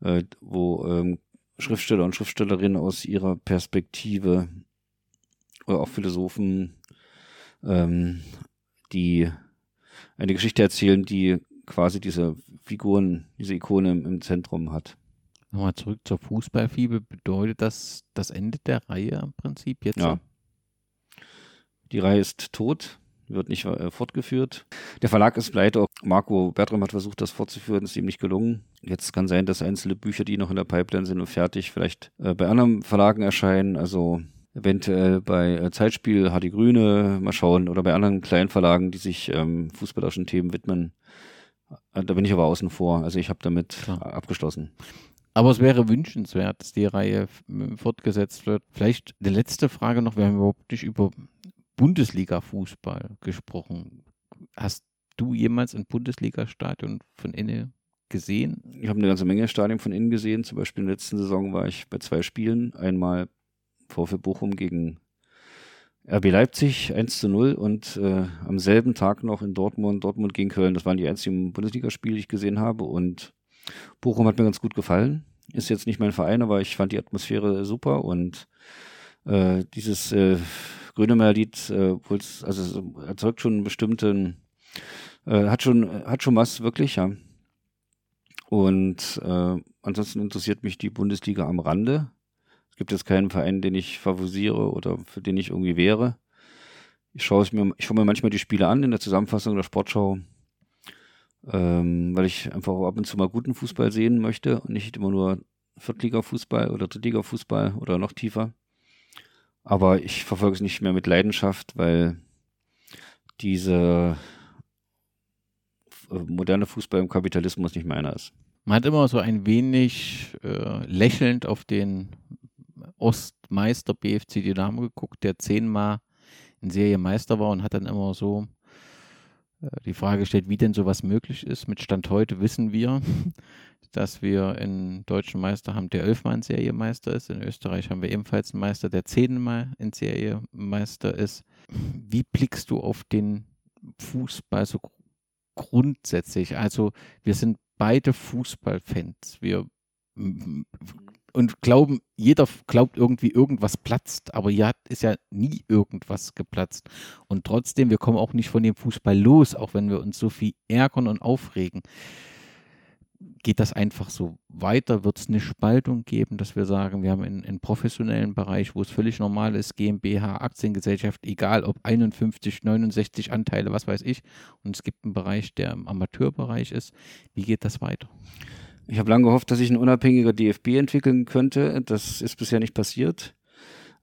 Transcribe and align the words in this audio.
äh, 0.00 0.22
wo 0.40 0.86
ähm, 0.86 1.18
Schriftsteller 1.60 2.04
und 2.04 2.14
Schriftstellerinnen 2.14 2.76
aus 2.76 3.04
ihrer 3.04 3.36
Perspektive 3.36 4.48
oder 5.66 5.80
auch 5.80 5.88
Philosophen, 5.88 6.74
ähm, 7.62 8.22
die 8.92 9.30
eine 10.16 10.34
Geschichte 10.34 10.62
erzählen, 10.62 11.02
die 11.02 11.38
quasi 11.66 12.00
diese 12.00 12.36
Figuren, 12.62 13.26
diese 13.38 13.54
Ikone 13.54 13.92
im, 13.92 14.20
Zentrum 14.20 14.72
hat. 14.72 14.96
Nochmal 15.50 15.74
zurück 15.74 16.00
zur 16.04 16.18
Fußballfibel. 16.18 17.00
Bedeutet 17.00 17.60
das 17.60 18.04
das 18.14 18.30
Ende 18.30 18.58
der 18.66 18.88
Reihe 18.88 19.20
im 19.22 19.32
Prinzip 19.32 19.84
jetzt? 19.84 19.98
Ja. 19.98 20.18
Die 21.92 21.98
Reihe 21.98 22.20
ist 22.20 22.52
tot 22.52 23.00
wird 23.30 23.48
nicht 23.48 23.64
äh, 23.64 23.90
fortgeführt. 23.90 24.66
Der 25.02 25.08
Verlag 25.08 25.36
ist 25.36 25.50
pleite. 25.50 25.86
Marco 26.02 26.52
Bertram 26.52 26.82
hat 26.82 26.90
versucht, 26.90 27.20
das 27.20 27.30
fortzuführen, 27.30 27.84
ist 27.84 27.96
ihm 27.96 28.04
nicht 28.04 28.20
gelungen. 28.20 28.64
Jetzt 28.82 29.12
kann 29.12 29.28
sein, 29.28 29.46
dass 29.46 29.62
einzelne 29.62 29.96
Bücher, 29.96 30.24
die 30.24 30.36
noch 30.36 30.50
in 30.50 30.56
der 30.56 30.64
Pipeline 30.64 31.06
sind 31.06 31.20
und 31.20 31.26
fertig, 31.26 31.70
vielleicht 31.70 32.10
äh, 32.18 32.34
bei 32.34 32.48
anderen 32.48 32.82
Verlagen 32.82 33.22
erscheinen. 33.22 33.76
Also 33.76 34.20
eventuell 34.54 35.20
bei 35.20 35.54
äh, 35.54 35.70
Zeitspiel, 35.70 36.32
Hardy 36.32 36.50
Grüne, 36.50 37.18
mal 37.20 37.32
schauen, 37.32 37.68
oder 37.68 37.82
bei 37.82 37.94
anderen 37.94 38.20
kleinen 38.20 38.48
Verlagen, 38.48 38.90
die 38.90 38.98
sich 38.98 39.30
ähm, 39.32 39.70
fußballerischen 39.70 40.26
Themen 40.26 40.52
widmen. 40.52 40.92
Äh, 41.94 42.04
da 42.04 42.14
bin 42.14 42.24
ich 42.24 42.32
aber 42.32 42.44
außen 42.44 42.70
vor. 42.70 43.04
Also 43.04 43.18
ich 43.18 43.28
habe 43.28 43.40
damit 43.42 43.68
Klar. 43.82 44.14
abgeschlossen. 44.14 44.70
Aber 45.32 45.50
es 45.50 45.60
wäre 45.60 45.88
wünschenswert, 45.88 46.60
dass 46.60 46.72
die 46.72 46.86
Reihe 46.86 47.28
fortgesetzt 47.76 48.46
wird. 48.46 48.64
Vielleicht 48.72 49.14
die 49.20 49.30
letzte 49.30 49.68
Frage 49.68 50.02
noch. 50.02 50.16
Wir 50.16 50.26
haben 50.26 50.36
überhaupt 50.36 50.70
nicht 50.72 50.82
über 50.82 51.10
Bundesliga-Fußball 51.80 53.16
gesprochen. 53.22 54.02
Hast 54.54 54.84
du 55.16 55.32
jemals 55.32 55.74
ein 55.74 55.86
Bundesliga-Stadion 55.86 57.00
von 57.16 57.32
innen 57.32 57.72
gesehen? 58.10 58.62
Ich 58.82 58.90
habe 58.90 58.98
eine 58.98 59.08
ganze 59.08 59.24
Menge 59.24 59.48
Stadien 59.48 59.78
von 59.78 59.90
innen 59.90 60.10
gesehen. 60.10 60.44
Zum 60.44 60.58
Beispiel 60.58 60.82
in 60.82 60.88
der 60.88 60.96
letzten 60.96 61.16
Saison 61.16 61.54
war 61.54 61.66
ich 61.66 61.88
bei 61.88 61.96
zwei 61.96 62.20
Spielen. 62.20 62.74
Einmal 62.74 63.30
VfB 63.88 64.18
Bochum 64.18 64.56
gegen 64.56 65.00
RB 66.06 66.26
Leipzig 66.26 66.94
1 66.94 67.18
zu 67.18 67.30
0 67.30 67.54
und 67.54 67.96
äh, 67.96 68.26
am 68.46 68.58
selben 68.58 68.92
Tag 68.92 69.24
noch 69.24 69.40
in 69.40 69.54
Dortmund, 69.54 70.04
Dortmund 70.04 70.34
gegen 70.34 70.50
Köln. 70.50 70.74
Das 70.74 70.84
waren 70.84 70.98
die 70.98 71.08
einzigen 71.08 71.54
Bundesligaspiele, 71.54 72.16
die 72.16 72.20
ich 72.20 72.28
gesehen 72.28 72.58
habe 72.58 72.84
und 72.84 73.32
Bochum 74.02 74.26
hat 74.26 74.36
mir 74.36 74.44
ganz 74.44 74.60
gut 74.60 74.74
gefallen. 74.74 75.24
Ist 75.54 75.70
jetzt 75.70 75.86
nicht 75.86 75.98
mein 75.98 76.12
Verein, 76.12 76.42
aber 76.42 76.60
ich 76.60 76.76
fand 76.76 76.92
die 76.92 76.98
Atmosphäre 76.98 77.64
super 77.64 78.04
und 78.04 78.48
äh, 79.24 79.64
dieses 79.72 80.12
äh, 80.12 80.36
Grönemeyer-Lied, 80.94 81.70
äh, 81.70 81.96
also 82.44 82.94
erzeugt 83.06 83.40
schon 83.40 83.54
einen 83.54 83.64
bestimmten, 83.64 84.36
äh, 85.26 85.48
hat 85.48 85.62
schon, 85.62 86.04
hat 86.04 86.22
schon 86.22 86.36
was 86.36 86.60
wirklich, 86.60 86.96
ja. 86.96 87.10
Und 88.48 89.20
äh, 89.24 89.56
ansonsten 89.82 90.20
interessiert 90.20 90.64
mich 90.64 90.76
die 90.76 90.90
Bundesliga 90.90 91.46
am 91.46 91.60
Rande. 91.60 92.10
Es 92.70 92.76
gibt 92.76 92.90
jetzt 92.90 93.04
keinen 93.04 93.30
Verein, 93.30 93.62
den 93.62 93.74
ich 93.74 93.98
favorisiere 93.98 94.72
oder 94.72 94.98
für 94.98 95.22
den 95.22 95.36
ich 95.36 95.50
irgendwie 95.50 95.76
wäre. 95.76 96.16
Ich 97.12 97.24
schaue 97.24 97.46
mir, 97.52 97.72
ich 97.76 97.86
schaue 97.86 97.96
mir 97.96 98.04
manchmal 98.04 98.30
die 98.30 98.38
Spiele 98.38 98.66
an 98.66 98.82
in 98.82 98.90
der 98.90 99.00
Zusammenfassung 99.00 99.56
der 99.56 99.62
Sportschau, 99.62 100.18
ähm, 101.46 102.16
weil 102.16 102.26
ich 102.26 102.52
einfach 102.52 102.72
ab 102.82 102.96
und 102.96 103.06
zu 103.06 103.16
mal 103.16 103.28
guten 103.28 103.54
Fußball 103.54 103.92
sehen 103.92 104.20
möchte 104.20 104.60
und 104.60 104.70
nicht 104.70 104.96
immer 104.96 105.10
nur 105.10 105.38
Viertliga-Fußball 105.78 106.70
oder 106.70 106.86
Drittliga-Fußball 106.86 107.74
oder 107.74 107.98
noch 107.98 108.12
tiefer. 108.12 108.52
Aber 109.70 110.02
ich 110.02 110.24
verfolge 110.24 110.56
es 110.56 110.60
nicht 110.60 110.80
mehr 110.80 110.92
mit 110.92 111.06
Leidenschaft, 111.06 111.76
weil 111.76 112.16
diese 113.40 114.16
äh, 116.10 116.18
moderne 116.26 116.66
Fußball 116.66 116.98
im 116.98 117.08
Kapitalismus 117.08 117.76
nicht 117.76 117.86
meiner 117.86 118.12
ist. 118.12 118.32
Man 118.64 118.74
hat 118.74 118.84
immer 118.84 119.06
so 119.06 119.20
ein 119.20 119.46
wenig 119.46 120.36
äh, 120.42 120.84
lächelnd 120.86 121.46
auf 121.46 121.64
den 121.64 122.08
Ostmeister 122.98 123.94
BFC 123.94 124.42
Dynamo 124.42 124.80
geguckt, 124.80 125.22
der 125.22 125.38
zehnmal 125.38 126.00
in 126.60 126.70
Serie 126.70 126.98
Meister 126.98 127.38
war 127.38 127.50
und 127.50 127.62
hat 127.62 127.74
dann 127.74 127.86
immer 127.86 128.12
so 128.12 128.48
äh, 129.62 129.68
die 129.84 129.94
Frage 129.94 130.22
gestellt, 130.22 130.48
wie 130.48 130.56
denn 130.56 130.74
sowas 130.74 131.04
möglich 131.04 131.46
ist. 131.46 131.68
Mit 131.68 131.80
Stand 131.80 132.10
heute 132.10 132.40
wissen 132.40 132.72
wir, 132.72 133.02
dass 133.92 134.22
wir 134.22 134.56
einen 134.56 135.04
deutschen 135.06 135.40
Meister 135.40 135.74
haben, 135.74 135.90
der 135.90 136.04
elfmal 136.04 136.34
in 136.34 136.42
Serie 136.42 136.72
Meister 136.72 137.14
ist. 137.14 137.30
In 137.30 137.42
Österreich 137.42 137.90
haben 137.90 138.02
wir 138.02 138.10
ebenfalls 138.10 138.52
einen 138.52 138.60
Meister, 138.60 138.88
der 138.88 139.04
zehnmal 139.04 139.72
in 139.78 139.92
Serie 139.92 140.42
Meister 140.52 141.14
ist. 141.14 141.44
Wie 141.68 142.22
blickst 142.22 142.70
du 142.70 142.80
auf 142.80 143.04
den 143.04 143.46
Fußball 143.98 144.66
so 144.66 144.80
grundsätzlich? 145.54 146.56
Also 146.56 146.92
wir 147.22 147.34
sind 147.34 147.58
beide 147.78 148.12
Fußballfans. 148.12 149.38
Wir 149.40 149.66
und 151.32 151.60
glauben, 151.60 152.00
jeder 152.16 152.46
glaubt 152.66 152.96
irgendwie, 152.96 153.30
irgendwas 153.30 153.76
platzt, 153.76 154.34
aber 154.34 154.50
ja, 154.50 154.72
ist 154.88 155.02
ja 155.02 155.14
nie 155.30 155.64
irgendwas 155.68 156.34
geplatzt. 156.34 156.88
Und 157.28 157.44
trotzdem, 157.44 157.90
wir 157.90 157.98
kommen 157.98 158.18
auch 158.18 158.32
nicht 158.32 158.50
von 158.50 158.62
dem 158.62 158.74
Fußball 158.74 159.16
los, 159.16 159.54
auch 159.54 159.74
wenn 159.74 159.88
wir 159.88 160.00
uns 160.00 160.18
so 160.18 160.28
viel 160.28 160.54
ärgern 160.68 161.06
und 161.06 161.22
aufregen. 161.22 161.82
Geht 163.42 163.60
das 163.60 163.72
einfach 163.72 164.08
so 164.08 164.38
weiter? 164.48 165.04
Wird 165.04 165.18
es 165.18 165.28
eine 165.28 165.40
Spaltung 165.40 166.04
geben, 166.04 166.38
dass 166.38 166.56
wir 166.56 166.64
sagen, 166.64 167.02
wir 167.02 167.10
haben 167.10 167.22
einen 167.22 167.60
professionellen 167.60 168.34
Bereich, 168.34 168.74
wo 168.74 168.80
es 168.80 168.90
völlig 168.90 169.18
normal 169.18 169.54
ist, 169.54 169.76
GmbH, 169.76 170.36
Aktiengesellschaft, 170.36 171.20
egal 171.26 171.64
ob 171.64 171.76
51, 171.82 172.62
69 172.62 173.32
Anteile, 173.32 173.72
was 173.72 173.86
weiß 173.86 174.02
ich, 174.02 174.22
und 174.64 174.76
es 174.76 174.82
gibt 174.82 175.04
einen 175.04 175.12
Bereich, 175.12 175.54
der 175.54 175.72
im 175.72 175.86
Amateurbereich 175.86 176.72
ist. 176.72 176.92
Wie 177.34 177.42
geht 177.42 177.64
das 177.64 177.80
weiter? 177.80 178.08
Ich 178.86 178.98
habe 178.98 179.10
lange 179.10 179.24
gehofft, 179.24 179.50
dass 179.50 179.58
sich 179.58 179.70
ein 179.70 179.76
unabhängiger 179.76 180.32
DFB 180.32 180.68
entwickeln 180.68 181.24
könnte. 181.24 181.80
Das 181.84 182.22
ist 182.22 182.36
bisher 182.36 182.58
nicht 182.58 182.74
passiert. 182.74 183.34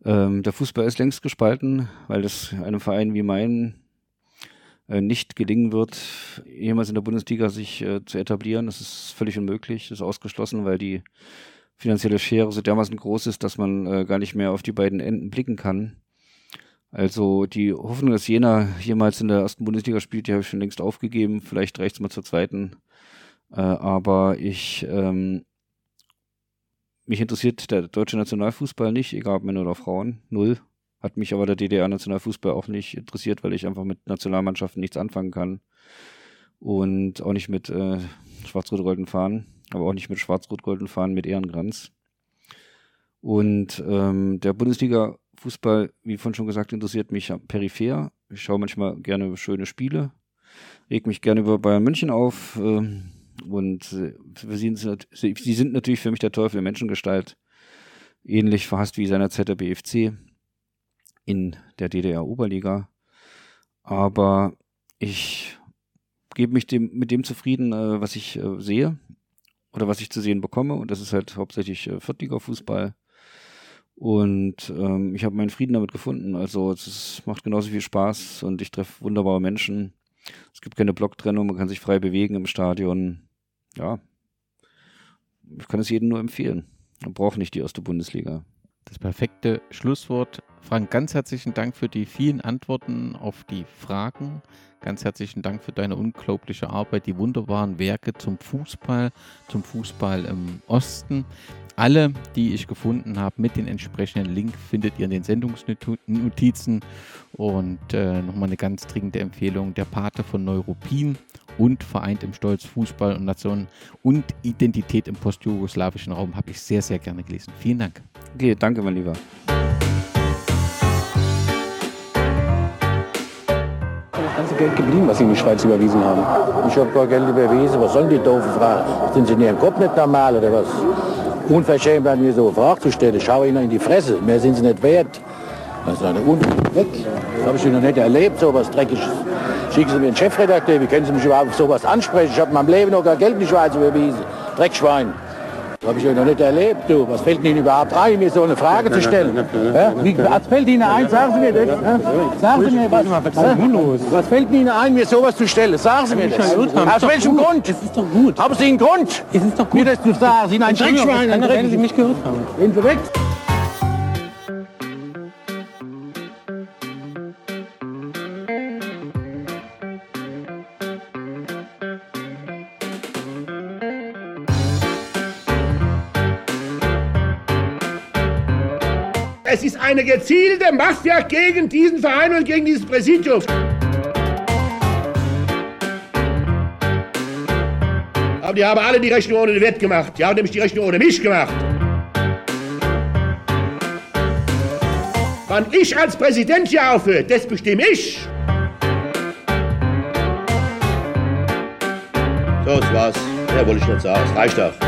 Ähm, 0.05 0.43
der 0.43 0.53
Fußball 0.53 0.85
ist 0.85 0.99
längst 0.99 1.21
gespalten, 1.21 1.89
weil 2.07 2.23
es 2.23 2.53
einem 2.53 2.79
Verein 2.79 3.13
wie 3.13 3.23
mein 3.23 3.75
äh, 3.75 3.86
nicht 4.87 5.35
gelingen 5.35 5.71
wird, 5.73 5.97
jemals 6.45 6.89
in 6.89 6.95
der 6.95 7.01
Bundesliga 7.01 7.49
sich 7.49 7.81
äh, 7.81 8.03
zu 8.05 8.17
etablieren. 8.17 8.67
Das 8.67 8.79
ist 8.81 9.11
völlig 9.11 9.37
unmöglich, 9.37 9.89
das 9.89 9.99
ist 9.99 10.03
ausgeschlossen, 10.03 10.65
weil 10.65 10.77
die 10.77 11.03
finanzielle 11.75 12.19
Schere 12.19 12.51
so 12.51 12.61
dermaßen 12.61 12.95
groß 12.95 13.27
ist, 13.27 13.43
dass 13.43 13.57
man 13.57 13.85
äh, 13.85 14.05
gar 14.05 14.19
nicht 14.19 14.35
mehr 14.35 14.51
auf 14.51 14.63
die 14.63 14.71
beiden 14.71 14.99
Enden 14.99 15.29
blicken 15.29 15.55
kann. 15.55 15.97
Also 16.91 17.45
die 17.45 17.73
Hoffnung, 17.73 18.11
dass 18.11 18.27
Jena 18.27 18.69
jemals 18.79 19.19
in 19.21 19.27
der 19.27 19.39
ersten 19.39 19.65
Bundesliga 19.65 19.99
spielt, 19.99 20.27
die 20.27 20.31
habe 20.31 20.41
ich 20.41 20.47
schon 20.47 20.59
längst 20.59 20.81
aufgegeben. 20.81 21.41
Vielleicht 21.41 21.79
reicht 21.79 21.95
es 21.95 21.99
mal 21.99 22.09
zur 22.09 22.23
zweiten. 22.23 22.77
Äh, 23.51 23.61
aber 23.61 24.37
ich, 24.39 24.85
ähm, 24.89 25.45
mich 27.05 27.21
interessiert 27.21 27.71
der 27.71 27.87
deutsche 27.87 28.17
Nationalfußball 28.17 28.91
nicht, 28.91 29.13
egal 29.13 29.35
ob 29.37 29.43
Männer 29.43 29.61
oder 29.61 29.75
Frauen, 29.75 30.21
null. 30.29 30.59
Hat 30.99 31.15
mich 31.15 31.33
aber 31.33 31.45
der 31.45 31.55
DDR-Nationalfußball 31.55 32.51
auch 32.51 32.67
nicht 32.67 32.97
interessiert, 32.97 33.43
weil 33.43 33.53
ich 33.53 33.67
einfach 33.67 33.83
mit 33.83 34.07
Nationalmannschaften 34.07 34.79
nichts 34.79 34.97
anfangen 34.97 35.31
kann. 35.31 35.61
Und 36.59 37.21
auch 37.21 37.33
nicht 37.33 37.49
mit 37.49 37.69
äh, 37.69 37.99
schwarz-rot-golden 38.45 39.05
Fahnen, 39.05 39.45
aber 39.69 39.85
auch 39.85 39.93
nicht 39.93 40.09
mit 40.09 40.19
schwarz-rot-golden 40.19 40.87
Fahnen 40.87 41.13
mit 41.13 41.27
Ehrenkranz. 41.27 41.91
Und 43.21 43.83
ähm, 43.87 44.39
der 44.39 44.53
Bundesliga-Fußball, 44.53 45.91
wie 46.03 46.17
vorhin 46.17 46.35
schon 46.35 46.47
gesagt, 46.47 46.73
interessiert 46.73 47.11
mich 47.11 47.31
peripher. 47.47 48.11
Ich 48.29 48.41
schaue 48.41 48.59
manchmal 48.59 48.95
gerne 48.99 49.37
schöne 49.37 49.67
Spiele, 49.67 50.11
reg 50.89 51.05
mich 51.05 51.21
gerne 51.21 51.41
über 51.41 51.59
Bayern 51.59 51.83
München 51.83 52.09
auf. 52.09 52.57
Äh, 52.57 53.01
und 53.47 53.83
sie 53.83 54.75
sind, 54.75 55.07
sie 55.11 55.53
sind 55.53 55.73
natürlich 55.73 55.99
für 55.99 56.09
mich 56.09 56.19
der 56.19 56.31
Teufel 56.31 56.55
der 56.55 56.63
Menschengestalt. 56.63 57.37
Ähnlich 58.23 58.65
verhasst 58.67 58.97
wie 58.97 59.05
seinerzeit 59.05 59.47
der 59.47 59.55
BFC 59.55 60.13
in 61.27 61.55
der 61.77 61.89
DDR-Oberliga. 61.89 62.89
Aber 63.83 64.53
ich 64.97 65.57
gebe 66.33 66.53
mich 66.53 66.65
dem, 66.65 66.89
mit 66.93 67.11
dem 67.11 67.23
zufrieden, 67.23 67.73
äh, 67.73 68.01
was 68.01 68.15
ich 68.15 68.37
äh, 68.37 68.59
sehe 68.59 68.97
oder 69.73 69.87
was 69.87 70.01
ich 70.01 70.09
zu 70.09 70.21
sehen 70.21 70.41
bekomme. 70.41 70.73
Und 70.73 70.89
das 70.89 71.01
ist 71.01 71.13
halt 71.13 71.35
hauptsächlich 71.35 71.87
äh, 71.87 71.99
Viertliga-Fußball. 71.99 72.95
Und 73.95 74.69
ähm, 74.69 75.13
ich 75.15 75.25
habe 75.25 75.35
meinen 75.35 75.49
Frieden 75.49 75.73
damit 75.73 75.91
gefunden. 75.91 76.35
Also 76.35 76.71
es 76.71 77.21
macht 77.25 77.43
genauso 77.43 77.69
viel 77.69 77.81
Spaß 77.81 78.43
und 78.43 78.61
ich 78.61 78.71
treffe 78.71 79.03
wunderbare 79.03 79.41
Menschen. 79.41 79.93
Es 80.53 80.61
gibt 80.61 80.75
keine 80.77 80.93
Blocktrennung, 80.93 81.47
man 81.47 81.57
kann 81.57 81.69
sich 81.69 81.79
frei 81.79 81.99
bewegen 81.99 82.35
im 82.35 82.45
Stadion 82.45 83.27
ja, 83.77 83.99
ich 85.59 85.67
kann 85.67 85.79
es 85.79 85.89
jedem 85.89 86.09
nur 86.09 86.19
empfehlen. 86.19 86.65
Man 87.03 87.13
braucht 87.13 87.37
nicht 87.37 87.53
die 87.53 87.59
erste 87.59 87.81
Bundesliga. 87.81 88.43
Das 88.87 88.99
perfekte 88.99 89.61
Schlusswort. 89.69 90.41
Frank, 90.61 90.91
ganz 90.91 91.13
herzlichen 91.13 91.53
Dank 91.53 91.75
für 91.75 91.89
die 91.89 92.05
vielen 92.05 92.41
Antworten 92.41 93.15
auf 93.15 93.43
die 93.43 93.65
Fragen. 93.65 94.41
Ganz 94.79 95.03
herzlichen 95.03 95.41
Dank 95.41 95.63
für 95.63 95.71
deine 95.71 95.95
unglaubliche 95.95 96.69
Arbeit, 96.69 97.05
die 97.05 97.17
wunderbaren 97.17 97.79
Werke 97.79 98.13
zum 98.13 98.37
Fußball, 98.37 99.11
zum 99.49 99.63
Fußball 99.63 100.25
im 100.25 100.61
Osten. 100.67 101.25
Alle, 101.75 102.13
die 102.35 102.53
ich 102.53 102.67
gefunden 102.67 103.19
habe, 103.19 103.41
mit 103.41 103.55
den 103.55 103.67
entsprechenden 103.67 104.33
Link 104.33 104.55
findet 104.55 104.97
ihr 104.97 105.05
in 105.05 105.11
den 105.11 105.23
Sendungsnotizen. 105.23 106.81
Und 107.33 107.93
äh, 107.93 108.21
nochmal 108.21 108.49
eine 108.49 108.57
ganz 108.57 108.87
dringende 108.87 109.19
Empfehlung: 109.19 109.73
Der 109.73 109.85
Pate 109.85 110.23
von 110.23 110.43
Neuruppin 110.43 111.17
und 111.57 111.83
Vereint 111.83 112.23
im 112.23 112.33
Stolz 112.33 112.65
Fußball 112.65 113.15
und 113.15 113.25
Nation 113.25 113.67
und 114.01 114.23
Identität 114.43 115.07
im 115.07 115.15
postjugoslawischen 115.15 116.13
Raum 116.13 116.35
habe 116.35 116.51
ich 116.51 116.61
sehr, 116.61 116.81
sehr 116.81 116.99
gerne 116.99 117.23
gelesen. 117.23 117.53
Vielen 117.59 117.79
Dank. 117.79 118.01
Okay, 118.37 118.53
danke, 118.53 118.83
mein 118.83 118.93
Lieber. 118.93 119.13
Das 124.11 124.35
ganze 124.37 124.53
Geld 124.53 124.75
geblieben, 124.75 125.07
was 125.07 125.17
Sie 125.17 125.23
in 125.23 125.31
die 125.31 125.35
Schweiz 125.35 125.63
überwiesen 125.63 126.03
haben. 126.05 126.21
Ich 126.69 126.77
habe 126.77 126.91
gar 126.93 127.07
Geld 127.07 127.27
überwiesen. 127.27 127.81
Was 127.81 127.93
sollen 127.93 128.09
die 128.11 128.19
doofen 128.19 128.51
Fragen? 128.51 128.83
Sind 129.15 129.25
Sie 129.27 129.33
in 129.33 129.41
Ihrem 129.41 129.57
Kopf 129.57 129.79
nicht 129.79 129.97
normal 129.97 130.35
oder 130.35 130.53
was? 130.53 130.67
Unverschämt 131.49 132.05
an 132.05 132.21
mir 132.21 132.31
so 132.31 132.45
eine 132.45 132.53
Frage 132.55 132.81
zu 132.81 132.91
stellen. 132.91 133.15
Ich 133.15 133.23
schaue 133.23 133.47
Ihnen 133.47 133.63
in 133.63 133.71
die 133.71 133.79
Fresse. 133.79 134.19
Mehr 134.23 134.39
sind 134.39 134.53
Sie 134.53 134.61
nicht 134.61 134.83
wert. 134.83 135.19
Das 135.87 135.95
ist 135.95 136.05
eine 136.05 136.19
Un 136.19 136.39
weg. 136.75 136.85
Das 137.39 137.47
habe 137.47 137.57
ich 137.57 137.65
noch 137.65 137.81
nicht 137.81 137.97
erlebt, 137.97 138.39
so 138.39 138.53
was 138.53 138.69
Dreckiges. 138.69 139.03
Schicken 139.73 139.89
Sie 139.89 139.97
mir 139.97 140.07
einen 140.07 140.15
Chefredakteur, 140.15 140.79
wie 140.79 140.85
können 140.85 141.07
Sie 141.07 141.11
mich 141.11 141.25
überhaupt 141.25 141.49
auf 141.49 141.55
sowas 141.55 141.83
ansprechen? 141.83 142.33
Ich 142.33 142.39
habe 142.39 142.49
in 142.49 142.53
meinem 142.53 142.69
Leben 142.69 142.91
noch 142.91 143.03
gar 143.03 143.15
Geld 143.15 143.33
in 143.33 143.39
die 143.39 143.47
Schweiz 143.47 143.73
überwiesen. 143.73 144.19
Dreckschwein. 144.57 145.11
Das 145.87 145.95
habe 145.95 146.05
ich 146.05 146.17
noch 146.17 146.25
nicht 146.25 146.41
erlebt, 146.41 146.89
du. 146.89 147.07
Was 147.07 147.21
fällt 147.21 147.45
Ihnen 147.45 147.59
überhaupt 147.59 147.93
ein, 147.93 148.19
mir 148.19 148.29
so 148.29 148.43
eine 148.43 148.57
Frage 148.57 148.91
zu 148.91 149.01
stellen? 149.01 149.37
Ja? 149.73 149.93
Wie, 150.03 150.17
was 150.17 150.45
fällt 150.45 150.67
Ihnen 150.67 150.81
ein? 150.81 151.07
Sagen 151.07 151.35
Sie 151.35 151.39
mir 151.39 151.53
das. 151.53 151.65
Ja? 151.65 151.99
Sagen 152.41 152.65
Sie 152.65 152.75
mir, 152.75 152.91
was, 152.91 153.05
was 154.11 154.27
fällt 154.27 154.51
Ihnen 154.51 154.67
ein, 154.67 154.93
mir 154.93 155.05
sowas 155.05 155.37
zu 155.37 155.47
stellen? 155.47 155.77
Sagen 155.77 156.07
Sie 156.07 156.15
mir 156.17 156.27
das. 156.27 156.57
Aus 156.57 157.07
welchem 157.07 157.37
Grund? 157.37 157.69
Es 157.69 157.81
ist 157.81 157.95
doch 157.95 158.03
gut. 158.11 158.37
Haben 158.37 158.55
Sie 158.55 158.65
einen 158.65 158.77
Grund? 158.77 159.23
Es 159.31 159.41
ist 159.41 159.57
doch 159.57 159.69
gut. 159.69 159.79
Mir 159.79 159.85
das 159.85 160.03
zu 160.03 160.13
sagen. 160.13 160.49
Sie 160.49 160.55
sind 160.55 160.63
ein 160.63 160.75
Dreckschwein. 160.75 161.31
Ein 161.31 161.41
wenn 161.47 161.69
Sie 161.69 161.77
mich 161.77 161.95
gehört 161.95 162.17
haben. 162.25 162.45
Gehen 162.59 162.73
Sie 162.75 162.83
weg. 162.83 162.97
Eine 179.87 180.03
gezielte 180.03 180.73
Mafia 180.73 181.21
gegen 181.21 181.69
diesen 181.69 181.99
Verein 181.99 182.35
und 182.35 182.43
gegen 182.43 182.65
dieses 182.65 182.85
Präsidium. 182.85 183.41
Aber 188.41 188.53
die 188.53 188.65
haben 188.65 188.79
alle 188.79 188.99
die 188.99 189.07
Rechnung 189.07 189.39
ohne 189.39 189.53
den 189.53 189.61
Wert 189.61 189.79
gemacht. 189.79 190.11
Die 190.17 190.25
haben 190.25 190.35
nämlich 190.35 190.51
die 190.51 190.59
Rechnung 190.59 190.87
ohne 190.87 190.99
mich 190.99 191.21
gemacht. 191.21 191.53
Wann 195.47 195.65
ich 195.71 195.97
als 195.97 196.17
Präsident 196.17 196.67
hier 196.67 196.91
aufhöre, 196.91 197.23
das 197.23 197.47
bestimme 197.47 197.83
ich. 197.89 198.19
So, 202.65 202.79
das 202.81 202.93
war's. 202.93 203.15
Mehr 203.53 203.65
wollte 203.65 203.81
ich 203.81 203.87
nicht 203.87 204.01
sagen. 204.01 204.21
Es 204.29 204.35
reicht 204.37 204.59
auch. 204.59 204.86